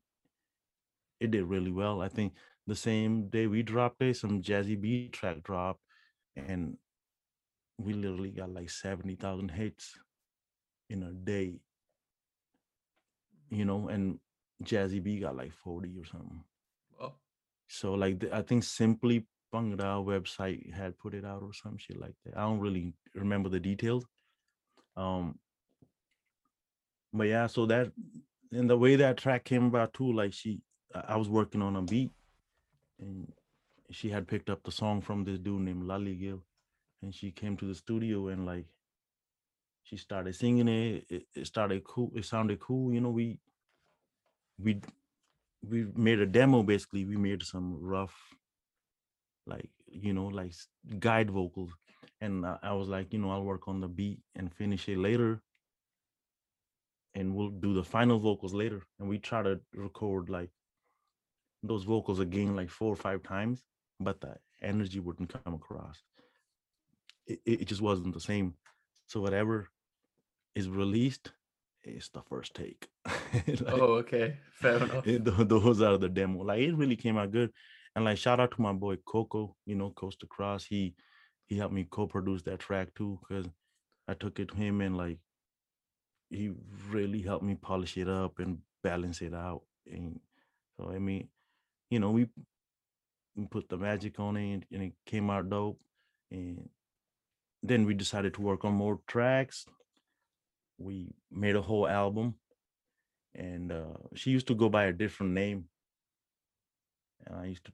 it 1.23 1.31
did 1.31 1.45
really 1.45 1.71
well. 1.71 2.03
I 2.03 2.09
think 2.09 2.35
the 2.67 2.75
same 2.75 3.29
day 3.29 3.47
we 3.47 3.63
dropped 3.63 4.03
it, 4.03 4.17
some 4.17 4.43
Jazzy 4.43 4.81
B 4.81 5.09
track 5.09 5.43
dropped, 5.43 5.81
and 6.37 6.77
we 7.79 7.93
literally 7.93 8.31
got 8.31 8.53
like 8.53 8.71
70,000 8.71 9.51
hits 9.51 9.95
in 10.91 11.03
a 11.03 11.13
day. 11.13 11.61
You 13.51 13.65
know, 13.65 13.89
and 13.89 14.19
Jazzy 14.65 15.03
B 15.03 15.19
got 15.19 15.37
like 15.37 15.53
40 15.53 15.91
or 15.99 16.05
something. 16.05 16.43
Oh. 17.01 17.15
So 17.69 17.95
like 17.95 18.21
the, 18.21 18.35
I 18.35 18.43
think 18.43 18.65
simply 18.65 19.27
Bhangra 19.55 20.05
website 20.05 20.73
had 20.73 20.99
put 20.99 21.15
it 21.15 21.25
out 21.25 21.43
or 21.43 21.53
some 21.53 21.77
shit 21.77 22.01
like 22.01 22.15
that. 22.25 22.37
I 22.37 22.43
don't 22.43 22.61
really 22.61 22.95
remember 23.15 23.49
the 23.49 23.61
details. 23.61 24.07
Um 24.97 25.39
but 27.13 27.25
yeah, 27.25 27.47
so 27.47 27.67
that 27.67 27.93
and 28.53 28.69
the 28.69 28.77
way 28.77 28.97
that 28.97 29.19
track 29.19 29.45
came 29.45 29.67
about 29.67 29.93
too, 29.93 30.13
like 30.13 30.33
she 30.33 30.61
I 30.95 31.17
was 31.17 31.29
working 31.29 31.63
on 31.63 31.77
a 31.77 31.83
beat 31.83 32.11
and 33.01 33.33
she 33.91 34.11
had 34.11 34.27
picked 34.27 34.51
up 34.51 34.63
the 34.63 34.73
song 34.73 35.01
from 35.01 35.25
this 35.25 35.39
dude 35.39 35.63
named 35.63 35.87
Lally 35.87 36.15
Gill. 36.15 36.43
And 37.03 37.15
she 37.15 37.31
came 37.31 37.57
to 37.57 37.67
the 37.67 37.75
studio 37.75 38.29
and 38.29 38.47
like 38.47 38.67
she 39.83 39.97
started 39.97 40.35
singing 40.35 40.69
it. 40.69 41.05
it. 41.09 41.27
It 41.35 41.47
started 41.47 41.85
cool. 41.85 42.13
It 42.15 42.25
sounded 42.25 42.61
cool. 42.61 42.93
You 42.93 43.01
know, 43.01 43.11
we 43.11 43.39
we 44.59 44.81
we 45.69 45.87
made 45.97 46.21
a 46.21 46.27
demo 46.27 46.63
basically. 46.63 47.05
We 47.05 47.17
made 47.17 47.43
some 47.43 47.79
rough, 47.81 48.15
like, 49.47 49.71
you 49.91 50.13
know, 50.13 50.27
like 50.27 50.53
guide 50.99 51.31
vocals. 51.31 51.71
And 52.21 52.47
I 52.47 52.73
was 52.73 52.89
like, 52.89 53.13
you 53.13 53.19
know, 53.19 53.33
I'll 53.33 53.43
work 53.43 53.67
on 53.67 53.81
the 53.81 53.89
beat 53.89 54.21
and 54.37 54.55
finish 54.55 54.89
it 54.89 54.99
later. 54.99 55.43
And 57.15 57.35
we'll 57.35 57.51
do 57.51 57.75
the 57.75 57.83
final 57.83 58.21
vocals 58.21 58.55
later. 58.55 58.87
And 59.01 59.09
we 59.09 59.19
try 59.19 59.43
to 59.43 59.61
record 59.75 60.31
like 60.31 60.51
those 61.63 61.85
vocals 61.85 62.21
again 62.21 62.57
like 62.57 62.71
four 62.71 62.93
or 62.93 62.97
five 62.97 63.23
times, 63.23 63.63
but 64.01 64.21
the 64.21 64.37
energy 64.63 65.01
wouldn't 65.01 65.33
come 65.45 65.55
across. 65.55 66.03
It, 67.27 67.41
it 67.45 67.65
just 67.67 67.81
wasn't 67.81 68.15
the 68.15 68.21
same. 68.21 68.55
So 69.07 69.21
whatever 69.21 69.69
is 70.55 70.69
released 70.69 71.33
is 71.85 72.11
the 72.13 72.23
first 72.23 72.55
take. 72.55 72.89
like, 73.47 73.63
oh, 73.69 73.95
okay, 74.03 74.37
fair 74.55 74.77
enough. 74.77 75.07
It, 75.07 75.25
those 75.25 75.81
are 75.83 75.99
the 75.99 76.09
demo. 76.09 76.43
Like 76.43 76.61
it 76.61 76.75
really 76.75 76.97
came 76.97 77.19
out 77.19 77.33
good, 77.33 77.51
and 77.95 78.05
like 78.05 78.19
shout 78.19 78.41
out 78.41 78.53
to 78.53 78.63
my 78.63 78.73
boy 78.73 78.97
Coco. 79.07 79.57
You 79.67 79.77
know, 79.77 79.91
Coast 79.91 80.21
to 80.21 80.27
Cross. 80.27 80.65
He 80.65 80.95
he 81.47 81.59
helped 81.59 81.75
me 81.75 81.87
co-produce 81.91 82.43
that 82.43 82.61
track 82.61 82.95
too, 82.95 83.19
because 83.21 83.47
I 84.09 84.15
took 84.15 84.39
it 84.39 84.49
to 84.49 84.57
him 84.57 84.81
and 84.81 84.97
like 84.97 85.19
he 86.31 86.53
really 86.91 87.21
helped 87.21 87.45
me 87.45 87.55
polish 87.55 87.97
it 87.99 88.09
up 88.09 88.39
and 88.39 88.59
balance 88.83 89.21
it 89.21 89.35
out. 89.35 89.63
And 89.87 90.21
so 90.77 90.91
I 90.91 90.99
mean, 90.99 91.29
you 91.93 92.01
know, 92.01 92.11
we, 92.11 92.27
we 93.37 93.45
put 93.45 93.69
the 93.69 93.77
magic 93.77 94.19
on 94.19 94.37
it 94.39 94.53
and, 94.55 94.65
and 94.73 94.83
it 94.83 94.93
came 95.05 95.29
out 95.29 95.51
dope. 95.51 95.79
And 96.31 96.71
then 97.63 97.85
we 97.85 97.93
decided 97.93 98.33
to 98.35 98.41
work 98.41 98.65
on 98.65 98.73
more 98.73 99.01
tracks. 99.07 99.67
We 100.79 101.15
made 101.31 101.55
a 101.55 101.61
whole 101.61 101.87
album. 101.87 102.37
And 103.35 103.73
uh, 103.73 103.99
she 104.15 104.31
used 104.31 104.47
to 104.47 104.55
go 104.55 104.71
by 104.71 104.85
a 104.85 104.93
different 104.93 105.33
name. 105.33 105.65
And 107.27 107.39
I 107.39 107.45
used 107.47 107.67
to 107.67 107.73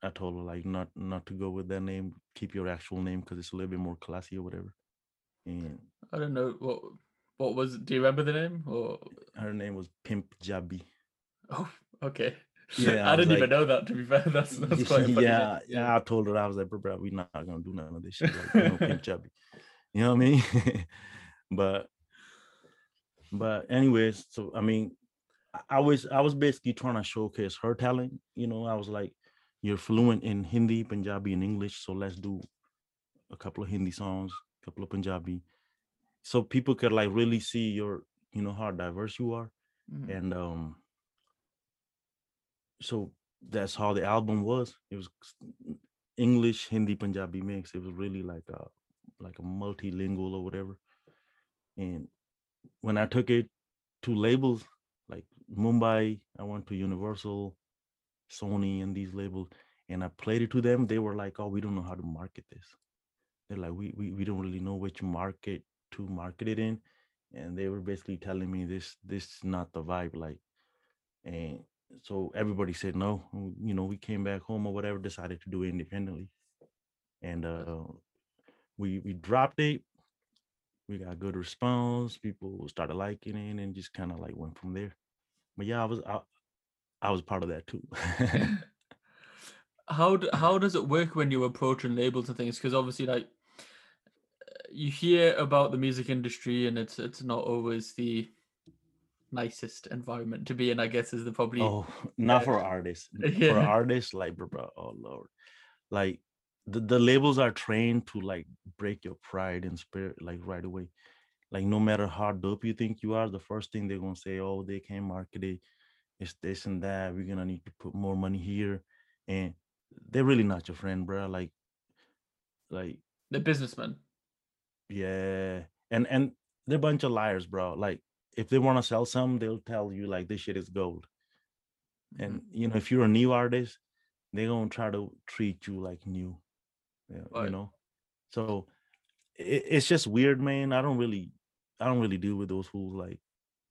I 0.00 0.10
told 0.10 0.34
her 0.36 0.42
like 0.42 0.64
not 0.64 0.88
not 0.94 1.26
to 1.26 1.34
go 1.34 1.50
with 1.50 1.68
that 1.68 1.80
name, 1.80 2.14
keep 2.34 2.54
your 2.54 2.68
actual 2.68 3.02
name 3.02 3.20
because 3.20 3.38
it's 3.38 3.52
a 3.52 3.56
little 3.56 3.70
bit 3.70 3.80
more 3.80 3.96
classy 3.96 4.36
or 4.38 4.42
whatever. 4.42 4.72
And 5.46 5.78
I 6.12 6.18
don't 6.18 6.34
know 6.34 6.54
what 6.60 6.80
What 7.38 7.54
was? 7.54 7.78
Do 7.78 7.94
you 7.94 8.00
remember 8.00 8.22
the 8.22 8.32
name? 8.32 8.62
Or 8.66 8.98
her 9.34 9.52
name 9.52 9.74
was 9.74 9.88
Pimp 10.04 10.26
Jabby. 10.42 10.82
oh, 11.50 11.68
okay. 12.02 12.34
Yeah, 12.76 13.08
I, 13.08 13.14
I 13.14 13.16
didn't 13.16 13.36
even 13.36 13.50
know 13.50 13.64
that. 13.64 13.86
To 13.86 13.94
be 13.94 14.04
fair, 14.04 14.20
that's 14.26 14.56
that's 14.56 14.82
quite 14.84 15.06
funny 15.14 15.22
yeah, 15.22 15.58
yeah. 15.68 15.96
I 15.96 16.00
told 16.00 16.26
her 16.28 16.36
I 16.36 16.46
was 16.46 16.56
like, 16.56 16.68
bro, 16.68 16.78
bro, 16.78 16.96
we 16.96 17.10
not 17.10 17.28
gonna 17.32 17.60
do 17.62 17.72
none 17.72 17.94
of 17.96 18.02
this 18.02 18.14
shit. 18.16 18.30
Like, 18.36 18.54
you 18.54 18.68
know, 18.70 18.76
Pimp 18.76 19.02
Jabby. 19.06 19.30
You 19.94 20.02
know 20.02 20.14
what 20.14 20.22
I 20.22 20.28
mean? 20.28 20.42
but 21.50 21.86
but 23.32 23.70
anyways, 23.70 24.26
so 24.30 24.52
I 24.54 24.60
mean, 24.60 24.92
I- 25.70 25.80
was 25.80 26.06
I 26.06 26.20
was 26.20 26.34
basically 26.34 26.72
trying 26.74 26.96
to 26.96 27.02
showcase 27.02 27.56
her 27.62 27.74
talent. 27.74 28.20
You 28.36 28.46
know, 28.46 28.66
I 28.66 28.74
was 28.74 28.88
like, 28.88 29.12
you're 29.62 29.76
fluent 29.78 30.22
in 30.22 30.44
Hindi, 30.44 30.84
Punjabi, 30.84 31.32
and 31.32 31.42
English, 31.44 31.76
so 31.84 31.92
let's 31.92 32.16
do 32.16 32.40
a 33.30 33.36
couple 33.36 33.64
of 33.64 33.70
Hindi 33.70 33.90
songs, 33.90 34.32
a 34.62 34.64
couple 34.64 34.84
of 34.84 34.90
Punjabi, 34.90 35.42
so 36.22 36.42
people 36.42 36.74
could 36.74 36.92
like 36.92 37.08
really 37.12 37.40
see 37.40 37.70
your, 37.70 38.02
you 38.32 38.42
know, 38.42 38.52
how 38.52 38.70
diverse 38.70 39.18
you 39.18 39.32
are, 39.32 39.50
Mhm. 39.92 40.16
and 40.16 40.34
um, 40.34 40.76
so 42.80 43.12
that's 43.48 43.74
how 43.74 43.92
the 43.92 44.04
album 44.04 44.42
was. 44.42 44.76
It 44.90 44.96
was 44.96 45.08
English, 46.16 46.68
Hindi, 46.68 46.96
Punjabi 46.96 47.40
mix. 47.42 47.74
It 47.74 47.82
was 47.82 47.92
really 47.92 48.22
like 48.22 48.48
a 48.50 48.66
like 49.20 49.38
a 49.38 49.42
multilingual 49.42 50.34
or 50.34 50.44
whatever. 50.44 50.76
And 51.76 52.08
when 52.80 52.98
I 52.98 53.06
took 53.06 53.30
it 53.30 53.48
to 54.02 54.14
labels 54.14 54.64
like 55.08 55.24
Mumbai, 55.56 56.20
I 56.38 56.42
went 56.42 56.66
to 56.68 56.74
Universal, 56.76 57.56
Sony, 58.30 58.82
and 58.82 58.94
these 58.94 59.14
labels, 59.14 59.48
and 59.88 60.04
I 60.04 60.08
played 60.08 60.42
it 60.42 60.50
to 60.52 60.60
them. 60.60 60.86
They 60.86 60.98
were 60.98 61.16
like, 61.16 61.40
"Oh, 61.40 61.48
we 61.48 61.60
don't 61.60 61.74
know 61.74 61.82
how 61.90 61.94
to 61.94 62.02
market 62.02 62.44
this." 62.50 62.76
They're 63.48 63.58
like, 63.58 63.72
"We 63.72 63.94
we 63.96 64.12
we 64.12 64.24
don't 64.24 64.40
really 64.40 64.60
know 64.60 64.76
which 64.76 65.02
market 65.02 65.62
to 65.92 66.06
market 66.06 66.48
it 66.48 66.58
in," 66.58 66.80
and 67.34 67.56
they 67.58 67.68
were 67.68 67.80
basically 67.80 68.18
telling 68.18 68.50
me 68.50 68.64
this 68.64 68.96
this 69.04 69.24
is 69.24 69.44
not 69.44 69.72
the 69.72 69.82
vibe, 69.82 70.16
like, 70.16 70.38
and 71.24 71.64
so 72.02 72.32
everybody 72.34 72.72
said 72.72 72.96
no. 72.96 73.24
You 73.62 73.74
know, 73.74 73.84
we 73.84 73.96
came 73.96 74.24
back 74.24 74.42
home 74.42 74.66
or 74.66 74.74
whatever, 74.74 74.98
decided 74.98 75.40
to 75.42 75.50
do 75.50 75.62
it 75.62 75.70
independently, 75.70 76.28
and 77.22 77.44
uh, 77.44 77.84
we 78.76 79.00
we 79.00 79.12
dropped 79.12 79.60
it. 79.60 79.82
We 80.88 80.98
got 80.98 81.18
good 81.18 81.36
response. 81.36 82.16
People 82.16 82.66
started 82.68 82.94
liking 82.94 83.36
it, 83.36 83.62
and 83.62 83.74
just 83.74 83.92
kind 83.92 84.12
of 84.12 84.20
like 84.20 84.36
went 84.36 84.58
from 84.58 84.74
there. 84.74 84.96
But 85.56 85.66
yeah, 85.66 85.82
I 85.82 85.86
was 85.86 86.00
I, 86.06 86.20
I 87.02 87.10
was 87.10 87.22
part 87.22 87.42
of 87.42 87.50
that 87.50 87.66
too. 87.66 87.86
how 89.88 90.16
d- 90.16 90.30
how 90.32 90.58
does 90.58 90.74
it 90.74 90.88
work 90.88 91.14
when 91.14 91.30
you 91.30 91.44
approach 91.44 91.84
and 91.84 91.96
labels 91.96 92.28
and 92.28 92.36
things? 92.36 92.56
Because 92.56 92.74
obviously, 92.74 93.06
like 93.06 93.28
uh, 94.42 94.68
you 94.70 94.90
hear 94.90 95.34
about 95.36 95.72
the 95.72 95.78
music 95.78 96.10
industry, 96.10 96.66
and 96.66 96.78
it's 96.78 96.98
it's 96.98 97.22
not 97.22 97.44
always 97.44 97.94
the 97.94 98.28
nicest 99.32 99.86
environment 99.88 100.46
to 100.46 100.54
be 100.54 100.70
in. 100.70 100.80
I 100.80 100.86
guess 100.86 101.12
is 101.12 101.24
the 101.24 101.32
probably 101.32 101.62
oh, 101.62 101.86
not 102.18 102.44
for 102.44 102.60
artists. 102.60 103.08
For 103.38 103.58
artists, 103.58 104.14
like 104.14 104.36
bro, 104.36 104.46
bro, 104.46 104.70
oh 104.76 104.94
lord, 104.98 105.28
like 105.90 106.20
the, 106.66 106.80
the 106.80 106.98
labels 106.98 107.38
are 107.38 107.50
trained 107.50 108.06
to 108.08 108.20
like 108.20 108.46
break 108.78 109.04
your 109.04 109.16
pride 109.22 109.64
and 109.64 109.78
spirit 109.78 110.16
like 110.20 110.40
right 110.42 110.64
away. 110.64 110.88
Like 111.50 111.64
no 111.64 111.80
matter 111.80 112.06
how 112.06 112.32
dope 112.32 112.64
you 112.64 112.74
think 112.74 113.02
you 113.02 113.14
are, 113.14 113.28
the 113.28 113.40
first 113.40 113.72
thing 113.72 113.88
they're 113.88 113.98
gonna 113.98 114.16
say, 114.16 114.38
oh, 114.38 114.62
they 114.62 114.80
can't 114.80 115.04
market 115.04 115.44
it. 115.44 115.60
It's 116.20 116.34
this 116.42 116.66
and 116.66 116.82
that. 116.82 117.14
We're 117.14 117.24
gonna 117.24 117.46
need 117.46 117.64
to 117.64 117.72
put 117.80 117.94
more 117.94 118.16
money 118.16 118.38
here, 118.38 118.82
and 119.28 119.54
they're 120.10 120.24
really 120.24 120.42
not 120.42 120.68
your 120.68 120.76
friend, 120.76 121.06
bro. 121.06 121.26
Like, 121.26 121.50
like 122.70 122.98
the 123.30 123.40
businessman. 123.40 123.96
yeah, 124.88 125.60
and 125.90 126.06
and 126.08 126.32
they're 126.66 126.76
a 126.76 126.80
bunch 126.80 127.04
of 127.04 127.12
liars, 127.12 127.46
bro. 127.46 127.74
Like 127.74 128.00
if 128.38 128.48
they 128.48 128.58
want 128.58 128.78
to 128.78 128.84
sell 128.84 129.04
some, 129.04 129.38
they'll 129.38 129.58
tell 129.58 129.92
you 129.92 130.06
like 130.06 130.28
this 130.28 130.40
shit 130.40 130.56
is 130.56 130.68
gold. 130.68 131.06
Mm-hmm. 132.14 132.22
And 132.22 132.42
you 132.52 132.68
know, 132.68 132.76
if 132.76 132.90
you're 132.90 133.04
a 133.04 133.08
new 133.08 133.32
artist, 133.32 133.78
they're 134.32 134.46
gonna 134.48 134.70
try 134.70 134.90
to 134.90 135.10
treat 135.26 135.66
you 135.66 135.80
like 135.80 136.06
new. 136.06 136.36
Uh, 137.10 137.16
yeah, 137.16 137.24
Right. 137.32 137.44
you 137.46 137.50
know. 137.50 137.72
So 138.30 138.66
it, 139.34 139.64
it's 139.68 139.88
just 139.88 140.06
weird, 140.06 140.40
man. 140.40 140.72
I 140.72 140.82
don't 140.82 140.98
really, 140.98 141.32
I 141.80 141.86
don't 141.86 142.00
really 142.00 142.16
deal 142.18 142.36
with 142.36 142.48
those 142.48 142.68
fools. 142.68 142.94
Like 142.94 143.18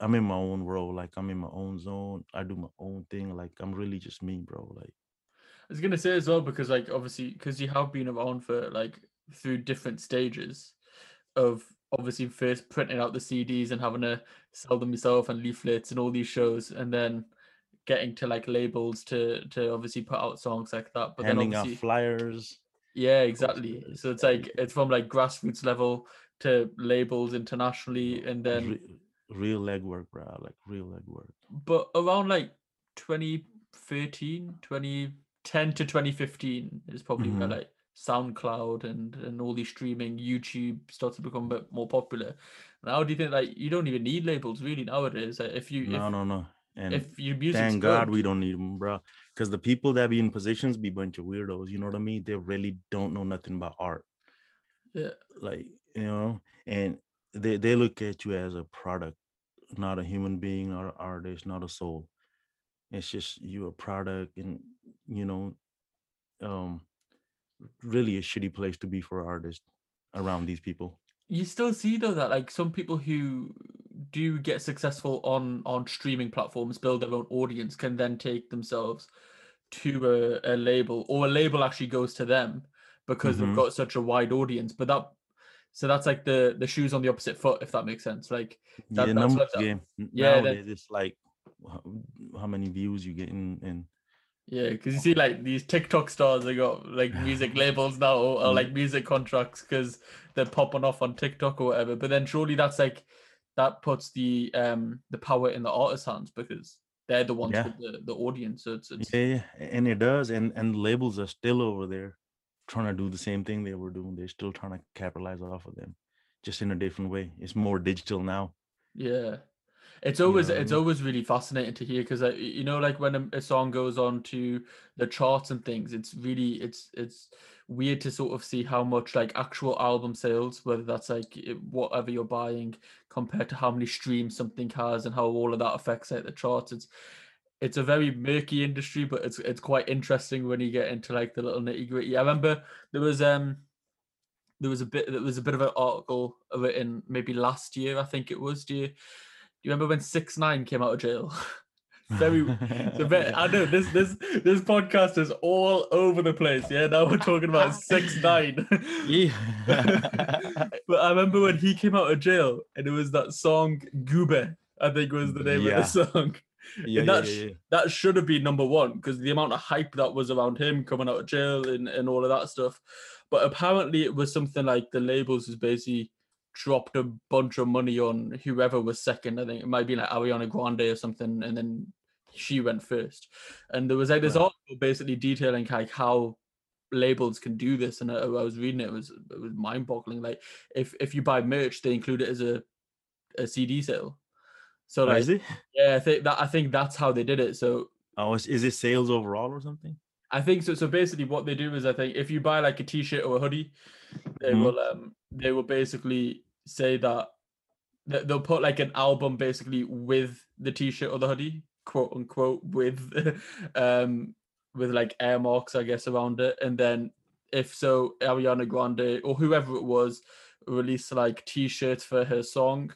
I'm 0.01 0.15
in 0.15 0.25
my 0.25 0.35
own 0.35 0.65
world. 0.65 0.95
Like 0.95 1.11
I'm 1.15 1.29
in 1.29 1.37
my 1.37 1.49
own 1.51 1.79
zone. 1.79 2.25
I 2.33 2.43
do 2.43 2.55
my 2.57 2.73
own 2.77 3.05
thing. 3.09 3.37
Like 3.37 3.51
I'm 3.61 3.73
really 3.73 3.99
just 3.99 4.21
me, 4.21 4.41
bro. 4.41 4.67
Like 4.75 4.93
I 5.39 5.69
was 5.69 5.79
gonna 5.79 5.97
say 5.97 6.11
as 6.11 6.27
well 6.27 6.41
because 6.41 6.69
like 6.69 6.89
obviously 6.91 7.29
because 7.31 7.61
you 7.61 7.69
have 7.69 7.93
been 7.93 8.09
around 8.09 8.41
for 8.41 8.69
like 8.69 8.99
through 9.33 9.59
different 9.59 10.01
stages 10.01 10.73
of 11.37 11.63
obviously 11.97 12.27
first 12.27 12.69
printing 12.69 12.99
out 12.99 13.13
the 13.13 13.19
CDs 13.19 13.71
and 13.71 13.79
having 13.81 14.01
to 14.01 14.21
sell 14.51 14.77
them 14.77 14.91
yourself 14.91 15.29
and 15.29 15.41
leaflets 15.41 15.91
and 15.91 15.99
all 15.99 16.11
these 16.11 16.27
shows 16.27 16.71
and 16.71 16.93
then 16.93 17.23
getting 17.85 18.13
to 18.15 18.27
like 18.27 18.47
labels 18.47 19.03
to 19.05 19.45
to 19.49 19.71
obviously 19.73 20.01
put 20.01 20.19
out 20.19 20.39
songs 20.39 20.73
like 20.73 20.91
that. 20.93 21.15
But 21.15 21.25
handing 21.25 21.51
then 21.51 21.57
out 21.59 21.61
obviously 21.61 21.77
flyers. 21.79 22.59
yeah, 22.93 23.21
exactly. 23.21 23.83
So 23.95 24.11
it's 24.11 24.23
like 24.23 24.49
it's 24.57 24.73
from 24.73 24.89
like 24.89 25.07
grassroots 25.07 25.63
level 25.65 26.07
to 26.41 26.69
labels 26.77 27.33
internationally 27.33 28.23
and 28.25 28.43
then 28.43 28.79
real 29.29 29.61
legwork, 29.61 30.07
bro. 30.11 30.23
Like 30.41 30.55
real 30.67 30.85
legwork. 30.85 31.29
but 31.65 31.87
around 31.95 32.27
like 32.27 32.51
2013 32.97 34.55
2010 34.61 35.73
to 35.73 35.85
2015 35.85 36.81
is 36.89 37.01
probably 37.03 37.29
where 37.29 37.47
Mhm. 37.47 37.51
like 37.51 37.69
soundcloud 37.97 38.83
and 38.83 39.15
and 39.15 39.41
all 39.41 39.53
these 39.53 39.69
streaming 39.69 40.19
youtube 40.19 40.77
starts 40.91 41.15
to 41.15 41.21
become 41.21 41.45
a 41.45 41.55
bit 41.55 41.65
more 41.71 41.87
popular 41.87 42.35
now 42.83 43.03
do 43.03 43.11
you 43.11 43.17
think 43.17 43.31
like 43.31 43.57
you 43.57 43.71
don't 43.71 43.87
even 43.87 44.03
need 44.03 44.23
labels 44.23 44.61
really 44.61 44.83
nowadays 44.83 45.39
like, 45.39 45.51
if 45.51 45.71
you 45.71 45.87
No, 45.87 46.05
if, 46.05 46.11
no, 46.11 46.23
no. 46.23 46.45
And 46.75 46.93
if 46.93 47.19
your 47.19 47.35
music's 47.35 47.59
thank 47.59 47.81
God 47.81 48.05
good, 48.05 48.13
we 48.13 48.21
don't 48.21 48.39
need 48.39 48.53
them, 48.53 48.77
bro. 48.77 48.99
Because 49.33 49.49
the 49.49 49.57
people 49.57 49.93
that 49.93 50.11
be 50.11 50.19
in 50.19 50.29
positions 50.29 50.77
be 50.77 50.91
bunch 50.91 51.17
of 51.17 51.25
weirdos. 51.25 51.69
You 51.69 51.79
know 51.79 51.87
what 51.87 51.95
I 51.95 51.99
mean? 51.99 52.23
They 52.23 52.35
really 52.35 52.77
don't 52.91 53.13
know 53.13 53.23
nothing 53.23 53.55
about 53.55 53.75
art. 53.79 54.05
yeah 54.93 55.17
Like 55.41 55.65
you 55.95 56.03
know, 56.03 56.41
and 56.67 56.97
they 57.33 57.57
they 57.57 57.75
look 57.75 58.03
at 58.03 58.25
you 58.25 58.35
as 58.35 58.53
a 58.53 58.63
product, 58.63 59.17
not 59.75 59.97
a 59.97 60.03
human 60.03 60.37
being, 60.37 60.69
not 60.69 60.85
an 60.85 60.91
artist, 60.97 61.47
not 61.47 61.63
a 61.63 61.69
soul. 61.69 62.07
It's 62.91 63.09
just 63.09 63.41
you 63.41 63.65
a 63.65 63.71
product, 63.71 64.37
and 64.37 64.59
you 65.07 65.25
know, 65.25 65.55
um, 66.43 66.81
really 67.83 68.17
a 68.17 68.21
shitty 68.21 68.53
place 68.53 68.77
to 68.77 68.87
be 68.87 69.01
for 69.01 69.25
artists 69.25 69.63
around 70.15 70.45
these 70.45 70.59
people. 70.59 70.99
you 71.29 71.43
still 71.45 71.73
see 71.73 71.97
though 71.97 72.13
that 72.13 72.29
like 72.29 72.49
some 72.49 72.71
people 72.71 72.97
who 72.97 73.53
do 74.11 74.39
get 74.39 74.61
successful 74.61 75.19
on 75.23 75.61
on 75.65 75.85
streaming 75.87 76.31
platforms 76.31 76.77
build 76.77 77.01
their 77.01 77.13
own 77.13 77.25
audience 77.29 77.75
can 77.75 77.97
then 77.97 78.17
take 78.17 78.49
themselves 78.49 79.07
to 79.71 79.91
a, 80.45 80.53
a 80.53 80.55
label 80.55 81.05
or 81.09 81.25
a 81.25 81.29
label 81.29 81.63
actually 81.63 81.87
goes 81.87 82.13
to 82.13 82.23
them 82.25 82.63
because 83.07 83.35
Mhm. 83.35 83.39
they've 83.39 83.55
got 83.55 83.73
such 83.73 83.95
a 83.95 84.01
wide 84.01 84.31
audience 84.31 84.71
but 84.71 84.87
that 84.87 85.03
so 85.73 85.87
that's 85.87 86.05
like 86.05 86.23
the 86.23 86.55
the 86.57 86.67
shoes 86.67 86.93
on 86.93 87.01
the 87.01 87.09
opposite 87.09 87.37
foot 87.37 87.61
if 87.61 87.71
that 87.73 87.85
makes 87.85 88.03
sense 88.03 88.31
like 88.31 88.57
That- 88.91 89.07
yeah, 89.09 89.13
that's 89.13 89.19
numbers 89.33 89.35
what 89.37 89.49
the- 89.59 89.65
game. 89.65 89.81
Yeah, 90.13 90.41
that- 90.41 90.69
it's 90.69 90.89
like 90.89 91.17
how, 91.71 91.81
how 92.39 92.47
many 92.47 92.69
views 92.69 93.05
you 93.05 93.13
getting 93.13 93.59
and 93.63 93.83
yeah 94.49 94.69
because 94.69 94.93
you 94.93 94.99
see 94.99 95.13
like 95.13 95.43
these 95.43 95.63
tiktok 95.65 96.09
stars 96.09 96.43
they 96.43 96.55
got 96.55 96.87
like 96.87 97.13
music 97.13 97.53
labels 97.55 97.97
now 97.97 98.15
or, 98.15 98.43
or 98.43 98.51
Mm. 98.51 98.55
like 98.55 98.71
music 98.73 99.05
contracts 99.05 99.61
because 99.61 99.99
they're 100.35 100.45
popping 100.45 100.83
off 100.83 101.01
on 101.01 101.15
tiktok 101.15 101.59
or 101.59 101.67
whatever 101.67 101.95
but 101.95 102.09
then 102.09 102.25
surely 102.25 102.55
that's 102.55 102.79
like 102.79 103.03
that 103.57 103.81
puts 103.81 104.11
the 104.11 104.53
um 104.53 104.99
the 105.09 105.17
power 105.17 105.49
in 105.49 105.63
the 105.63 105.71
artist's 105.71 106.05
hands 106.05 106.31
because 106.31 106.77
they're 107.07 107.23
the 107.23 107.33
ones 107.33 107.53
Yeah. 107.55 107.63
with 107.63 107.77
the, 107.77 107.99
the 108.05 108.13
audience 108.13 108.63
so 108.63 108.73
it's, 108.75 108.91
it's 108.91 109.13
Yeah, 109.13 109.25
yeah, 109.25 109.43
and 109.59 109.87
it 109.87 109.99
does, 109.99 110.29
and 110.29 110.51
and 110.55 110.75
labels 110.75 111.19
are 111.19 111.27
still 111.27 111.61
over 111.61 111.87
there 111.87 112.17
trying 112.67 112.85
to 112.87 112.93
do 112.93 113.09
the 113.09 113.17
same 113.17 113.43
thing 113.45 113.63
they 113.63 113.75
were 113.75 113.89
doing. 113.91 114.15
They're 114.15 114.27
still 114.27 114.51
trying 114.51 114.73
to 114.73 114.79
capitalize 114.93 115.41
off 115.41 115.65
of 115.65 115.75
them, 115.75 115.95
just 116.43 116.61
in 116.61 116.71
a 116.71 116.75
different 116.75 117.11
way. 117.11 117.31
It's 117.39 117.55
more 117.55 117.79
digital 117.79 118.21
now. 118.21 118.53
Yeah. 118.93 119.37
It's 120.03 120.19
always 120.19 120.49
it's 120.49 120.71
always 120.71 121.01
really 121.01 121.23
fascinating 121.23 121.73
to 121.75 121.85
hear 121.85 122.01
because 122.01 122.21
you 122.37 122.63
know 122.63 122.79
like 122.79 122.99
when 122.99 123.15
a, 123.15 123.37
a 123.37 123.41
song 123.41 123.71
goes 123.71 123.97
on 123.97 124.23
to 124.23 124.61
the 124.97 125.07
charts 125.07 125.51
and 125.51 125.63
things 125.63 125.93
it's 125.93 126.13
really 126.13 126.53
it's 126.55 126.89
it's 126.93 127.29
weird 127.67 127.99
to 128.01 128.11
sort 128.11 128.33
of 128.33 128.43
see 128.43 128.63
how 128.63 128.83
much 128.83 129.15
like 129.15 129.31
actual 129.35 129.77
album 129.79 130.15
sales 130.15 130.65
whether 130.65 130.83
that's 130.83 131.09
like 131.09 131.37
whatever 131.69 132.09
you're 132.09 132.23
buying 132.23 132.75
compared 133.17 133.49
to 133.49 133.55
how 133.55 133.71
many 133.71 133.87
streams 133.87 134.37
something 134.37 134.69
has 134.69 135.07
and 135.07 135.15
how 135.15 135.25
all 135.25 135.51
of 135.51 135.57
that 135.57 135.73
affects 135.73 136.11
like 136.11 136.23
the 136.23 136.31
charts. 136.31 136.71
It's 136.71 136.87
it's 137.59 137.77
a 137.77 137.83
very 137.83 138.11
murky 138.11 138.63
industry 138.63 139.05
but 139.05 139.25
it's 139.25 139.39
it's 139.39 139.59
quite 139.59 139.89
interesting 139.89 140.47
when 140.47 140.59
you 140.59 140.69
get 140.69 140.89
into 140.89 141.13
like 141.13 141.33
the 141.33 141.41
little 141.41 141.61
nitty 141.61 141.89
gritty. 141.89 142.15
I 142.15 142.19
remember 142.19 142.61
there 142.91 143.01
was 143.01 143.19
um 143.23 143.57
there 144.59 144.69
was 144.69 144.81
a 144.81 144.85
bit 144.85 145.11
there 145.11 145.19
was 145.19 145.39
a 145.39 145.41
bit 145.41 145.55
of 145.55 145.61
an 145.61 145.71
article 145.75 146.37
written 146.55 147.01
maybe 147.07 147.33
last 147.33 147.75
year 147.75 147.97
I 147.97 148.03
think 148.03 148.29
it 148.29 148.39
was 148.39 148.65
do 148.65 148.89
you 149.63 149.69
do 149.69 149.69
you 149.69 149.71
remember 149.71 149.87
when 149.89 149.99
six 149.99 150.37
nine 150.37 150.65
came 150.65 150.81
out 150.81 150.93
of 150.93 150.99
jail? 150.99 151.33
very. 152.09 152.41
I 153.35 153.47
know 153.47 153.65
this 153.65 153.89
this 153.89 154.15
this 154.43 154.61
podcast 154.61 155.17
is 155.17 155.31
all 155.41 155.87
over 155.91 156.21
the 156.21 156.33
place. 156.33 156.63
Yeah, 156.71 156.87
now 156.87 157.05
we're 157.05 157.17
talking 157.17 157.49
about 157.49 157.75
six 157.91 158.21
nine. 158.23 158.67
yeah. 159.07 159.31
but 159.65 160.99
I 161.01 161.09
remember 161.09 161.41
when 161.41 161.57
he 161.57 161.73
came 161.75 161.95
out 161.95 162.11
of 162.11 162.19
jail, 162.19 162.61
and 162.75 162.87
it 162.87 162.91
was 162.91 163.11
that 163.11 163.33
song 163.33 163.81
"Gooba." 164.03 164.55
I 164.79 164.89
think 164.91 165.11
was 165.11 165.33
the 165.33 165.43
name 165.43 165.61
Yeah. 165.61 165.79
of 165.79 165.91
the 165.93 166.05
song. 166.05 166.35
yeah, 166.85 166.99
And 167.01 167.07
yeah, 167.09 167.21
yeah, 167.23 167.43
yeah. 167.45 167.53
That 167.71 167.89
should 167.91 168.15
have 168.15 168.27
been 168.27 168.43
number 168.43 168.65
one 168.65 168.93
because 168.93 169.17
the 169.19 169.31
amount 169.31 169.53
of 169.53 169.59
hype 169.59 169.95
that 169.95 170.13
was 170.13 170.29
around 170.29 170.59
him 170.59 170.83
coming 170.83 171.09
out 171.09 171.19
of 171.19 171.25
jail 171.25 171.67
and, 171.67 171.87
and 171.87 172.07
all 172.07 172.23
of 172.23 172.29
that 172.29 172.49
stuff. 172.49 172.79
But 173.31 173.43
apparently, 173.43 174.03
it 174.03 174.13
was 174.13 174.31
something 174.31 174.65
like 174.65 174.85
the 174.91 174.99
labels 174.99 175.47
was 175.47 175.55
basically 175.55 176.11
dropped 176.63 176.95
a 176.95 177.03
bunch 177.29 177.57
of 177.57 177.67
money 177.67 177.99
on 177.99 178.39
whoever 178.43 178.79
was 178.81 178.99
second. 178.99 179.39
I 179.39 179.45
think 179.45 179.61
it 179.61 179.67
might 179.67 179.87
be 179.87 179.95
like 179.95 180.09
Ariana 180.09 180.49
Grande 180.49 180.81
or 180.81 180.95
something, 180.95 181.43
and 181.43 181.55
then 181.57 181.93
she 182.33 182.61
went 182.61 182.83
first. 182.83 183.27
And 183.69 183.89
there 183.89 183.97
was 183.97 184.09
like 184.09 184.21
this 184.21 184.35
Right. 184.35 184.43
article 184.43 184.75
basically 184.79 185.15
detailing 185.15 185.67
like 185.69 185.91
how 185.91 186.37
labels 186.91 187.39
can 187.39 187.57
do 187.57 187.77
this. 187.77 188.01
And 188.01 188.11
I, 188.11 188.15
I 188.15 188.25
was 188.25 188.57
reading 188.57 188.81
it, 188.81 188.87
it 188.87 188.91
was 188.93 189.11
it 189.11 189.39
was 189.39 189.53
mind 189.53 189.85
boggling. 189.87 190.21
Like 190.21 190.41
if 190.75 190.93
if 190.99 191.13
you 191.13 191.21
buy 191.21 191.41
merch, 191.41 191.81
they 191.81 191.93
include 191.93 192.21
it 192.21 192.29
as 192.29 192.41
a 192.41 192.63
a 193.37 193.45
CD 193.45 193.81
sale. 193.81 194.17
So 194.87 195.03
Oh, 195.03 195.09
like 195.09 195.19
is 195.19 195.29
it? 195.29 195.41
yeah, 195.75 195.95
I 195.95 195.99
think 195.99 196.23
that 196.23 196.41
I 196.41 196.47
think 196.47 196.71
that's 196.71 196.95
how 196.95 197.11
they 197.11 197.23
did 197.23 197.39
it. 197.39 197.55
So 197.57 197.91
Oh, 198.17 198.33
is, 198.33 198.47
is 198.47 198.63
it 198.63 198.73
sales 198.73 199.11
overall 199.11 199.51
or 199.51 199.61
something? 199.61 199.95
I 200.31 200.41
think 200.41 200.63
so. 200.63 200.73
So 200.73 200.87
basically, 200.87 201.25
what 201.25 201.45
they 201.45 201.55
do 201.55 201.73
is, 201.75 201.85
I 201.85 201.93
think 201.93 202.15
if 202.15 202.31
you 202.31 202.41
buy 202.41 202.59
like 202.59 202.79
a 202.79 202.83
T-shirt 202.83 203.23
or 203.23 203.37
a 203.37 203.39
hoodie, 203.39 203.71
they 204.41 204.53
Mhm. 204.53 204.63
will 204.63 204.79
um 204.79 205.15
they 205.31 205.51
will 205.51 205.63
basically 205.63 206.43
say 206.67 206.97
that 206.97 207.29
they'll 208.05 208.39
put 208.39 208.61
like 208.61 208.79
an 208.79 208.91
album 208.95 209.37
basically 209.37 209.83
with 209.83 210.43
the 210.59 210.71
T-shirt 210.71 211.11
or 211.11 211.19
the 211.19 211.27
hoodie, 211.27 211.63
quote 211.85 212.13
unquote, 212.15 212.63
with 212.63 213.39
um 213.75 214.35
with 214.75 214.91
like 214.91 215.15
air 215.19 215.39
marks, 215.39 215.75
I 215.75 215.83
guess, 215.83 216.07
around 216.07 216.39
it, 216.39 216.57
and 216.61 216.77
then 216.77 217.11
if 217.51 217.73
so, 217.73 218.15
Ariana 218.21 218.67
Grande 218.67 219.21
or 219.23 219.35
whoever 219.35 219.75
it 219.75 219.83
was 219.83 220.21
released 220.67 221.11
like 221.13 221.45
T-shirts 221.45 222.03
for 222.03 222.25
her 222.25 222.43
song. 222.43 222.93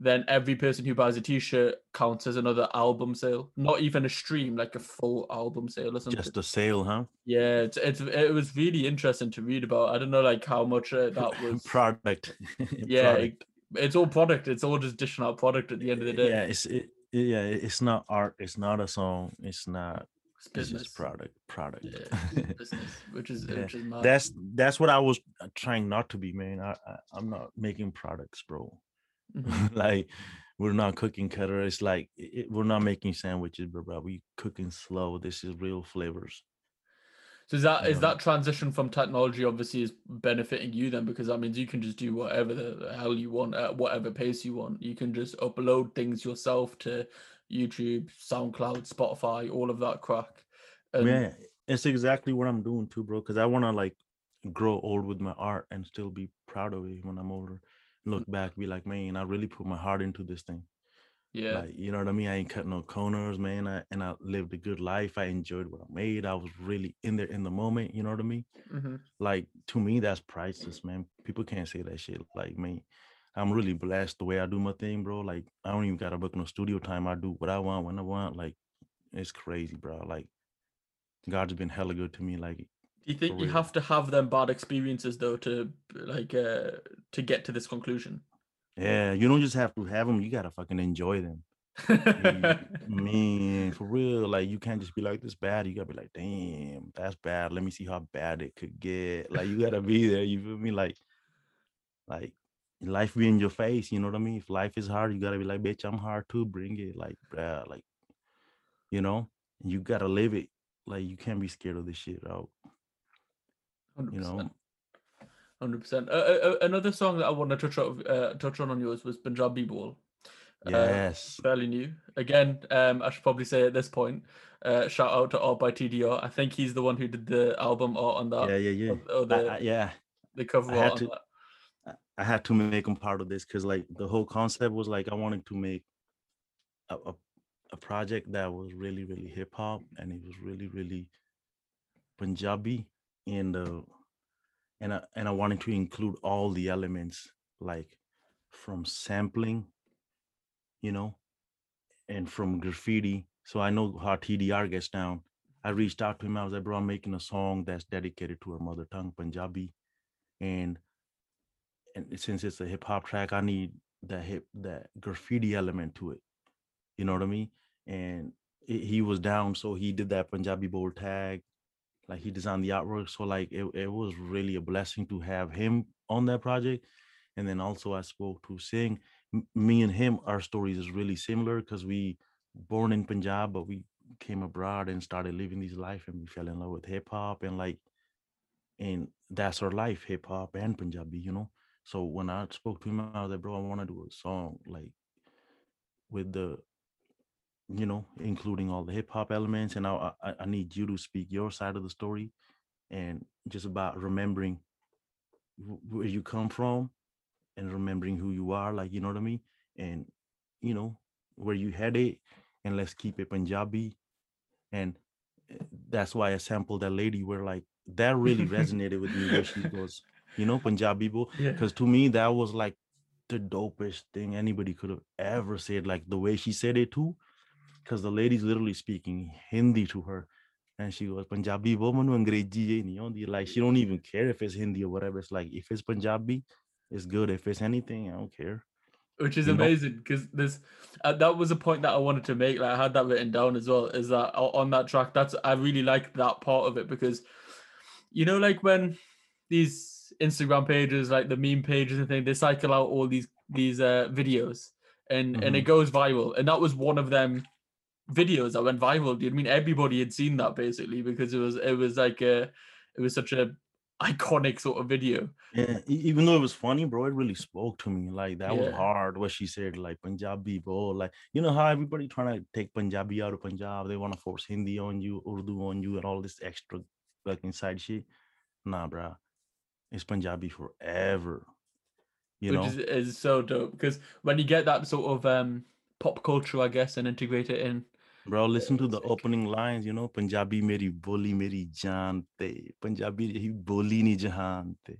Then 0.00 0.24
every 0.28 0.54
person 0.54 0.84
who 0.84 0.94
buys 0.94 1.16
a 1.16 1.20
T-shirt 1.20 1.74
counts 1.92 2.28
as 2.28 2.36
another 2.36 2.68
album 2.72 3.16
sale, 3.16 3.50
not 3.56 3.80
even 3.80 4.04
a 4.04 4.08
stream, 4.08 4.56
like 4.56 4.76
a 4.76 4.78
full 4.78 5.26
album 5.28 5.68
sale 5.68 5.96
or 5.96 6.00
something. 6.00 6.22
Just 6.22 6.36
a 6.36 6.42
sale, 6.42 6.84
huh? 6.84 7.04
Yeah, 7.26 7.62
it's, 7.62 7.76
it's 7.76 8.00
it 8.00 8.32
was 8.32 8.54
really 8.54 8.86
interesting 8.86 9.32
to 9.32 9.42
read 9.42 9.64
about. 9.64 9.88
I 9.94 9.98
don't 9.98 10.12
know 10.12 10.20
like 10.20 10.44
how 10.44 10.64
much 10.64 10.92
uh, 10.92 11.10
that 11.10 11.42
was. 11.42 11.62
Product. 11.64 12.36
yeah, 12.70 13.12
Product. 13.12 13.42
it- 13.42 13.44
it's 13.74 13.94
all 13.96 14.06
product. 14.06 14.48
It's 14.48 14.64
all 14.64 14.78
just 14.78 14.96
dishing 14.96 15.24
out 15.26 15.36
product 15.36 15.72
at 15.72 15.78
the 15.78 15.90
end 15.90 16.00
of 16.00 16.06
the 16.06 16.14
day. 16.14 16.30
Yeah, 16.30 16.42
it's 16.44 16.64
it, 16.64 16.88
yeah, 17.12 17.42
it's 17.42 17.82
not 17.82 18.04
art. 18.08 18.34
It's 18.38 18.56
not 18.56 18.80
a 18.80 18.88
song. 18.88 19.32
It's 19.42 19.66
not. 19.68 20.06
it's 20.38 20.46
It's 20.46 20.48
business. 20.48 20.82
just 20.84 20.94
product. 20.96 21.36
Product. 21.48 21.84
Yeah, 21.84 22.42
business, 22.56 22.90
which 23.12 23.28
is 23.30 23.44
Yeah, 23.46 23.56
which 23.62 23.74
is 23.74 23.84
that's 24.02 24.32
that's 24.54 24.80
what 24.80 24.88
I 24.88 25.00
was 25.00 25.20
uh, 25.40 25.48
trying 25.54 25.86
not 25.86 26.08
to 26.10 26.16
be, 26.16 26.32
man. 26.32 26.60
I, 26.60 26.76
I 26.86 26.96
I'm 27.12 27.28
not 27.28 27.50
making 27.58 27.92
products, 27.92 28.40
bro. 28.42 28.72
Like 29.72 30.08
we're 30.58 30.72
not 30.72 30.96
cooking 30.96 31.28
cutter. 31.28 31.62
It's 31.62 31.82
like 31.82 32.10
it, 32.16 32.50
we're 32.50 32.64
not 32.64 32.82
making 32.82 33.14
sandwiches, 33.14 33.66
bro, 33.66 33.82
bro. 33.82 34.00
We 34.00 34.22
cooking 34.36 34.70
slow. 34.70 35.18
This 35.18 35.44
is 35.44 35.54
real 35.58 35.82
flavors. 35.82 36.42
So 37.46 37.56
is 37.56 37.62
that 37.62 37.86
is 37.86 38.00
that 38.00 38.18
transition 38.18 38.70
from 38.72 38.90
technology 38.90 39.42
obviously 39.44 39.82
is 39.82 39.94
benefiting 40.06 40.74
you 40.74 40.90
then 40.90 41.06
because 41.06 41.28
that 41.28 41.38
means 41.38 41.56
you 41.56 41.66
can 41.66 41.80
just 41.80 41.96
do 41.96 42.14
whatever 42.14 42.52
the 42.52 42.76
the 42.78 42.92
hell 42.92 43.14
you 43.14 43.30
want 43.30 43.54
at 43.54 43.74
whatever 43.74 44.10
pace 44.10 44.44
you 44.44 44.54
want. 44.54 44.82
You 44.82 44.94
can 44.94 45.14
just 45.14 45.34
upload 45.38 45.94
things 45.94 46.26
yourself 46.26 46.78
to 46.80 47.06
YouTube, 47.50 48.10
SoundCloud, 48.20 48.86
Spotify, 48.86 49.50
all 49.50 49.70
of 49.70 49.78
that 49.78 50.02
crack. 50.02 50.44
And 50.92 51.06
yeah, 51.06 51.32
it's 51.66 51.86
exactly 51.86 52.34
what 52.34 52.48
I'm 52.48 52.62
doing 52.62 52.86
too, 52.86 53.02
bro. 53.02 53.20
Because 53.20 53.38
I 53.38 53.46
want 53.46 53.64
to 53.64 53.70
like 53.70 53.96
grow 54.52 54.78
old 54.80 55.06
with 55.06 55.20
my 55.20 55.32
art 55.32 55.66
and 55.70 55.86
still 55.86 56.10
be 56.10 56.28
proud 56.46 56.74
of 56.74 56.84
it 56.84 57.02
when 57.02 57.16
I'm 57.16 57.32
older. 57.32 57.62
Look 58.06 58.30
back, 58.30 58.56
be 58.56 58.66
like, 58.66 58.86
man, 58.86 59.16
I 59.16 59.22
really 59.22 59.46
put 59.46 59.66
my 59.66 59.76
heart 59.76 60.02
into 60.02 60.22
this 60.24 60.42
thing. 60.42 60.62
yeah, 61.32 61.58
Like, 61.58 61.74
you 61.76 61.92
know 61.92 61.98
what 61.98 62.08
I 62.08 62.12
mean? 62.12 62.28
I 62.28 62.36
ain't 62.36 62.48
cut 62.50 62.66
no 62.66 62.82
corners, 62.82 63.38
man. 63.38 63.66
I, 63.68 63.82
and 63.90 64.02
I 64.02 64.14
lived 64.20 64.52
a 64.54 64.56
good 64.56 64.80
life. 64.80 65.18
I 65.18 65.24
enjoyed 65.24 65.66
what 65.66 65.82
I 65.82 65.86
made. 65.90 66.24
I 66.26 66.34
was 66.34 66.50
really 66.60 66.96
in 67.02 67.16
there 67.16 67.26
in 67.26 67.42
the 67.44 67.50
moment. 67.50 67.94
You 67.94 68.02
know 68.02 68.10
what 68.10 68.20
I 68.20 68.24
mean? 68.24 68.44
mhm. 68.70 69.00
Like 69.20 69.46
to 69.68 69.80
me, 69.80 70.00
that's 70.00 70.20
priceless, 70.20 70.84
man. 70.84 71.06
People 71.24 71.44
can't 71.44 71.68
say 71.68 71.82
that 71.82 72.00
shit. 72.00 72.20
Like 72.34 72.56
me, 72.58 72.84
I'm 73.36 73.52
really 73.52 73.72
blessed 73.74 74.18
the 74.18 74.24
way 74.24 74.40
I 74.40 74.46
do 74.46 74.58
my 74.60 74.72
thing, 74.72 75.02
bro. 75.02 75.20
Like 75.20 75.44
I 75.64 75.72
don't 75.72 75.84
even 75.84 75.96
gotta 75.96 76.18
book 76.18 76.36
no 76.36 76.44
studio 76.44 76.78
time. 76.78 77.06
I 77.08 77.14
do 77.14 77.34
what 77.38 77.50
I 77.50 77.58
want 77.58 77.86
when 77.86 77.98
I 77.98 78.02
want. 78.02 78.36
Like 78.36 78.54
it's 79.12 79.32
crazy, 79.32 79.76
bro. 79.76 79.98
Like 80.06 80.26
God's 81.28 81.52
been 81.54 81.68
hella 81.68 81.94
good 81.94 82.12
to 82.14 82.22
me. 82.22 82.36
Like 82.36 82.66
you 83.08 83.14
think 83.14 83.40
you 83.40 83.48
have 83.48 83.72
to 83.72 83.80
have 83.80 84.10
them 84.10 84.28
bad 84.28 84.50
experiences 84.50 85.18
though 85.18 85.36
to 85.38 85.72
like 85.94 86.34
uh 86.34 86.72
to 87.12 87.22
get 87.22 87.44
to 87.46 87.52
this 87.52 87.66
conclusion? 87.66 88.22
yeah, 88.76 89.12
you 89.12 89.28
don't 89.28 89.40
just 89.40 89.54
have 89.54 89.74
to 89.74 89.84
have 89.84 90.06
them. 90.06 90.20
You 90.20 90.30
gotta 90.30 90.50
fucking 90.50 90.78
enjoy 90.78 91.22
them. 91.22 91.42
Man, 92.86 93.72
for 93.76 93.84
real. 93.84 94.28
Like 94.28 94.48
you 94.48 94.58
can't 94.58 94.80
just 94.80 94.94
be 94.94 95.02
like 95.02 95.20
this 95.20 95.34
bad. 95.34 95.66
You 95.66 95.74
gotta 95.74 95.92
be 95.92 95.94
like, 95.94 96.10
damn, 96.14 96.92
that's 96.94 97.16
bad. 97.16 97.52
Let 97.52 97.64
me 97.64 97.70
see 97.70 97.86
how 97.86 98.00
bad 98.12 98.42
it 98.42 98.54
could 98.56 98.78
get. 98.78 99.32
Like 99.32 99.48
you 99.48 99.60
gotta 99.60 99.80
be 99.80 100.08
there. 100.08 100.22
You 100.22 100.40
feel 100.40 100.58
me? 100.58 100.70
Like, 100.70 100.96
like 102.06 102.32
life 102.80 103.14
be 103.14 103.28
in 103.28 103.40
your 103.40 103.50
face. 103.50 103.90
You 103.90 104.00
know 104.00 104.08
what 104.08 104.16
I 104.16 104.18
mean? 104.18 104.36
If 104.36 104.50
life 104.50 104.72
is 104.76 104.86
hard, 104.86 105.12
you 105.12 105.20
gotta 105.20 105.38
be 105.38 105.44
like, 105.44 105.62
bitch, 105.62 105.84
I'm 105.84 105.98
hard 105.98 106.28
too. 106.28 106.44
Bring 106.44 106.78
it. 106.78 106.96
Like, 106.96 107.16
bruh, 107.32 107.68
like, 107.68 107.82
you 108.90 109.00
know, 109.00 109.28
you 109.64 109.80
gotta 109.80 110.08
live 110.08 110.34
it. 110.34 110.48
Like 110.86 111.04
you 111.04 111.16
can't 111.16 111.40
be 111.40 111.48
scared 111.48 111.76
of 111.76 111.86
this 111.86 111.96
shit 111.96 112.22
out. 112.28 112.48
You 113.98 114.20
know. 114.20 114.50
Hundred 115.60 115.80
percent. 115.80 116.08
Uh, 116.08 116.12
uh, 116.12 116.54
another 116.62 116.92
song 116.92 117.18
that 117.18 117.26
I 117.26 117.30
want 117.30 117.50
to 117.50 117.56
touch 117.56 117.78
on, 117.78 118.06
uh, 118.06 118.34
touch 118.34 118.60
on 118.60 118.70
on 118.70 118.80
yours 118.80 119.04
was 119.04 119.16
Punjabi 119.16 119.64
Bol. 119.64 119.98
Uh, 120.66 120.70
Yes. 120.70 121.38
fairly 121.42 121.66
new. 121.66 121.92
Again, 122.16 122.60
um, 122.70 123.02
I 123.02 123.10
should 123.10 123.22
probably 123.24 123.44
say 123.44 123.62
at 123.62 123.72
this 123.74 123.88
point, 123.88 124.22
uh, 124.64 124.86
shout 124.88 125.10
out 125.12 125.30
to 125.32 125.40
Art 125.40 125.58
by 125.58 125.72
TDR. 125.72 126.22
I 126.22 126.28
think 126.28 126.52
he's 126.52 126.74
the 126.74 126.82
one 126.82 126.96
who 126.96 127.08
did 127.08 127.26
the 127.26 127.56
album 127.58 127.96
art 127.96 128.16
on 128.18 128.30
that, 128.30 128.48
yeah, 128.50 128.56
yeah, 128.56 128.70
yeah. 128.70 128.90
or, 128.90 129.12
or 129.22 129.26
the, 129.26 129.52
I- 129.52 129.58
yeah. 129.58 129.90
the 130.34 130.44
cover 130.44 130.72
I 130.74 130.88
art 130.88 130.96
to- 130.98 131.06
that. 131.06 131.96
I 132.18 132.24
had 132.24 132.44
to 132.46 132.54
make 132.54 132.84
them 132.84 132.96
part 132.96 133.20
of 133.20 133.28
this 133.28 133.44
because 133.44 133.64
like 133.64 133.86
the 133.96 134.06
whole 134.08 134.24
concept 134.24 134.74
was 134.74 134.88
like 134.88 135.08
I 135.10 135.14
wanted 135.14 135.46
to 135.46 135.54
make 135.54 135.84
a, 136.90 136.96
a, 136.96 137.14
a 137.72 137.76
project 137.76 138.32
that 138.32 138.52
was 138.52 138.72
really 138.74 139.04
really 139.04 139.28
hip 139.28 139.54
hop 139.54 139.82
and 139.98 140.10
it 140.10 140.20
was 140.26 140.34
really 140.42 140.66
really 140.68 141.06
Punjabi 142.18 142.86
and 143.28 143.56
uh 143.56 143.82
and 144.80 144.94
I, 144.94 145.00
and 145.16 145.28
I 145.28 145.32
wanted 145.32 145.60
to 145.62 145.72
include 145.72 146.16
all 146.22 146.52
the 146.52 146.68
elements 146.68 147.30
like 147.60 147.98
from 148.50 148.84
sampling 148.84 149.66
you 150.82 150.92
know 150.92 151.16
and 152.08 152.30
from 152.30 152.60
graffiti 152.60 153.26
so 153.44 153.60
I 153.60 153.70
know 153.70 153.98
how 154.02 154.16
TDR 154.16 154.70
gets 154.70 154.88
down 154.88 155.22
I 155.64 155.70
reached 155.70 156.02
out 156.02 156.20
to 156.20 156.26
him 156.26 156.36
I 156.36 156.44
was 156.44 156.54
like 156.54 156.64
bro 156.64 156.78
I'm 156.78 156.86
making 156.86 157.14
a 157.14 157.20
song 157.20 157.64
that's 157.66 157.84
dedicated 157.84 158.40
to 158.42 158.54
our 158.54 158.60
mother 158.60 158.86
tongue 158.90 159.12
Punjabi 159.16 159.72
and 160.40 160.78
and 161.94 162.20
since 162.20 162.44
it's 162.44 162.60
a 162.60 162.66
hip 162.66 162.84
hop 162.84 163.06
track, 163.06 163.32
I 163.32 163.40
need 163.40 163.72
that 164.04 164.24
hip 164.24 164.46
that 164.54 164.88
graffiti 165.00 165.54
element 165.54 165.96
to 165.96 166.12
it. 166.12 166.20
You 166.96 167.04
know 167.04 167.12
what 167.14 167.22
I 167.22 167.26
mean? 167.26 167.50
And 167.86 168.32
it, 168.66 168.84
he 168.84 169.02
was 169.02 169.18
down, 169.18 169.54
so 169.54 169.74
he 169.74 169.92
did 169.92 170.10
that 170.10 170.30
Punjabi 170.30 170.68
Bol 170.68 170.90
tag, 170.92 171.42
like 172.08 172.20
he 172.20 172.30
designed 172.30 172.64
the 172.64 172.70
artwork. 172.70 173.08
So 173.10 173.24
like 173.24 173.52
it, 173.52 173.66
it 173.74 173.92
was 173.92 174.14
really 174.16 174.54
a 174.56 174.60
blessing 174.60 175.06
to 175.08 175.20
have 175.20 175.52
him 175.52 175.86
on 176.08 176.26
that 176.26 176.42
project. 176.42 176.86
And 177.36 177.46
then 177.48 177.60
also 177.60 177.94
I 177.94 178.00
spoke 178.02 178.46
to 178.48 178.58
Singh. 178.58 178.98
M- 179.34 179.46
Me 179.54 179.82
and 179.82 179.92
him, 179.92 180.18
our 180.26 180.40
stories 180.40 180.78
is 180.78 180.90
really 180.90 181.16
similar 181.16 181.60
because 181.60 181.84
we 181.84 182.18
born 182.54 182.92
in 182.92 183.04
Punjab, 183.04 183.52
but 183.52 183.68
we 183.68 183.82
came 184.20 184.42
abroad 184.42 184.88
and 184.88 185.02
started 185.02 185.34
living 185.34 185.60
this 185.60 185.74
life, 185.76 186.04
and 186.08 186.18
we 186.20 186.26
fell 186.26 186.48
in 186.48 186.58
love 186.58 186.70
with 186.70 186.86
hip 186.86 187.08
hop 187.10 187.42
and 187.42 187.58
like, 187.58 187.78
and 188.78 189.08
that's 189.30 189.62
our 189.62 189.70
life, 189.70 190.04
hip 190.04 190.26
hop 190.26 190.54
and 190.54 190.76
Punjabi, 190.78 191.18
you 191.18 191.32
know. 191.32 191.50
So 191.84 192.04
when 192.04 192.30
I 192.30 192.46
spoke 192.50 192.82
to 192.82 192.88
him, 192.88 193.00
I 193.00 193.22
was 193.22 193.30
like, 193.30 193.40
bro, 193.40 193.56
I 193.56 193.60
want 193.60 193.80
to 193.80 193.86
do 193.86 194.04
a 194.08 194.10
song 194.12 194.58
like 194.66 194.90
with 196.10 196.32
the, 196.32 196.58
you 197.68 197.86
know, 197.86 198.04
including 198.20 198.70
all 198.70 198.84
the 198.84 198.92
hip 198.92 199.10
hop 199.10 199.32
elements, 199.32 199.76
and 199.76 199.86
I, 199.86 200.12
I 200.22 200.34
I 200.40 200.46
need 200.46 200.76
you 200.76 200.86
to 200.88 200.98
speak 200.98 201.28
your 201.30 201.50
side 201.50 201.76
of 201.76 201.82
the 201.84 201.90
story, 201.90 202.32
and 202.90 203.24
just 203.48 203.66
about 203.66 203.98
remembering 204.00 204.60
wh- 205.58 205.92
where 205.94 206.06
you 206.06 206.22
come 206.22 206.48
from, 206.48 206.90
and 207.56 207.72
remembering 207.72 208.18
who 208.18 208.32
you 208.32 208.52
are, 208.52 208.72
like 208.72 208.92
you 208.92 209.00
know 209.00 209.08
what 209.08 209.16
I 209.18 209.20
mean, 209.20 209.40
and 209.78 210.06
you 210.62 210.74
know 210.74 210.98
where 211.36 211.56
you 211.56 211.70
headed, 211.72 212.18
and 212.64 212.76
let's 212.76 212.94
keep 212.94 213.20
it 213.20 213.30
Punjabi, 213.30 213.96
and 214.72 214.96
uh, 215.52 215.64
that's 215.90 216.14
why 216.14 216.34
I 216.34 216.38
sampled 216.38 216.82
that 216.82 216.90
lady 216.92 217.22
where 217.24 217.44
like 217.44 217.64
that 217.96 218.16
really 218.16 218.46
resonated 218.58 219.00
with 219.00 219.14
me 219.14 219.28
where 219.28 219.44
she 219.44 219.64
goes, 219.64 220.02
you 220.36 220.46
know, 220.46 220.58
Punjabi 220.58 221.08
bo 221.08 221.30
Yeah. 221.38 221.52
because 221.52 221.72
to 221.74 221.86
me 221.86 222.08
that 222.08 222.28
was 222.28 222.54
like 222.54 222.76
the 223.28 223.38
dopest 223.38 224.04
thing 224.14 224.36
anybody 224.36 224.74
could 224.74 224.90
have 224.90 225.02
ever 225.18 225.58
said 225.58 225.86
like 225.86 226.04
the 226.08 226.18
way 226.18 226.36
she 226.36 226.52
said 226.52 226.76
it 226.78 226.90
too 226.92 227.16
because 227.88 228.02
the 228.02 228.10
lady's 228.10 228.42
literally 228.42 228.74
speaking 228.74 229.32
Hindi 229.50 229.86
to 229.86 230.02
her. 230.02 230.28
And 230.78 230.92
she 230.92 231.06
goes, 231.06 231.24
Punjabi 231.24 231.74
woman 231.74 232.06
Like 233.26 233.48
she 233.48 233.60
don't 233.60 233.76
even 233.76 233.98
care 233.98 234.28
if 234.28 234.42
it's 234.42 234.54
Hindi 234.54 234.84
or 234.84 234.90
whatever. 234.90 235.18
It's 235.18 235.32
like 235.32 235.48
if 235.50 235.66
it's 235.70 235.82
Punjabi, 235.82 236.44
it's 236.90 237.06
good. 237.06 237.30
If 237.30 237.46
it's 237.46 237.62
anything, 237.62 238.10
I 238.10 238.12
don't 238.12 238.36
care. 238.36 238.62
Which 239.16 239.38
is 239.38 239.48
you 239.48 239.54
amazing 239.54 239.96
because 239.96 240.28
there's 240.32 240.60
uh, 241.02 241.14
that 241.14 241.36
was 241.36 241.50
a 241.50 241.56
point 241.56 241.82
that 241.82 241.94
I 241.94 241.96
wanted 241.96 242.24
to 242.26 242.36
make. 242.36 242.60
Like 242.60 242.70
I 242.70 242.80
had 242.80 242.94
that 242.94 243.06
written 243.06 243.32
down 243.32 243.56
as 243.56 243.68
well. 243.68 243.86
Is 243.86 244.08
that 244.08 244.36
on 244.36 244.70
that 244.70 244.86
track? 244.86 245.12
That's 245.14 245.34
I 245.42 245.54
really 245.54 245.82
like 245.82 246.14
that 246.14 246.40
part 246.40 246.68
of 246.68 246.76
it 246.76 246.88
because 246.88 247.22
you 248.12 248.24
know, 248.26 248.38
like 248.38 248.62
when 248.62 248.96
these 249.50 250.12
Instagram 250.20 250.68
pages, 250.68 251.10
like 251.10 251.28
the 251.28 251.36
meme 251.36 251.64
pages 251.64 251.98
and 251.98 252.06
things, 252.06 252.24
they 252.24 252.34
cycle 252.34 252.72
out 252.72 252.88
all 252.88 253.08
these 253.08 253.26
these 253.48 253.80
uh 253.80 254.08
videos 254.12 254.68
and 255.10 255.34
mm-hmm. 255.34 255.42
and 255.42 255.56
it 255.56 255.60
mm-hmm. 255.60 255.66
goes 255.66 255.90
viral. 255.90 256.38
And 256.38 256.46
that 256.46 256.60
was 256.60 256.74
one 256.76 256.98
of 256.98 257.10
them 257.10 257.42
videos 258.12 258.52
that 258.52 258.62
went 258.62 258.80
viral. 258.80 259.24
I 259.24 259.30
mean, 259.30 259.46
everybody 259.46 259.98
had 259.98 260.12
seen 260.12 260.36
that 260.38 260.56
basically 260.56 261.02
because 261.02 261.34
it 261.34 261.38
was 261.38 261.56
it 261.56 261.72
was 261.72 261.96
like 261.96 262.20
a 262.22 262.42
it 262.96 263.00
was 263.00 263.14
such 263.14 263.32
a 263.32 263.52
iconic 264.02 264.60
sort 264.60 264.78
of 264.78 264.88
video. 264.88 265.28
Yeah, 265.54 265.78
even 265.86 266.24
though 266.24 266.36
it 266.36 266.40
was 266.40 266.52
funny, 266.52 266.84
bro, 266.84 267.06
it 267.06 267.14
really 267.14 267.34
spoke 267.34 267.78
to 267.78 267.90
me. 267.90 268.10
Like 268.10 268.38
that 268.38 268.54
yeah. 268.54 268.60
was 268.60 268.74
hard. 268.74 269.18
What 269.18 269.30
she 269.30 269.46
said, 269.46 269.76
like 269.76 270.00
Punjabi, 270.02 270.58
bro. 270.58 270.88
Like 270.88 271.12
you 271.32 271.42
know 271.42 271.52
how 271.52 271.66
everybody 271.66 272.08
trying 272.08 272.38
to 272.38 272.44
take 272.54 272.72
Punjabi 272.74 273.22
out 273.22 273.34
of 273.34 273.42
Punjab, 273.42 273.88
they 273.88 273.96
want 273.96 274.12
to 274.12 274.20
force 274.20 274.44
Hindi 274.46 274.78
on 274.78 275.00
you, 275.00 275.22
Urdu 275.26 275.66
on 275.66 275.82
you, 275.82 275.96
and 275.96 276.04
all 276.04 276.22
this 276.22 276.38
extra 276.42 276.80
like 277.24 277.42
inside 277.44 277.80
shit. 277.80 278.04
Nah, 278.64 278.86
bro, 278.86 279.16
it's 279.92 280.04
Punjabi 280.04 280.48
forever. 280.48 281.46
You 282.40 282.52
Which 282.52 282.60
know, 282.60 282.66
is, 282.66 283.08
is 283.08 283.18
so 283.18 283.42
dope 283.42 283.72
because 283.72 283.98
when 284.22 284.38
you 284.38 284.44
get 284.44 284.64
that 284.66 284.86
sort 284.86 285.06
of 285.06 285.26
um 285.26 285.64
pop 285.98 286.22
culture, 286.22 286.60
I 286.60 286.68
guess, 286.68 286.96
and 286.96 287.08
integrate 287.08 287.50
it 287.50 287.60
in 287.60 287.84
Bro, 288.27 288.45
listen 288.47 288.77
to 288.77 288.87
the 288.87 289.01
opening 289.01 289.45
lines, 289.45 289.85
you 289.85 289.93
know, 289.93 290.07
Punjabi 290.07 290.61
meri 290.61 290.87
boli 290.89 291.33
meri 291.33 291.65
jaan 291.65 292.23
te. 292.37 292.71
Punjabi 292.81 293.27
hi 293.39 293.49
boli 293.49 294.03
ni 294.03 294.15
jahan 294.17 294.75
te. 294.85 294.99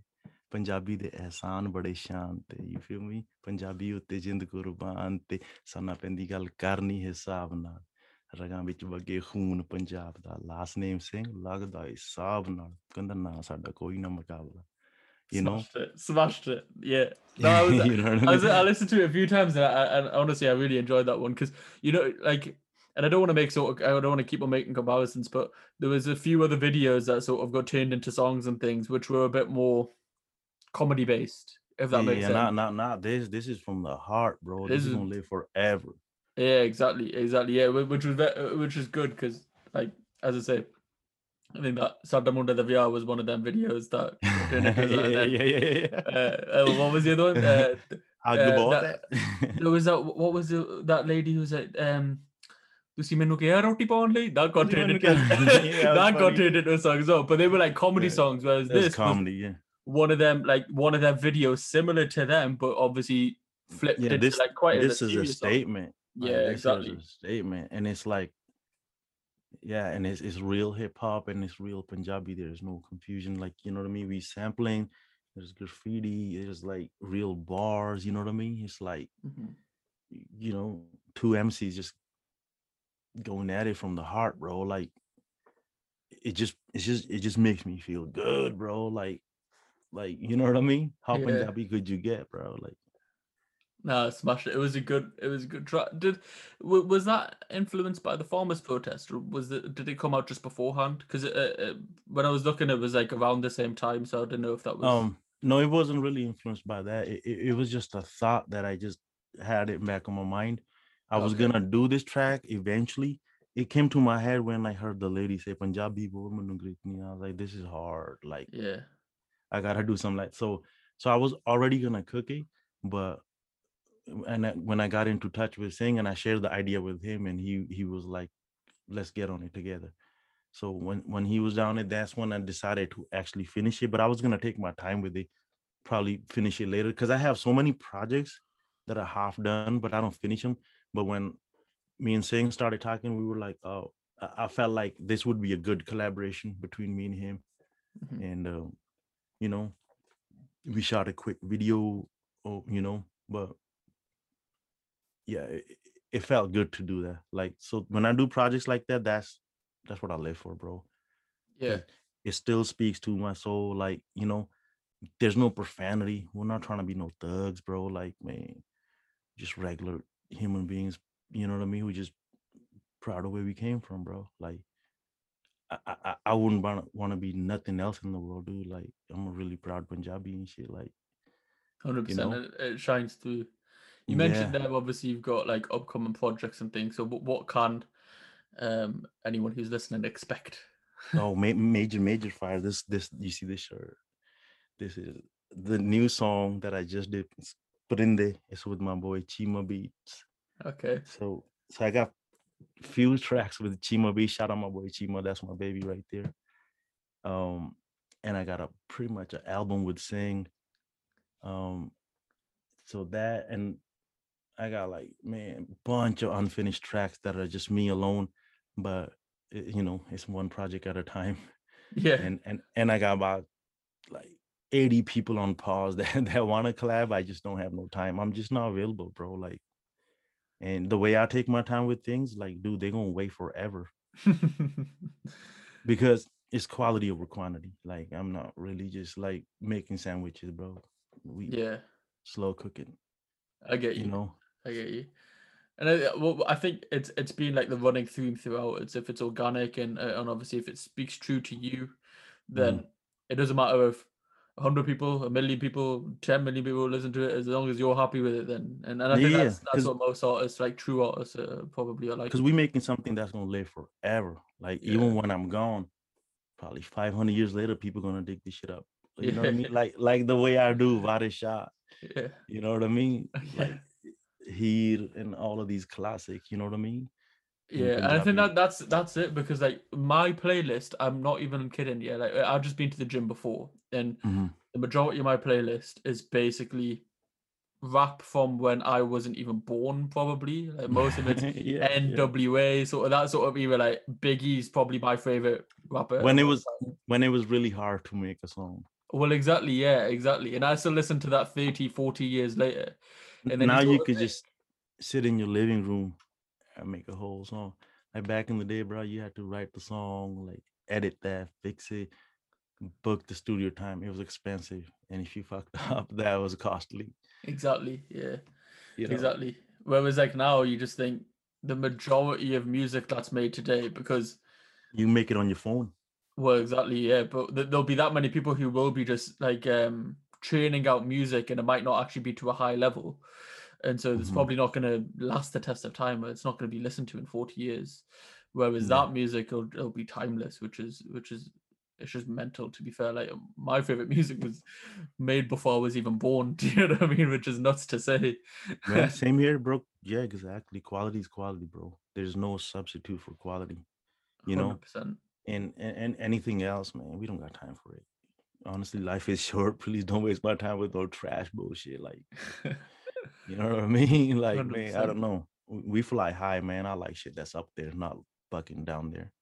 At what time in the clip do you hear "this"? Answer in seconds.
33.03-33.29, 33.29-33.47, 34.67-34.83, 34.83-34.87, 58.74-58.98, 64.18-64.38, 64.82-65.02, 111.89-112.05, 117.37-117.55, 144.99-145.25, 192.61-192.83, 192.85-193.11, 193.47-193.61, 194.79-194.97, 268.43-268.55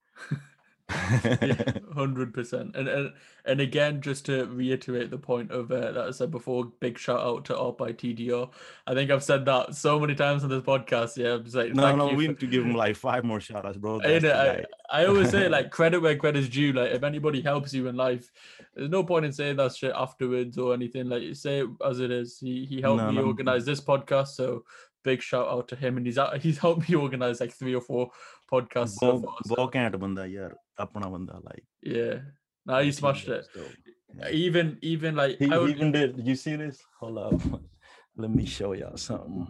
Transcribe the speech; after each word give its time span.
hundred 1.94 2.32
percent. 2.32 2.76
And 2.76 2.88
and 2.88 3.12
and 3.44 3.60
again, 3.60 4.00
just 4.00 4.26
to 4.26 4.46
reiterate 4.46 5.10
the 5.10 5.18
point 5.18 5.50
of 5.50 5.70
uh, 5.70 5.92
that 5.92 5.98
I 6.08 6.10
said 6.10 6.30
before, 6.30 6.66
big 6.80 6.98
shout 6.98 7.20
out 7.20 7.44
to 7.46 7.58
Art 7.58 7.78
by 7.78 7.92
TDR. 7.92 8.50
I 8.86 8.94
think 8.94 9.10
I've 9.10 9.24
said 9.24 9.44
that 9.46 9.74
so 9.74 9.98
many 9.98 10.14
times 10.14 10.44
on 10.44 10.50
this 10.50 10.62
podcast. 10.62 11.16
Yeah, 11.16 11.34
I'm 11.34 11.44
just 11.44 11.56
like, 11.56 11.74
no, 11.74 11.94
no, 11.96 12.06
we 12.08 12.26
for- 12.26 12.32
need 12.32 12.40
to 12.40 12.46
give 12.46 12.64
him 12.64 12.74
like 12.74 12.96
five 12.96 13.24
more 13.24 13.40
shout 13.40 13.64
outs, 13.66 13.76
bro. 13.76 14.00
I. 14.04 14.64
I 14.88 15.06
always 15.06 15.30
say 15.30 15.48
like 15.48 15.70
credit 15.72 16.00
where 16.00 16.14
credit's 16.16 16.48
due. 16.48 16.72
Like 16.72 16.92
if 16.92 17.02
anybody 17.02 17.40
helps 17.40 17.74
you 17.74 17.88
in 17.88 17.96
life, 17.96 18.30
there's 18.74 18.88
no 18.88 19.02
point 19.02 19.24
in 19.24 19.32
saying 19.32 19.56
that 19.56 19.74
shit 19.74 19.92
afterwards 19.94 20.58
or 20.58 20.74
anything. 20.74 21.08
Like 21.08 21.22
you 21.22 21.34
say 21.34 21.62
it 21.62 21.68
as 21.84 21.98
it 21.98 22.12
is. 22.12 22.38
He 22.38 22.64
he 22.66 22.80
helped 22.80 23.02
No, 23.02 23.10
me 23.10 23.16
no, 23.16 23.24
organize 23.24 23.64
this 23.64 23.80
podcast, 23.80 24.28
so 24.28 24.64
big 25.08 25.22
shout 25.22 25.48
out 25.54 25.68
to 25.72 25.76
him 25.82 25.96
and 25.98 26.06
he's 26.06 26.18
he's 26.44 26.58
helped 26.64 26.88
me 26.88 26.96
organize 27.04 27.40
like 27.44 27.54
three 27.60 27.74
or 27.80 27.84
four 27.90 28.04
podcasts 28.52 28.98
ਬਹੁਤ 29.00 29.48
ਬਹੁਤ 29.48 29.76
ਘੈਂਟ 29.76 29.96
ਬੰਦਾ 30.04 30.26
ਯਾਰ 30.26 30.56
ਆਪਣਾ 30.84 31.08
ਬੰਦਾ 31.16 31.40
like 31.48 31.64
yeah. 31.94 32.16
Now 32.68 32.78
he 32.84 32.92
smashed 32.94 33.28
it. 33.34 33.44
even 34.36 34.70
even 34.92 35.18
like 35.18 35.34
he, 35.42 35.48
would, 35.50 35.72
even 35.72 35.92
did 35.96 36.16
you 36.28 36.34
see 36.40 36.54
this? 36.62 36.78
Hold 37.00 37.18
up. 37.26 37.44
Let 38.22 38.32
me 38.38 38.46
show 38.54 38.70
y'all 38.78 38.96
something 39.02 39.44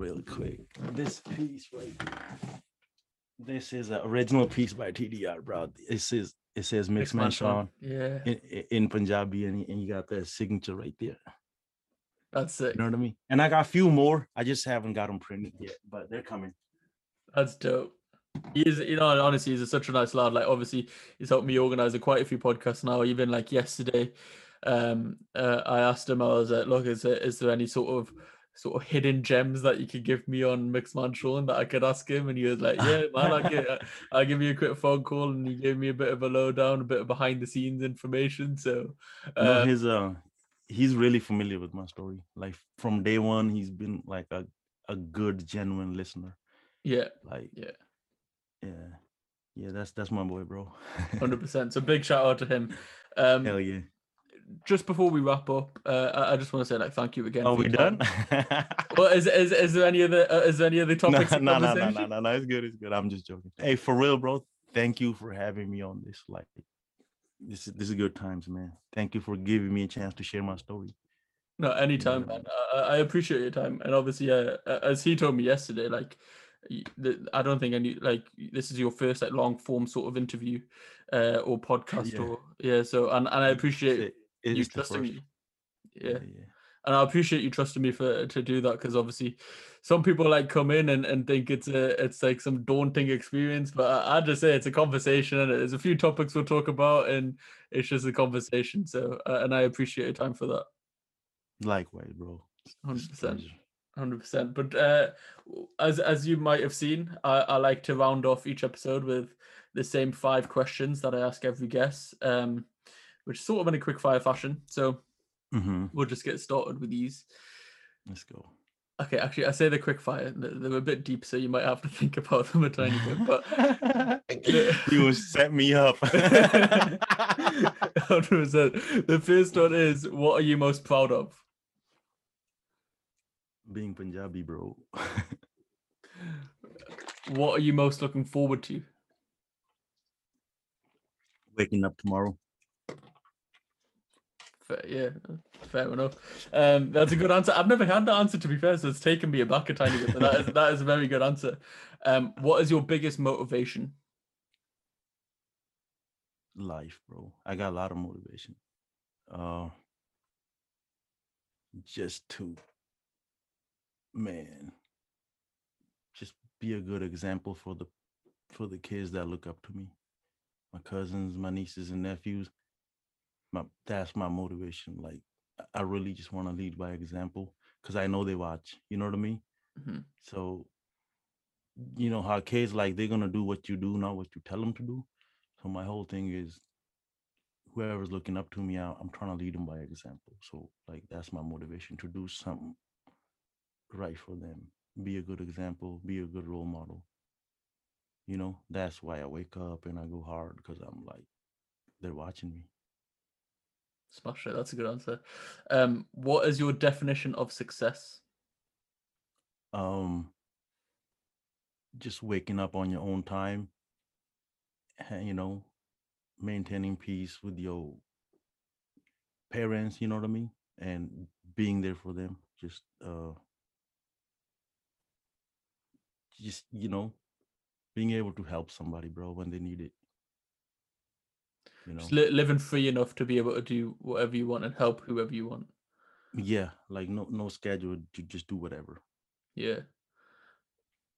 real 0.00 0.18
quick. 0.30 0.80
This 1.00 1.20
piece 1.28 1.68
right 1.78 2.02
here. 2.02 2.62
This 3.50 3.68
is 3.80 3.92
an 3.98 4.00
original 4.12 4.48
piece 4.56 4.74
by 4.80 4.88
TDR, 5.00 5.36
bro. 5.50 5.60
It 5.96 6.00
says 6.08 6.34
it 6.62 6.64
says 6.70 6.90
Mixman 6.96 7.34
Sean, 7.38 7.68
yeah, 7.92 8.18
in, 8.32 8.64
in 8.78 8.88
Punjabi, 8.96 9.44
and, 9.50 9.68
and 9.68 9.80
you 9.82 9.88
got 9.96 10.08
that 10.14 10.26
signature 10.38 10.76
right 10.84 10.98
there 11.04 11.20
that's 12.32 12.60
it. 12.60 12.74
You 12.74 12.78
know 12.78 12.84
what 12.86 12.94
I 12.94 12.98
mean? 12.98 13.16
And 13.30 13.40
I 13.40 13.48
got 13.48 13.62
a 13.62 13.68
few 13.68 13.90
more. 13.90 14.28
I 14.36 14.44
just 14.44 14.64
haven't 14.64 14.92
got 14.92 15.08
them 15.08 15.18
printed 15.18 15.54
yet, 15.58 15.76
but 15.90 16.10
they're 16.10 16.22
coming. 16.22 16.52
That's 17.34 17.56
dope. 17.56 17.94
He 18.54 18.62
is, 18.62 18.78
you 18.78 18.96
know, 18.96 19.24
honestly, 19.24 19.52
he's 19.52 19.62
a, 19.62 19.66
such 19.66 19.88
a 19.88 19.92
nice 19.92 20.14
lad. 20.14 20.32
Like, 20.32 20.46
obviously, 20.46 20.88
he's 21.18 21.30
helped 21.30 21.46
me 21.46 21.58
organize 21.58 21.94
a 21.94 21.98
quite 21.98 22.22
a 22.22 22.24
few 22.24 22.38
podcasts 22.38 22.84
now. 22.84 23.02
Even 23.02 23.30
like 23.30 23.50
yesterday, 23.50 24.12
um, 24.66 25.16
uh, 25.34 25.62
I 25.66 25.80
asked 25.80 26.08
him, 26.08 26.22
I 26.22 26.28
was 26.28 26.50
like, 26.50 26.66
"Look, 26.66 26.86
is 26.86 27.02
there, 27.02 27.16
is 27.16 27.38
there 27.38 27.50
any 27.50 27.66
sort 27.66 27.88
of 27.88 28.12
sort 28.54 28.80
of 28.80 28.88
hidden 28.88 29.22
gems 29.22 29.62
that 29.62 29.78
you 29.78 29.86
could 29.86 30.04
give 30.04 30.26
me 30.26 30.42
on 30.42 30.72
Mixman 30.72 31.14
Sean 31.14 31.46
that 31.46 31.56
I 31.56 31.64
could 31.64 31.82
ask 31.82 32.08
him?" 32.08 32.28
And 32.28 32.38
he 32.38 32.44
was 32.44 32.60
like, 32.60 32.76
"Yeah, 32.76 33.02
man, 33.14 33.32
I'll 33.32 33.48
give, 33.48 33.66
I'll 34.12 34.26
give 34.26 34.42
you 34.42 34.52
a 34.52 34.56
quick 34.56 34.76
phone 34.78 35.02
call." 35.02 35.30
And 35.30 35.48
he 35.48 35.56
gave 35.56 35.78
me 35.78 35.88
a 35.88 35.94
bit 35.94 36.08
of 36.08 36.22
a 36.22 36.28
lowdown, 36.28 36.82
a 36.82 36.84
bit 36.84 37.00
of 37.00 37.06
behind 37.06 37.40
the 37.40 37.46
scenes 37.46 37.82
information. 37.82 38.56
So, 38.56 38.94
No, 39.36 39.42
uh, 39.42 39.64
his 39.64 39.84
uh, 39.84 40.14
he's 40.68 40.94
really 40.94 41.18
familiar 41.18 41.58
with 41.58 41.74
my 41.74 41.86
story. 41.86 42.22
Like 42.36 42.54
from 42.78 43.02
day 43.02 43.18
one, 43.18 43.48
he's 43.48 43.70
been 43.70 44.02
like 44.06 44.26
a 44.30 44.46
a 44.88 44.96
good, 44.96 45.46
genuine 45.46 45.96
listener. 45.96 46.36
yeah, 46.84 47.08
Like 47.24 47.50
Yeah. 47.54 47.72
yeah, 48.62 48.88
yeah. 49.56 49.70
That's 49.72 49.90
that's 49.92 50.10
my 50.10 50.22
boy, 50.24 50.44
bro. 50.44 50.72
hundred 51.18 51.40
percent. 51.44 51.72
So 51.72 51.80
big 51.80 52.04
shout 52.04 52.24
out 52.24 52.38
to 52.38 52.46
him. 52.46 52.74
Um, 53.16 53.44
Hell 53.44 53.60
yeah. 53.60 53.80
just 54.66 54.86
before 54.86 55.10
we 55.10 55.20
wrap 55.20 55.50
up, 55.50 55.78
uh, 55.84 56.10
I, 56.14 56.32
I 56.32 56.36
just 56.38 56.52
want 56.52 56.66
to 56.66 56.74
say 56.74 56.78
like 56.78 56.94
thank 56.94 57.16
you 57.16 57.26
again. 57.26 57.46
Are 57.46 57.54
for 57.56 57.62
we 57.62 57.68
done? 57.68 57.98
Well, 58.96 59.12
is, 59.12 59.26
is 59.28 59.52
is 59.52 59.74
there 59.74 59.86
any 59.86 60.02
other 60.02 60.26
uh, 60.30 60.40
is 60.40 60.58
there 60.58 60.66
any 60.66 60.80
other 60.80 60.96
topics? 60.96 61.30
of 61.32 61.42
no, 61.42 61.58
no, 61.58 61.72
no, 61.74 61.90
no, 61.90 62.06
no, 62.06 62.20
no. 62.20 62.30
It's 62.36 62.46
good. 62.46 62.64
It's 62.64 62.76
good. 62.76 62.92
I'm 62.92 63.08
just 63.10 63.26
joking. 63.26 63.52
Hey, 63.56 63.76
for 63.76 63.94
real, 63.94 64.16
bro. 64.16 64.44
Thank 64.74 65.00
you 65.00 65.12
for 65.14 65.32
having 65.32 65.70
me 65.70 65.82
on 65.82 66.02
this. 66.04 66.22
Like, 66.28 66.46
this 67.40 67.66
is 67.68 67.74
this 67.74 67.88
is 67.88 67.94
good 67.94 68.14
times, 68.14 68.48
man. 68.48 68.72
Thank 68.92 69.14
you 69.14 69.20
for 69.20 69.36
giving 69.36 69.72
me 69.72 69.84
a 69.84 69.88
chance 69.88 70.14
to 70.14 70.22
share 70.22 70.42
my 70.42 70.56
story. 70.56 70.94
No, 71.58 71.72
anytime, 71.72 72.22
Yeah. 72.22 72.26
man. 72.38 72.44
I, 72.74 72.78
I 72.78 72.96
appreciate 72.98 73.40
your 73.40 73.50
time, 73.50 73.80
and 73.84 73.94
obviously, 73.94 74.30
uh, 74.30 74.56
uh, 74.66 74.80
as 74.82 75.02
he 75.02 75.16
told 75.16 75.34
me 75.36 75.44
yesterday, 75.44 75.88
like, 75.88 76.16
I 77.32 77.42
don't 77.42 77.58
think 77.58 77.74
any 77.74 77.94
like 77.94 78.24
this 78.52 78.70
is 78.70 78.78
your 78.78 78.90
first 78.90 79.22
like 79.22 79.32
long 79.32 79.56
form 79.58 79.86
sort 79.86 80.08
of 80.08 80.16
interview, 80.16 80.60
uh, 81.12 81.38
or 81.44 81.60
podcast, 81.60 82.12
Yeah. 82.12 82.20
or 82.20 82.40
yeah. 82.60 82.82
So, 82.82 83.10
and 83.10 83.26
and 83.26 83.44
I 83.44 83.48
appreciate 83.48 84.14
It- 84.42 84.56
you 84.56 84.64
trusting 84.64 85.02
me. 85.02 85.20
Yeah. 85.94 86.18
and 86.86 86.94
I 86.94 87.02
appreciate 87.02 87.42
you 87.42 87.50
trusting 87.50 87.82
me 87.82 87.90
for 87.90 88.26
to 88.26 88.42
do 88.42 88.60
that 88.60 88.72
because 88.72 88.94
obviously 88.96 89.36
some 89.82 90.02
people 90.02 90.28
like 90.28 90.48
come 90.48 90.70
in 90.70 90.88
and, 90.90 91.04
and 91.06 91.26
think 91.26 91.50
it's 91.50 91.68
a 91.68 92.02
it's 92.02 92.22
like 92.22 92.40
some 92.40 92.62
daunting 92.64 93.10
experience, 93.10 93.70
but 93.70 93.90
I, 94.06 94.18
I 94.18 94.20
just 94.20 94.40
say 94.40 94.54
it's 94.54 94.66
a 94.66 94.70
conversation 94.70 95.38
and 95.38 95.50
there's 95.50 95.72
a 95.72 95.78
few 95.78 95.96
topics 95.96 96.34
we'll 96.34 96.44
talk 96.44 96.68
about 96.68 97.08
and 97.08 97.38
it's 97.70 97.88
just 97.88 98.06
a 98.06 98.12
conversation. 98.12 98.86
So 98.86 99.20
uh, 99.26 99.40
and 99.44 99.54
I 99.54 99.62
appreciate 99.62 100.04
your 100.04 100.12
time 100.14 100.34
for 100.34 100.46
that, 100.46 100.64
Likewise, 101.62 102.12
bro. 102.14 102.42
A 102.84 102.88
100%. 102.88 103.44
hundred 103.96 104.20
percent. 104.20 104.54
But 104.54 104.74
uh, 104.74 105.10
as 105.78 105.98
as 106.00 106.26
you 106.26 106.36
might 106.36 106.62
have 106.62 106.74
seen, 106.74 107.16
I, 107.24 107.40
I 107.40 107.56
like 107.56 107.82
to 107.84 107.94
round 107.96 108.26
off 108.26 108.46
each 108.46 108.62
episode 108.64 109.04
with 109.04 109.34
the 109.74 109.84
same 109.84 110.12
five 110.12 110.48
questions 110.48 111.00
that 111.00 111.14
I 111.14 111.20
ask 111.20 111.44
every 111.44 111.66
guest, 111.68 112.14
um, 112.22 112.64
which 113.24 113.42
sort 113.42 113.60
of 113.60 113.68
in 113.68 113.74
a 113.74 113.78
quick 113.84 114.00
fire 114.00 114.20
fashion. 114.20 114.62
So 114.66 114.98
Mhm. 115.54 115.88
we'll 115.94 116.06
just 116.06 116.24
get 116.24 116.40
started 116.40 116.78
with 116.78 116.90
these. 116.90 117.24
Let's 118.06 118.22
go. 118.24 118.50
Okay, 119.00 119.18
actually, 119.18 119.46
I 119.46 119.52
say 119.52 119.68
the 119.68 119.78
quick 119.78 120.00
fire. 120.00 120.32
They're 120.34 120.76
a 120.76 120.80
bit 120.80 121.04
deep, 121.04 121.24
so 121.24 121.36
you 121.36 121.48
might 121.48 121.64
have 121.64 121.80
to 121.82 121.88
think 121.88 122.16
about 122.16 122.46
them 122.52 122.64
a 122.64 122.70
tiny 122.70 122.98
bit. 123.06 123.26
But 123.26 123.44
you 124.90 125.04
will 125.04 125.14
set 125.14 125.52
me 125.52 125.72
up. 125.74 125.98
100%. 128.08 129.06
The 129.06 129.20
first 129.20 129.56
one 129.56 129.74
is 129.74 130.08
what 130.08 130.34
are 130.34 130.44
you 130.44 130.56
most 130.56 130.84
proud 130.84 131.12
of? 131.12 131.32
Being 133.70 133.94
Punjabi, 133.94 134.42
bro. 134.42 134.76
what 137.30 137.58
are 137.58 137.62
you 137.62 137.72
most 137.72 138.02
looking 138.02 138.24
forward 138.24 138.62
to? 138.64 138.82
Waking 141.56 141.84
up 141.84 141.96
tomorrow. 141.98 142.36
Yeah, 144.86 145.10
fair 145.62 145.90
enough. 145.90 146.14
Um, 146.52 146.92
that's 146.92 147.12
a 147.12 147.16
good 147.16 147.30
answer. 147.30 147.52
I've 147.56 147.68
never 147.68 147.86
had 147.86 148.04
that 148.06 148.16
answer 148.16 148.36
to 148.36 148.48
be 148.48 148.56
fair, 148.56 148.76
so 148.76 148.88
it's 148.88 149.00
taken 149.00 149.30
me 149.30 149.40
aback 149.40 149.70
a 149.70 149.74
tiny 149.74 149.96
bit. 149.96 150.12
But 150.12 150.20
that 150.20 150.40
is 150.40 150.46
that 150.46 150.72
is 150.74 150.80
a 150.82 150.84
very 150.84 151.08
good 151.08 151.22
answer. 151.22 151.58
Um, 152.04 152.34
what 152.40 152.60
is 152.60 152.70
your 152.70 152.82
biggest 152.82 153.18
motivation? 153.18 153.94
Life, 156.54 157.00
bro. 157.08 157.32
I 157.46 157.54
got 157.54 157.70
a 157.70 157.76
lot 157.76 157.92
of 157.92 157.96
motivation. 157.96 158.56
Uh, 159.30 159.68
just 161.84 162.28
to, 162.30 162.56
man, 164.12 164.72
just 166.14 166.34
be 166.60 166.74
a 166.74 166.80
good 166.80 167.02
example 167.02 167.54
for 167.54 167.74
the 167.74 167.86
for 168.50 168.66
the 168.66 168.78
kids 168.78 169.12
that 169.12 169.26
look 169.26 169.46
up 169.46 169.64
to 169.66 169.72
me, 169.74 169.86
my 170.74 170.80
cousins, 170.80 171.34
my 171.34 171.50
nieces 171.50 171.90
and 171.90 172.02
nephews 172.02 172.50
my 173.52 173.64
that's 173.86 174.14
my 174.16 174.28
motivation. 174.28 174.96
Like 175.00 175.20
I 175.74 175.82
really 175.82 176.12
just 176.12 176.32
want 176.32 176.48
to 176.48 176.54
lead 176.54 176.78
by 176.78 176.92
example 176.92 177.54
because 177.82 177.96
I 177.96 178.06
know 178.06 178.24
they 178.24 178.34
watch. 178.34 178.78
You 178.90 178.96
know 178.98 179.06
what 179.06 179.14
I 179.14 179.18
mean? 179.18 179.40
Mhm. 179.80 180.04
So 180.22 180.66
you 181.96 182.10
know 182.10 182.22
how 182.22 182.40
kids 182.40 182.74
like 182.74 182.96
they're 182.96 183.06
gonna 183.08 183.28
do 183.28 183.42
what 183.42 183.68
you 183.68 183.76
do, 183.76 183.96
not 183.98 184.16
what 184.16 184.28
you 184.34 184.42
tell 184.44 184.60
them 184.60 184.72
to 184.74 184.82
do. 184.82 185.04
So 185.62 185.68
my 185.68 185.84
whole 185.84 186.04
thing 186.04 186.32
is 186.32 186.60
whoever's 187.72 188.10
looking 188.10 188.36
up 188.36 188.50
to 188.50 188.62
me, 188.62 188.78
I, 188.78 188.92
I'm 189.00 189.08
trying 189.10 189.30
to 189.30 189.42
lead 189.42 189.54
them 189.54 189.64
by 189.64 189.78
example. 189.78 190.36
So 190.42 190.70
like 190.86 191.04
that's 191.10 191.32
my 191.32 191.40
motivation 191.42 191.96
to 191.98 192.08
do 192.08 192.28
something 192.28 192.74
right 193.92 194.18
for 194.18 194.34
them. 194.34 194.68
Be 195.02 195.18
a 195.18 195.22
good 195.22 195.40
example. 195.40 196.00
Be 196.04 196.18
a 196.20 196.26
good 196.26 196.46
role 196.46 196.64
model. 196.64 197.04
You 198.28 198.36
know 198.36 198.60
that's 198.70 199.02
why 199.02 199.20
I 199.20 199.26
wake 199.26 199.56
up 199.56 199.86
and 199.86 199.98
I 199.98 200.06
go 200.06 200.22
hard 200.22 200.56
because 200.58 200.78
I'm 200.80 201.04
like 201.04 201.26
they're 202.00 202.14
watching 202.14 202.50
me. 202.50 202.64
Smash 204.10 204.46
it. 204.46 204.54
That's 204.56 204.72
a 204.72 204.76
good 204.76 204.86
answer. 204.86 205.20
Um, 205.70 206.06
what 206.12 206.48
is 206.48 206.58
your 206.58 206.72
definition 206.72 207.34
of 207.34 207.52
success? 207.52 208.20
um 209.72 210.30
just 211.98 212.22
waking 212.22 212.58
up 212.58 212.74
on 212.74 212.90
your 212.90 213.02
own 213.02 213.22
time 213.22 213.68
you 215.20 215.34
know 215.34 215.62
maintaining 216.40 216.96
peace 216.96 217.40
with 217.42 217.58
your 217.58 217.92
parents 219.50 220.00
you 220.00 220.08
know 220.08 220.14
what 220.16 220.24
i 220.24 220.28
mean 220.28 220.50
and 220.78 221.26
being 221.54 221.80
there 221.80 221.94
for 221.94 222.12
them 222.12 222.36
just 222.60 222.82
uh 223.04 223.32
just 226.40 226.64
you 226.72 226.88
know 226.88 227.12
being 227.94 228.12
able 228.12 228.32
to 228.32 228.42
help 228.42 228.70
somebody 228.70 229.08
bro 229.08 229.32
when 229.32 229.50
they 229.50 229.58
need 229.58 229.80
it 229.80 229.92
you 231.88 231.94
know 231.94 232.00
Just 232.02 232.12
li- 232.12 232.30
living 232.30 232.58
free 232.58 232.88
enough 232.88 233.14
to 233.16 233.24
be 233.24 233.38
able 233.38 233.54
to 233.54 233.62
do 233.62 233.96
whatever 234.00 234.36
you 234.36 234.46
want 234.46 234.64
and 234.64 234.74
help 234.84 235.02
whoever 235.06 235.34
you 235.34 235.48
want. 235.48 235.66
yeah 236.34 236.70
like 236.88 237.08
no 237.08 237.26
no 237.30 237.48
schedule 237.48 237.96
to 238.12 238.22
just 238.22 238.48
do 238.48 238.56
whatever 238.56 239.02
Yeah. 239.54 239.80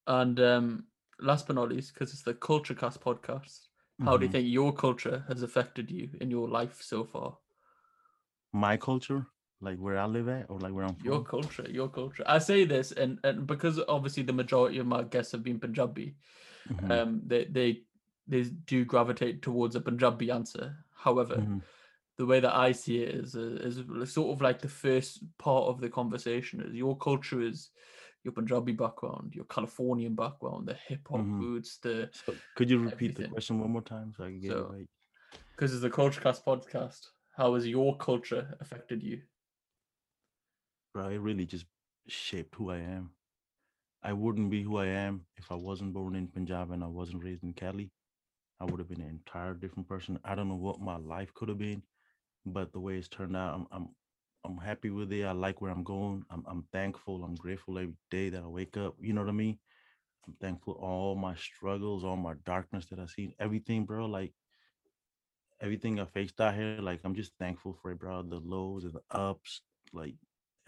And 0.06 0.40
um, 0.40 0.84
last 1.20 1.46
but 1.46 1.56
not 1.56 1.68
least, 1.68 1.94
because 1.94 2.12
it's 2.12 2.22
the 2.22 2.34
Culture 2.34 2.74
Cast 2.74 3.00
podcast, 3.00 3.66
how 4.04 4.16
do 4.16 4.24
you 4.24 4.28
Mhm. 4.28 4.32
think 4.32 4.48
your 4.48 4.72
culture 4.72 5.24
has 5.28 5.42
affected 5.42 5.90
you 5.90 6.10
in 6.20 6.30
your 6.30 6.48
life 6.48 6.80
so 6.82 7.04
far? 7.04 7.38
my 8.52 8.76
culture 8.76 9.26
like 9.60 9.78
where 9.78 9.98
i 9.98 10.06
live 10.06 10.28
at 10.28 10.46
or 10.50 10.58
like 10.60 10.72
where 10.72 10.84
i'm 10.84 10.94
from 10.94 11.04
Your 11.10 11.22
culture, 11.24 11.66
your 11.70 11.88
culture. 11.88 12.24
I 12.26 12.38
say 12.38 12.64
this, 12.64 12.92
and, 12.92 13.18
and 13.24 13.46
because 13.46 13.80
obviously 13.88 14.22
the 14.24 14.32
majority 14.32 14.78
of 14.78 14.86
my 14.86 15.02
guests 15.04 15.32
have 15.32 15.42
been 15.42 15.60
Punjabi, 15.60 16.16
Mhm, 16.68 16.90
um, 16.90 17.22
they 17.26 17.44
they 17.44 17.82
they 18.30 18.44
do 18.44 18.84
gravitate 18.84 19.42
towards 19.42 19.74
a 19.76 19.80
Punjabi 19.80 20.30
answer. 20.30 20.76
However, 20.94 21.36
mhm. 21.36 21.60
the 22.16 22.26
way 22.26 22.38
that 22.40 22.54
I 22.54 22.72
see 22.72 23.02
it 23.02 23.14
is 23.14 23.34
uh, 23.34 23.58
is 23.68 24.12
sort 24.12 24.32
of 24.34 24.40
like 24.40 24.60
the 24.60 24.68
first 24.68 25.24
part 25.38 25.64
of 25.68 25.80
the 25.80 25.90
conversation 25.90 26.60
is 26.60 26.74
your 26.74 26.96
culture 26.96 27.40
is 27.42 27.70
your 28.24 28.32
Punjabi 28.32 28.72
background, 28.72 29.34
your 29.34 29.46
Californian 29.46 30.14
background, 30.14 30.68
the 30.68 30.74
hip 30.74 31.08
hop 31.10 31.20
Mhm. 31.20 31.40
roots, 31.40 31.78
the 31.78 32.08
so 32.12 32.34
could 32.56 32.70
you 32.70 32.78
repeat 32.78 33.16
the 33.16 33.28
question 33.28 33.58
one 33.60 33.72
more 33.72 33.82
time 33.82 34.12
so 34.14 34.24
i 34.24 34.28
can 34.30 34.40
get 34.40 34.52
So- 34.52 34.66
it 34.66 34.76
right 34.78 34.88
because 35.56 35.72
it's 35.74 35.82
the 35.82 35.90
Culture 35.90 36.20
Cast 36.20 36.44
podcast. 36.44 37.08
How 37.36 37.54
has 37.54 37.66
your 37.66 37.96
culture 37.96 38.56
affected 38.60 39.02
you? 39.02 39.22
bro, 40.94 41.08
it 41.08 41.18
really 41.18 41.46
just 41.46 41.66
shaped 42.08 42.54
who 42.56 42.70
I 42.70 42.78
am. 42.78 43.10
I 44.02 44.12
wouldn't 44.12 44.50
be 44.50 44.62
who 44.62 44.76
I 44.78 44.86
am 44.86 45.26
if 45.36 45.50
I 45.52 45.54
wasn't 45.54 45.92
born 45.92 46.14
in 46.16 46.28
Punjab 46.28 46.70
and 46.72 46.82
I 46.82 46.86
wasn't 46.86 47.22
raised 47.22 47.44
in 47.44 47.52
Cali. 47.52 47.90
I 48.60 48.64
would 48.64 48.78
have 48.78 48.88
been 48.88 49.00
an 49.00 49.08
entire 49.08 49.54
different 49.54 49.88
person. 49.88 50.18
I 50.24 50.34
don't 50.34 50.48
know 50.48 50.56
what 50.56 50.80
my 50.80 50.96
life 50.96 51.32
could 51.34 51.48
have 51.48 51.58
been, 51.58 51.82
but 52.44 52.72
the 52.72 52.80
way 52.80 52.96
it's 52.96 53.08
turned 53.08 53.36
out, 53.36 53.54
I'm 53.54 53.66
I'm 53.72 53.88
I'm 54.44 54.58
happy 54.58 54.90
with 54.90 55.12
it. 55.12 55.24
I 55.24 55.32
like 55.32 55.60
where 55.60 55.70
I'm 55.70 55.84
going. 55.84 56.24
I'm 56.30 56.44
I'm 56.46 56.64
thankful. 56.72 57.24
I'm 57.24 57.34
grateful 57.36 57.78
every 57.78 57.94
day 58.10 58.28
that 58.30 58.42
I 58.42 58.46
wake 58.46 58.76
up. 58.76 58.96
You 59.00 59.14
know 59.14 59.22
what 59.22 59.30
I 59.30 59.34
mean? 59.34 59.58
I'm 60.26 60.34
thankful 60.40 60.74
all 60.74 61.16
my 61.16 61.34
struggles, 61.34 62.04
all 62.04 62.16
my 62.16 62.34
darkness 62.44 62.86
that 62.86 62.98
I've 62.98 63.10
seen, 63.10 63.32
everything, 63.40 63.84
bro. 63.84 64.06
Like 64.06 64.32
everything 65.60 66.00
I 66.00 66.04
faced 66.06 66.40
out 66.40 66.54
here, 66.54 66.78
like 66.80 67.00
I'm 67.04 67.14
just 67.14 67.32
thankful 67.38 67.78
for 67.80 67.92
it, 67.92 67.98
bro. 67.98 68.22
The 68.22 68.40
lows 68.40 68.84
and 68.84 68.94
the 68.94 69.02
ups, 69.10 69.62
like 69.92 70.14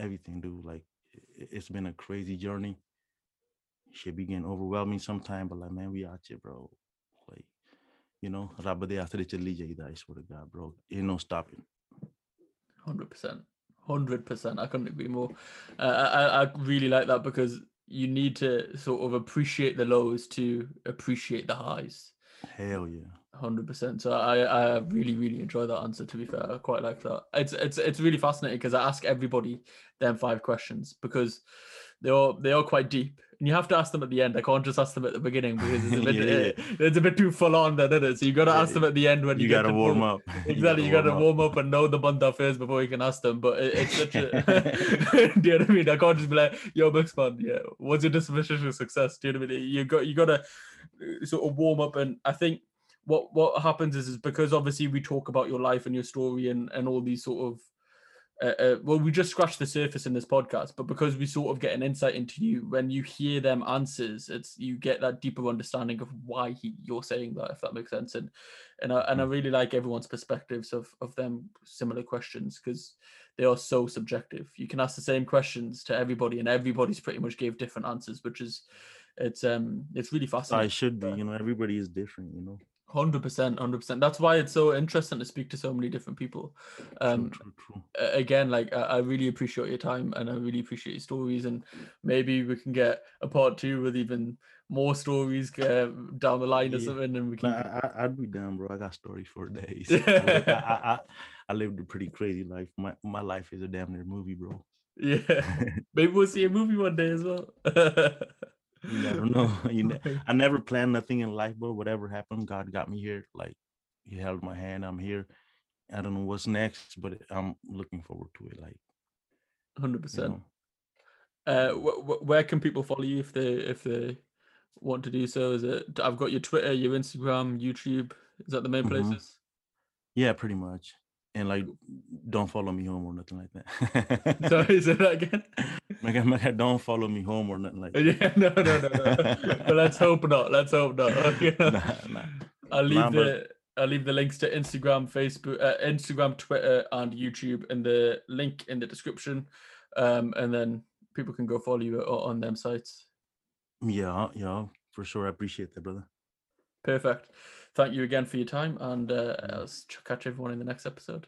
everything, 0.01 0.41
dude. 0.41 0.65
Like 0.65 0.83
it's 1.37 1.69
been 1.69 1.87
a 1.87 1.93
crazy 1.93 2.37
journey. 2.37 2.79
Should 3.93 4.17
be 4.17 4.25
getting 4.25 4.47
overwhelming 4.47 4.99
sometime, 4.99 5.49
but 5.49 5.59
like 5.59 5.71
man, 5.73 5.93
we 5.93 6.07
out 6.07 6.21
here, 6.27 6.39
bro 6.39 6.71
Like, 8.22 8.26
you 8.26 8.30
know, 8.34 8.46
ਰੱਬ 8.66 8.86
ਦੇ 8.86 8.98
ਆਸਰੇ 9.00 9.24
ਚੱਲੀ 9.24 9.54
ਜਾਈਦਾ, 9.56 9.88
I 9.88 9.96
swear 10.02 10.16
to 10.20 10.24
God, 10.34 10.52
bro. 10.54 10.68
Ain't 10.92 11.10
no 11.12 11.18
stopping. 11.24 11.64
Hundred 12.88 13.10
percent, 13.10 13.42
hundred 13.88 14.26
percent. 14.26 14.60
I 14.60 14.68
couldn't 14.74 14.88
agree 14.92 15.10
more. 15.16 15.30
Uh, 15.78 15.94
I 16.04 16.22
I- 16.22 16.42
I 16.42 16.44
really 16.70 16.90
like 16.94 17.08
that 17.12 17.24
because 17.28 17.58
you 18.00 18.08
need 18.14 18.36
to 18.42 18.50
sort 18.86 19.04
of 19.08 19.14
appreciate 19.20 19.78
the 19.82 19.86
lows 19.94 20.28
to 20.36 20.46
appreciate 20.94 21.48
the 21.52 21.58
highs. 21.68 22.00
Hell 22.56 22.88
yeah. 22.94 23.12
Hundred 23.42 23.68
percent. 23.72 24.02
So 24.06 24.14
I 24.14 24.36
I 24.60 24.62
really 24.96 25.16
really 25.24 25.42
enjoy 25.48 25.66
that 25.72 25.84
answer. 25.90 26.06
To 26.14 26.18
be 26.22 26.26
fair, 26.34 26.48
I 26.56 26.58
quite 26.70 26.84
like 26.88 27.04
that. 27.08 27.28
It's 27.44 27.54
it's 27.68 27.78
it's 27.92 28.04
really 28.08 28.22
fascinating 28.26 28.58
because 28.64 28.78
I 28.82 28.88
ask 28.92 29.06
everybody 29.16 29.54
them 30.06 30.18
five 30.26 30.42
questions 30.50 30.96
because 31.08 31.38
they 32.02 32.16
are 32.22 32.34
they 32.48 32.54
are 32.60 32.66
quite 32.74 32.90
deep, 32.90 33.22
and 33.31 33.31
you 33.45 33.53
have 33.53 33.67
to 33.69 33.77
ask 33.77 33.91
them 33.91 34.05
at 34.05 34.11
the 34.11 34.23
end. 34.23 34.37
I 34.37 34.41
can't 34.41 34.65
just 34.65 34.79
ask 34.79 34.95
them 34.95 35.05
at 35.05 35.13
the 35.13 35.19
beginning 35.19 35.57
because 35.57 35.85
it's 35.85 35.97
a 35.97 36.01
bit 36.05 36.15
Yeah, 36.15 36.65
eh, 36.65 36.77
it's 36.79 36.97
a 36.97 37.01
bit 37.01 37.17
too 37.17 37.33
full 37.33 37.57
on, 37.57 37.75
then, 37.75 37.93
isn't 37.93 38.05
it? 38.05 38.19
So 38.19 38.27
you 38.27 38.33
got 38.33 38.45
to 38.45 38.53
ask 38.53 38.73
them 38.73 38.85
at 38.85 38.95
the 38.95 39.09
end 39.09 39.27
when 39.27 39.41
you, 39.41 39.45
You, 39.45 39.51
gotta 39.51 39.73
warm 39.73 40.03
up. 40.03 40.21
Exactly, 40.47 40.87
you 40.87 40.93
got 40.93 41.03
to 41.03 41.15
warm 41.15 41.41
up 41.41 41.57
and 41.57 41.71
know 41.71 41.89
the 41.89 41.99
banda 41.99 42.33
first 42.33 42.61
before 42.61 42.83
you 42.83 42.89
can 42.89 43.03
ask 43.03 43.21
them. 43.21 43.41
But 43.41 43.59
it, 43.59 43.75
it's 43.75 43.97
such 43.97 44.15
a, 44.15 44.31
do 45.41 45.51
you 45.51 45.59
know 45.59 45.65
what 45.65 45.71
I 45.71 45.75
mean? 45.75 45.89
I 45.89 45.97
can't 45.97 46.19
just 46.19 46.31
be 46.31 46.37
like, 46.37 46.59
"Yo, 46.75 46.91
Buxman, 46.93 47.41
yeah, 47.41 47.59
what's 47.79 48.05
your 48.05 48.13
definition 48.13 48.67
of 48.67 48.75
success?" 48.77 49.19
Do 49.19 49.29
you 49.29 49.33
know 49.33 49.41
what 49.41 49.51
I 49.51 49.55
mean? 49.55 49.69
You 49.69 49.85
got 49.85 50.07
you 50.07 50.15
got 50.15 50.27
to 50.27 51.27
sort 51.27 51.45
of 51.45 51.57
warm 51.57 51.81
up, 51.81 51.97
and 51.97 52.19
I 52.25 52.33
think 52.33 52.61
what 53.07 53.35
what 53.35 53.61
happens 53.61 53.97
is 53.97 54.07
is 54.07 54.19
because 54.19 54.53
obviously 54.53 54.87
we 54.87 55.01
talk 55.01 55.29
about 55.29 55.49
your 55.49 55.61
life 55.61 55.87
and 55.87 55.95
your 55.95 56.05
story 56.05 56.49
and 56.51 56.71
and 56.73 56.87
all 56.87 57.01
these 57.01 57.25
sort 57.25 57.53
of. 57.53 57.61
Uh, 58.43 58.61
uh, 58.61 58.77
well, 58.83 58.99
we 58.99 59.13
just 59.13 59.31
scratched 59.31 59.61
the 59.61 59.67
surface 59.67 60.05
in 60.05 60.13
this 60.13 60.25
podcast, 60.25 60.73
but 60.77 60.89
because 60.89 61.17
we 61.17 61.27
sort 61.27 61.55
of 61.55 61.61
get 61.61 61.75
an 61.75 61.83
insight 61.83 62.17
into 62.17 62.45
you, 62.45 62.67
when 62.69 62.91
you 62.91 63.03
hear 63.03 63.41
them 63.41 63.63
answers, 63.69 64.29
it's 64.29 64.59
you 64.59 64.77
get 64.77 65.01
that 65.01 65.21
deeper 65.21 65.47
understanding 65.47 66.01
of 66.03 66.09
why 66.27 66.51
he, 66.51 66.75
you're 66.83 67.05
saying 67.05 67.35
that, 67.35 67.53
if 67.53 67.61
that 67.61 67.73
makes 67.73 67.91
sense. 67.91 68.17
And 68.17 68.31
and 68.81 68.93
I, 68.93 69.01
and 69.09 69.21
I 69.21 69.25
really 69.25 69.51
like 69.51 69.75
everyone's 69.75 70.09
perspectives 70.09 70.73
of 70.73 70.93
of 71.01 71.15
them 71.15 71.51
similar 71.63 72.03
questions 72.03 72.61
because 72.63 72.95
they 73.39 73.45
are 73.45 73.57
so 73.57 73.87
subjective. 73.87 74.51
You 74.57 74.67
can 74.67 74.81
ask 74.81 74.97
the 74.97 75.03
same 75.03 75.25
questions 75.25 75.85
to 75.85 75.97
everybody, 75.97 76.41
and 76.41 76.49
everybody's 76.49 77.01
pretty 77.01 77.21
much 77.21 77.39
gave 77.39 77.59
different 77.59 77.87
answers, 77.87 78.25
which 78.25 78.41
is 78.41 78.63
it's 79.19 79.45
um 79.45 79.85
it's 79.95 80.13
really 80.13 80.27
fascinating. 80.27 80.65
I 80.65 80.69
should 80.69 80.99
be, 80.99 81.11
you 81.11 81.25
know, 81.25 81.33
everybody 81.33 81.77
is 81.77 81.89
different, 81.89 82.35
you 82.35 82.41
know. 82.41 82.59
Hundred 82.93 83.23
percent, 83.23 83.59
hundred 83.59 83.79
percent. 83.79 84.01
That's 84.01 84.21
why 84.21 84.37
it's 84.37 84.53
so 84.53 84.77
interesting 84.77 85.19
to 85.19 85.25
speak 85.25 85.49
to 85.51 85.57
so 85.57 85.73
many 85.73 85.89
different 85.89 86.19
people. 86.19 86.55
Um, 87.01 87.31
true, 87.31 87.55
true, 87.57 87.83
true. 87.97 88.09
again, 88.13 88.51
like 88.51 88.71
I, 88.75 88.99
really 88.99 89.29
appreciate 89.29 89.69
your 89.71 89.79
time 89.79 90.13
and 90.15 90.29
I 90.29 90.35
really 90.35 90.61
appreciate 90.61 90.93
your 90.93 91.01
stories, 91.01 91.47
and 91.47 91.65
maybe 92.05 92.43
we 92.43 92.55
can 92.55 92.73
get 92.73 93.03
a 93.23 93.29
part 93.29 93.57
two 93.57 93.81
with 93.81 93.97
even 93.97 94.37
more 94.69 94.95
stories 94.95 95.59
uh, 95.59 95.91
down 96.19 96.41
the 96.41 96.47
line 96.47 96.75
or 96.75 96.81
something, 96.81 97.17
and 97.17 97.31
we 97.31 97.39
can. 97.39 97.49
I, 97.49 97.81
I, 97.83 98.05
I'd 98.05 98.19
be 98.19 98.27
down, 98.27 98.59
bro. 98.59 98.69
I 98.71 98.77
got 98.77 98.93
stories 98.93 99.29
for 99.33 99.49
days. 99.49 99.91
I, 99.91 99.97
I, 100.07 100.53
I, 100.53 100.93
I, 100.93 100.99
I 101.49 101.53
lived 101.55 101.81
a 101.81 101.85
pretty 101.85 102.09
crazy 102.09 102.45
life. 102.45 102.69
My 102.77 102.95
my 103.03 103.23
life 103.23 103.55
is 103.55 103.63
a 103.63 103.69
damn 103.69 103.93
near 103.93 104.05
movie, 104.05 104.35
bro. 104.35 104.63
Yeah. 104.97 105.45
Maybe 105.95 106.13
we'll 106.13 106.27
see 106.27 106.45
a 106.45 106.51
movie 106.51 106.77
one 106.77 106.97
day 106.97 107.09
as 107.09 107.25
well. 107.25 107.49
You 108.91 108.99
never 108.99 109.27
know. 109.27 109.51
You 109.71 109.85
ne- 109.85 110.01
I 110.27 110.33
never 110.33 110.59
planned 110.59 110.93
nothing 110.93 111.21
in 111.21 111.31
life, 111.33 111.55
but 111.59 111.75
whatever 111.75 112.09
happened, 112.09 112.49
God 112.49 112.73
got 112.73 112.89
me 112.91 113.01
here. 113.01 113.27
Like 113.35 113.57
He 114.05 114.17
held 114.17 114.43
my 114.43 114.55
hand. 114.57 114.85
I'm 114.85 114.99
here. 114.99 115.27
I 115.93 116.01
don't 116.03 116.15
know 116.15 116.21
what's 116.25 116.47
next, 116.47 117.01
but 117.01 117.13
I'm 117.31 117.55
looking 117.69 118.03
forward 118.03 118.31
to 118.39 118.47
it. 118.47 118.61
Like 118.61 118.77
Hundred 119.79 119.99
you 119.99 120.03
percent. 120.03 120.43
Uh, 121.47 121.71
wh- 121.73 122.01
wh- 122.07 122.23
where 122.27 122.45
can 122.45 122.61
people 122.61 122.83
follow 122.83 123.03
you 123.03 123.19
if 123.19 123.33
they 123.33 123.53
if 123.55 123.83
they 123.83 124.19
want 124.81 125.05
to 125.05 125.11
do 125.11 125.27
so? 125.27 125.53
Is 125.53 125.65
it? 125.65 126.01
I've 126.03 126.17
got 126.17 126.31
your 126.33 126.41
Twitter, 126.41 126.73
your 126.73 126.99
Instagram, 126.99 127.61
YouTube. 127.61 128.13
Is 128.47 128.53
that 128.53 128.63
the 128.63 128.69
main 128.69 128.85
Mhm. 128.85 128.89
places? 128.91 129.39
yeah, 130.15 130.33
pretty 130.33 130.55
much. 130.55 130.95
And 131.35 131.49
like, 131.49 131.65
don't 132.29 132.47
follow 132.49 132.73
me 132.73 132.85
home 132.85 133.07
or 133.07 133.15
nothing 133.15 133.39
like 133.39 133.51
that. 133.55 134.49
Sorry, 134.51 134.81
say 134.83 134.93
that 134.95 135.13
again. 135.13 135.43
my 136.03 136.13
guy, 136.13 136.23
my 136.25 136.37
guy, 136.37 136.51
don't 136.51 136.79
follow 136.79 137.09
me 137.09 137.23
home 137.23 137.49
or 137.49 137.59
nothing 137.59 137.81
like 137.81 137.93
that. 137.95 138.05
yeah, 138.05 138.33
no, 138.37 138.49
no, 138.51 138.63
no, 138.63 138.89
no. 138.89 139.57
but 139.67 139.75
let's 139.77 139.97
hope 140.07 140.29
not. 140.29 140.53
Let's 140.53 140.73
hope 140.73 140.97
not. 140.97 141.13
Okay. 141.17 141.57
Nah, 141.59 141.71
nah. 142.11 142.25
I'll 142.71 142.83
leave 142.85 142.99
Nah, 142.99 143.11
the 143.11 143.49
I'll 143.79 143.87
leave 143.87 144.05
the 144.05 144.13
links 144.13 144.37
to 144.39 144.51
Instagram, 144.55 145.11
Facebook, 145.11 145.59
uh, 145.63 145.79
Instagram, 145.83 146.37
Twitter, 146.37 146.85
and 146.93 147.15
YouTube 147.15 147.71
in 147.71 147.83
the 147.83 148.21
link 148.29 148.67
in 148.69 148.79
the 148.79 148.87
description, 148.87 149.47
um, 149.97 150.35
and 150.37 150.53
then 150.53 150.83
people 151.15 151.33
can 151.33 151.47
go 151.47 151.59
follow 151.59 151.81
you 151.81 152.01
on 152.03 152.41
them 152.41 152.57
sites. 152.57 153.07
Yeah, 153.83 154.29
yeah, 154.35 154.67
for 154.93 155.05
sure. 155.05 155.27
I 155.27 155.31
appreciate 155.31 155.75
that, 155.75 155.81
brother. 155.83 156.05
Perfect. 156.85 157.31
Thank 157.75 157.95
you 157.95 158.03
again 158.03 158.27
for 158.27 158.37
your 158.37 158.47
time, 158.47 158.77
and 158.81 159.11
uh, 159.11 159.37
I'll 159.51 159.69
catch 160.05 160.27
everyone 160.27 160.53
in 160.53 160.59
the 160.59 160.65
next 160.65 160.87
episode. 160.87 161.27